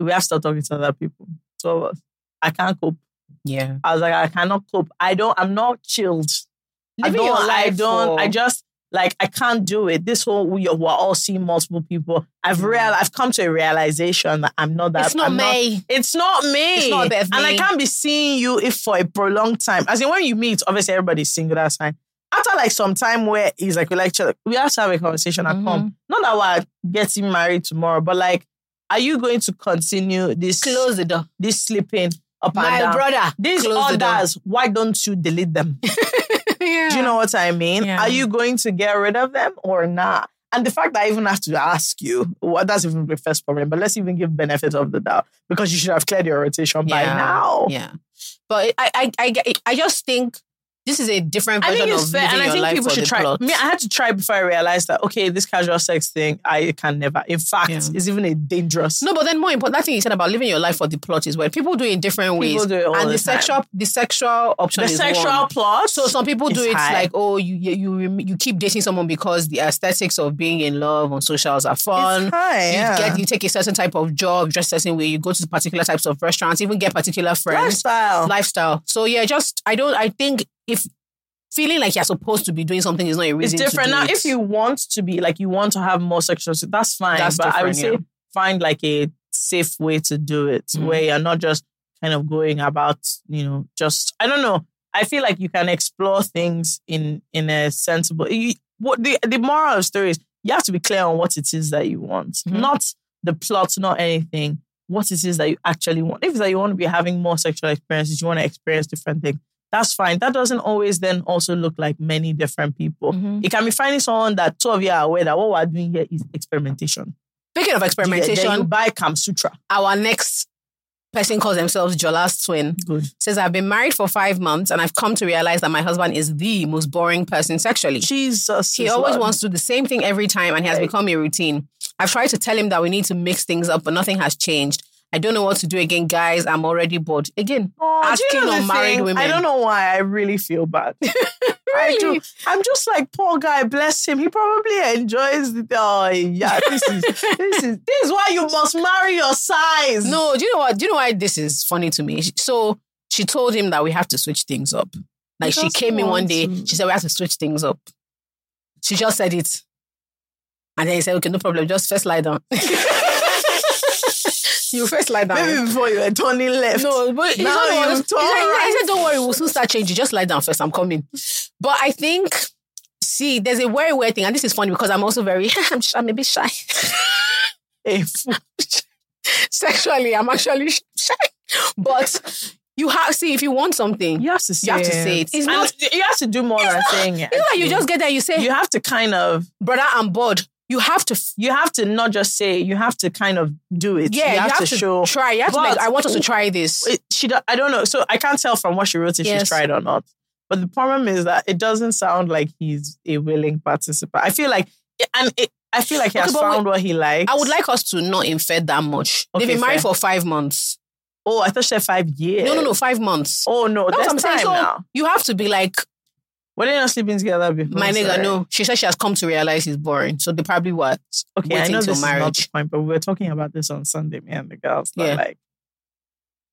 We 0.00 0.10
have 0.10 0.20
to 0.20 0.24
start 0.24 0.42
talking 0.42 0.62
to 0.62 0.74
other 0.74 0.92
people." 0.92 1.26
So 1.58 1.92
I 2.40 2.50
can't 2.50 2.80
cope. 2.80 2.96
yeah. 3.44 3.78
I 3.84 3.92
was 3.92 4.00
like, 4.02 4.14
I 4.14 4.26
cannot 4.28 4.64
cope. 4.72 4.88
I 4.98 5.14
don't. 5.14 5.38
I'm 5.38 5.54
not 5.54 5.82
chilled. 5.82 6.30
Living 6.98 7.20
I 7.20 7.24
your 7.24 7.36
don't. 7.36 7.50
I 7.50 7.70
don't. 7.70 8.06
for- 8.16 8.20
I 8.20 8.28
just 8.28 8.64
like 8.92 9.16
I 9.20 9.26
can't 9.26 9.64
do 9.64 9.88
it. 9.88 10.04
This 10.04 10.24
whole 10.24 10.46
we 10.46 10.68
we're 10.68 10.88
all 10.90 11.14
seeing 11.14 11.42
multiple 11.44 11.82
people. 11.82 12.26
I've 12.44 12.62
real. 12.62 12.80
I've 12.80 13.12
come 13.12 13.32
to 13.32 13.42
a 13.46 13.50
realization 13.50 14.42
that 14.42 14.52
I'm 14.58 14.76
not 14.76 14.92
that. 14.92 15.02
Mm. 15.02 15.06
It's 15.06 15.14
not 15.14 15.26
I'm 15.30 15.36
me. 15.36 15.84
it's 15.88 16.14
not 16.14 16.44
me. 16.44 16.74
It's 16.76 16.90
not 16.90 17.06
about 17.06 17.22
And 17.32 17.46
I 17.46 17.56
can't 17.56 17.78
be 17.78 17.86
seeing 17.86 18.38
you 18.38 18.58
if 18.58 18.74
for 18.76 18.98
a 18.98 19.04
prolonged 19.04 19.60
time. 19.64 19.84
As 19.88 20.00
in 20.00 20.08
when 20.10 20.24
you 20.24 20.36
meet, 20.36 20.62
obviously 20.66 20.94
everybody's 20.94 21.32
single, 21.32 21.54
that's 21.54 21.76
fine. 21.76 21.96
After 22.34 22.50
like 22.56 22.70
some 22.70 22.94
time 22.94 23.26
where 23.26 23.52
he's 23.56 23.76
like, 23.76 23.90
we 23.90 23.96
like, 23.96 24.12
we 24.46 24.54
have 24.56 24.72
to 24.72 24.80
have 24.80 24.90
a 24.90 24.98
conversation 24.98 25.46
and 25.46 25.58
Mm-hmm. 25.58 25.68
come. 25.68 25.96
Not 26.08 26.22
that 26.22 26.66
we're 26.84 26.90
getting 26.90 27.30
married 27.30 27.64
tomorrow, 27.64 28.00
but 28.00 28.16
like, 28.16 28.46
are 28.90 28.98
you 28.98 29.18
going 29.18 29.40
to 29.40 29.52
continue 29.52 30.34
this 30.34 30.60
Close 30.60 30.96
the 30.96 31.04
door. 31.04 31.26
this 31.38 31.60
sleeping 31.62 32.10
up 32.42 32.54
and 32.56 32.64
My 32.64 32.78
down? 32.80 32.94
brother. 32.94 33.34
These 33.38 33.62
close 33.62 33.96
the 33.98 34.06
orders, 34.06 34.38
why 34.44 34.68
don't 34.68 35.06
you 35.06 35.14
delete 35.16 35.52
them? 35.54 35.78
yeah. 36.60 36.88
Do 36.90 36.96
you 36.96 37.02
know 37.02 37.16
what 37.16 37.34
I 37.34 37.52
mean? 37.52 37.84
Yeah. 37.84 38.00
Are 38.00 38.08
you 38.08 38.26
going 38.26 38.56
to 38.58 38.72
get 38.72 38.92
rid 38.94 39.16
of 39.16 39.32
them 39.32 39.52
or 39.62 39.86
not? 39.86 40.28
And 40.54 40.66
the 40.66 40.70
fact 40.70 40.92
that 40.94 41.04
I 41.04 41.08
even 41.10 41.24
have 41.24 41.40
to 41.40 41.54
ask 41.60 42.02
you, 42.02 42.34
well, 42.42 42.64
that's 42.66 42.84
even 42.84 43.06
the 43.06 43.16
first 43.16 43.44
problem. 43.46 43.70
But 43.70 43.78
let's 43.78 43.96
even 43.96 44.16
give 44.16 44.36
benefit 44.36 44.74
of 44.74 44.92
the 44.92 45.00
doubt 45.00 45.26
because 45.48 45.72
you 45.72 45.78
should 45.78 45.90
have 45.90 46.04
cleared 46.04 46.26
your 46.26 46.40
rotation 46.40 46.86
by 46.86 47.04
now. 47.04 47.66
Yeah. 47.70 47.92
But 48.50 48.74
I, 48.76 48.90
I, 48.94 49.12
I, 49.18 49.52
I 49.64 49.74
just 49.76 50.04
think 50.04 50.38
this 50.84 50.98
is 50.98 51.08
a 51.08 51.20
different 51.20 51.64
I 51.64 51.70
version 51.70 51.86
think 51.86 51.94
it's 51.94 52.04
of 52.06 52.10
fair, 52.10 52.28
and 52.28 52.42
I 52.42 52.50
think 52.50 52.76
people 52.76 52.90
should 52.90 53.04
try. 53.06 53.20
plot. 53.20 53.40
Me, 53.40 53.52
I 53.52 53.56
had 53.56 53.78
to 53.80 53.88
try 53.88 54.10
before 54.12 54.34
I 54.36 54.40
realized 54.40 54.88
that 54.88 55.02
okay, 55.04 55.28
this 55.28 55.46
casual 55.46 55.78
sex 55.78 56.10
thing, 56.10 56.40
I 56.44 56.72
can 56.72 56.98
never. 56.98 57.22
In 57.28 57.38
fact, 57.38 57.70
Yeah. 57.70 57.76
it's 57.76 58.08
even 58.08 58.24
a 58.24 58.34
dangerous. 58.34 59.02
No, 59.02 59.14
but 59.14 59.24
then 59.24 59.40
more 59.40 59.50
important, 59.52 59.76
that 59.76 59.84
thing 59.84 59.94
you 59.94 60.00
said 60.00 60.12
about 60.12 60.30
living 60.30 60.48
your 60.48 60.58
life 60.58 60.76
for 60.78 60.88
the 60.88 60.98
plot 60.98 61.26
is 61.26 61.36
when 61.36 61.50
people 61.50 61.74
do 61.76 61.84
it 61.84 61.92
in 61.92 62.00
different 62.00 62.36
ways. 62.36 62.52
People 62.52 62.66
do 62.66 62.74
it 62.76 62.86
all 62.86 62.96
and 62.96 63.08
the 63.08 63.12
the, 63.12 63.18
sexual, 63.18 63.64
the 63.72 63.84
sexual 63.84 64.54
option 64.58 64.82
the 64.82 64.88
sexual 64.88 65.24
one. 65.24 65.48
plot. 65.48 65.88
So 65.90 66.06
some 66.06 66.24
people 66.24 66.48
do 66.48 66.62
it 66.62 66.74
high. 66.76 66.92
like, 66.94 67.10
oh, 67.14 67.36
you 67.36 67.54
you 67.54 67.98
you 68.00 68.16
you 68.18 68.36
keep 68.36 68.58
dating 68.58 68.82
someone 68.82 69.06
because 69.06 69.48
the 69.48 69.60
aesthetics 69.60 70.18
of 70.18 70.36
being 70.36 70.60
in 70.60 70.80
love 70.80 71.12
on 71.12 71.20
socials 71.22 71.64
are 71.64 71.76
fun. 71.76 72.30
High, 72.32 72.66
you 72.68 72.72
yeah. 72.74 72.98
get 72.98 73.18
you 73.18 73.24
take 73.24 73.44
a 73.44 73.48
certain 73.48 73.74
type 73.74 73.94
of 73.94 74.14
job, 74.14 74.50
dress 74.50 74.66
a 74.72 74.80
certain 74.80 74.96
way, 74.96 75.06
you 75.06 75.18
go 75.18 75.32
to 75.32 75.46
particular 75.46 75.84
types 75.84 76.06
of 76.06 76.20
restaurants, 76.20 76.60
even 76.60 76.78
get 76.78 76.92
particular 76.92 77.34
friends. 77.36 77.84
lifestyle. 77.84 78.26
Lifestyle. 78.26 78.82
So 78.86 79.04
yeah, 79.04 79.24
just 79.26 79.62
I 79.64 79.76
don't 79.76 79.94
I 79.94 80.08
think 80.08 80.46
if 80.66 80.84
feeling 81.52 81.80
like 81.80 81.94
you're 81.94 82.04
supposed 82.04 82.44
to 82.46 82.52
be 82.52 82.64
doing 82.64 82.80
something 82.80 83.06
is 83.06 83.16
not 83.16 83.26
a 83.26 83.32
reason. 83.34 83.60
it's 83.60 83.70
different 83.70 83.90
now. 83.90 84.04
it. 84.04 84.10
If 84.10 84.24
you 84.24 84.38
want 84.38 84.78
to 84.90 85.02
be 85.02 85.20
like 85.20 85.38
you 85.38 85.48
want 85.48 85.72
to 85.74 85.80
have 85.80 86.00
more 86.00 86.22
sexual, 86.22 86.54
that's 86.68 86.94
fine. 86.94 87.18
That's 87.18 87.36
but 87.36 87.54
I 87.54 87.62
would 87.64 87.76
say 87.76 87.82
different, 87.82 88.06
find 88.32 88.62
like 88.62 88.82
a 88.84 89.10
safe 89.30 89.78
way 89.78 89.98
to 89.98 90.16
do 90.18 90.48
it, 90.48 90.66
Mhm. 90.68 90.86
where 90.86 91.02
you're 91.02 91.18
not 91.18 91.38
just 91.40 91.64
kind 92.00 92.14
of 92.14 92.26
going 92.26 92.58
about, 92.60 92.98
you 93.28 93.44
know, 93.44 93.66
just 93.76 94.14
I 94.18 94.26
don't 94.26 94.42
know. 94.42 94.66
I 94.94 95.04
feel 95.04 95.22
like 95.22 95.40
you 95.40 95.48
can 95.48 95.68
explore 95.68 96.22
things 96.22 96.80
in 96.86 97.22
in 97.32 97.48
a 97.50 97.70
sensible. 97.70 98.30
You, 98.30 98.54
what 98.78 99.02
the 99.02 99.18
the 99.26 99.38
moral 99.38 99.72
of 99.72 99.76
the 99.78 99.82
story 99.82 100.10
is, 100.10 100.18
you 100.42 100.52
have 100.54 100.64
to 100.64 100.72
be 100.72 100.80
clear 100.80 101.04
on 101.04 101.18
what 101.18 101.36
it 101.36 101.52
is 101.54 101.70
that 101.70 101.88
you 101.88 102.00
want, 102.00 102.34
Mhm. 102.48 102.60
not 102.60 102.84
the 103.22 103.32
plot, 103.34 103.74
not 103.78 104.00
anything. 104.00 104.58
What 104.88 105.10
it 105.12 105.22
is 105.24 105.36
that 105.36 105.48
you 105.48 105.56
actually 105.64 106.02
want. 106.02 106.24
If 106.24 106.30
it's 106.30 106.38
that 106.40 106.50
you 106.50 106.58
want 106.58 106.70
to 106.72 106.76
be 106.76 106.84
having 106.86 107.20
more 107.22 107.38
sexual 107.38 107.70
experiences, 107.70 108.20
you 108.20 108.26
want 108.26 108.40
to 108.40 108.44
experience 108.44 108.86
different 108.86 109.22
things. 109.22 109.38
That's 109.72 109.94
fine. 109.94 110.18
That 110.18 110.34
doesn't 110.34 110.58
always 110.60 111.00
then 111.00 111.22
also 111.22 111.56
look 111.56 111.74
like 111.78 111.98
many 111.98 112.32
different 112.34 112.76
people. 112.76 113.12
Mhm. 113.14 113.42
It 113.44 113.50
can 113.50 113.64
be 113.64 113.70
finding 113.70 114.00
someone 114.00 114.34
that 114.36 114.58
two 114.58 114.68
of 114.70 114.82
you 114.82 114.90
are 114.90 115.04
aware 115.04 115.24
that 115.24 115.36
what 115.38 115.50
we're 115.50 115.66
doing 115.66 115.92
here 115.92 116.06
is 116.10 116.22
experimentation. 116.34 117.14
Speaking 117.56 117.74
of 117.74 117.80
Then 117.80 117.86
you 117.86 117.86
experimentation, 117.86 118.66
buy 118.66 118.90
Kama 118.90 119.16
Sutra. 119.16 119.50
our 119.70 119.96
next 119.96 120.46
person 121.12 121.38
calls 121.40 121.56
themselves 121.56 121.94
Jola's 121.96 122.40
twin. 122.40 122.74
Good. 122.86 123.04
Says 123.20 123.36
I've 123.36 123.52
been 123.52 123.68
married 123.68 123.92
for 123.94 124.08
five 124.08 124.40
months 124.40 124.70
and 124.70 124.80
I've 124.80 124.94
come 124.94 125.14
to 125.16 125.26
realize 125.26 125.60
that 125.60 125.70
my 125.70 125.82
husband 125.82 126.14
is 126.14 126.36
the 126.36 126.64
most 126.66 126.90
boring 126.90 127.26
person 127.26 127.58
sexually. 127.58 128.00
Jesus. 128.00 128.74
He 128.74 128.88
always 128.88 129.10
Lord. 129.12 129.20
wants 129.20 129.40
to 129.40 129.48
do 129.48 129.52
the 129.52 129.58
same 129.58 129.84
thing 129.86 130.02
every 130.04 130.26
time 130.26 130.54
and 130.54 130.64
he 130.64 130.68
has 130.70 130.78
Right. 130.78 130.86
become 130.88 131.08
a 131.08 131.16
routine. 131.16 131.68
I've 131.98 132.10
tried 132.10 132.28
to 132.28 132.38
tell 132.38 132.56
him 132.56 132.70
that 132.70 132.80
we 132.82 132.88
need 132.90 133.04
to 133.06 133.14
mix 133.14 133.44
things 133.44 133.68
up, 133.68 133.84
but 133.84 133.92
nothing 133.92 134.18
has 134.18 134.34
changed. 134.36 134.82
I 135.14 135.18
don't 135.18 135.34
know 135.34 135.42
what 135.42 135.58
to 135.58 135.66
do 135.66 135.78
again, 135.78 136.06
guys. 136.06 136.46
I'm 136.46 136.64
already 136.64 136.96
bored. 136.98 137.28
Again, 137.36 137.72
Oh, 137.78 138.00
do 138.02 138.08
you 138.08 138.12
asking 138.12 138.40
know 138.40 138.56
unmarried 138.62 138.94
thing? 138.96 139.04
women. 139.04 139.22
I 139.22 139.26
don't 139.28 139.42
know 139.42 139.58
why 139.58 139.94
I 139.94 139.98
really 139.98 140.38
feel 140.38 140.64
bad. 140.66 140.94
I 141.74 141.96
do. 141.98 142.20
I'm 142.46 142.62
just 142.62 142.86
like 142.86 143.12
poor 143.12 143.38
guy. 143.38 143.64
Bless 143.64 144.06
him. 144.06 144.18
He 144.18 144.28
probably 144.28 144.94
enjoys 144.94 145.52
the. 145.52 145.66
Oh 145.72 146.08
yeah, 146.08 146.60
this 146.68 146.82
is 146.82 147.02
this 147.38 147.62
is 147.62 147.78
this 147.86 148.04
is 148.04 148.10
why 148.12 148.28
you 148.30 148.42
must 148.46 148.74
marry 148.74 149.16
your 149.16 149.34
size. 149.34 150.04
No, 150.08 150.34
do 150.36 150.44
you 150.44 150.52
know 150.54 150.60
what? 150.60 150.78
Do 150.78 150.84
you 150.86 150.92
know 150.92 150.96
why 150.96 151.12
this 151.12 151.36
is 151.38 151.64
funny 151.64 151.90
to 151.90 152.02
me? 152.02 152.22
So 152.36 152.78
she 153.10 153.24
told 153.24 153.54
him 153.54 153.70
that 153.70 153.82
we 153.84 153.90
have 153.90 154.08
to 154.08 154.18
switch 154.18 154.42
things 154.42 154.72
up. 154.74 154.90
Like 155.40 155.52
she 155.54 155.68
came 155.70 155.98
in 155.98 156.06
one 156.06 156.26
day, 156.26 156.46
to. 156.46 156.66
she 156.66 156.76
said 156.76 156.86
we 156.86 156.92
have 156.92 157.00
to 157.02 157.08
switch 157.08 157.34
things 157.34 157.64
up. 157.64 157.78
She 158.82 158.94
just 158.94 159.16
said 159.16 159.34
it. 159.34 159.62
And 160.78 160.88
then 160.88 160.94
he 160.96 161.02
said, 161.02 161.16
okay, 161.16 161.28
no 161.28 161.38
problem, 161.38 161.66
just 161.68 161.88
first 161.88 162.06
lie 162.06 162.22
down. 162.22 162.42
you 164.72 164.86
first 164.86 165.10
lie 165.10 165.24
down. 165.24 165.36
maybe 165.46 165.66
before 165.66 165.88
you 165.88 166.00
were 166.00 166.10
turning 166.10 166.48
left. 166.50 166.82
No, 166.82 167.12
but 167.12 167.34
he's 167.34 167.44
Now 167.44 167.54
not 167.54 167.88
you've 167.90 167.98
he 167.98 168.04
said, 168.04 168.16
he 168.18 168.72
turned 168.72 168.78
said, 168.80 168.86
don't 168.86 169.02
worry, 169.04 169.18
we'll 169.18 169.32
soon 169.32 169.48
start 169.48 169.68
changing. 169.70 169.94
Just 169.96 170.12
lie 170.12 170.24
down 170.24 170.40
first. 170.42 170.60
I'm 170.60 170.70
coming. 170.72 171.06
But 171.60 171.76
I 171.80 171.90
think, 171.92 172.34
see, 173.02 173.38
there's 173.38 173.58
a 173.60 173.68
very 173.68 173.92
weird 173.92 174.14
thing, 174.14 174.24
and 174.24 174.34
this 174.34 174.44
is 174.44 174.52
funny 174.52 174.70
because 174.70 174.90
I'm 174.90 175.04
also 175.04 175.22
very, 175.22 175.48
I'm, 175.70 175.80
sh- 175.80 175.92
I'm 175.96 176.08
a 176.08 176.12
bit 176.14 176.26
shy. 176.26 176.48
A. 177.86 178.04
Sexually, 179.50 180.14
I'm 180.16 180.28
actually 180.28 180.70
shy. 180.70 181.14
But 181.76 182.52
you 182.76 182.88
have, 182.88 183.14
see, 183.14 183.34
if 183.34 183.42
you 183.42 183.50
want 183.52 183.74
something, 183.74 184.20
You 184.20 184.30
have 184.30 184.42
to 184.42 184.54
say. 184.54 184.66
You 184.66 184.72
have 184.72 184.82
to 184.82 184.90
say 184.92 185.20
it. 185.20 185.30
It's 185.32 185.46
And 185.46 185.46
not- 185.46 185.92
You 185.92 186.02
have 186.02 186.16
to 186.18 186.26
do 186.26 186.42
more 186.42 186.62
than 186.62 186.82
saying 186.90 187.20
it. 187.20 187.28
it's 187.32 187.38
not 187.38 187.50
like 187.50 187.58
you 187.60 187.68
just 187.68 187.86
get 187.86 187.98
there, 188.00 188.08
you 188.08 188.20
say, 188.20 188.42
You 188.42 188.50
have 188.50 188.68
to 188.70 188.80
kind 188.80 189.14
of. 189.14 189.46
brother, 189.60 189.82
I'm 189.86 190.10
bored. 190.10 190.42
You 190.72 190.78
have 190.80 191.04
to, 191.10 191.14
You 191.36 191.50
have 191.50 191.70
to 191.72 191.84
not 191.84 192.10
just 192.18 192.36
say. 192.36 192.58
You 192.58 192.76
have 192.76 192.96
to 193.02 193.10
kind 193.10 193.36
of 193.38 193.52
do 193.86 193.96
it. 193.98 194.14
yeah, 194.14 194.32
you 194.34 194.40
have, 194.40 194.58
to, 194.58 194.66
show. 194.66 195.04
try. 195.04 195.32
You 195.32 195.42
have 195.42 195.52
to 195.52 195.58
But- 195.58 195.76
like, 195.76 195.86
I 195.86 195.88
want 195.90 196.06
us 196.06 196.14
to 196.14 196.20
try 196.20 196.48
this. 196.50 196.86
it, 196.86 197.00
she 197.12 197.28
I 197.46 197.54
don't 197.56 197.70
know. 197.70 197.84
So 197.84 198.04
I 198.08 198.16
can't 198.16 198.40
tell 198.40 198.56
from 198.56 198.76
what 198.76 198.88
she 198.88 198.98
wrote 198.98 199.18
if 199.20 199.26
Yes. 199.26 199.40
she's 199.42 199.48
tried 199.48 199.70
or 199.70 199.80
not. 199.80 200.04
But 200.48 200.60
the 200.60 200.68
problem 200.68 201.08
is 201.08 201.24
that 201.24 201.44
it 201.46 201.58
doesn't 201.58 201.92
sound 201.92 202.28
like 202.28 202.50
he's 202.58 202.98
a 203.06 203.18
willing 203.18 203.60
participant. 203.60 204.22
I 204.24 204.30
feel 204.30 204.50
like, 204.50 204.68
and 205.16 205.32
it, 205.36 205.50
I 205.72 205.80
feel 205.82 205.98
like 205.98 206.12
he 206.12 206.18
Okay, 206.18 206.26
has 206.30 206.36
found 206.38 206.66
what 206.66 206.80
he 206.80 206.92
likes. 206.94 207.30
I 207.32 207.36
would 207.36 207.48
like 207.48 207.68
us 207.68 207.82
to 207.90 208.00
not 208.02 208.26
infer 208.26 208.60
that 208.60 208.82
much. 208.84 209.26
They've 209.38 209.48
been 209.48 209.60
married 209.60 209.80
fair. 209.80 209.92
for 209.92 209.94
five 209.94 210.24
months. 210.24 210.78
Oh, 211.24 211.40
I 211.40 211.48
thought 211.50 211.64
she 211.64 211.68
said 211.68 211.82
five 211.82 212.08
years. 212.10 212.44
No, 212.48 212.54
no, 212.54 212.62
no, 212.62 212.74
five 212.74 212.98
months. 213.00 213.44
Oh 213.46 213.66
no, 213.66 213.86
That's 213.88 213.98
what 213.98 214.10
I'm 214.10 214.18
saying. 214.18 214.38
So 214.40 214.52
now. 214.52 214.84
you 214.92 215.04
have 215.06 215.22
to 215.24 215.34
be 215.34 215.48
like, 215.48 215.76
Were 216.56 216.66
they 216.66 216.72
not 216.72 216.90
sleeping 216.90 217.18
together 217.18 217.52
before? 217.52 217.78
my 217.78 217.90
nigga, 217.92 218.06
Sorry. 218.08 218.22
no. 218.22 218.46
She 218.50 218.64
said 218.64 218.76
she 218.78 218.86
has 218.86 218.94
come 218.94 219.14
to 219.14 219.26
realize 219.26 219.64
he's 219.64 219.76
boring. 219.78 220.18
So 220.18 220.32
they 220.32 220.42
probably 220.42 220.72
what? 220.72 221.00
Okay, 221.38 221.56
I 221.56 221.68
know 221.68 221.80
till 221.80 221.80
this 221.80 221.88
is 221.96 222.02
not 222.02 222.12
the 222.12 222.18
marriage. 222.20 222.52
point, 222.52 222.70
but 222.70 222.80
we 222.80 222.86
were 222.88 222.98
talking 222.98 223.30
about 223.30 223.52
this 223.52 223.70
on 223.70 223.84
Sunday, 223.86 224.20
me 224.20 224.32
and 224.32 224.50
the 224.50 224.56
girls. 224.56 224.92
Yeah. 224.94 225.14
Like 225.14 225.38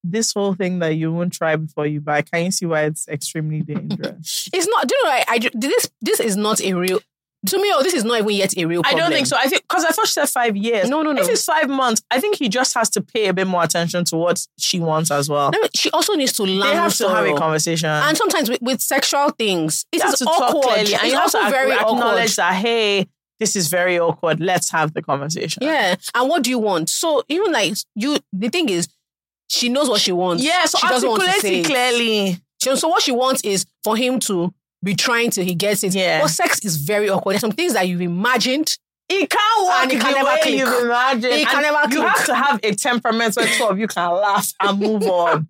this 0.03 0.31
whole 0.33 0.53
thing 0.53 0.79
that 0.79 0.95
you 0.95 1.11
won't 1.11 1.33
try 1.33 1.57
before 1.57 1.85
you 1.85 1.99
buy. 1.99 2.21
Can 2.21 2.45
you 2.45 2.51
see 2.51 2.65
why 2.65 2.83
it's 2.83 3.07
extremely 3.09 3.61
dangerous? 3.61 4.47
It's 4.53 4.67
not. 4.67 4.87
Do 4.87 4.95
you 4.95 5.03
know? 5.03 5.09
I, 5.11 5.23
I 5.27 5.49
this 5.53 5.89
this 6.01 6.19
is 6.21 6.37
not 6.37 6.61
a 6.61 6.73
real. 6.73 6.99
To 7.47 7.57
me, 7.57 7.71
oh, 7.73 7.81
this 7.81 7.93
is 7.93 8.03
not 8.03 8.19
even 8.19 8.31
yet 8.31 8.57
a 8.57 8.65
real. 8.65 8.81
I 8.83 8.93
don't 8.93 9.11
think 9.11 9.25
so. 9.25 9.37
I 9.37 9.47
think 9.47 9.61
because 9.61 9.85
I 9.85 9.91
thought 9.91 10.07
she 10.07 10.13
said 10.13 10.27
five 10.27 10.57
years. 10.57 10.89
No, 10.89 11.01
no, 11.01 11.13
no. 11.13 11.21
If 11.21 11.29
it's 11.29 11.45
five 11.45 11.69
months, 11.69 12.01
I 12.11 12.19
think 12.19 12.35
he 12.35 12.49
just 12.49 12.73
has 12.73 12.89
to 12.91 13.01
pay 13.01 13.27
a 13.27 13.33
bit 13.33 13.47
more 13.47 13.63
attention 13.63 14.03
to 14.05 14.17
what 14.17 14.45
she 14.57 14.81
wants 14.81 15.09
as 15.09 15.29
well. 15.29 15.51
No, 15.51 15.59
she 15.73 15.89
also 15.91 16.15
needs 16.15 16.33
to 16.33 16.43
learn. 16.43 16.69
they 16.69 16.75
have 16.75 16.93
to 16.95 17.07
have 17.07 17.25
a 17.25 17.33
conversation. 17.35 17.89
And 17.89 18.17
sometimes 18.17 18.49
with, 18.49 18.61
with 18.61 18.81
sexual 18.81 19.29
things, 19.29 19.85
it 19.93 20.03
is 20.03 20.15
to 20.19 20.25
awkward. 20.25 20.51
talk 20.51 20.63
clearly, 20.63 20.93
and 20.95 21.03
it's 21.03 21.11
you 21.11 21.17
have 21.17 21.31
to 21.31 21.37
also 21.37 21.49
very 21.49 21.71
acknowledge 21.71 22.31
awkward. 22.31 22.35
that 22.35 22.53
hey, 22.55 23.07
this 23.39 23.55
is 23.55 23.69
very 23.69 23.97
awkward. 23.97 24.41
Let's 24.41 24.69
have 24.71 24.93
the 24.93 25.01
conversation. 25.01 25.63
Yeah. 25.63 25.95
And 26.13 26.29
what 26.29 26.43
do 26.43 26.49
you 26.49 26.59
want? 26.59 26.89
So 26.89 27.23
even 27.29 27.53
like 27.53 27.73
you, 27.95 28.17
the 28.33 28.49
thing 28.49 28.67
is, 28.67 28.89
she 29.47 29.69
knows 29.69 29.89
what 29.89 30.01
she 30.01 30.11
wants. 30.11 30.43
Yeah, 30.43 30.65
so 30.65 30.77
she 30.77 30.87
doesn't 30.87 31.09
want 31.09 31.23
to 31.23 31.31
say 31.39 31.63
clearly. 31.63 32.37
So 32.61 32.87
what 32.89 33.01
she 33.01 33.13
wants 33.13 33.41
is 33.43 33.65
for 33.83 33.95
him 33.95 34.19
to 34.21 34.53
be 34.83 34.95
trying 34.95 35.29
till 35.31 35.43
he 35.45 35.55
gets 35.55 35.83
it. 35.83 35.93
Yeah. 35.95 36.21
But 36.21 36.29
sex 36.29 36.63
is 36.65 36.77
very 36.77 37.09
awkward. 37.09 37.33
There's 37.33 37.41
some 37.41 37.51
things 37.51 37.73
that 37.73 37.87
you've 37.87 38.01
imagined. 38.01 38.77
It 39.09 39.29
can't 39.29 39.65
work 39.65 39.83
And 39.83 39.91
it 39.91 39.99
can 40.01 40.11
the 40.11 40.17
never 40.19 40.29
way 40.29 40.39
click. 40.41 40.59
you've 40.59 40.83
imagined. 40.85 41.25
It 41.33 41.47
can 41.47 41.63
And 41.65 41.73
never 41.73 41.93
You 41.93 42.01
click. 42.01 42.09
have 42.15 42.25
to 42.27 42.35
have 42.35 42.59
a 42.63 42.75
temperament 42.75 43.35
where 43.35 43.47
two 43.47 43.65
of 43.65 43.79
you 43.79 43.87
can 43.87 44.11
laugh 44.11 44.53
and 44.61 44.79
move 44.79 45.03
on. 45.07 45.47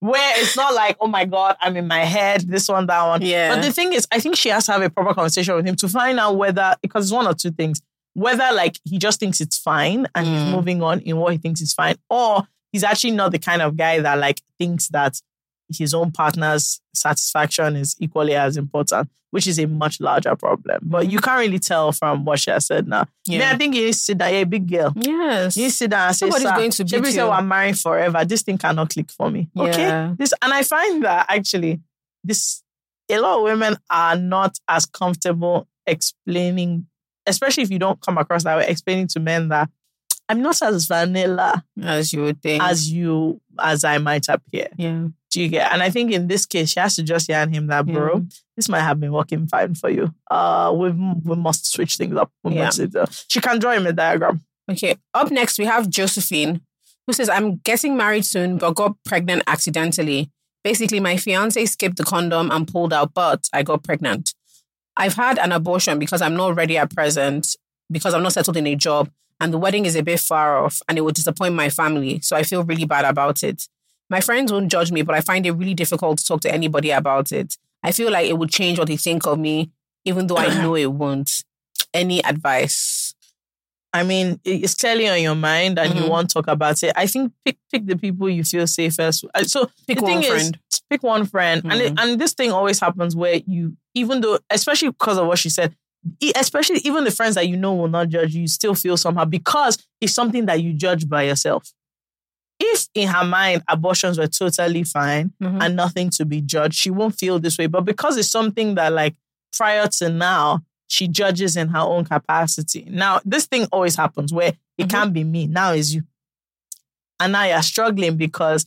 where 0.00 0.32
it's 0.40 0.56
not 0.56 0.74
like, 0.74 0.96
oh 1.00 1.06
my 1.06 1.24
God, 1.24 1.56
I'm 1.60 1.76
in 1.76 1.86
my 1.86 2.00
head, 2.04 2.42
this 2.48 2.68
one, 2.68 2.86
that 2.86 3.06
one. 3.06 3.22
Yeah. 3.22 3.54
But 3.54 3.62
the 3.62 3.72
thing 3.72 3.92
is, 3.92 4.08
I 4.10 4.18
think 4.18 4.36
she 4.36 4.48
has 4.48 4.66
to 4.66 4.72
have 4.72 4.82
a 4.82 4.90
proper 4.90 5.14
conversation 5.14 5.54
with 5.54 5.66
him 5.66 5.76
to 5.76 5.88
find 5.88 6.18
out 6.18 6.36
whether, 6.36 6.74
because 6.82 7.04
it's 7.06 7.12
one 7.12 7.26
or 7.26 7.34
two 7.34 7.50
things, 7.50 7.80
whether 8.14 8.50
like 8.54 8.78
he 8.84 8.98
just 8.98 9.20
thinks 9.20 9.40
it's 9.40 9.56
fine 9.58 10.06
and 10.14 10.26
Mm. 10.26 10.44
he's 10.44 10.54
moving 10.54 10.82
on 10.82 11.00
in 11.00 11.16
what 11.16 11.32
he 11.32 11.38
thinks 11.38 11.60
is 11.60 11.72
fine, 11.72 11.96
or 12.08 12.42
he's 12.72 12.82
actually 12.82 13.12
not 13.12 13.30
the 13.32 13.38
kind 13.38 13.62
of 13.62 13.76
guy 13.76 14.00
that 14.00 14.18
like 14.18 14.40
thinks 14.58 14.88
that 14.88 15.20
his 15.76 15.94
own 15.94 16.10
partner's 16.10 16.80
satisfaction 16.94 17.76
is 17.76 17.96
equally 18.00 18.34
as 18.34 18.56
important, 18.56 19.08
which 19.30 19.46
is 19.46 19.58
a 19.58 19.66
much 19.66 20.00
larger 20.00 20.34
problem. 20.36 20.78
But 20.82 21.10
you 21.10 21.18
can't 21.20 21.38
really 21.40 21.58
tell 21.58 21.92
from 21.92 22.24
what 22.24 22.40
she 22.40 22.50
has 22.50 22.66
said 22.66 22.86
now. 22.88 23.06
Yeah. 23.26 23.38
Yeah. 23.40 23.52
I 23.52 23.56
think 23.56 23.74
you 23.74 23.82
need 23.86 23.92
to 23.92 23.98
sit 23.98 24.18
down. 24.18 24.32
You're 24.32 24.42
a 24.42 24.46
big 24.46 24.68
girl. 24.68 24.92
Yes. 24.96 25.56
You 25.56 25.64
need 25.64 25.68
to 25.70 25.74
sit 25.74 25.90
down 25.90 26.08
and 26.08 26.16
say, 26.16 26.26
Nobody's 26.26 26.50
going 26.50 26.70
to 26.72 26.84
beat 26.84 26.92
Shebi 26.92 27.06
say 27.12 27.22
you." 27.22 27.28
we're 27.28 27.42
married 27.42 27.78
forever. 27.78 28.24
This 28.24 28.42
thing 28.42 28.58
cannot 28.58 28.90
click 28.90 29.10
for 29.10 29.30
me. 29.30 29.48
Yeah. 29.54 29.62
Okay. 29.64 30.14
This 30.18 30.34
and 30.42 30.52
I 30.52 30.62
find 30.62 31.04
that 31.04 31.26
actually 31.28 31.80
this 32.24 32.62
a 33.08 33.18
lot 33.18 33.38
of 33.38 33.44
women 33.44 33.76
are 33.90 34.16
not 34.16 34.58
as 34.68 34.86
comfortable 34.86 35.66
explaining, 35.86 36.86
especially 37.26 37.62
if 37.62 37.70
you 37.70 37.78
don't 37.78 38.00
come 38.00 38.18
across 38.18 38.44
that 38.44 38.56
way, 38.56 38.66
explaining 38.68 39.06
to 39.08 39.20
men 39.20 39.48
that 39.48 39.68
I'm 40.28 40.42
not 40.42 40.60
as 40.62 40.86
vanilla 40.86 41.64
As 41.82 42.12
you 42.12 42.22
would 42.22 42.40
think. 42.40 42.62
as 42.62 42.90
you 42.92 43.40
as 43.58 43.82
I 43.84 43.98
might 43.98 44.28
appear. 44.28 44.68
yeah. 44.76 45.08
Do 45.30 45.40
you 45.40 45.48
get? 45.48 45.72
And 45.72 45.80
I 45.82 45.90
think 45.90 46.10
in 46.12 46.26
this 46.26 46.44
case, 46.44 46.70
she 46.70 46.80
has 46.80 46.96
to 46.96 47.02
just 47.04 47.28
yarn 47.28 47.52
him 47.52 47.68
that, 47.68 47.86
bro, 47.86 48.26
this 48.56 48.68
might 48.68 48.80
have 48.80 48.98
been 48.98 49.12
working 49.12 49.46
fine 49.46 49.74
for 49.76 49.88
you. 49.88 50.12
Uh, 50.30 50.74
we 50.76 50.90
we 50.90 51.36
must 51.36 51.70
switch 51.70 51.96
things 51.96 52.16
up. 52.16 52.30
We 52.42 52.54
Yeah. 52.56 52.64
must, 52.64 52.80
uh, 52.96 53.06
she 53.28 53.40
can 53.40 53.58
draw 53.60 53.72
him 53.72 53.86
a 53.86 53.92
diagram. 53.92 54.40
Okay. 54.70 54.96
Up 55.14 55.30
next, 55.30 55.58
we 55.58 55.66
have 55.66 55.88
Josephine, 55.88 56.60
who 57.06 57.12
says, 57.12 57.28
I'm 57.28 57.58
getting 57.58 57.96
married 57.96 58.24
soon, 58.24 58.58
but 58.58 58.74
got 58.74 58.96
pregnant 59.04 59.42
accidentally. 59.46 60.30
Basically, 60.64 61.00
my 61.00 61.16
fiance 61.16 61.64
skipped 61.66 61.96
the 61.96 62.04
condom 62.04 62.50
and 62.50 62.66
pulled 62.66 62.92
out, 62.92 63.14
but 63.14 63.48
I 63.52 63.62
got 63.62 63.84
pregnant. 63.84 64.34
I've 64.96 65.14
had 65.14 65.38
an 65.38 65.52
abortion 65.52 65.98
because 65.98 66.20
I'm 66.20 66.34
not 66.36 66.56
ready 66.56 66.76
at 66.76 66.90
present, 66.94 67.56
because 67.90 68.14
I'm 68.14 68.22
not 68.22 68.32
settled 68.32 68.56
in 68.56 68.66
a 68.66 68.74
job, 68.76 69.10
and 69.40 69.52
the 69.52 69.58
wedding 69.58 69.86
is 69.86 69.94
a 69.96 70.02
bit 70.02 70.20
far 70.20 70.58
off, 70.64 70.82
and 70.88 70.98
it 70.98 71.00
would 71.02 71.14
disappoint 71.14 71.54
my 71.54 71.70
family. 71.70 72.20
So 72.20 72.36
I 72.36 72.42
feel 72.42 72.64
really 72.64 72.84
bad 72.84 73.04
about 73.04 73.42
it. 73.42 73.66
My 74.10 74.20
friends 74.20 74.52
won't 74.52 74.70
judge 74.70 74.90
me, 74.92 75.02
but 75.02 75.14
I 75.14 75.20
find 75.20 75.46
it 75.46 75.52
really 75.52 75.74
difficult 75.74 76.18
to 76.18 76.24
talk 76.24 76.40
to 76.42 76.52
anybody 76.52 76.90
about 76.90 77.32
it. 77.32 77.56
I 77.82 77.92
feel 77.92 78.10
like 78.10 78.28
it 78.28 78.36
would 78.36 78.50
change 78.50 78.78
what 78.78 78.88
they 78.88 78.96
think 78.96 79.26
of 79.26 79.38
me, 79.38 79.70
even 80.04 80.26
though 80.26 80.36
I 80.36 80.48
know 80.62 80.74
it 80.74 80.92
won't. 80.92 81.42
Any 81.94 82.22
advice? 82.24 83.14
I 83.92 84.04
mean, 84.04 84.40
it's 84.44 84.74
clearly 84.76 85.08
on 85.08 85.20
your 85.20 85.34
mind 85.34 85.76
and 85.78 85.94
you 85.96 86.02
Mhm. 86.04 86.08
want 86.08 86.30
to 86.30 86.34
talk 86.34 86.46
about 86.46 86.80
it. 86.84 86.92
I 86.94 87.06
think 87.08 87.32
pick 87.44 87.56
pick 87.72 87.86
the 87.86 87.96
people 87.96 88.28
you 88.28 88.44
feel 88.44 88.66
safest. 88.66 89.24
Uh, 89.34 89.42
So 89.44 89.68
Pick 89.88 90.00
one 90.00 90.22
friend. 90.22 90.58
is, 90.72 90.80
pick 90.88 91.02
one 91.02 91.26
friend, 91.26 91.62
and 91.64 91.80
it, 91.80 91.94
Mhm. 91.94 92.02
and 92.02 92.20
this 92.20 92.32
thing 92.32 92.52
always 92.52 92.78
happens 92.78 93.16
where 93.16 93.40
you, 93.46 93.76
even 93.94 94.20
though, 94.20 94.38
especially 94.50 94.90
because 94.90 95.18
of 95.18 95.26
what 95.26 95.40
she 95.40 95.50
said, 95.50 95.74
especially 96.36 96.78
even 96.84 97.02
the 97.02 97.10
friends 97.10 97.34
that 97.34 97.48
you 97.48 97.56
know 97.56 97.74
will 97.74 97.88
not 97.88 98.08
judge 98.10 98.32
you, 98.34 98.42
you 98.42 98.48
still 98.48 98.76
feel 98.76 98.96
somehow 98.96 99.24
because 99.24 99.76
it's 100.00 100.14
something 100.14 100.46
that 100.46 100.62
you 100.62 100.72
judge 100.72 101.08
by 101.08 101.24
yourself. 101.24 101.72
If 102.62 102.88
in 102.94 103.08
her 103.08 103.24
mind 103.24 103.62
abortions 103.68 104.18
were 104.18 104.26
totally 104.26 104.84
fine 104.84 105.32
Mhm. 105.42 105.62
and 105.62 105.76
nothing 105.76 106.10
to 106.10 106.24
be 106.26 106.40
judged, 106.42 106.74
she 106.74 106.90
won't 106.90 107.18
feel 107.18 107.38
this 107.40 107.56
way. 107.58 107.66
But 107.66 107.86
because 107.86 108.16
it's 108.18 108.28
something 108.28 108.74
that 108.74 108.92
like 108.92 109.16
prior 109.56 109.88
to 109.88 110.10
now, 110.10 110.62
she 110.86 111.08
judges 111.08 111.56
in 111.56 111.68
her 111.68 111.78
own 111.80 112.04
capacity. 112.04 112.86
Now, 112.90 113.20
this 113.24 113.46
thing 113.46 113.66
always 113.72 113.96
happens 113.96 114.32
where 114.32 114.52
it 114.76 114.86
Mhm. 114.86 114.90
can't 114.90 115.12
be 115.12 115.24
me. 115.24 115.46
Now 115.46 115.72
is 115.72 115.94
you. 115.94 116.02
And 117.18 117.32
now 117.32 117.44
you're 117.44 117.62
struggling 117.62 118.16
because 118.16 118.66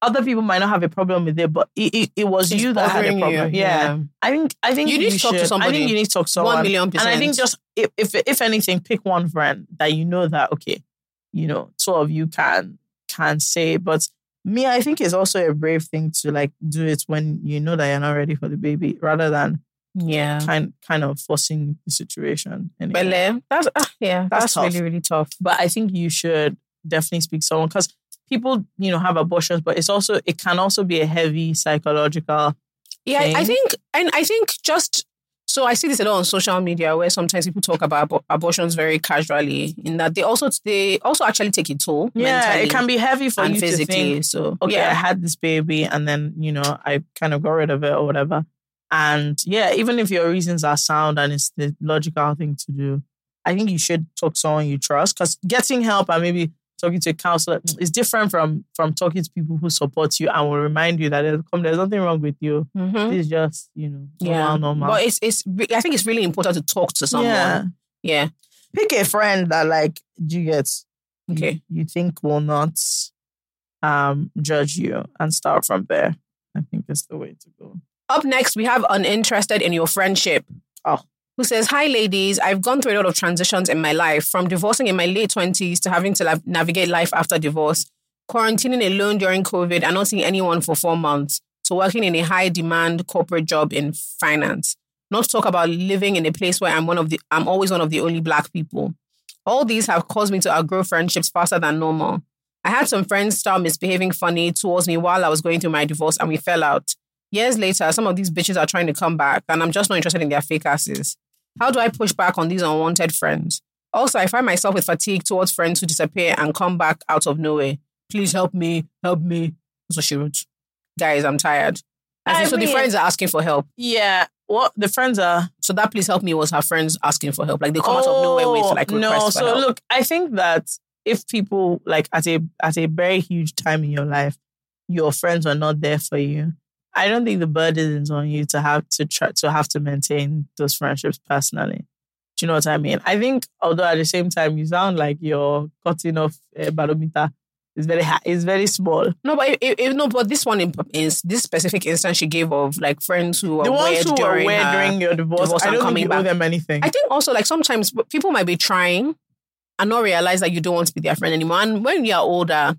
other 0.00 0.22
people 0.24 0.42
might 0.42 0.58
not 0.58 0.68
have 0.68 0.82
a 0.82 0.88
problem 0.88 1.24
with 1.24 1.38
it, 1.38 1.52
but 1.52 1.68
it, 1.76 1.94
it, 1.94 2.12
it 2.16 2.24
was 2.28 2.50
It's 2.50 2.60
you 2.62 2.72
that 2.72 2.90
had 2.90 3.04
a 3.04 3.08
bothering 3.12 3.18
you, 3.18 3.24
problem. 3.24 3.54
Yeah. 3.54 3.98
I 4.20 4.30
think 4.30 4.54
I 4.62 4.74
think 4.74 4.90
You 4.90 4.98
need 4.98 5.10
to 5.12 5.18
talk 5.18 5.32
to 5.32 5.38
should. 5.38 5.44
I 5.44 5.46
somebody. 5.46 5.78
think 5.78 5.90
you 5.90 5.96
need 5.96 6.04
to 6.06 6.10
talk 6.10 6.26
to 6.26 6.32
someone. 6.32 6.54
One 6.56 6.62
million 6.64 6.90
percent. 6.90 7.08
And 7.08 7.16
I 7.16 7.18
think 7.18 7.36
just 7.36 7.58
if, 7.76 7.90
if 7.96 8.14
if 8.26 8.40
anything, 8.42 8.80
pick 8.80 9.04
one 9.04 9.28
friend 9.28 9.66
that 9.78 9.92
you 9.92 10.04
know 10.04 10.26
that 10.26 10.52
okay, 10.52 10.82
you 11.32 11.46
know, 11.46 11.70
two 11.78 11.92
of 11.92 12.10
you 12.10 12.26
can 12.26 12.78
can 13.14 13.40
say. 13.40 13.76
But 13.76 14.06
me, 14.44 14.66
I 14.66 14.80
think 14.80 15.00
it's 15.00 15.14
also 15.14 15.48
a 15.48 15.54
brave 15.54 15.84
thing 15.84 16.12
to 16.22 16.32
like 16.32 16.52
do 16.68 16.86
it 16.86 17.02
when 17.06 17.40
you 17.44 17.60
know 17.60 17.76
that 17.76 17.88
you're 17.88 18.00
not 18.00 18.12
ready 18.12 18.34
for 18.34 18.48
the 18.48 18.56
baby, 18.56 18.98
rather 19.00 19.30
than 19.30 19.60
yeah. 19.94 20.40
kind 20.40 20.72
kind 20.86 21.04
of 21.04 21.20
forcing 21.20 21.78
the 21.84 21.92
situation. 21.92 22.70
Anyway. 22.80 23.02
Bele, 23.02 23.42
that's 23.50 23.68
ah, 23.76 23.90
yeah, 24.00 24.28
That's 24.30 24.54
that's, 24.54 24.74
really 24.74 24.82
really 24.82 25.00
tough. 25.00 25.30
But 25.40 25.60
I 25.60 25.68
think 25.68 25.92
you 25.94 26.10
should 26.10 26.56
definitely 26.86 27.20
speak 27.20 27.40
to 27.40 27.46
someone 27.46 27.68
because 27.68 27.94
people, 28.28 28.64
you 28.78 28.90
know, 28.90 28.98
have 28.98 29.16
abortions, 29.16 29.60
but 29.60 29.78
it's 29.78 29.88
also 29.90 30.20
it 30.24 30.38
can 30.38 30.58
also 30.58 30.84
be 30.84 31.00
a 31.00 31.06
heavy 31.06 31.54
psychological. 31.54 32.54
Yeah, 33.04 33.20
I- 33.20 33.34
I 33.40 33.44
think, 33.44 33.74
and 33.94 34.10
I 34.14 34.22
think 34.24 34.50
just 34.62 35.06
so 35.52 35.66
I 35.66 35.74
see 35.74 35.86
this 35.86 36.00
a 36.00 36.04
lot 36.04 36.16
on 36.16 36.24
social 36.24 36.58
media 36.62 36.96
where 36.96 37.10
sometimes 37.10 37.44
people 37.44 37.60
talk 37.60 37.82
about 37.82 38.08
abo- 38.08 38.24
abortions 38.30 38.74
very 38.74 38.98
casually. 38.98 39.74
In 39.84 39.98
that 39.98 40.14
they 40.14 40.22
also 40.22 40.48
they 40.64 40.98
also 41.00 41.26
actually 41.26 41.50
take 41.50 41.68
a 41.68 41.74
toll. 41.74 42.10
Yeah, 42.14 42.40
mentally 42.40 42.64
it 42.64 42.70
can 42.70 42.86
be 42.86 42.96
heavy 42.96 43.28
for 43.28 43.44
you 43.44 43.54
to 43.54 43.60
physically. 43.60 43.94
think. 43.94 44.24
So 44.24 44.56
okay, 44.62 44.80
I 44.80 44.94
had 44.94 45.20
this 45.20 45.36
baby 45.36 45.84
and 45.84 46.08
then, 46.08 46.32
you 46.38 46.52
know, 46.52 46.62
I 46.86 47.02
kind 47.20 47.34
of 47.34 47.42
got 47.42 47.50
rid 47.50 47.68
of 47.68 47.84
it 47.84 47.92
or 47.92 48.06
whatever. 48.06 48.46
And 48.90 49.38
yeah, 49.44 49.74
even 49.74 49.98
if 49.98 50.10
your 50.10 50.30
reasons 50.30 50.64
are 50.64 50.78
sound 50.78 51.18
and 51.18 51.34
it's 51.34 51.52
the 51.54 51.76
logical 51.82 52.34
thing 52.34 52.56
to 52.56 52.72
do, 52.72 53.02
I 53.44 53.54
think 53.54 53.68
you 53.68 53.78
should 53.78 54.06
talk 54.16 54.32
to 54.32 54.40
someone 54.40 54.66
you 54.66 54.78
trust 54.78 55.18
because 55.18 55.36
getting 55.46 55.82
help 55.82 56.08
and 56.08 56.22
maybe 56.22 56.52
talking 56.82 57.00
to 57.00 57.10
a 57.10 57.14
counselor 57.14 57.60
is 57.78 57.90
different 57.90 58.30
from 58.30 58.64
from 58.74 58.92
talking 58.92 59.22
to 59.22 59.30
people 59.30 59.56
who 59.56 59.70
support 59.70 60.18
you 60.20 60.28
and 60.28 60.48
will 60.50 60.58
remind 60.58 61.00
you 61.00 61.08
that 61.10 61.22
there's, 61.22 61.40
come, 61.50 61.62
there's 61.62 61.76
nothing 61.78 62.00
wrong 62.00 62.20
with 62.20 62.36
you. 62.40 62.66
Mhm. 62.76 63.12
It's 63.18 63.28
just, 63.28 63.70
you 63.74 63.88
know, 63.88 64.08
normal, 64.20 64.50
yeah. 64.50 64.56
normal. 64.56 64.88
But 64.88 65.02
it's 65.04 65.18
it's 65.22 65.42
I 65.72 65.80
think 65.80 65.94
it's 65.94 66.06
really 66.06 66.24
important 66.24 66.56
to 66.56 66.62
talk 66.62 66.92
to 66.94 67.06
someone. 67.06 67.30
Yeah. 67.30 67.64
Yeah. 68.02 68.28
Pick 68.74 68.92
a 68.92 69.04
friend 69.04 69.48
that 69.50 69.66
like 69.66 70.00
you 70.18 70.44
get 70.44 70.68
Okay. 71.30 71.62
you 71.70 71.84
think 71.84 72.22
will 72.22 72.40
not 72.40 72.78
um 73.82 74.30
judge 74.40 74.76
you 74.76 75.04
and 75.18 75.32
start 75.32 75.64
from 75.64 75.86
there. 75.88 76.16
I 76.56 76.60
think 76.70 76.84
it's 76.88 77.06
the 77.06 77.16
way 77.16 77.36
to 77.40 77.48
go. 77.58 77.80
Up 78.08 78.24
next, 78.24 78.56
we 78.56 78.64
have 78.66 78.84
uninterested 78.90 79.62
in 79.62 79.72
your 79.72 79.86
friendship. 79.86 80.44
Oh. 80.84 81.00
Who 81.38 81.44
says, 81.44 81.68
Hi, 81.68 81.86
ladies. 81.86 82.38
I've 82.38 82.60
gone 82.60 82.82
through 82.82 82.92
a 82.92 82.96
lot 82.96 83.06
of 83.06 83.14
transitions 83.14 83.70
in 83.70 83.80
my 83.80 83.92
life, 83.92 84.26
from 84.26 84.48
divorcing 84.48 84.86
in 84.86 84.96
my 84.96 85.06
late 85.06 85.30
20s 85.30 85.80
to 85.80 85.90
having 85.90 86.12
to 86.14 86.24
like, 86.24 86.46
navigate 86.46 86.88
life 86.88 87.12
after 87.14 87.38
divorce, 87.38 87.86
quarantining 88.30 88.84
alone 88.86 89.16
during 89.16 89.42
COVID 89.42 89.82
and 89.82 89.94
not 89.94 90.08
seeing 90.08 90.22
anyone 90.22 90.60
for 90.60 90.76
four 90.76 90.96
months, 90.96 91.40
to 91.64 91.74
working 91.74 92.04
in 92.04 92.14
a 92.16 92.20
high 92.20 92.50
demand 92.50 93.06
corporate 93.06 93.46
job 93.46 93.72
in 93.72 93.94
finance. 93.94 94.76
Not 95.10 95.24
to 95.24 95.30
talk 95.30 95.46
about 95.46 95.70
living 95.70 96.16
in 96.16 96.26
a 96.26 96.32
place 96.32 96.60
where 96.60 96.74
I'm 96.74 96.86
one 96.86 96.98
of 96.98 97.08
the 97.08 97.18
I'm 97.30 97.48
always 97.48 97.70
one 97.70 97.80
of 97.80 97.88
the 97.88 98.00
only 98.00 98.20
black 98.20 98.52
people. 98.52 98.94
All 99.46 99.64
these 99.64 99.86
have 99.86 100.08
caused 100.08 100.32
me 100.32 100.40
to 100.40 100.52
outgrow 100.52 100.84
friendships 100.84 101.30
faster 101.30 101.58
than 101.58 101.78
normal. 101.78 102.22
I 102.62 102.70
had 102.70 102.88
some 102.88 103.04
friends 103.04 103.38
start 103.38 103.62
misbehaving 103.62 104.12
funny 104.12 104.52
towards 104.52 104.86
me 104.86 104.98
while 104.98 105.24
I 105.24 105.28
was 105.28 105.40
going 105.40 105.60
through 105.60 105.70
my 105.70 105.86
divorce 105.86 106.18
and 106.18 106.28
we 106.28 106.36
fell 106.36 106.62
out. 106.62 106.94
Years 107.30 107.58
later, 107.58 107.90
some 107.92 108.06
of 108.06 108.14
these 108.16 108.30
bitches 108.30 108.60
are 108.60 108.66
trying 108.66 108.86
to 108.86 108.92
come 108.92 109.16
back, 109.16 109.42
and 109.48 109.62
I'm 109.62 109.72
just 109.72 109.88
not 109.88 109.96
interested 109.96 110.20
in 110.20 110.28
their 110.28 110.42
fake 110.42 110.66
asses. 110.66 111.16
How 111.60 111.70
do 111.70 111.78
I 111.78 111.88
push 111.88 112.12
back 112.12 112.38
on 112.38 112.48
these 112.48 112.62
unwanted 112.62 113.14
friends? 113.14 113.62
Also, 113.92 114.18
I 114.18 114.26
find 114.26 114.46
myself 114.46 114.74
with 114.74 114.84
fatigue 114.84 115.24
towards 115.24 115.52
friends 115.52 115.80
who 115.80 115.86
disappear 115.86 116.34
and 116.38 116.54
come 116.54 116.78
back 116.78 117.02
out 117.08 117.26
of 117.26 117.38
nowhere. 117.38 117.76
Please 118.10 118.32
help 118.32 118.54
me, 118.54 118.86
help 119.02 119.20
me. 119.20 119.54
That's 119.88 119.98
what 119.98 120.04
she 120.04 120.16
wrote. 120.16 120.44
Guys, 120.98 121.24
I'm 121.24 121.38
tired. 121.38 121.80
I 122.24 122.44
so 122.44 122.56
the 122.56 122.66
friends 122.66 122.94
are 122.94 123.04
asking 123.04 123.28
for 123.28 123.42
help. 123.42 123.66
Yeah. 123.76 124.26
What 124.46 124.72
the 124.76 124.88
friends 124.88 125.18
are 125.18 125.48
So 125.60 125.72
that 125.72 125.90
please 125.90 126.06
help 126.06 126.22
me 126.22 126.34
was 126.34 126.50
her 126.50 126.62
friends 126.62 126.98
asking 127.02 127.32
for 127.32 127.44
help. 127.46 127.62
Like 127.62 127.72
they 127.72 127.80
come 127.80 127.96
out 127.96 128.06
of 128.06 128.22
nowhere 128.22 128.48
with 128.48 128.76
like 128.76 128.92
oh, 128.92 128.96
requests 128.96 129.14
Oh, 129.14 129.18
no. 129.18 129.30
So 129.30 129.46
help. 129.46 129.58
look, 129.58 129.80
I 129.90 130.02
think 130.02 130.36
that 130.36 130.68
if 131.04 131.26
people 131.26 131.80
like 131.84 132.08
at 132.12 132.26
a 132.26 132.40
at 132.62 132.76
a 132.78 132.86
very 132.86 133.20
huge 133.20 133.54
time 133.54 133.82
in 133.84 133.90
your 133.90 134.04
life, 134.04 134.36
your 134.88 135.12
friends 135.12 135.46
are 135.46 135.54
not 135.54 135.80
there 135.80 135.98
for 135.98 136.18
you. 136.18 136.52
I 136.94 137.08
don't 137.08 137.24
think 137.24 137.40
the 137.40 137.46
burden 137.46 138.02
is 138.02 138.10
on 138.10 138.28
you 138.28 138.44
to 138.46 138.60
have 138.60 138.88
to 138.90 139.06
try 139.06 139.30
to 139.36 139.50
have 139.50 139.68
to 139.68 139.80
maintain 139.80 140.48
those 140.56 140.74
friendships 140.74 141.18
personally. 141.28 141.86
Do 142.36 142.44
you 142.44 142.48
know 142.48 142.54
what 142.54 142.66
I 142.66 142.76
mean? 142.78 143.00
I 143.04 143.18
think, 143.18 143.46
although 143.60 143.84
at 143.84 143.96
the 143.96 144.04
same 144.04 144.28
time 144.28 144.58
you 144.58 144.66
sound 144.66 144.98
like 144.98 145.18
you're 145.20 145.70
cutting 145.84 146.18
off 146.18 146.36
a 146.56 146.70
barometer, 146.70 147.30
it's 147.74 147.86
very 147.86 148.02
high, 148.02 148.18
it's 148.24 148.44
very 148.44 148.66
small. 148.66 149.12
No, 149.24 149.36
but 149.36 149.48
if, 149.48 149.58
if, 149.78 149.94
no, 149.94 150.08
but 150.08 150.28
this 150.28 150.44
one 150.44 150.60
in, 150.60 150.74
is 150.92 151.22
this 151.22 151.42
specific 151.42 151.86
instance 151.86 152.18
she 152.18 152.26
gave 152.26 152.52
of 152.52 152.78
like 152.78 153.00
friends 153.00 153.40
who 153.40 153.56
were 153.56 153.64
the 153.64 153.72
ones 153.72 154.02
who 154.02 154.10
were 154.10 154.16
during 154.16 154.46
weird 154.46 154.62
her- 154.62 154.72
during 154.72 155.00
your 155.00 155.14
divorce, 155.14 155.42
divorce 155.42 155.62
I 155.62 155.70
don't 155.70 155.80
coming 155.80 156.04
think 156.04 156.12
you 156.12 156.18
owe 156.18 156.22
them 156.22 156.42
anything. 156.42 156.82
I 156.84 156.90
think 156.90 157.10
also 157.10 157.32
like 157.32 157.46
sometimes 157.46 157.92
people 158.10 158.30
might 158.30 158.44
be 158.44 158.56
trying 158.56 159.16
and 159.78 159.88
not 159.88 160.02
realize 160.02 160.40
that 160.40 160.52
you 160.52 160.60
don't 160.60 160.74
want 160.74 160.88
to 160.88 160.94
be 160.94 161.00
their 161.00 161.16
friend 161.16 161.32
anymore. 161.32 161.60
And 161.60 161.82
when 161.82 162.04
you're 162.04 162.18
older, 162.18 162.76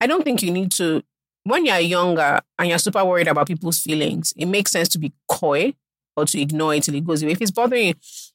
I 0.00 0.06
don't 0.06 0.22
think 0.22 0.42
you 0.42 0.50
need 0.52 0.70
to. 0.72 1.02
When 1.44 1.64
you're 1.64 1.78
younger 1.78 2.40
and 2.58 2.68
you're 2.68 2.78
super 2.78 3.04
worried 3.04 3.28
about 3.28 3.46
people's 3.48 3.80
feelings, 3.80 4.32
it 4.36 4.46
makes 4.46 4.72
sense 4.72 4.88
to 4.90 4.98
be 4.98 5.12
coy 5.28 5.74
or 6.16 6.24
to 6.26 6.40
ignore 6.40 6.74
it 6.74 6.82
till 6.82 6.94
it 6.94 7.04
goes 7.06 7.22
away. 7.22 7.32
If 7.32 7.40
it's 7.40 7.50
bothering 7.50 7.88
you, 7.88 7.94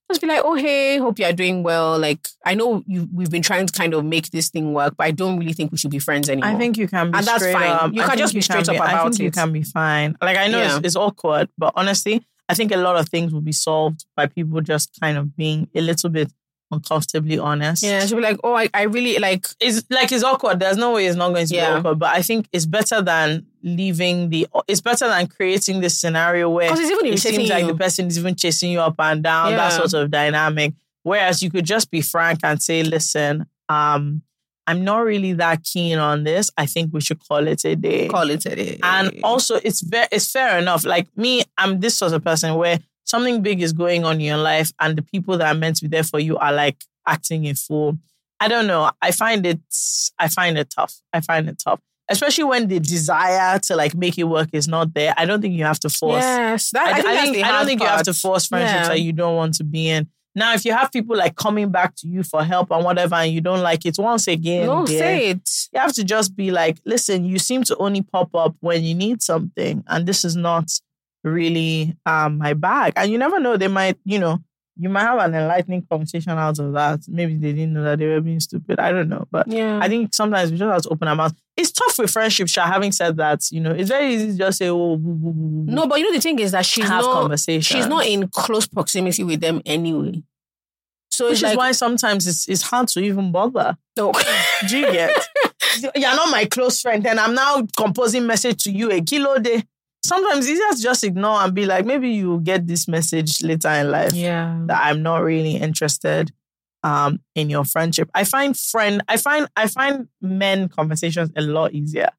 just 0.10 0.22
be 0.22 0.28
like, 0.28 0.42
"Oh 0.44 0.56
hey, 0.56 0.98
hope 0.98 1.20
you're 1.20 1.34
doing 1.34 1.62
well." 1.62 2.00
Like 2.00 2.28
I 2.46 2.56
know 2.56 2.84
you, 2.88 3.08
we've 3.14 3.30
been 3.30 3.42
trying 3.44 3.68
to 3.68 3.74
kind 3.74 3.94
of 3.94 4.04
make 4.06 4.32
this 4.32 4.50
thing 4.50 4.74
work, 4.74 4.96
but 4.98 5.06
I 5.06 5.12
don't 5.12 5.38
really 5.40 5.54
think 5.54 5.72
we 5.72 5.78
should 5.78 5.92
be 5.92 6.00
friends 6.00 6.30
anymore. 6.30 6.50
I 6.50 6.56
think 6.56 6.78
you 6.78 6.88
can 6.88 7.12
be 7.12 7.18
And 7.18 7.28
that's 7.28 7.38
straight 7.44 7.54
fine. 7.54 7.70
up. 7.72 7.94
You 7.94 8.02
I 8.02 8.08
can 8.08 8.18
just 8.18 8.34
be 8.34 8.42
straight 8.42 8.68
up 8.70 8.76
I 8.80 8.92
about 8.92 9.12
think 9.12 9.20
you 9.24 9.32
can 9.32 9.52
be 9.52 9.64
fine. 9.64 10.16
Like 10.22 10.38
I 10.38 10.48
know 10.48 10.60
Yeah. 10.60 10.78
it's, 10.78 10.86
it's 10.88 10.96
awkward, 10.96 11.50
but 11.58 11.74
honestly, 11.76 12.26
I 12.50 12.54
think 12.56 12.72
a 12.72 12.78
lot 12.78 12.96
of 12.98 13.10
things 13.10 13.34
will 13.34 13.42
be 13.42 13.52
solved 13.52 14.06
by 14.16 14.28
people 14.28 14.62
just 14.62 14.98
kind 15.00 15.18
of 15.18 15.36
being 15.36 15.68
a 15.76 15.82
little 15.82 16.10
bit 16.10 16.32
uncomfortably 16.72 17.38
honest. 17.40 17.84
yeah, 17.84 18.06
she'll 18.06 18.18
be 18.18 18.24
like, 18.24 18.40
"Oh, 18.44 18.54
I, 18.56 18.70
I 18.74 18.84
really 18.84 19.18
like." 19.20 19.46
It's 19.60 19.84
like 19.90 20.12
it's 20.12 20.24
awkward. 20.24 20.60
There's 20.60 20.78
no 20.78 20.94
way 20.94 21.06
it's 21.08 21.16
not 21.16 21.34
going 21.34 21.48
to 21.48 21.56
Yeah. 21.56 21.72
be 21.74 21.80
awkward. 21.80 22.00
But 22.00 22.16
I 22.16 22.22
think 22.22 22.48
it's 22.52 22.66
better 22.66 23.02
than 23.02 23.46
leaving 23.64 24.30
the. 24.30 24.48
It's 24.68 24.82
better 24.82 25.08
than 25.08 25.28
creating 25.28 25.82
this 25.82 25.98
scenario 25.98 26.50
where 26.50 26.72
it's 26.72 26.82
even 26.82 27.06
it 27.08 27.20
seems 27.20 27.50
like 27.50 27.62
you. 27.66 27.72
the 27.72 27.78
person 27.78 28.08
is 28.08 28.18
even 28.18 28.36
chasing 28.36 28.72
you 28.72 28.82
up 28.82 28.96
and 29.00 29.24
down. 29.24 29.52
That 29.52 29.74
sort 29.74 29.94
of 29.94 30.12
dynamic. 30.12 30.74
Whereas 31.04 31.44
you 31.44 31.52
could 31.52 31.66
just 31.66 31.92
be 31.92 32.02
frank 32.02 32.40
and 32.44 32.62
say, 32.62 32.82
"Listen, 32.84 33.46
um, 33.70 34.24
I'm 34.68 34.84
not 34.84 35.06
really 35.06 35.34
that 35.34 35.64
keen 35.64 36.00
on 36.00 36.24
this. 36.24 36.50
I 36.58 36.66
think 36.66 36.92
we 36.92 37.00
should 37.02 37.20
call 37.28 37.48
it 37.48 37.64
a 37.66 37.76
day." 37.76 38.08
Call 38.08 38.30
it 38.32 38.44
a 38.48 38.56
day. 38.56 38.80
And 38.82 39.20
also, 39.24 39.60
it's 39.64 39.82
very, 39.82 40.08
it's 40.12 40.32
fair 40.32 40.58
enough. 40.58 40.84
Like 40.84 41.08
me, 41.16 41.44
I'm 41.60 41.80
this 41.80 41.96
sort 41.96 42.14
of 42.14 42.24
person 42.24 42.56
where 42.56 42.80
something 43.06 43.42
big 43.42 43.62
is 43.62 43.72
going 43.74 44.04
on 44.04 44.16
in 44.16 44.22
your 44.22 44.38
life, 44.38 44.72
and 44.80 44.98
the 44.98 45.02
people 45.02 45.38
that 45.38 45.48
are 45.56 45.58
meant 45.58 45.78
to 45.78 45.84
be 45.86 45.88
there 45.90 46.04
for 46.04 46.20
you 46.20 46.38
are 46.38 46.52
like 46.52 46.84
acting 47.08 47.46
in 47.46 47.56
fool. 47.56 47.98
I 48.40 48.50
don't 48.50 48.68
know. 48.68 48.92
I 49.02 49.12
find 49.12 49.46
it, 49.46 49.60
I 50.20 50.28
find 50.28 50.58
it 50.58 50.70
tough. 50.70 50.94
I 51.14 51.22
find 51.22 51.48
it 51.48 51.58
tough, 51.64 51.80
especially 52.10 52.44
when 52.44 52.68
the 52.68 52.80
desire 52.82 53.58
to 53.60 53.76
like 53.76 53.96
make 53.96 54.18
it 54.18 54.26
work 54.26 54.50
is 54.52 54.68
not 54.68 54.94
there. 54.94 55.14
I 55.18 55.26
don't 55.26 55.42
think 55.42 55.54
you 55.54 55.64
have 55.64 55.80
to 55.82 55.90
force. 55.90 56.22
Yes, 56.22 56.72
that, 56.72 56.88
I, 56.88 56.92
I, 56.92 57.02
think 57.02 57.08
I 57.08 57.26
think 57.32 57.46
I 57.46 57.52
don't 57.52 57.66
think 57.66 57.82
you 57.82 57.88
have 57.88 58.04
to 58.04 58.14
force 58.14 58.48
friendships 58.48 58.82
Yeah. 58.84 58.88
that 58.90 59.02
you 59.02 59.14
don't 59.14 59.36
want 59.38 59.54
to 59.56 59.64
be 59.64 59.88
in. 59.90 60.10
Now, 60.38 60.54
if 60.54 60.66
you 60.66 60.74
have 60.74 60.92
people 60.92 61.16
like 61.16 61.38
coming 61.38 61.70
back 61.70 61.96
to 61.96 62.10
you 62.10 62.22
for 62.22 62.44
help 62.44 62.70
and 62.70 62.84
whatever, 62.84 63.16
and 63.16 63.32
you 63.32 63.40
don't 63.40 63.62
like 63.62 63.86
it, 63.86 63.98
once 63.98 64.28
again, 64.28 64.66
No, 64.66 64.86
dear, 64.86 65.00
say 65.00 65.30
it. 65.30 65.50
you 65.74 65.80
have 65.80 65.94
to 65.94 66.04
just 66.04 66.36
be 66.36 66.52
like, 66.52 66.78
listen, 66.84 67.24
you 67.24 67.40
seem 67.40 67.64
to 67.64 67.78
only 67.78 68.02
pop 68.02 68.36
up 68.36 68.54
when 68.60 68.84
you 68.84 68.94
need 68.96 69.22
something, 69.22 69.82
and 69.88 70.06
this 70.06 70.26
is 70.26 70.36
not 70.36 70.70
really 71.26 71.96
um 72.06 72.38
my 72.38 72.54
bag. 72.54 72.94
And 72.96 73.12
you 73.12 73.18
never 73.18 73.40
know, 73.40 73.58
they 73.58 73.68
might, 73.68 73.98
you 74.06 74.20
know, 74.20 74.40
you 74.78 74.90
might 74.90 75.02
have 75.04 75.20
an 75.20 75.34
enlightening 75.34 75.86
conversation 75.90 76.32
out 76.34 76.60
of 76.60 76.74
that. 76.74 77.00
Maybe 77.08 77.36
they 77.36 77.54
didn't 77.54 77.74
know 77.74 77.84
that 77.84 77.98
they 78.00 78.08
were 78.08 78.20
being 78.22 78.42
stupid. 78.42 78.78
I 78.80 78.92
don't 78.92 79.08
know. 79.10 79.26
But 79.32 79.48
Yeah. 79.48 79.80
I 79.82 79.88
think 79.88 80.14
sometimes 80.14 80.52
we 80.52 80.58
just 80.58 80.70
have 80.72 80.82
to 80.84 80.90
open 80.90 81.08
our 81.08 81.16
mouth. 81.16 81.34
it's 81.56 81.72
tough 81.72 81.98
with 81.98 82.12
friendship. 82.12 82.50
Sha, 82.50 82.66
having 82.66 82.92
said 82.92 83.16
that, 83.18 83.50
you 83.52 83.62
know, 83.62 83.72
it's 83.72 83.90
very 83.90 84.14
easy 84.14 84.28
to 84.34 84.38
just 84.38 84.58
say, 84.58 84.68
oh, 84.68 84.98
boo, 84.98 85.14
boo, 85.14 85.32
boo. 85.32 85.72
No, 85.72 85.88
but 85.88 86.00
you 86.00 86.06
know 86.06 86.14
the 86.14 86.20
thing 86.22 86.40
is 86.40 86.52
that 86.52 86.66
she's 86.66 86.84
have 86.90 87.04
not 87.06 87.40
she's 87.40 87.88
not 87.88 88.06
in 88.06 88.28
close 88.28 88.68
proximity 88.68 89.24
with 89.24 89.40
them 89.40 89.62
anyway. 89.66 90.22
So 91.10 91.30
Which 91.30 91.38
is 91.38 91.44
like, 91.44 91.58
why 91.58 91.72
sometimes 91.72 92.28
it's, 92.28 92.50
it's 92.50 92.62
hard 92.62 92.90
to 92.90 93.00
even 93.00 93.32
bother. 93.32 93.78
no. 93.98 94.12
Do 94.68 94.78
you 94.78 94.92
get? 94.92 95.16
You're 95.96 96.16
not 96.16 96.30
my 96.32 96.44
close 96.46 96.82
friend, 96.82 97.06
and 97.08 97.18
I'm 97.20 97.34
now 97.34 97.66
composing 97.78 98.28
message 98.28 98.64
to 98.64 98.72
you 98.72 98.92
a 98.92 99.00
kilo 99.02 99.38
day. 99.40 99.64
Sometimes 100.06 100.46
it's 100.46 100.60
easier 100.60 100.72
to 100.72 100.82
just 100.82 101.04
ignore 101.04 101.40
and 101.42 101.54
be 101.54 101.66
like, 101.66 101.86
maybe 101.86 102.10
you 102.10 102.40
get 102.42 102.68
this 102.68 102.88
message 102.88 103.42
later 103.44 103.70
in 103.70 103.92
life 103.92 104.14
yeah. 104.14 104.62
that 104.68 104.86
I'm 104.86 105.02
not 105.04 105.24
really 105.24 105.56
interested 105.56 106.32
um 106.84 107.20
in 107.34 107.50
your 107.50 107.66
friendship. 107.66 108.10
I 108.14 108.24
find 108.24 108.56
friend 108.58 109.02
I 109.08 109.18
find 109.18 109.48
I 109.56 109.68
find 109.68 110.08
men 110.22 110.70
conversations 110.70 111.32
a 111.36 111.42
lot 111.42 111.74
easier. 111.74 112.10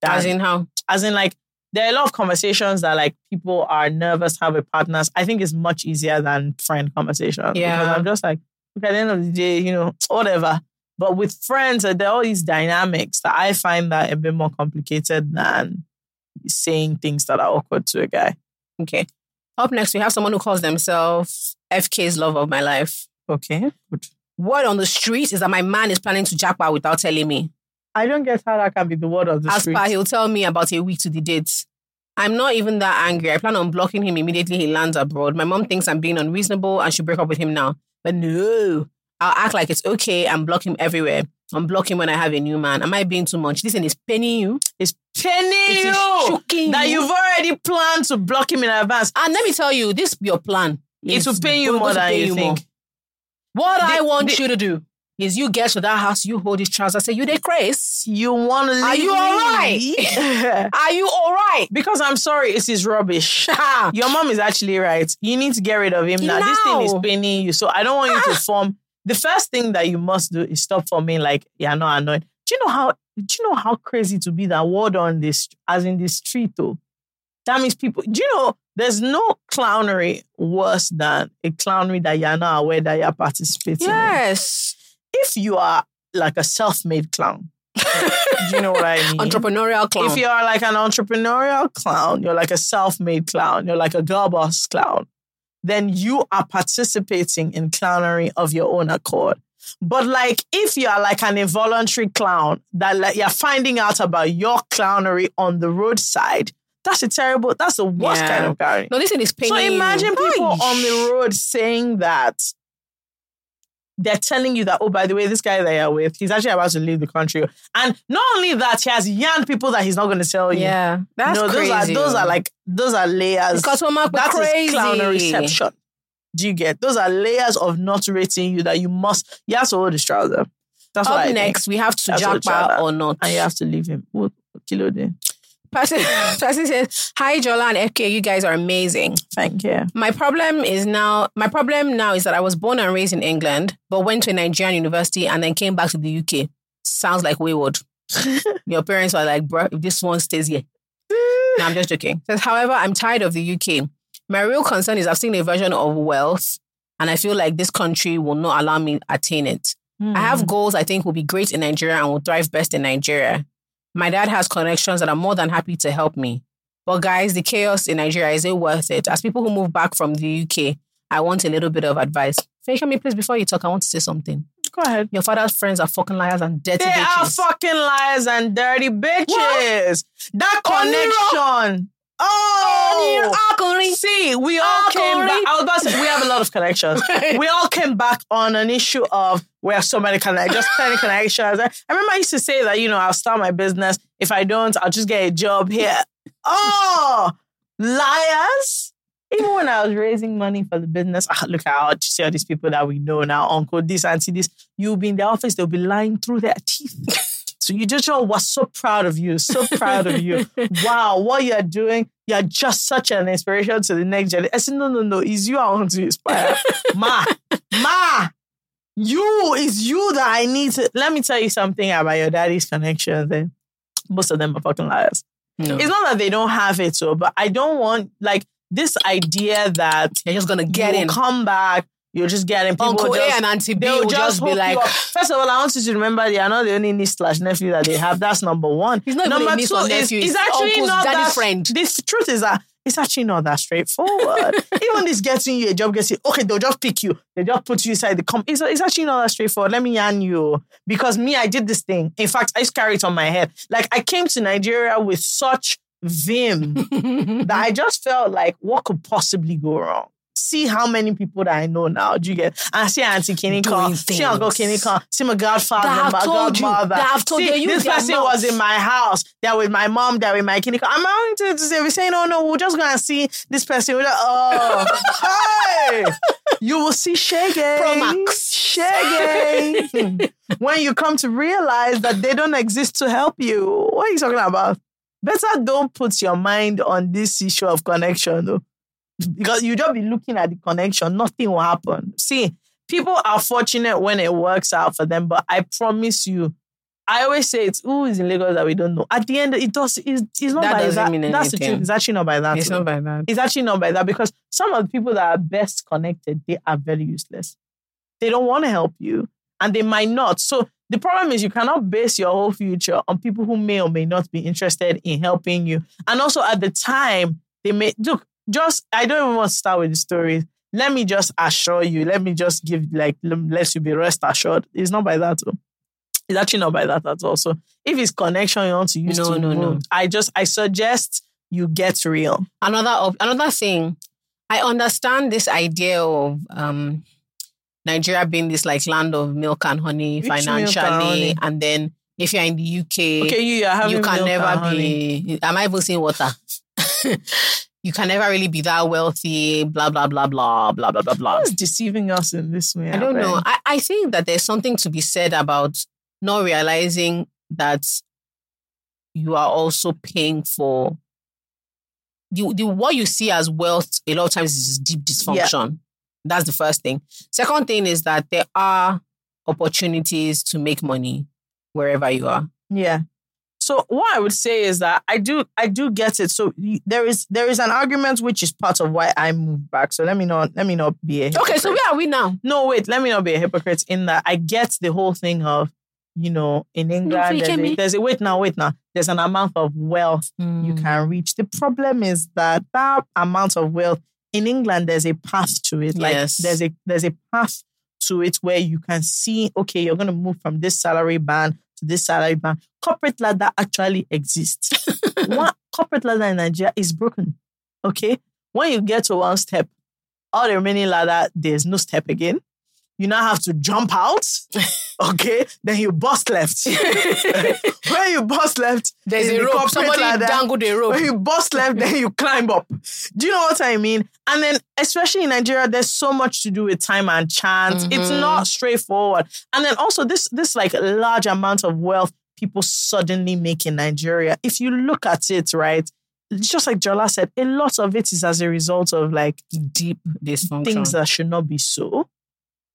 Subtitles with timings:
[0.00, 0.68] than- As in how?
[0.88, 1.36] as in like
[1.72, 5.10] there are a lot of conversations that like people are nervous to have with partners.
[5.14, 7.52] I think it's much easier than friend conversations.
[7.54, 7.78] Yeah.
[7.80, 8.38] Because I'm just like,
[8.74, 10.60] look, at the end of the day, you know, whatever.
[10.98, 14.32] But with friends, uh, there are all these dynamics that I find that a bit
[14.32, 15.84] more complicated than
[16.48, 18.36] saying things that are awkward to a guy.
[18.80, 19.06] Okay.
[19.58, 23.08] Up next, we have someone who calls themselves FK's love of my life.
[23.28, 23.72] Okay.
[23.90, 24.06] Good.
[24.38, 27.50] Word on the street is that my man is planning to jackpot without telling me.
[27.94, 29.74] I don't get how that can be the word of the As street.
[29.74, 31.64] per, he'll tell me about a week to the date.
[32.18, 33.32] I'm not even that angry.
[33.32, 35.36] I plan on blocking him immediately he lands abroad.
[35.36, 37.76] My mom thinks I'm being unreasonable and should break up with him now.
[38.04, 38.88] But no,
[39.20, 41.24] I'll act like it's okay and block him everywhere.
[41.54, 42.82] Unblock him when I have a new man.
[42.82, 43.62] Am I being too much?
[43.62, 44.58] Listen, it's penny you.
[44.80, 47.00] It's penny you shocking that you.
[47.00, 49.12] you've already planned to block him in advance.
[49.16, 50.80] And let me tell you, this your plan.
[51.04, 52.36] It is will pay you more than you more.
[52.56, 52.66] think.
[53.52, 54.82] What I want the- you to do
[55.18, 58.06] is you get to that house, you hold his trousers, say, you dey Chris.
[58.06, 59.18] You want to leave Are you me?
[59.18, 60.68] alright?
[60.74, 61.66] Are you all right?
[61.72, 63.48] because I'm sorry, it is rubbish.
[63.94, 65.10] Your mom is actually right.
[65.22, 66.40] You need to get rid of him now.
[66.44, 67.00] This thing is Now.
[67.00, 67.52] paining you.
[67.54, 68.42] So I don't want you to ah!
[68.44, 68.76] form.
[69.06, 72.26] The first thing that you must do is stop for me like you're not annoyed.
[72.46, 72.92] Do you know how?
[73.16, 76.52] Do you know how crazy to be that word on this, as in the street
[76.56, 76.76] though?
[77.46, 78.02] That means people.
[78.02, 78.56] Do you know?
[78.74, 83.94] There's no clownery worse than a clownery that you're not aware that you're participating in.
[83.94, 84.74] Yes.
[85.14, 89.18] If you are like a self-made clown, do you know what I mean?
[89.18, 90.10] Entrepreneurial clown.
[90.10, 94.28] If you're like an entrepreneurial clown, you're like a self-made clown, you're like a girl
[94.28, 95.06] boss clown,
[95.66, 99.38] then you are participating in clownery of your own accord.
[99.82, 104.32] But like if you are like an involuntary clown that like you're finding out about
[104.32, 106.52] your clownery on the roadside,
[106.84, 108.28] that's a terrible, that's the worst Yeah.
[108.38, 108.88] kind of clownery.
[108.92, 110.30] no, listen, it's paining So imagine you.
[110.30, 110.58] people Ay.
[110.62, 112.40] on the road saying that
[113.98, 116.50] they're telling you that, oh, by the way, this guy that you're with, he's actually
[116.50, 117.42] about to leave the country.
[117.74, 120.60] And not only that, he has young people that he's not going to tell you.
[120.60, 121.68] Yeah, that's no, crazy.
[121.70, 123.62] those are those are like those are layers.
[123.62, 124.72] because That is crazy.
[124.72, 125.70] clown reception.
[126.34, 126.80] Do you get?
[126.80, 129.42] Those are layers of not rating you that you must.
[129.46, 130.44] You have to hold his trouser.
[130.92, 131.34] That's Up think.
[131.34, 133.18] next, we have to what or not.
[133.22, 134.06] and you have to leave him.
[134.12, 134.32] What
[134.66, 135.10] kilo day?
[135.76, 135.98] Person,
[136.38, 139.16] person says, "Hi, Jola and FK, you guys are amazing.
[139.34, 139.82] Thank you.
[139.92, 141.28] My problem is now.
[141.36, 144.30] My problem now is that I was born and raised in England, but went to
[144.30, 146.48] a Nigerian university and then came back to the UK.
[146.82, 147.78] Sounds like wayward.
[148.66, 150.62] Your parents are like, bro, if this one stays here.
[151.10, 152.22] no, I'm just joking.
[152.26, 153.86] Says, however, I'm tired of the UK.
[154.30, 156.58] My real concern is I've seen a version of wealth,
[156.98, 159.76] and I feel like this country will not allow me attain it.
[160.00, 160.46] I have hmm.
[160.46, 163.44] goals I think will be great in Nigeria and will thrive best in Nigeria.
[163.96, 166.42] My dad has connections that are more than happy to help me.
[166.84, 169.08] But guys, the chaos in Nigeria, is it worth it?
[169.08, 170.76] As people who move back from the UK,
[171.10, 172.36] I want a little bit of advice.
[172.68, 174.44] Me, please, before you talk, I want to say something.
[174.70, 175.08] Go ahead.
[175.12, 180.04] Your father's friends are fucking liars and dirty They are fucking liars and dirty bitches.
[180.34, 181.90] That connection.
[182.18, 182.76] Oh,
[183.96, 185.42] see, we all came back.
[185.46, 187.02] I was about to say, we have a lot of connections.
[187.38, 190.96] we all came back on an issue of we have so many connections, just plenty
[190.96, 191.58] connections.
[191.60, 193.98] I remember I used to say that, you know, I'll start my business.
[194.20, 195.96] If I don't, I'll just get a job here.
[196.44, 197.32] Oh,
[197.78, 198.92] liars.
[199.32, 202.30] Even when I was raising money for the business, ah, look out, to see all
[202.30, 204.48] these people that we know now, uncle this, auntie this.
[204.78, 207.25] You'll be in the office, they'll be lying through their teeth.
[207.66, 210.46] So you just all was so proud of you, so proud of you.
[210.84, 214.50] Wow, what you're doing, you're just such an inspiration to the next generation.
[214.54, 216.56] I said, no, no, no, it's you I want to inspire.
[216.94, 217.24] Ma,
[217.82, 218.28] ma,
[218.94, 220.88] you is you that I need to.
[220.94, 223.32] Let me tell you something about your daddy's connections.
[223.32, 223.46] eh.
[224.08, 225.24] Most of them are fucking liars.
[225.58, 225.76] No.
[225.76, 229.70] It's not that they don't have it, so, but I don't want like this idea
[229.72, 231.08] that You're just gonna get in.
[231.08, 231.86] come back,
[232.16, 234.78] you're just getting people Uncle just, A and Auntie B They'll will just be like,
[234.86, 237.40] first of all, I want you to remember they are not the only niece slash
[237.40, 238.18] nephew that they have.
[238.18, 239.02] That's number one.
[239.04, 241.66] He's not number a niece or two is- It's actually uncle's not that friend.
[241.66, 244.54] This truth is that it's actually not that straightforward.
[244.82, 246.44] even this getting you a job, gets you okay.
[246.44, 247.18] They'll just pick you.
[247.34, 248.48] They just put you inside the comp.
[248.48, 249.72] It's, it's actually not that straightforward.
[249.72, 252.12] Let me yarn you because me, I did this thing.
[252.16, 253.50] In fact, I to carry it on my head.
[253.70, 256.74] Like I came to Nigeria with such vim
[257.44, 260.08] that I just felt like what could possibly go wrong.
[260.36, 262.16] See how many people that I know now.
[262.18, 262.60] Do you get?
[262.72, 264.50] And see Auntie Kenny come, see Uncle.
[264.50, 266.88] Kenny come, see my godfather, That my told you, godmother.
[266.94, 268.24] that have told see, you, this person mouth.
[268.24, 269.24] was in my house.
[269.42, 270.18] They're with my mom.
[270.18, 270.78] They're with my Kenny.
[270.82, 273.64] I'm not to, to say, we say saying, oh no, we're just gonna see this
[273.64, 273.96] person.
[273.96, 274.86] We're like, oh,
[275.90, 276.04] hey,
[276.60, 277.60] you will see Shaggy.
[277.60, 278.52] Promax.
[278.52, 280.32] Shaggy.
[280.58, 283.88] when you come to realize that they don't exist to help you.
[283.90, 284.78] What are you talking about?
[285.22, 288.62] Better don't put your mind on this issue of connection, though.
[289.18, 292.12] Because you just be looking at the connection, nothing will happen.
[292.18, 292.54] See,
[292.88, 296.54] people are fortunate when it works out for them, but I promise you,
[297.08, 299.06] I always say it's who is in Lagos that we don't know.
[299.10, 299.96] At the end, it does.
[299.98, 301.10] It's, it's not That by doesn't that.
[301.12, 301.80] mean That's the truth.
[301.80, 302.58] It's actually not by that.
[302.58, 302.78] It's though.
[302.78, 303.24] not by that.
[303.28, 306.58] It's actually not by that because some of the people that are best connected, they
[306.66, 307.56] are very useless.
[308.20, 309.28] They don't want to help you
[309.60, 310.40] and they might not.
[310.40, 313.88] So the problem is you cannot base your whole future on people who may or
[313.88, 315.84] may not be interested in helping you.
[316.08, 319.78] And also at the time, they may look, just I don't even want to start
[319.80, 320.44] with the story.
[320.72, 324.66] Let me just assure you, let me just give like let you be rest assured.
[324.74, 325.38] It's not by that.
[325.44, 325.56] Though.
[326.28, 327.36] It's actually not by that at all.
[327.36, 327.54] So
[327.84, 329.78] if it's connection you want to use No, to no, no.
[329.90, 332.44] I just I suggest you get real.
[332.60, 333.96] another op- another thing
[334.50, 337.04] i understand this idea of um
[337.84, 341.34] nigeria being this like land of milk and honey Which milk and financially honey?
[341.42, 343.56] and then if you're in the uk Okay, you,
[343.90, 345.22] you can never honey.
[345.22, 346.28] be am i even saying water
[347.86, 351.38] you can never really be that wealthy blah blah blah blah blah blah blah blah
[351.38, 352.90] Who's deceiving us in this way?
[352.90, 353.40] I don't know.
[353.46, 355.78] I, I think that there's something to be said about
[356.20, 357.86] not realizing that
[359.14, 360.98] you are also paying for
[362.32, 365.78] the, the what you see as wealth a lot of times is deep dysfunction.
[366.24, 367.02] That's the first thing.
[367.30, 369.00] Second thing is that there are
[369.46, 371.26] opportunities to make money
[371.72, 372.48] wherever you are.
[372.68, 373.02] Yeah.
[373.66, 376.30] So what I would say is that I do I do get it.
[376.30, 376.52] So
[376.92, 379.92] there is there is an argument which is part of why I moved back.
[379.92, 382.38] So let me not let me not be a Okay, so where are we now?
[382.44, 385.42] no wait let me not be a hypocrite in that I get the whole thing
[385.44, 385.72] of
[386.14, 389.52] you know in England there's, a, there's a wait now wait now there's an amount
[389.56, 390.82] of wealth you Mm.
[390.82, 391.34] can reach.
[391.34, 394.00] The problem is that that amount of wealth
[394.32, 395.98] in England, there's a path to it.
[395.98, 396.36] Like Yes.
[396.38, 397.62] there's a there's a path
[398.06, 401.84] to it where you can see, okay, you're gonna move from this salary band to
[401.84, 402.62] this salary band.
[402.82, 404.70] Corporate ladder actually exists.
[405.26, 407.36] One corporate ladder in Nigeria is broken.
[407.84, 408.18] Okay.
[408.52, 409.68] When you get to one step,
[410.32, 412.40] all the remaining ladder, there's no step again.
[412.98, 414.26] You now have to jump out.
[414.98, 415.44] Okay.
[415.62, 416.66] Then you bust left.
[417.90, 419.68] when you bust left, There's a rope.
[419.68, 420.94] Somebody ladder, dangled a rope.
[420.94, 422.66] when you bust left, then you climb up.
[423.14, 424.08] Do you know what I mean?
[424.26, 427.84] And then, especially in Nigeria, there's so much to do with time and chance.
[427.84, 428.20] It's Mhm.
[428.20, 429.26] not straightforward.
[429.52, 434.38] And then also this this like large amount of wealth people suddenly make in Nigeria.
[434.42, 435.86] If you look at it, right,
[436.30, 439.42] it's just like Jola said, a lot of it is as a result of like
[439.72, 440.64] Deep dysfunction.
[440.64, 442.08] things that should not be so.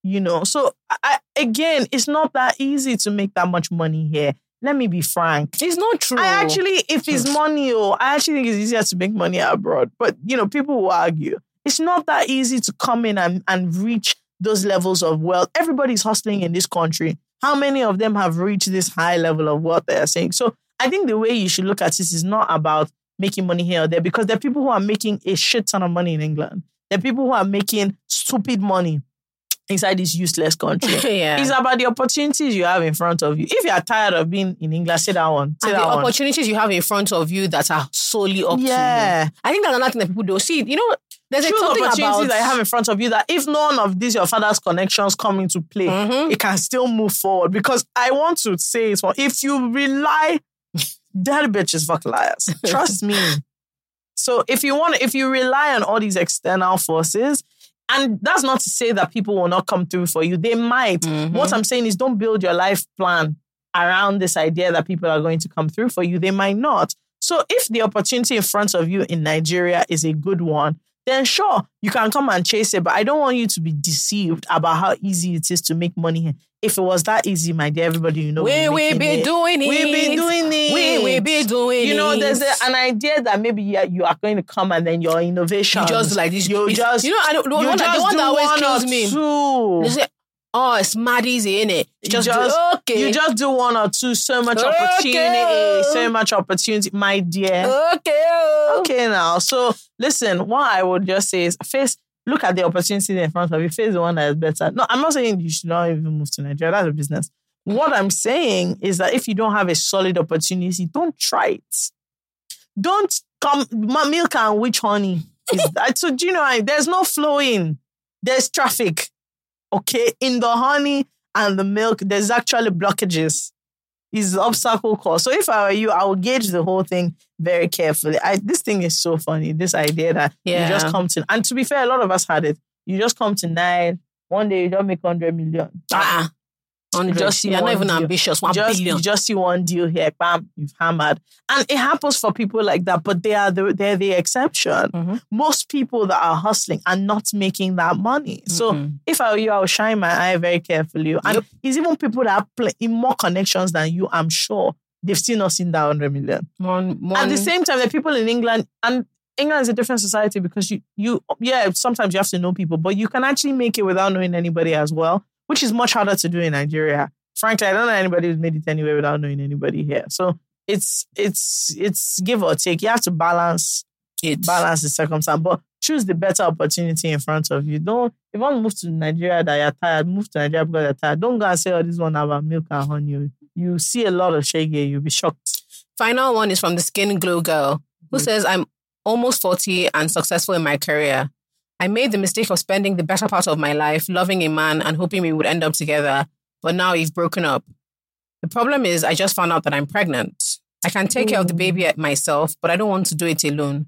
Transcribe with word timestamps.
You 0.02 0.20
know, 0.20 0.44
so 0.44 0.72
I, 1.02 1.18
again, 1.36 1.86
it's 1.92 2.08
not 2.08 2.32
that 2.32 2.56
easy 2.58 2.96
to 2.98 3.10
make 3.10 3.34
that 3.34 3.48
much 3.48 3.70
money 3.70 4.08
here. 4.08 4.34
Let 4.60 4.76
me 4.76 4.86
be 4.86 5.00
frank. 5.00 5.60
it's 5.60 5.76
not 5.76 6.00
true. 6.00 6.18
I 6.18 6.26
actually, 6.26 6.84
if 6.88 7.08
it's 7.08 7.26
hmm. 7.26 7.34
money, 7.34 7.72
oh, 7.72 7.96
I 7.98 8.16
actually 8.16 8.34
think 8.34 8.46
it's 8.48 8.56
easier 8.56 8.82
to 8.82 8.96
make 8.96 9.12
money 9.12 9.38
abroad. 9.38 9.90
But 9.98 10.16
you 10.24 10.36
know, 10.36 10.46
people 10.48 10.82
will 10.82 10.90
argue 10.90 11.38
it's 11.64 11.80
not 11.80 12.06
that 12.06 12.28
easy 12.28 12.60
to 12.60 12.72
come 12.72 13.04
in 13.04 13.18
and, 13.18 13.42
and 13.48 13.74
reach 13.76 14.16
those 14.40 14.64
levels 14.64 15.02
of 15.02 15.20
wealth. 15.20 15.50
Everybody's 15.54 16.02
hustling 16.02 16.42
in 16.42 16.52
this 16.52 16.66
country. 16.66 17.18
How 17.40 17.54
many 17.54 17.82
of 17.82 17.98
them 17.98 18.14
have 18.14 18.38
reached 18.38 18.70
this 18.70 18.88
high 18.88 19.16
level 19.16 19.48
of 19.48 19.62
wealth 19.62 19.84
they 19.86 19.96
are 19.96 20.06
saying? 20.06 20.32
So 20.32 20.54
I 20.80 20.88
think 20.88 21.08
the 21.08 21.18
way 21.18 21.30
you 21.30 21.48
should 21.48 21.64
look 21.64 21.82
at 21.82 21.96
this 21.96 22.12
is 22.12 22.24
not 22.24 22.46
about 22.50 22.90
making 23.18 23.46
money 23.46 23.62
here 23.62 23.82
or 23.84 23.88
there 23.88 24.00
because 24.00 24.26
there 24.26 24.36
are 24.36 24.40
people 24.40 24.62
who 24.62 24.68
are 24.68 24.80
making 24.80 25.20
a 25.24 25.36
shit 25.36 25.66
ton 25.66 25.82
of 25.82 25.90
money 25.90 26.14
in 26.14 26.20
England. 26.20 26.62
There 26.90 26.98
are 26.98 27.02
people 27.02 27.26
who 27.26 27.32
are 27.32 27.44
making 27.44 27.96
stupid 28.08 28.60
money 28.60 29.00
inside 29.68 29.98
this 29.98 30.14
useless 30.14 30.54
country. 30.54 30.90
yeah. 31.18 31.38
It's 31.40 31.50
about 31.50 31.78
the 31.78 31.86
opportunities 31.86 32.54
you 32.54 32.64
have 32.64 32.82
in 32.82 32.94
front 32.94 33.22
of 33.22 33.38
you. 33.38 33.46
If 33.48 33.64
you 33.64 33.70
are 33.70 33.80
tired 33.80 34.14
of 34.14 34.28
being 34.28 34.56
in 34.60 34.72
England, 34.72 35.00
sit 35.00 35.14
that 35.14 35.26
one. 35.28 35.56
Sit 35.62 35.70
and 35.72 35.78
the 35.78 35.84
that 35.84 35.94
one. 35.94 36.04
opportunities 36.04 36.46
you 36.48 36.54
have 36.56 36.70
in 36.70 36.82
front 36.82 37.12
of 37.12 37.30
you 37.30 37.48
that 37.48 37.70
are 37.70 37.88
solely 37.92 38.42
up 38.44 38.56
to 38.56 38.62
you. 38.62 38.68
Yeah. 38.68 39.28
I 39.44 39.50
think 39.52 39.64
that's 39.64 39.76
another 39.76 39.92
thing 39.92 40.00
that 40.00 40.08
people 40.08 40.24
don't 40.24 40.40
See, 40.42 40.62
you 40.62 40.76
know, 40.76 40.96
there's 41.30 41.48
something 41.48 41.84
opportunities 41.84 41.98
about 41.98 42.28
that 42.28 42.38
you 42.38 42.44
have 42.44 42.58
in 42.58 42.64
front 42.66 42.88
of 42.88 43.00
you 43.00 43.08
that 43.10 43.24
if 43.28 43.46
none 43.46 43.78
of 43.78 43.98
these 43.98 44.14
your 44.14 44.26
father's 44.26 44.58
connections 44.58 45.14
come 45.14 45.40
into 45.40 45.62
play, 45.62 45.86
Mhm. 45.86 46.30
it 46.32 46.38
can 46.38 46.58
still 46.58 46.86
move 46.88 47.12
forward. 47.14 47.52
Because 47.52 47.86
I 47.96 48.10
want 48.10 48.38
to 48.42 48.58
say 48.58 48.92
it 48.92 49.00
well, 49.02 49.14
if 49.16 49.42
you 49.42 49.70
rely, 49.72 50.40
daddy 51.22 51.48
bitches 51.48 51.86
fuck 51.86 52.04
liars. 52.04 52.48
Trust 52.66 53.02
me. 53.02 53.16
So 54.14 54.44
if 54.46 54.62
you 54.62 54.76
want, 54.76 55.00
if 55.00 55.14
you 55.14 55.28
rely 55.30 55.74
on 55.74 55.82
all 55.82 55.98
these 56.00 56.16
external 56.16 56.76
forces, 56.76 57.42
and 57.92 58.18
that's 58.22 58.42
not 58.42 58.60
to 58.60 58.70
say 58.70 58.92
that 58.92 59.12
people 59.12 59.34
will 59.36 59.48
not 59.48 59.66
come 59.66 59.86
through 59.86 60.06
for 60.06 60.22
you. 60.22 60.36
They 60.36 60.54
might. 60.54 61.00
Mhm. 61.02 61.32
What 61.32 61.52
I'm 61.52 61.64
saying 61.64 61.86
is 61.86 61.96
don't 61.96 62.18
build 62.18 62.42
your 62.42 62.54
life 62.54 62.84
plan 62.98 63.36
around 63.74 64.18
this 64.20 64.36
idea 64.36 64.70
that 64.72 64.86
people 64.86 65.08
are 65.10 65.20
going 65.20 65.38
to 65.40 65.48
come 65.48 65.68
through 65.68 65.88
for 65.90 66.02
you. 66.02 66.18
They 66.18 66.30
might 66.30 66.56
not. 66.56 66.94
So 67.20 67.42
if 67.48 67.68
the 67.68 67.82
opportunity 67.82 68.36
in 68.36 68.42
front 68.42 68.74
of 68.74 68.88
you 68.88 69.06
in 69.08 69.22
Nigeria 69.22 69.84
is 69.88 70.04
a 70.04 70.12
good 70.12 70.40
one, 70.40 70.78
then 71.06 71.24
sure, 71.24 71.62
you 71.80 71.90
can 71.90 72.10
come 72.10 72.28
and 72.28 72.46
chase 72.46 72.74
it. 72.74 72.84
But 72.84 72.92
I 72.92 73.02
don't 73.02 73.18
want 73.18 73.36
you 73.36 73.46
to 73.46 73.60
be 73.60 73.72
deceived 73.72 74.46
about 74.48 74.76
how 74.76 74.94
easy 75.02 75.34
it 75.34 75.50
is 75.50 75.60
to 75.62 75.74
make 75.74 75.96
money 75.96 76.20
here. 76.20 76.34
If 76.60 76.78
it 76.78 76.82
was 76.82 77.02
that 77.04 77.26
easy, 77.26 77.52
my 77.52 77.70
dear, 77.70 77.86
everybody, 77.86 78.20
you 78.20 78.32
know, 78.32 78.44
we 78.44 78.68
will 78.68 78.96
be 78.96 79.06
it. 79.06 79.24
doing 79.24 79.62
it. 79.62 79.68
We 79.68 79.84
be 79.84 80.14
doing 80.14 80.46
it. 80.46 80.72
We 80.72 80.98
will 81.02 81.20
be 81.20 81.42
doing 81.42 81.80
it. 81.80 81.86
You 81.88 81.96
know, 81.96 82.16
there's 82.16 82.40
a, 82.40 82.52
an 82.62 82.76
idea 82.76 83.20
that 83.22 83.40
maybe 83.40 83.64
you 83.64 83.78
are, 83.78 83.86
you 83.86 84.04
are 84.04 84.16
going 84.22 84.36
to 84.36 84.44
come 84.44 84.70
and 84.70 84.86
then 84.86 85.02
your 85.02 85.20
innovation. 85.20 85.82
You 85.82 85.88
just 85.88 86.14
like 86.14 86.30
this. 86.30 86.48
You 86.48 86.70
just 86.72 87.04
you 87.04 87.10
know, 87.10 87.20
I 87.24 87.32
don't, 87.32 87.48
the 87.48 87.56
one, 87.56 87.76
that, 87.76 87.96
the 87.96 88.00
one 88.00 88.16
that 88.16 88.24
always 88.24 88.60
kills 88.60 88.84
me. 88.84 89.10
Two. 89.10 90.08
Oh, 90.54 90.74
it's 90.76 90.94
mad 90.94 91.24
easy, 91.24 91.64
innit? 91.64 91.86
You 92.02 92.10
Just, 92.10 92.26
just- 92.26 92.56
do, 92.56 92.78
okay. 92.78 93.00
You 93.00 93.12
just 93.12 93.36
do 93.38 93.50
one 93.50 93.74
or 93.76 93.88
two. 93.88 94.14
So 94.14 94.42
much 94.42 94.58
Okay. 94.58 94.68
opportunity. 94.68 95.82
So 95.92 96.10
much 96.10 96.32
opportunity, 96.32 96.90
my 96.92 97.20
dear. 97.20 97.64
okay. 97.94 98.24
oh. 98.28 98.76
Okay, 98.80 99.06
now. 99.08 99.38
So 99.38 99.74
listen, 99.98 100.46
what 100.46 100.70
I 100.70 100.82
would 100.82 101.06
just 101.06 101.30
say 101.30 101.44
is 101.44 101.56
face, 101.64 101.96
look 102.26 102.44
at 102.44 102.54
the 102.56 102.64
opportunity 102.64 103.18
in 103.18 103.30
front 103.30 103.50
of 103.52 103.62
you, 103.62 103.70
face 103.70 103.94
the 103.94 104.00
one 104.00 104.14
that 104.16 104.28
is 104.30 104.34
better. 104.36 104.70
No, 104.70 104.84
I'm 104.90 105.00
not 105.00 105.14
saying 105.14 105.40
you 105.40 105.48
should 105.50 105.68
not 105.70 105.90
even 105.90 106.04
move 106.04 106.30
to 106.32 106.42
Nigeria. 106.42 106.72
That's 106.72 106.88
a 106.88 106.92
business. 106.92 107.30
What 107.64 107.92
I'm 107.94 108.10
saying 108.10 108.78
is 108.82 108.98
that 108.98 109.14
if 109.14 109.28
you 109.28 109.34
don't 109.34 109.52
have 109.52 109.68
a 109.68 109.74
solid 109.74 110.18
opportunity, 110.18 110.84
don't 110.86 111.16
try 111.18 111.46
it. 111.48 111.90
Don't 112.78 113.14
come 113.40 113.66
milk 113.70 114.34
and 114.36 114.58
witch 114.60 114.80
honey. 114.80 115.22
Is 115.52 115.62
that, 115.74 115.96
so 115.96 116.10
do 116.14 116.26
you 116.26 116.32
know? 116.32 116.42
I- 116.42 116.60
There's 116.60 116.88
no 116.88 117.04
flowing. 117.04 117.78
There's 118.22 118.50
traffic. 118.50 119.08
Okay, 119.72 120.12
in 120.20 120.40
the 120.40 120.50
honey 120.50 121.06
and 121.34 121.58
the 121.58 121.64
milk, 121.64 122.00
there's 122.00 122.30
actually 122.30 122.70
blockages. 122.70 123.52
Is 124.12 124.36
obstacle 124.36 124.94
course. 124.98 125.22
So 125.22 125.32
if 125.32 125.48
I 125.48 125.64
were 125.64 125.70
you, 125.72 125.90
I 125.90 126.04
would 126.04 126.20
gauge 126.20 126.48
the 126.48 126.62
whole 126.62 126.82
thing 126.82 127.16
very 127.40 127.66
carefully. 127.66 128.18
I 128.22 128.36
this 128.36 128.60
thing 128.60 128.82
is 128.82 129.00
so 129.00 129.16
funny. 129.16 129.52
This 129.52 129.74
idea 129.74 130.12
that 130.12 130.34
Yeah. 130.44 130.64
you 130.64 130.68
just 130.74 130.88
come 130.88 131.08
to, 131.08 131.24
and 131.30 131.42
to 131.46 131.54
be 131.54 131.64
fair, 131.64 131.82
a 131.84 131.86
lot 131.86 132.02
of 132.02 132.10
us 132.10 132.26
had 132.28 132.44
it. 132.44 132.58
You 132.84 132.98
just 132.98 133.18
come 133.18 133.34
to 133.36 133.46
nine. 133.48 134.00
One 134.28 134.50
day 134.50 134.64
you 134.64 134.68
don't 134.68 134.86
make 134.86 135.00
hundred 135.02 135.34
million. 135.34 135.70
Ah, 135.94 136.30
hundred. 136.94 137.18
just 137.18 137.40
see 137.40 137.50
You're 137.50 137.60
not 137.60 137.72
even 137.72 137.88
deal. 137.88 137.96
ambitious. 137.96 138.42
One 138.42 138.52
just, 138.54 138.78
billion. 138.78 138.96
You 138.96 139.02
just 139.02 139.24
see 139.26 139.34
one 139.34 139.64
deal 139.64 139.86
here, 139.86 140.10
bam, 140.18 140.48
you've 140.56 140.72
hammered. 140.78 141.20
And 141.48 141.66
it 141.70 141.76
happens 141.76 142.18
for 142.18 142.32
people 142.32 142.62
like 142.62 142.84
that, 142.84 143.02
but 143.02 143.22
they 143.22 143.34
are 143.34 143.50
the, 143.50 143.72
they're 143.72 143.96
the 143.96 144.12
exception. 144.12 144.90
Mhm. 144.92 145.22
Most 145.30 145.68
people 145.68 146.06
that 146.06 146.22
are 146.22 146.36
hustling 146.36 146.80
are 146.86 146.96
not 146.96 147.32
making 147.32 147.76
that 147.76 147.96
money. 147.96 148.42
So 148.46 148.72
Mhm. 148.72 148.98
if 149.06 149.20
I 149.20 149.32
were 149.32 149.38
you, 149.38 149.50
I 149.50 149.58
would 149.60 149.70
shine 149.70 149.98
my 149.98 150.10
eye 150.32 150.36
very 150.36 150.60
carefully. 150.60 151.12
And 151.24 151.34
Yep. 151.36 151.44
it's 151.62 151.76
even 151.76 151.96
people 151.96 152.24
that 152.24 152.30
have 152.30 152.46
play, 152.56 152.70
in 152.80 152.92
more 152.92 153.14
connections 153.14 153.72
than 153.72 153.92
you, 153.92 154.08
I'm 154.12 154.28
sure. 154.28 154.74
They've 155.02 155.18
still 155.18 155.38
not 155.38 155.52
seen 155.52 155.72
that 155.72 155.82
100 155.84 156.12
million. 156.12 156.46
One, 156.58 156.96
one, 157.00 157.16
At 157.16 157.28
the 157.28 157.36
same 157.36 157.64
time, 157.64 157.80
the 157.80 157.88
people 157.88 158.14
in 158.14 158.28
England, 158.28 158.68
and 158.84 159.04
England 159.36 159.62
is 159.62 159.68
a 159.68 159.72
different 159.72 160.00
society 160.00 160.38
because 160.40 160.70
you, 160.70 160.80
you, 160.96 161.24
yeah, 161.40 161.68
sometimes 161.74 162.14
you 162.14 162.18
have 162.18 162.28
to 162.28 162.38
know 162.38 162.52
people, 162.52 162.76
but 162.76 162.96
you 162.96 163.08
can 163.08 163.24
actually 163.24 163.52
make 163.54 163.78
it 163.78 163.82
without 163.82 164.12
knowing 164.12 164.34
anybody 164.34 164.74
as 164.74 164.92
well, 164.92 165.24
which 165.52 165.62
is 165.62 165.70
much 165.70 165.92
harder 165.92 166.16
to 166.16 166.28
do 166.30 166.40
in 166.40 166.52
Nigeria. 166.52 167.12
Frankly, 167.34 167.66
I 167.66 167.74
don't 167.74 167.86
know 167.86 167.92
anybody 167.92 168.28
who's 168.28 168.38
made 168.38 168.56
it 168.56 168.62
anywhere 168.66 168.96
without 168.96 169.20
knowing 169.20 169.38
anybody 169.38 169.84
here. 169.84 170.06
So 170.08 170.38
it's 170.66 171.06
it's 171.14 171.76
it's 171.78 172.20
give 172.20 172.42
or 172.42 172.54
take. 172.54 172.80
You 172.80 172.88
have 172.88 173.02
to 173.02 173.10
balance 173.10 173.84
it, 174.22 174.46
balance 174.46 174.80
the 174.80 174.88
circumstance, 174.88 175.42
but 175.42 175.60
choose 175.78 176.06
the 176.06 176.14
better 176.14 176.44
opportunity 176.44 177.10
in 177.10 177.18
front 177.18 177.50
of 177.50 177.66
you. 177.66 177.78
Don't 177.78 178.14
if 178.32 178.38
you 178.38 178.40
want 178.40 178.56
to 178.56 178.62
move 178.62 178.78
to 178.80 178.88
Nigeria 178.88 179.44
that 179.44 179.56
you're 179.56 179.72
tired, 179.72 180.08
move 180.08 180.30
to 180.30 180.38
Nigeria 180.38 180.64
because 180.64 180.84
you're 180.84 180.94
tired. 180.94 181.20
Don't 181.20 181.38
go 181.38 181.44
and 181.44 181.58
say, 181.58 181.72
oh, 181.72 181.82
this 181.82 181.98
one 181.98 182.16
about 182.16 182.44
milk 182.44 182.64
and 182.70 182.88
honey. 182.88 183.30
You 183.54 183.78
see 183.78 184.06
a 184.06 184.10
lot 184.10 184.34
of 184.34 184.46
shaggy, 184.46 184.84
you'll 184.84 185.02
be 185.02 185.10
shocked. 185.10 185.62
Final 185.98 186.34
one 186.34 186.50
is 186.50 186.60
from 186.60 186.76
the 186.76 186.80
Skin 186.80 187.18
Glow 187.18 187.42
Girl, 187.42 187.82
who 188.10 188.16
mm. 188.16 188.20
says, 188.22 188.46
I'm 188.46 188.64
almost 189.04 189.42
40 189.42 189.90
and 189.92 190.10
successful 190.10 190.54
in 190.54 190.62
my 190.62 190.78
career. 190.78 191.28
I 191.82 191.88
made 191.88 192.12
the 192.12 192.18
mistake 192.18 192.48
of 192.48 192.60
spending 192.60 192.94
the 192.94 193.02
better 193.02 193.26
part 193.26 193.48
of 193.48 193.58
my 193.58 193.72
life 193.72 194.08
loving 194.08 194.40
a 194.42 194.48
man 194.48 194.80
and 194.80 194.96
hoping 194.96 195.20
we 195.20 195.32
would 195.32 195.46
end 195.46 195.64
up 195.64 195.72
together, 195.72 196.26
but 196.62 196.76
now 196.76 196.92
we've 196.92 197.12
broken 197.12 197.44
up. 197.44 197.64
The 198.40 198.46
problem 198.46 198.86
is, 198.86 199.02
I 199.02 199.14
just 199.14 199.34
found 199.34 199.52
out 199.52 199.64
that 199.64 199.74
I'm 199.74 199.88
pregnant. 199.88 200.60
I 200.86 200.90
can 200.90 201.08
take 201.08 201.26
care 201.26 201.40
of 201.40 201.48
the 201.48 201.54
baby 201.54 201.82
mm. 201.82 201.96
myself, 201.96 202.54
but 202.62 202.70
I 202.70 202.76
don't 202.76 202.88
want 202.88 203.06
to 203.06 203.16
do 203.16 203.26
it 203.26 203.42
alone. 203.42 203.86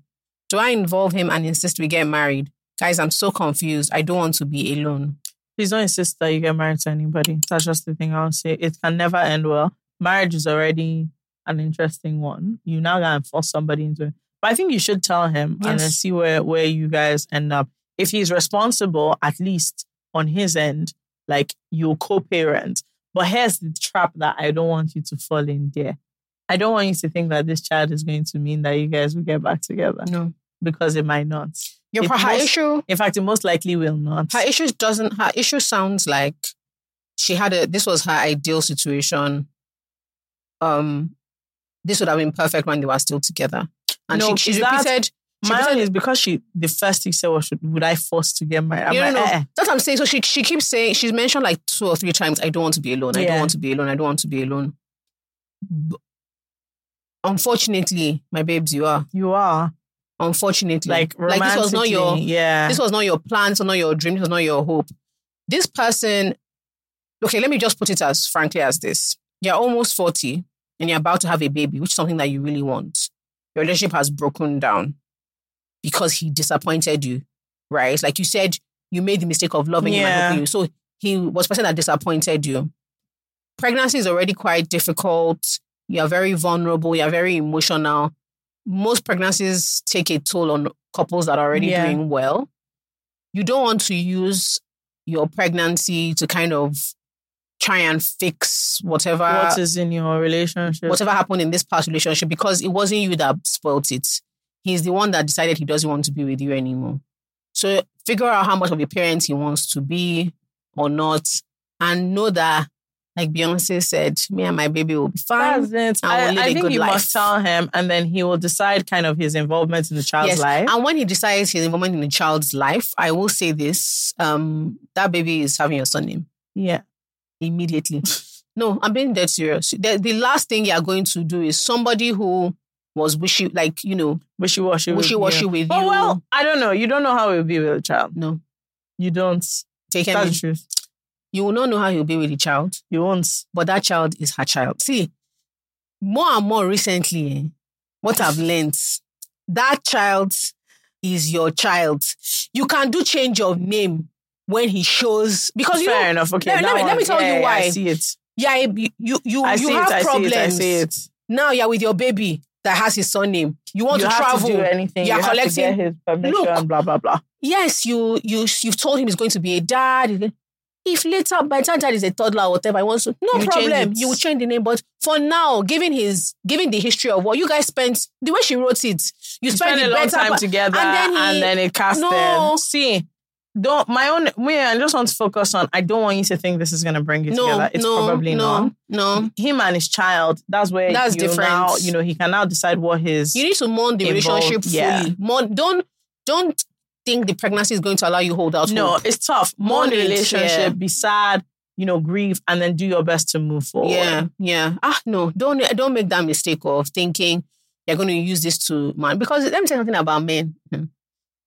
Do 0.49 0.59
I 0.59 0.71
involve 0.71 1.13
him 1.13 1.31
and 1.31 1.47
insist 1.47 1.79
we 1.79 1.87
get 1.87 2.09
married? 2.09 2.51
Guys, 2.81 2.99
I'm 2.99 3.13
so 3.13 3.31
confused. 3.31 3.91
I 3.93 4.03
don't 4.03 4.17
want 4.17 4.35
to 4.35 4.45
be 4.45 4.73
alone. 4.73 5.19
Please 5.57 5.71
don't 5.71 5.83
insist 5.83 6.19
that 6.19 6.31
you 6.31 6.41
get 6.41 6.57
married 6.57 6.81
to 6.81 6.91
anybody. 6.91 7.39
That's 7.49 7.65
just 7.65 7.87
the 7.87 7.95
thing 7.95 8.13
I'll 8.13 8.33
say. 8.33 8.55
It 8.55 8.77
can 8.83 8.97
never 8.97 9.19
end 9.19 9.47
well. 9.47 9.73
Marriage 10.01 10.35
is 10.35 10.49
already 10.49 11.11
an 11.47 11.61
interesting 11.61 12.21
one. 12.21 12.59
You 12.65 12.81
now 12.81 12.99
gotta 12.99 13.23
force 13.23 13.51
somebody 13.51 13.85
into 13.85 14.07
it. 14.07 14.15
But 14.43 14.51
I 14.51 14.57
think 14.57 14.73
you 14.73 14.81
should 14.81 15.05
tell 15.05 15.29
him 15.29 15.61
and 15.65 15.79
then 15.79 15.91
see 15.91 16.11
where, 16.11 16.43
where 16.43 16.65
you 16.65 16.89
guys 16.89 17.29
end 17.31 17.53
up. 17.53 17.69
If 17.99 18.11
he's 18.11 18.31
responsible, 18.33 19.17
at 19.23 19.39
least 19.41 19.87
on 20.13 20.29
his 20.29 20.57
end, 20.57 20.93
like 21.29 21.55
you 21.71 21.97
co-parent. 21.97 22.83
But 23.15 23.29
here's 23.29 23.59
the 23.59 23.73
trap 23.79 24.13
that 24.17 24.37
I 24.39 24.51
don't 24.51 24.69
want 24.69 24.95
you 24.95 25.03
to 25.03 25.17
fall 25.17 25.49
in 25.49 25.71
there. 25.75 25.97
I 26.49 26.57
don't 26.57 26.73
want 26.73 26.89
you 26.89 26.95
to 26.95 27.09
think 27.09 27.31
that 27.31 27.47
this 27.47 27.61
child 27.63 27.93
is 27.93 28.03
going 28.03 28.25
to 28.25 28.39
mean 28.39 28.63
that 28.63 28.73
you 28.73 28.87
guys 28.89 29.15
will 29.15 29.23
get 29.23 29.43
back 29.43 29.61
together 29.63 30.05
No. 30.09 30.35
because 30.63 30.97
it 30.97 31.05
might 31.07 31.27
not. 31.27 31.51
Your 31.93 32.05
her 32.09 32.19
most- 32.19 32.43
issue 32.43 32.83
In 32.89 32.97
fact, 32.97 33.17
it 33.17 33.21
most 33.23 33.45
likely 33.45 33.77
will 33.77 33.97
not. 33.97 34.33
her 34.33 34.43
issue 34.47 34.67
doesn't 34.69 35.15
her 35.15 35.31
issue 35.35 35.61
sounds 35.61 36.07
like 36.09 36.35
she 37.17 37.37
had 37.37 37.53
a 37.53 37.67
this 37.67 37.87
was 37.87 38.05
her 38.05 38.11
ideal 38.13 38.61
situation 38.61 39.47
um 40.61 41.15
this 41.85 42.01
would 42.01 42.09
have 42.09 42.19
been 42.19 42.33
perfect 42.33 42.67
when 42.67 42.81
they 42.81 42.87
were 42.87 42.99
still 42.99 43.21
together 43.21 43.69
and 44.09 44.19
No, 44.21 44.35
she, 44.37 44.53
she 44.53 44.61
repeated 44.63 45.11
own 45.51 45.79
is 45.79 45.91
because 45.91 46.19
she 46.19 46.43
the 46.55 46.69
first 46.69 47.03
thing 47.03 47.13
she 47.13 47.19
said 47.19 47.29
was, 47.29 47.51
"Would 47.63 47.83
I 47.83 47.95
force 47.95 48.33
to 48.35 48.45
get 48.45 48.63
married?" 48.65 48.89
I'm 48.89 48.95
you 48.95 49.01
like, 49.01 49.15
know, 49.15 49.25
eh, 49.25 49.45
that's 49.57 49.69
what 49.69 49.73
I'm 49.73 49.79
saying. 49.79 49.99
So 49.99 50.05
she 50.05 50.21
she 50.23 50.43
keeps 50.43 50.67
saying 50.67 50.95
she's 50.95 51.13
mentioned 51.13 51.45
like 51.45 51.65
two 51.67 51.87
or 51.87 51.97
three 51.97 52.13
times. 52.13 52.41
I 52.41 52.49
don't 52.49 52.63
want 52.63 52.75
to 52.75 52.81
be 52.81 52.95
alone. 52.95 53.17
I 53.17 53.25
don't 53.25 53.39
want 53.39 53.51
to 53.53 53.59
be 53.59 53.73
alone. 53.73 53.89
I 53.89 53.95
don't 53.95 54.07
want 54.07 54.19
to 54.21 54.29
be 54.29 54.43
alone. 54.43 54.75
B- 55.63 55.97
Unfortunately, 57.23 58.23
my 58.31 58.43
babes, 58.43 58.75
you 58.75 58.85
are. 58.87 59.07
"You 59.13 59.33
are 59.33 59.73
Unfortunately, 60.21 60.89
like 60.91 61.19
like 61.19 61.41
this 61.43 61.57
was 61.57 61.73
not 61.73 61.89
your 61.89 62.17
yeah." 62.17 62.69
this 62.69 62.79
was 62.79 62.93
not 62.93 63.05
your 63.05 63.19
plan, 63.19 63.51
this 63.51 63.59
was 63.59 63.67
not 63.67 63.79
your 63.79 63.95
dream, 63.95 64.15
this 64.15 64.21
was 64.21 64.29
not 64.29 64.45
your 64.45 64.65
hope. 64.65 64.87
This 65.49 65.67
person, 65.67 66.37
okay, 67.25 67.41
let 67.41 67.51
me 67.51 67.59
just 67.59 67.79
put 67.79 67.91
it 67.91 68.01
as 68.01 68.27
frankly 68.27 68.61
as 68.61 68.79
this. 68.79 69.17
You're 69.41 69.55
almost 69.55 69.97
40 69.97 70.45
and 70.79 70.89
you're 70.89 70.99
about 70.99 71.21
to 71.23 71.29
have 71.29 71.43
a 71.43 71.49
baby, 71.49 71.81
which 71.81 71.91
is 71.91 71.95
something 71.97 72.17
that 72.19 72.31
you 72.31 72.41
really 72.41 72.63
want. 72.63 73.11
Your 73.55 73.63
relationship 73.63 73.95
has 73.95 74.09
broken 74.09 74.59
down 74.59 74.95
because 75.85 76.15
he 76.15 76.31
disappointed 76.31 77.05
you, 77.05 77.23
right? 77.71 78.03
Like 78.03 78.19
you 78.19 78.25
said, 78.25 78.57
you 78.91 79.03
made 79.03 79.21
the 79.21 79.27
mistake 79.27 79.55
of 79.55 79.69
loving 79.69 79.93
him 79.93 80.07
and 80.07 80.35
Yeah. 80.35 80.41
you. 80.41 80.47
So 80.47 80.67
he 80.99 81.17
was 81.19 81.45
a 81.47 81.49
person 81.51 81.65
that 81.65 81.77
disappointed 81.77 82.47
you. 82.47 82.73
Pregnancy 83.59 83.99
is 83.99 84.07
already 84.07 84.33
quite 84.33 84.69
difficult. 84.69 85.61
You're 85.89 86.09
very 86.09 86.33
vulnerable. 86.33 86.97
You're 86.97 87.11
very 87.11 87.37
emotional. 87.37 88.13
Most 88.67 89.05
pregnancies 89.05 89.83
take 89.87 90.11
a 90.11 90.19
toll 90.19 90.51
on 90.51 90.69
couples 90.97 91.27
that 91.27 91.39
are 91.39 91.47
already 91.47 91.67
Yeah. 91.69 91.85
doing 91.85 92.09
well. 92.09 92.49
You 93.35 93.45
don't 93.45 93.63
want 93.63 93.81
to 93.83 93.95
use 93.95 94.61
your 95.07 95.27
pregnancy 95.29 96.15
to 96.15 96.27
kind 96.27 96.53
of 96.55 96.77
try 97.61 97.79
and 97.79 98.03
fix 98.03 98.81
whatever 98.83 99.25
what 99.25 99.59
is 99.59 99.77
in 99.77 99.93
your 99.93 100.19
relationship? 100.21 100.89
whatever 100.89 101.11
happened 101.11 101.43
in 101.43 101.51
this 101.51 101.63
past 101.63 101.87
relationship 101.89 102.29
because 102.29 102.61
it 102.63 102.69
wasn't 102.69 103.01
you 103.03 103.15
that 103.17 103.37
spoilt 103.47 103.93
it. 103.93 104.07
He's 104.65 104.83
the 104.83 104.93
one 104.93 105.11
that 105.13 105.27
decided 105.27 105.59
he 105.59 105.65
doesn't 105.65 105.89
want 105.89 106.05
to 106.07 106.13
be 106.13 106.25
with 106.25 106.41
you 106.41 106.53
anymore. 106.53 106.99
So 107.53 107.83
figure 108.05 108.27
out 108.27 108.47
how 108.47 108.57
much 108.57 108.71
of 108.73 108.81
a 108.81 108.87
parent 108.87 109.23
he 109.25 109.35
wants 109.35 109.67
to 109.69 109.81
be 109.81 110.33
or 110.77 110.89
not, 110.89 111.29
and 111.79 112.15
know 112.15 112.31
that, 112.31 112.69
like 113.17 113.31
Beyonce 113.33 113.81
said, 113.81 114.19
me 114.31 114.43
and 114.43 114.57
my 114.57 114.67
baby 114.67 114.97
will 114.97 115.09
be 115.09 115.19
fine. 115.19 115.69
That's 115.71 116.03
it. 116.03 116.05
I 116.05 116.17
will 116.17 116.25
I, 116.25 116.31
live 116.31 116.39
I 116.39 116.47
a 116.47 116.53
think 116.53 116.61
good 116.63 116.73
you 116.73 116.81
life. 116.81 116.93
must 116.95 117.13
tell 117.13 117.39
him, 117.41 117.71
and 117.73 117.89
then 117.89 118.07
he 118.07 118.23
will 118.25 118.39
decide 118.39 118.89
kind 118.91 119.07
of 119.07 119.17
his 119.19 119.37
involvement 119.37 119.91
in 119.91 119.97
the 119.97 120.03
child's 120.03 120.31
Yes, 120.31 120.41
life. 120.41 120.69
and 120.69 120.83
when 120.83 120.97
he 120.97 121.05
decides 121.05 121.53
his 121.53 121.65
involvement 121.65 121.95
in 121.95 122.01
the 122.01 122.09
child's 122.09 122.53
life, 122.55 122.93
I 122.99 123.13
will 123.13 123.29
say 123.29 123.53
this: 123.53 124.15
um, 124.19 124.81
that 124.97 125.13
baby 125.13 125.43
is 125.43 125.57
having 125.59 125.77
your 125.77 125.87
son 125.87 126.07
name 126.07 126.27
yeah, 126.57 126.81
immediately. 127.41 128.03
no, 128.57 128.79
I'm 128.83 128.93
being 128.93 129.13
dead 129.13 129.31
serious. 129.31 129.71
The, 129.73 129.99
the 130.01 130.15
last 130.15 130.49
thing 130.49 130.65
you 130.67 130.73
are 130.73 130.81
going 130.81 131.05
to 131.05 131.23
do 131.25 131.43
is 131.43 131.61
somebody 131.61 132.09
who 132.09 132.57
was 132.95 133.17
wishy, 133.17 133.49
like 133.49 133.83
you 133.85 133.95
know, 133.95 134.21
wishy 134.39 134.61
washy. 134.61 134.93
wishy 134.93 135.15
washy 135.17 135.45
with 135.47 135.69
Oh 135.71 135.81
you. 135.81 135.87
well, 135.89 136.23
I 136.33 136.43
don't 136.45 136.61
know. 136.61 136.71
You 136.71 136.87
don't 136.87 137.03
know 137.03 137.17
how 137.17 137.31
it 137.31 137.37
will 137.37 137.45
be 137.45 137.59
with 137.59 137.79
a 137.79 137.83
child. 137.83 138.17
no, 138.17 138.41
You 138.99 139.11
don't. 139.11 139.45
take 139.91 140.07
That's 140.07 140.31
the 140.33 140.39
truth. 140.41 140.67
You 141.33 141.45
will 141.45 141.53
not 141.53 141.69
know 141.69 141.79
how 141.79 141.91
he'll 141.91 142.05
be 142.05 142.17
with 142.17 142.31
the 142.31 142.37
child, 142.37 142.81
You 142.91 143.03
won't. 143.03 143.29
but 143.53 143.67
that 143.67 143.83
child 143.83 144.15
is 144.21 144.37
her 144.37 144.45
child. 144.45 144.81
See, 144.83 145.11
more 146.01 146.27
and 146.37 146.47
more 146.47 146.67
recently, 146.67 147.33
eh, 147.37 147.43
what 148.01 148.21
I've 148.21 148.39
learned, 148.39 148.79
that 149.49 149.81
child 149.85 150.33
is 151.03 151.33
your 151.33 151.51
child. 151.51 152.05
You 152.53 152.67
can 152.67 152.91
do 152.91 153.03
change 153.03 153.41
of 153.41 153.61
name 153.61 154.09
when 154.47 154.69
he 154.69 154.83
shows 154.83 155.51
because 155.57 155.81
you 155.81 155.89
Fair 155.89 156.05
know, 156.05 156.11
enough. 156.11 156.35
Okay, 156.35 156.55
let- 156.55 156.63
let 156.65 156.75
me- 156.77 156.83
let 156.85 156.97
me 156.99 157.05
tell 157.05 157.21
you 157.21 157.27
yeah, 157.27 157.35
yeah, 157.39 157.41
why. 157.43 157.57
I 157.59 157.71
see 157.71 157.89
it. 157.89 158.17
yeah, 158.37 158.55
you 158.57 158.89
you 158.99 159.19
you, 159.25 159.47
you 159.47 159.69
have 159.71 159.89
it. 159.91 159.95
I 159.95 160.03
problems. 160.03 160.33
see 160.33 160.39
it. 160.39 160.45
I 160.45 160.49
see 160.51 160.73
it. 160.81 161.09
Now 161.29 161.51
you're 161.51 161.69
with 161.69 161.83
your 161.83 161.95
baby 161.95 162.43
that 162.65 162.77
has 162.77 162.95
his 162.95 163.11
surname. 163.11 163.57
You 163.73 163.85
want 163.85 164.03
you 164.03 164.09
to 164.09 164.15
travel. 164.15 164.49
to 164.49 164.57
do 164.57 164.61
anything. 164.63 165.07
You're 165.07 165.19
you 165.19 165.23
collecting. 165.23 165.75
his 165.77 165.95
permission. 166.07 166.33
Look. 166.45 166.67
Blah 166.69 166.83
blah 166.83 166.99
blah. 166.99 167.21
yes, 167.41 167.85
you 167.87 168.19
you 168.25 168.47
you've 168.63 168.77
told 168.77 168.99
him 168.99 169.07
he's 169.07 169.17
going 169.17 169.31
to 169.31 169.41
be 169.41 169.57
a 169.57 169.61
dad. 169.61 170.33
If 170.87 171.07
later 171.07 171.43
by 171.45 171.61
the 171.61 171.65
time 171.67 171.79
dad 171.79 171.95
is 171.95 172.03
a 172.03 172.11
toddler 172.11 172.43
or 172.43 172.51
whatever, 172.51 172.77
I 172.77 172.83
want 172.83 173.01
to, 173.05 173.17
no 173.23 173.41
You 173.41 173.47
problem. 173.47 173.93
You 173.97 174.09
will 174.09 174.15
change 174.17 174.39
the 174.41 174.45
name. 174.47 174.63
But 174.63 174.83
for 175.01 175.19
now, 175.19 175.63
given 175.63 175.95
his 175.95 176.35
given 176.47 176.71
the 176.71 176.79
history 176.79 177.11
of 177.11 177.25
what 177.25 177.39
you 177.39 177.49
guys 177.49 177.67
spent, 177.67 178.07
the 178.21 178.33
way 178.33 178.41
she 178.43 178.55
wrote 178.57 178.85
it, 178.85 179.03
you, 179.41 179.49
You 179.49 179.51
spent 179.51 179.77
spend 179.79 179.81
a 179.81 179.95
long 179.95 180.09
time 180.09 180.29
part- 180.29 180.41
together, 180.41 180.77
and 180.79 181.43
then 181.43 181.57
he- 181.59 181.65
it 181.65 181.73
cast 181.73 182.01
No. 182.03 182.11
them. 182.11 182.59
See, 182.59 183.07
don't 183.59 183.89
my 183.89 184.09
own. 184.09 184.45
Me, 184.45 184.59
I 184.59 184.77
just 184.77 184.95
want 184.95 185.09
to 185.09 185.15
focus 185.15 185.55
on. 185.55 185.69
I 185.73 185.81
don't 185.81 186.03
want 186.03 186.17
you 186.17 186.25
to 186.25 186.37
think 186.37 186.59
this 186.59 186.73
is 186.73 186.83
going 186.83 186.95
to 186.95 187.03
bring 187.03 187.25
you 187.25 187.31
no, 187.31 187.47
together. 187.47 187.71
It's 187.73 187.85
no, 187.85 188.07
probably 188.07 188.35
no, 188.35 188.65
not. 188.65 188.73
no. 188.89 189.31
Him 189.37 189.61
and 189.61 189.75
his 189.75 189.89
child. 189.89 190.41
That's 190.49 190.71
where 190.71 190.93
That's 190.93 191.15
you 191.15 191.21
different. 191.21 191.51
Now, 191.51 191.77
you 191.77 191.93
know, 191.93 192.01
he 192.01 192.15
can 192.15 192.31
now 192.31 192.45
decide 192.45 192.79
what 192.79 193.01
his. 193.01 193.35
You 193.35 193.45
need 193.45 193.57
to 193.57 193.69
mourn 193.69 193.97
the 193.97 194.09
Involved, 194.09 194.27
relationship 194.27 194.65
fully. 194.65 194.77
yeah. 194.77 195.07
Mourn, 195.19 195.55
don't 195.55 195.87
don't 196.27 196.65
think 197.07 197.27
the 197.27 197.35
pregnancy 197.35 197.75
is 197.75 197.81
going 197.81 197.97
to 197.99 198.09
allow 198.09 198.19
you 198.19 198.35
hold 198.35 198.55
out. 198.55 198.71
no, 198.73 198.93
hope. 198.93 199.05
it's 199.05 199.25
tough. 199.25 199.55
Mourn 199.59 199.69
Mourn 199.69 199.91
the 199.91 199.97
relationship. 199.97 200.59
yeah. 200.59 200.69
Be 200.71 200.89
sad. 200.89 201.45
You 201.77 201.87
know, 201.87 201.99
grieve, 201.99 202.41
and 202.47 202.63
then 202.63 202.77
do 202.77 202.87
your 202.87 203.03
best 203.03 203.31
to 203.31 203.41
move 203.41 203.67
forward. 203.67 203.91
Yeah, 203.91 204.27
yeah. 204.39 204.75
Ah, 204.81 205.01
no, 205.07 205.33
don't 205.33 205.61
don't 205.77 205.93
make 205.93 206.09
that 206.09 206.25
mistake 206.25 206.61
of 206.65 206.89
thinking 206.89 207.43
you're 207.87 207.97
going 207.97 208.09
to 208.09 208.15
use 208.15 208.43
this 208.43 208.59
to 208.67 208.95
man. 208.97 209.19
Because 209.19 209.45
let 209.45 209.61
me 209.61 209.67
tell 209.67 209.79
you 209.79 209.81
something 209.81 209.95
about 209.95 210.23
men. 210.23 210.55
Hmm. 210.73 210.85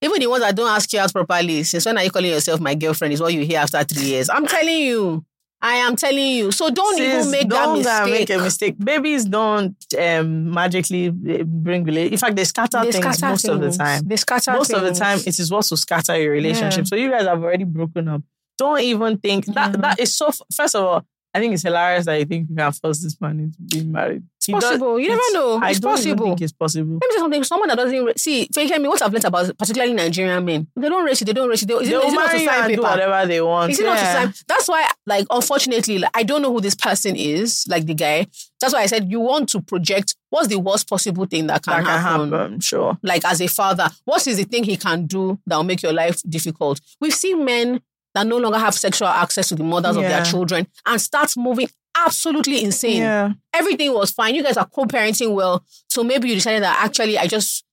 Even 0.02 0.20
the 0.20 0.28
ones 0.28 0.44
that 0.44 0.56
don't 0.56 0.70
ask 0.70 0.92
you 0.94 1.00
out 1.00 1.12
properly, 1.12 1.64
since 1.64 1.86
when 1.86 1.98
are 1.98 2.04
you 2.04 2.12
calling 2.12 2.30
yourself 2.30 2.60
my 2.60 2.76
girlfriend? 2.76 3.14
Is 3.14 3.22
what 3.22 3.34
you 3.34 3.44
hear 3.46 3.60
after 3.60 3.84
three 3.84 4.08
years. 4.08 4.30
I'm 4.30 4.46
telling 4.46 4.78
you. 4.80 5.26
I 5.60 5.78
am 5.78 5.96
telling 5.96 6.34
you. 6.36 6.52
So 6.52 6.70
don't 6.70 6.98
Sis, 6.98 7.02
even 7.26 7.32
make 7.32 7.48
don't 7.50 7.82
that 7.82 8.06
mistake. 8.08 8.30
make 8.30 8.38
a 8.40 8.44
mistake. 8.44 8.76
Babies 8.78 9.26
don't 9.26 9.76
um, 10.00 10.52
magically 10.52 11.08
uh, 11.08 11.44
bring 11.44 11.84
relate. 11.84 12.12
In 12.12 12.18
fact, 12.20 12.36
they 12.36 12.44
scatter 12.44 12.84
They 12.84 12.92
things 12.92 13.04
scatter 13.18 13.26
most 13.32 13.46
of 13.48 13.60
the 13.60 13.72
time. 13.72 14.04
They 14.06 14.18
scatter 14.18 14.52
most 14.52 14.72
of 14.72 14.84
the 14.84 14.92
time 14.94 15.18
it 15.18 15.40
is 15.40 15.50
what 15.52 15.66
will 15.68 15.78
scatter 15.78 16.16
your 16.22 16.32
relationship. 16.34 16.82
Yeah. 16.86 16.90
So 16.90 16.96
you 16.96 17.10
guys 17.10 17.26
have 17.26 17.42
already 17.44 17.64
broken 17.64 18.08
up. 18.08 18.22
Don't 18.60 18.82
even 18.82 19.18
think 19.18 19.48
that 19.48 19.72
Mhm. 19.74 19.82
that 19.82 20.00
is 20.00 20.14
so. 20.16 20.30
First 20.56 20.76
of 20.76 20.84
all, 20.84 21.06
I 21.38 21.40
think 21.40 21.54
it's 21.54 21.64
hilarious 21.64 22.06
that 22.06 22.18
you 22.20 22.26
think 22.26 22.50
you 22.50 22.56
can 22.56 22.72
force 22.72 23.02
this 23.04 23.20
man 23.22 23.40
into 23.40 23.58
being 23.62 23.92
married. 23.92 24.24
It's 24.38 24.48
possible. 24.48 24.98
You 25.00 25.10
never 25.10 25.22
know. 25.34 25.60
I 25.62 25.72
It's 25.72 25.80
don't 25.80 25.92
possible. 25.92 26.26
Think 26.26 26.42
it's 26.42 26.52
possible. 26.54 26.94
Let 27.02 27.08
me 27.10 27.16
say 27.16 27.18
something. 27.20 27.44
Someone 27.44 27.68
that 27.70 27.76
doesn't 27.76 28.06
re- 28.06 28.14
see, 28.18 28.48
Fake 28.54 28.80
me. 28.82 28.88
What 28.88 29.02
I've 29.02 29.12
learned 29.12 29.26
about, 29.26 29.58
particularly 29.58 29.94
Nigerian 29.94 30.44
men, 30.46 30.68
they 30.76 30.88
don't 30.90 31.04
race. 31.06 31.20
They 31.20 31.34
don't 31.34 31.50
race 31.50 31.64
it. 31.64 31.68
They, 31.68 31.74
is 31.74 31.88
it, 31.88 31.92
They'll 31.92 32.02
is 32.02 32.14
it 32.14 32.16
not 32.16 32.32
to 32.32 32.40
sign 32.46 32.70
paper? 32.70 32.82
whatever 32.82 33.28
they 33.28 33.42
want. 33.42 33.72
Is 33.72 33.80
it 33.80 33.84
not 33.86 34.00
to 34.00 34.06
sign? 34.06 34.34
That's 34.48 34.68
why, 34.70 34.88
like, 35.06 35.26
unfortunately, 35.30 36.00
like, 36.00 36.12
I 36.14 36.24
don't 36.24 36.42
know 36.42 36.52
who 36.54 36.62
this 36.62 36.76
person 36.76 37.16
is. 37.16 37.66
Like 37.68 37.86
the 37.86 37.94
guy. 37.94 38.28
That's 38.62 38.74
why 38.74 38.82
I 38.82 38.86
said 38.88 39.12
you 39.12 39.20
want 39.20 39.50
to 39.50 39.62
project 39.62 40.16
what's 40.30 40.48
the 40.48 40.60
worst 40.60 40.90
possible 40.90 41.26
thing 41.26 41.48
that 41.48 41.64
can, 41.64 41.74
That 41.84 41.86
can 41.86 42.00
happen. 42.02 42.32
happen. 42.32 42.60
Sure. 42.62 42.98
Like 43.04 43.24
as 43.26 43.42
a 43.42 43.48
father, 43.48 43.90
what 44.06 44.26
is 44.28 44.38
the 44.38 44.46
thing 44.46 44.64
he 44.64 44.78
can 44.78 45.06
do 45.06 45.38
that 45.46 45.58
will 45.58 45.64
make 45.64 45.84
your 45.84 45.94
life 45.94 46.22
difficult? 46.28 46.80
We've 47.02 47.14
seen 47.14 47.44
men 47.46 47.82
that 48.18 48.28
no 48.28 48.38
longer 48.38 48.58
have 48.58 48.74
sexual 48.74 49.08
access 49.08 49.50
to 49.50 49.56
the 49.56 49.64
mothers 49.64 49.96
of 49.96 50.04
their 50.04 50.24
children 50.24 50.68
and 50.86 51.00
starts 51.02 51.38
moving 51.38 51.70
absolutely 51.96 52.64
insane 52.64 53.02
Yeah. 53.02 53.32
everything 53.54 53.94
was 53.94 54.12
fine. 54.12 54.36
You 54.36 54.44
guys 54.44 54.58
are 54.58 54.66
co-parenting 54.68 55.34
well. 55.34 55.64
So 55.90 56.04
maybe 56.04 56.30
you 56.30 56.36
decided 56.36 56.64
that 56.64 56.84
actually 56.84 57.18
I 57.18 57.28
just 57.28 57.64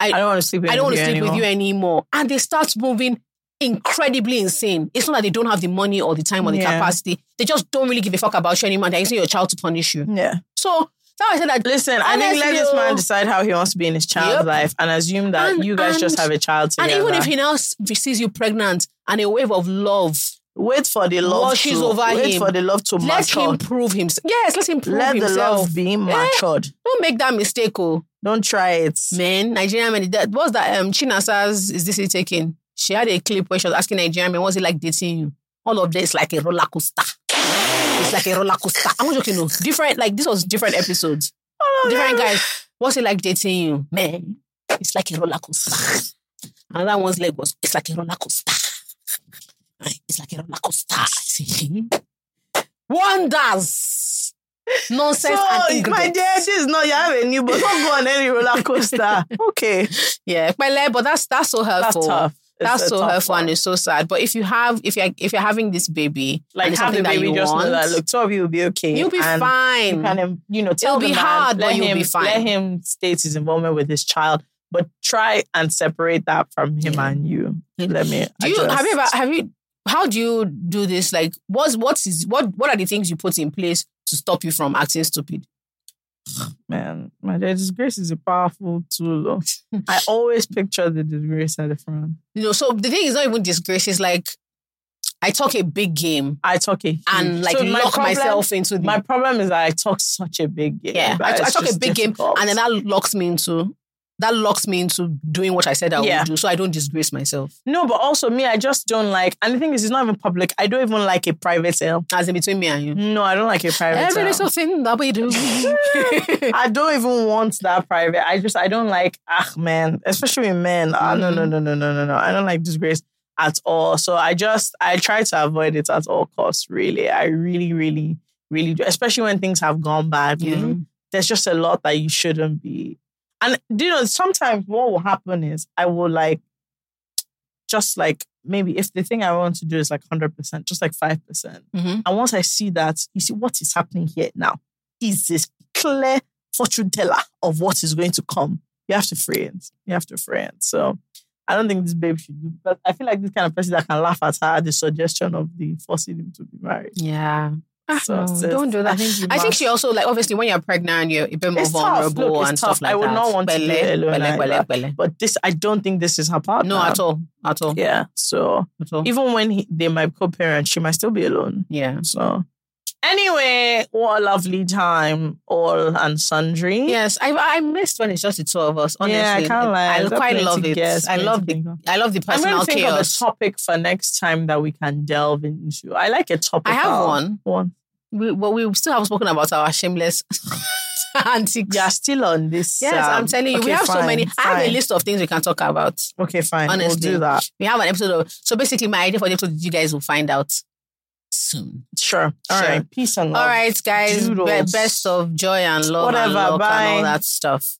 I 0.00 0.10
don't 0.10 0.26
want 0.26 0.42
to 0.42 0.48
sleep. 0.48 0.64
I 0.68 0.74
don't 0.74 0.84
want 0.86 0.96
to 0.96 1.04
sleep 1.04 1.22
with 1.22 1.34
you 1.34 1.44
anymore. 1.44 2.06
And 2.12 2.28
they 2.28 2.38
start 2.38 2.76
moving 2.76 3.20
incredibly 3.60 4.40
insane. 4.40 4.90
It's 4.94 5.06
not 5.06 5.14
that 5.16 5.22
they 5.22 5.30
don't 5.30 5.46
have 5.46 5.60
the 5.60 5.68
money 5.68 6.00
or 6.00 6.14
the 6.16 6.22
time 6.24 6.44
or 6.46 6.50
the 6.52 6.58
Yeah. 6.58 6.72
capacity. 6.78 7.22
They 7.38 7.44
just 7.44 7.70
don't 7.70 7.88
really 7.88 8.00
give 8.00 8.14
a 8.14 8.18
fuck 8.18 8.34
about 8.34 8.60
you 8.60 8.66
anymore. 8.66 8.90
They're 8.90 9.00
using 9.00 9.18
your 9.18 9.26
child 9.26 9.50
to 9.50 9.56
punish 9.56 9.94
you. 9.94 10.06
Yeah. 10.08 10.36
So 10.56 10.90
why 11.22 11.34
I 11.34 11.38
said 11.38 11.48
that 11.48 11.66
Listen, 11.66 12.00
I 12.02 12.16
think 12.16 12.40
let 12.40 12.52
this 12.52 12.72
man 12.74 12.92
oh. 12.92 12.96
decide 12.96 13.26
how 13.28 13.42
he 13.44 13.52
wants 13.52 13.72
to 13.72 13.78
be 13.78 13.86
in 13.86 13.94
his 13.94 14.06
child's 14.06 14.38
Yep. 14.38 14.44
life 14.46 14.74
and 14.78 14.90
assume 14.90 15.30
that 15.32 15.52
And- 15.52 15.64
you 15.64 15.76
guys 15.76 15.98
just 15.98 16.18
have 16.18 16.30
a 16.30 16.38
child 16.38 16.72
and 16.78 16.90
even 16.90 17.14
if 17.14 17.24
he 17.24 17.36
now 17.36 17.56
sees 17.56 18.20
you 18.20 18.28
pregnant 18.28 18.86
and 19.08 19.20
a 19.20 19.28
wave 19.28 19.50
of 19.52 19.66
love, 19.68 20.18
wait 20.54 20.86
for 20.86 21.08
the 21.08 21.20
love 21.20 21.42
washes 21.42 21.78
to 21.78 21.84
over 21.86 22.02
wait 22.14 22.34
him, 22.34 22.38
for 22.40 22.52
the 22.52 22.60
love 22.62 22.84
to 22.84 22.96
let 22.96 23.20
mature. 23.20 23.50
him 23.52 23.58
prove 23.58 23.92
himself. 23.92 24.24
Yes, 24.28 24.56
let 24.56 24.68
him 24.68 24.80
prove 24.80 24.96
himself. 24.96 25.20
Let 25.22 25.28
the 25.28 25.36
love 25.36 25.74
be 25.74 25.96
matured. 25.96 26.68
Don't 26.84 27.00
make 27.00 27.18
that 27.18 27.34
mistake, 27.34 27.78
oh. 27.78 28.04
Don't 28.24 28.44
try 28.44 28.70
it. 28.72 29.00
Men, 29.16 29.52
Nigerian 29.54 29.92
men, 29.92 30.10
that 30.12 30.28
what's 30.30 30.52
that 30.52 30.78
um 30.80 30.92
Chinasa's 30.92 31.70
is 31.70 31.84
this 31.84 31.98
it 31.98 32.10
taking? 32.10 32.56
She 32.74 32.94
had 32.94 33.08
a 33.08 33.18
clip 33.20 33.48
where 33.50 33.58
she 33.58 33.66
was 33.66 33.74
asking 33.74 33.96
Nigerian 33.98 34.30
men, 34.32 34.40
what's 34.40 34.56
it 34.56 34.62
like 34.62 34.78
dating 34.78 35.18
you? 35.18 35.32
All 35.64 35.78
of 35.80 35.92
this 35.92 36.14
like 36.14 36.32
a 36.32 36.40
roller 36.40 36.66
coaster. 36.72 37.02
It's 38.00 38.12
like 38.12 38.26
a 38.26 38.34
roller 38.36 38.54
coaster. 38.60 38.90
I'm 38.98 39.06
not 39.06 39.14
joking, 39.16 39.36
no. 39.36 39.48
Different, 39.60 39.98
like 39.98 40.16
this 40.16 40.26
was 40.26 40.44
different 40.44 40.76
episodes. 40.76 41.32
different 41.88 42.18
guys. 42.18 42.66
What's 42.78 42.96
it 42.96 43.04
like 43.04 43.20
dating 43.20 43.56
you? 43.56 43.86
Man, 43.90 44.36
it's 44.70 44.94
like 44.94 45.10
a 45.12 45.18
roller 45.20 45.38
coaster. 45.38 45.72
Another 46.74 47.02
one's 47.02 47.18
leg 47.20 47.34
was, 47.36 47.54
it's 47.62 47.74
like 47.74 47.88
a 47.90 47.94
roller 47.94 48.16
coaster. 48.18 48.52
It's 50.08 50.18
like 50.18 50.32
a 50.32 50.36
roller 50.36 50.58
coaster. 50.62 50.96
Say, 51.06 51.84
Wonders. 52.88 54.34
Nonsense 54.90 55.40
So, 55.40 55.90
my 55.90 56.08
dear, 56.10 56.24
this 56.36 56.48
is 56.48 56.66
not 56.66 56.86
you 56.86 56.92
have 56.92 57.20
a 57.22 57.26
new, 57.26 57.42
but 57.42 57.58
don't 57.58 57.82
go 57.82 57.92
on 57.94 58.06
any 58.06 58.28
roller 58.28 58.62
coaster. 58.62 59.24
okay, 59.48 59.88
Yeah, 60.24 60.52
but 60.56 60.92
but 60.92 61.02
that's 61.02 61.26
that's 61.26 61.50
so 61.50 61.64
that's 61.64 61.82
helpful. 61.94 62.02
tough. 62.06 62.34
That's 62.62 62.88
so 62.88 63.02
hurtful 63.02 63.34
and 63.36 63.50
it's 63.50 63.60
so 63.60 63.74
sad. 63.76 64.08
But 64.08 64.20
if 64.20 64.34
you 64.34 64.42
have, 64.42 64.80
if 64.84 64.96
you're 64.96 65.10
if 65.18 65.32
you're 65.32 65.40
having 65.42 65.70
this 65.70 65.88
baby, 65.88 66.42
Like 66.54 66.74
have 66.76 66.94
the 66.94 67.02
baby, 67.02 67.28
you 67.28 67.34
just 67.34 67.52
want, 67.52 67.66
know 67.66 67.72
that 67.72 67.90
look, 67.90 68.06
two 68.06 68.18
of 68.18 68.32
you 68.32 68.42
will 68.42 68.48
be 68.48 68.64
okay. 68.64 68.96
you'll 68.96 69.10
be 69.10 69.18
fine. 69.20 69.96
You 69.96 70.02
can, 70.02 70.42
you 70.48 70.62
know, 70.62 70.72
tell 70.72 70.96
It'll 70.96 71.00
the 71.00 71.06
be 71.08 71.12
man, 71.14 71.24
hard, 71.24 71.58
let 71.58 71.66
but 71.68 71.76
you'll 71.76 71.86
him, 71.88 71.98
be 71.98 72.04
fine. 72.04 72.24
Let 72.24 72.42
him 72.42 72.82
state 72.82 73.22
his 73.22 73.36
involvement 73.36 73.74
with 73.74 73.88
his 73.88 74.04
child, 74.04 74.44
but 74.70 74.88
try 75.02 75.42
and 75.54 75.72
separate 75.72 76.26
that 76.26 76.52
from 76.52 76.78
him 76.78 76.94
Yeah. 76.94 77.08
and 77.08 77.26
you. 77.28 77.56
Let 77.78 78.06
me. 78.08 78.26
do 78.40 78.48
you 78.48 78.60
have 78.68 78.84
you 78.86 78.92
ever 78.92 79.04
have 79.16 79.32
you? 79.34 79.50
How 79.88 80.06
do 80.06 80.18
you 80.20 80.44
do 80.44 80.86
this? 80.86 81.12
Like, 81.12 81.34
what's 81.48 81.76
what 81.76 82.06
is 82.06 82.26
what 82.26 82.56
what 82.56 82.70
are 82.70 82.76
the 82.76 82.84
things 82.84 83.10
you 83.10 83.16
put 83.16 83.38
in 83.38 83.50
place 83.50 83.84
to 84.06 84.16
stop 84.16 84.44
you 84.44 84.52
from 84.52 84.76
acting 84.76 85.04
stupid? 85.04 85.44
Man, 86.68 87.10
my 87.22 87.38
disgrace 87.38 87.98
is 87.98 88.10
a 88.10 88.16
powerful 88.16 88.84
tool. 88.90 89.40
I 89.88 90.00
always 90.08 90.46
picture 90.46 90.88
the 90.90 91.02
disgrace 91.04 91.58
at 91.58 91.68
the 91.68 91.76
front. 91.76 92.12
You 92.34 92.44
know, 92.44 92.52
so 92.52 92.72
the 92.72 92.88
thing 92.90 93.06
is 93.06 93.14
not 93.14 93.26
even 93.26 93.42
disgrace. 93.42 93.88
It's 93.88 94.00
like 94.00 94.28
I 95.24 95.30
talk 95.30 95.54
a 95.54 95.62
big 95.62 95.94
game 95.94 96.40
I 96.42 96.58
talk 96.58 96.84
a 96.84 96.88
huge- 96.92 97.02
and 97.12 97.42
like 97.44 97.56
So 97.56 97.64
my 97.64 97.70
lock 97.80 97.92
problem- 97.94 98.14
myself 98.14 98.52
into 98.52 98.78
the 98.78 98.84
My 98.84 99.00
problem 99.00 99.40
is 99.40 99.50
that 99.50 99.64
I 99.64 99.70
talk 99.70 100.00
such 100.00 100.40
a 100.40 100.48
big 100.48 100.82
game. 100.82 100.94
yeah. 100.96 101.16
I, 101.20 101.34
I 101.34 101.50
talk 101.50 101.68
a 101.70 101.78
big 101.78 101.94
game, 101.94 102.14
and 102.18 102.48
then 102.48 102.56
that 102.56 102.70
locks 102.84 103.14
me 103.14 103.26
into 103.28 103.74
that 104.22 104.34
locks 104.34 104.66
me 104.66 104.80
into 104.80 105.08
doing 105.30 105.52
what 105.54 105.66
I 105.66 105.74
said 105.74 105.92
I 105.92 106.00
Yeah. 106.02 106.20
would 106.20 106.28
do, 106.28 106.36
so 106.36 106.48
I 106.48 106.54
don't 106.54 106.70
disgrace 106.72 107.12
myself. 107.12 107.52
no, 107.66 107.86
but 107.86 108.00
also 108.00 108.30
me, 108.30 108.46
I 108.46 108.56
just 108.56 108.86
don't 108.86 109.10
like. 109.10 109.36
And 109.42 109.54
the 109.54 109.58
thing 109.58 109.74
is, 109.74 109.84
it's 109.84 109.90
not 109.90 110.02
even 110.04 110.16
public. 110.16 110.52
I 110.58 110.66
don't 110.66 110.82
even 110.82 111.04
like 111.04 111.26
a 111.26 111.34
private 111.34 111.74
sale. 111.74 112.04
As 112.12 112.28
in 112.28 112.34
between 112.34 112.58
me 112.58 112.68
and 112.68 112.82
you. 112.84 112.94
No, 112.94 113.22
I 113.22 113.34
don't 113.34 113.46
like 113.46 113.64
a 113.64 113.72
private 113.72 113.98
Every 114.00 114.14
sale. 114.14 114.24
little 114.24 114.48
thing 114.50 114.82
that 114.84 114.98
we 114.98 115.12
do. 115.12 115.28
I 116.54 116.68
don't 116.72 116.94
even 116.94 117.26
want 117.26 117.58
that 117.60 117.88
private. 117.88 118.26
I 118.26 118.38
just 118.40 118.56
I 118.56 118.68
don't 118.68 118.88
like 118.88 119.18
ah 119.28 119.52
man, 119.56 120.00
especially 120.06 120.48
with 120.48 120.56
men. 120.62 120.94
Ah 120.94 121.14
no 121.14 121.30
no 121.30 121.44
no 121.44 121.58
no 121.58 121.74
no 121.74 121.92
no 121.92 122.04
no. 122.06 122.14
I 122.14 122.32
don't 122.32 122.46
like 122.46 122.62
disgrace 122.62 123.02
at 123.38 123.58
all. 123.64 123.98
So 123.98 124.16
I 124.16 124.34
just 124.34 124.74
I 124.80 124.96
try 124.96 125.22
to 125.22 125.44
avoid 125.44 125.74
it 125.76 125.88
at 125.90 126.06
all 126.06 126.26
costs. 126.36 126.68
Really, 126.70 127.08
I 127.10 127.24
really 127.24 127.72
really 127.72 128.16
really 128.50 128.74
do. 128.74 128.84
Especially 128.86 129.24
when 129.24 129.38
things 129.38 129.60
have 129.60 129.80
gone 129.80 130.10
badly. 130.10 130.50
Yeah. 130.50 130.74
There's 131.10 131.28
just 131.28 131.46
a 131.46 131.54
lot 131.54 131.82
that 131.82 131.98
you 131.98 132.08
shouldn't 132.08 132.62
be. 132.62 132.98
And 133.42 133.60
you 133.68 133.88
know, 133.90 134.04
sometimes 134.04 134.64
what 134.66 134.90
will 134.90 135.00
happen 135.00 135.44
is 135.44 135.66
I 135.76 135.86
will 135.86 136.08
like 136.08 136.40
just 137.68 137.96
like 137.96 138.24
maybe 138.44 138.76
if 138.78 138.92
the 138.92 139.02
thing 139.02 139.22
I 139.22 139.36
want 139.36 139.56
to 139.56 139.64
do 139.64 139.78
is 139.78 139.90
like 139.90 140.02
hundred 140.10 140.36
percent, 140.36 140.66
just 140.66 140.80
like 140.82 140.94
five 140.94 141.24
percent. 141.26 141.64
Mhm. 141.74 142.02
And 142.06 142.16
once 142.16 142.32
I 142.34 142.42
see 142.42 142.70
that, 142.70 143.06
you 143.14 143.20
see 143.20 143.32
what 143.32 143.60
is 143.60 143.74
happening 143.74 144.06
here 144.06 144.30
now 144.34 144.60
is 145.00 145.26
this 145.26 145.48
clear 145.74 146.20
fortune 146.54 146.90
teller 146.90 147.16
of 147.42 147.60
what 147.60 147.82
is 147.82 147.94
going 147.94 148.12
to 148.12 148.22
come. 148.22 148.60
You 148.88 148.94
have 148.94 149.06
to 149.06 149.16
free 149.16 149.42
it. 149.42 149.70
You 149.86 149.94
have 149.94 150.06
to 150.06 150.16
free 150.16 150.40
it. 150.40 150.56
So 150.60 150.98
I 151.48 151.56
don't 151.56 151.66
think 151.66 151.84
this 151.84 151.94
babe 151.94 152.18
should 152.18 152.40
do. 152.40 152.52
But 152.62 152.78
I 152.84 152.92
feel 152.92 153.06
like 153.06 153.20
this 153.22 153.30
kind 153.30 153.46
of 153.46 153.54
person 153.56 153.72
that 153.72 153.88
can 153.88 154.00
laugh 154.02 154.18
at 154.22 154.38
her 154.42 154.60
the 154.60 154.72
suggestion 154.72 155.34
of 155.34 155.56
the 155.56 155.76
forcing 155.76 156.18
him 156.18 156.32
to 156.36 156.44
be 156.44 156.58
married. 156.60 156.92
Yeah. 156.94 157.54
So 157.98 158.14
oh, 158.14 158.20
no, 158.20 158.26
sis, 158.26 158.50
don't 158.50 158.70
do 158.70 158.82
that. 158.82 158.94
I 158.94 158.96
think, 158.96 159.32
I 159.32 159.38
think 159.38 159.54
she 159.54 159.66
also 159.66 159.92
like 159.92 160.06
obviously 160.06 160.36
when 160.36 160.48
you're 160.48 160.60
pregnant 160.60 161.02
and 161.02 161.12
you're 161.12 161.26
a 161.30 161.36
bit 161.36 161.52
more 161.52 161.62
It's 161.62 161.70
vulnerable 161.70 162.32
Look, 162.38 162.48
and 162.48 162.56
tough. 162.58 162.76
stuff 162.76 162.82
like 162.82 162.92
I 162.92 162.94
would 162.96 163.08
that. 163.10 163.14
not 163.14 163.32
want 163.34 163.48
to 163.50 163.58
do 163.58 163.66
Pele, 163.68 163.92
alone 164.08 164.22
either. 164.22 164.64
pele. 164.64 164.92
But 164.96 165.18
this, 165.18 165.36
I 165.42 165.50
don't 165.50 165.82
think 165.82 166.00
this 166.00 166.18
is 166.18 166.28
her 166.28 166.40
partner. 166.40 166.68
No, 166.70 166.82
at 166.82 166.98
all, 167.00 167.20
at 167.44 167.60
all, 167.62 167.74
Yeah. 167.76 168.04
So 168.14 168.66
at 168.80 168.92
all. 168.92 169.06
even 169.06 169.32
when 169.32 169.50
he, 169.50 169.66
they 169.70 169.88
might 169.88 170.14
co-parent, 170.16 170.68
she 170.68 170.80
might 170.80 170.92
still 170.92 171.10
be 171.10 171.24
alone. 171.26 171.66
Yeah. 171.68 171.98
So 172.02 172.44
anyway, 173.02 173.84
what 173.90 174.20
a 174.20 174.24
lovely 174.24 174.64
time, 174.64 175.40
all 175.46 175.96
and 175.96 176.20
sundry. 176.20 176.80
Yes, 176.86 177.18
I 177.20 177.32
I 177.56 177.60
missed 177.60 177.98
when 177.98 178.10
it's 178.10 178.22
just 178.22 178.38
the 178.38 178.44
two 178.44 178.60
of 178.60 178.78
us. 178.78 178.96
Honestly, 179.00 179.18
Yeah, 179.20 179.34
I 179.34 179.46
can't 179.46 179.70
lie. 179.70 179.98
I 180.04 180.08
quite 180.08 180.42
love 180.42 180.64
it. 180.64 180.74
guests, 180.74 181.08
I 181.08 181.16
love 181.16 181.46
the. 181.46 181.62
I 181.88 181.96
love 181.96 182.12
the 182.12 182.22
I'm 182.28 182.34
personal 182.38 182.60
to 182.60 182.66
think 182.66 182.80
of 182.86 182.92
a 182.94 182.96
chaos. 182.96 183.18
topic 183.18 183.58
for 183.58 183.76
next 183.76 184.18
time 184.18 184.46
that 184.46 184.62
we 184.62 184.72
can 184.72 185.04
delve 185.04 185.44
into. 185.44 185.94
I 185.94 186.08
like 186.08 186.30
a 186.30 186.36
topic. 186.38 186.72
I 186.72 186.74
have 186.74 187.06
one. 187.06 187.40
One. 187.44 187.74
We, 188.12 188.30
well, 188.30 188.52
we 188.52 188.72
still 188.74 188.92
haven't 188.92 189.06
spoken 189.06 189.26
about 189.26 189.52
our 189.52 189.72
shameless 189.72 190.22
antics. 191.26 191.74
You're 191.74 191.90
still 191.90 192.24
on 192.24 192.50
this. 192.50 192.80
Yes, 192.82 192.94
I'm 193.08 193.22
um, 193.22 193.26
telling 193.26 193.46
you, 193.52 193.58
we 193.58 193.62
okay, 193.64 193.70
have 193.72 193.86
so 193.86 193.94
fine, 193.94 194.06
many. 194.06 194.26
I 194.38 194.42
have 194.42 194.68
a 194.68 194.70
list 194.70 194.92
of 194.92 195.02
things 195.02 195.20
we 195.20 195.26
can 195.26 195.40
talk 195.42 195.60
about. 195.62 196.00
Okay, 196.18 196.42
fine. 196.42 196.70
Honestly. 196.70 196.88
we'll 197.10 197.14
do 197.14 197.18
that. 197.20 197.50
We 197.58 197.66
have 197.66 197.80
an 197.80 197.88
episode 197.88 198.10
of. 198.20 198.30
So 198.30 198.54
basically, 198.56 198.86
my 198.86 199.04
idea 199.04 199.18
for 199.18 199.26
the 199.28 199.32
episode, 199.32 199.52
you 199.58 199.70
guys 199.70 199.92
will 199.92 200.00
find 200.00 200.28
out 200.30 200.52
soon. 201.30 201.86
Sure. 201.98 202.32
All 202.50 202.58
Sure. 202.60 202.68
right. 202.68 202.90
Peace 202.90 203.16
and 203.16 203.32
love. 203.32 203.42
All 203.42 203.48
right, 203.48 203.82
guys. 203.82 204.28
Be- 204.28 204.34
best 204.70 205.06
of 205.06 205.34
joy 205.34 205.58
and 205.58 205.84
love 205.88 206.06
Whatever, 206.06 206.24
and 206.24 206.34
luck 206.34 206.60
bye. 206.60 206.82
and 206.84 206.96
all 206.98 207.02
that 207.02 207.24
stuff. 207.24 207.78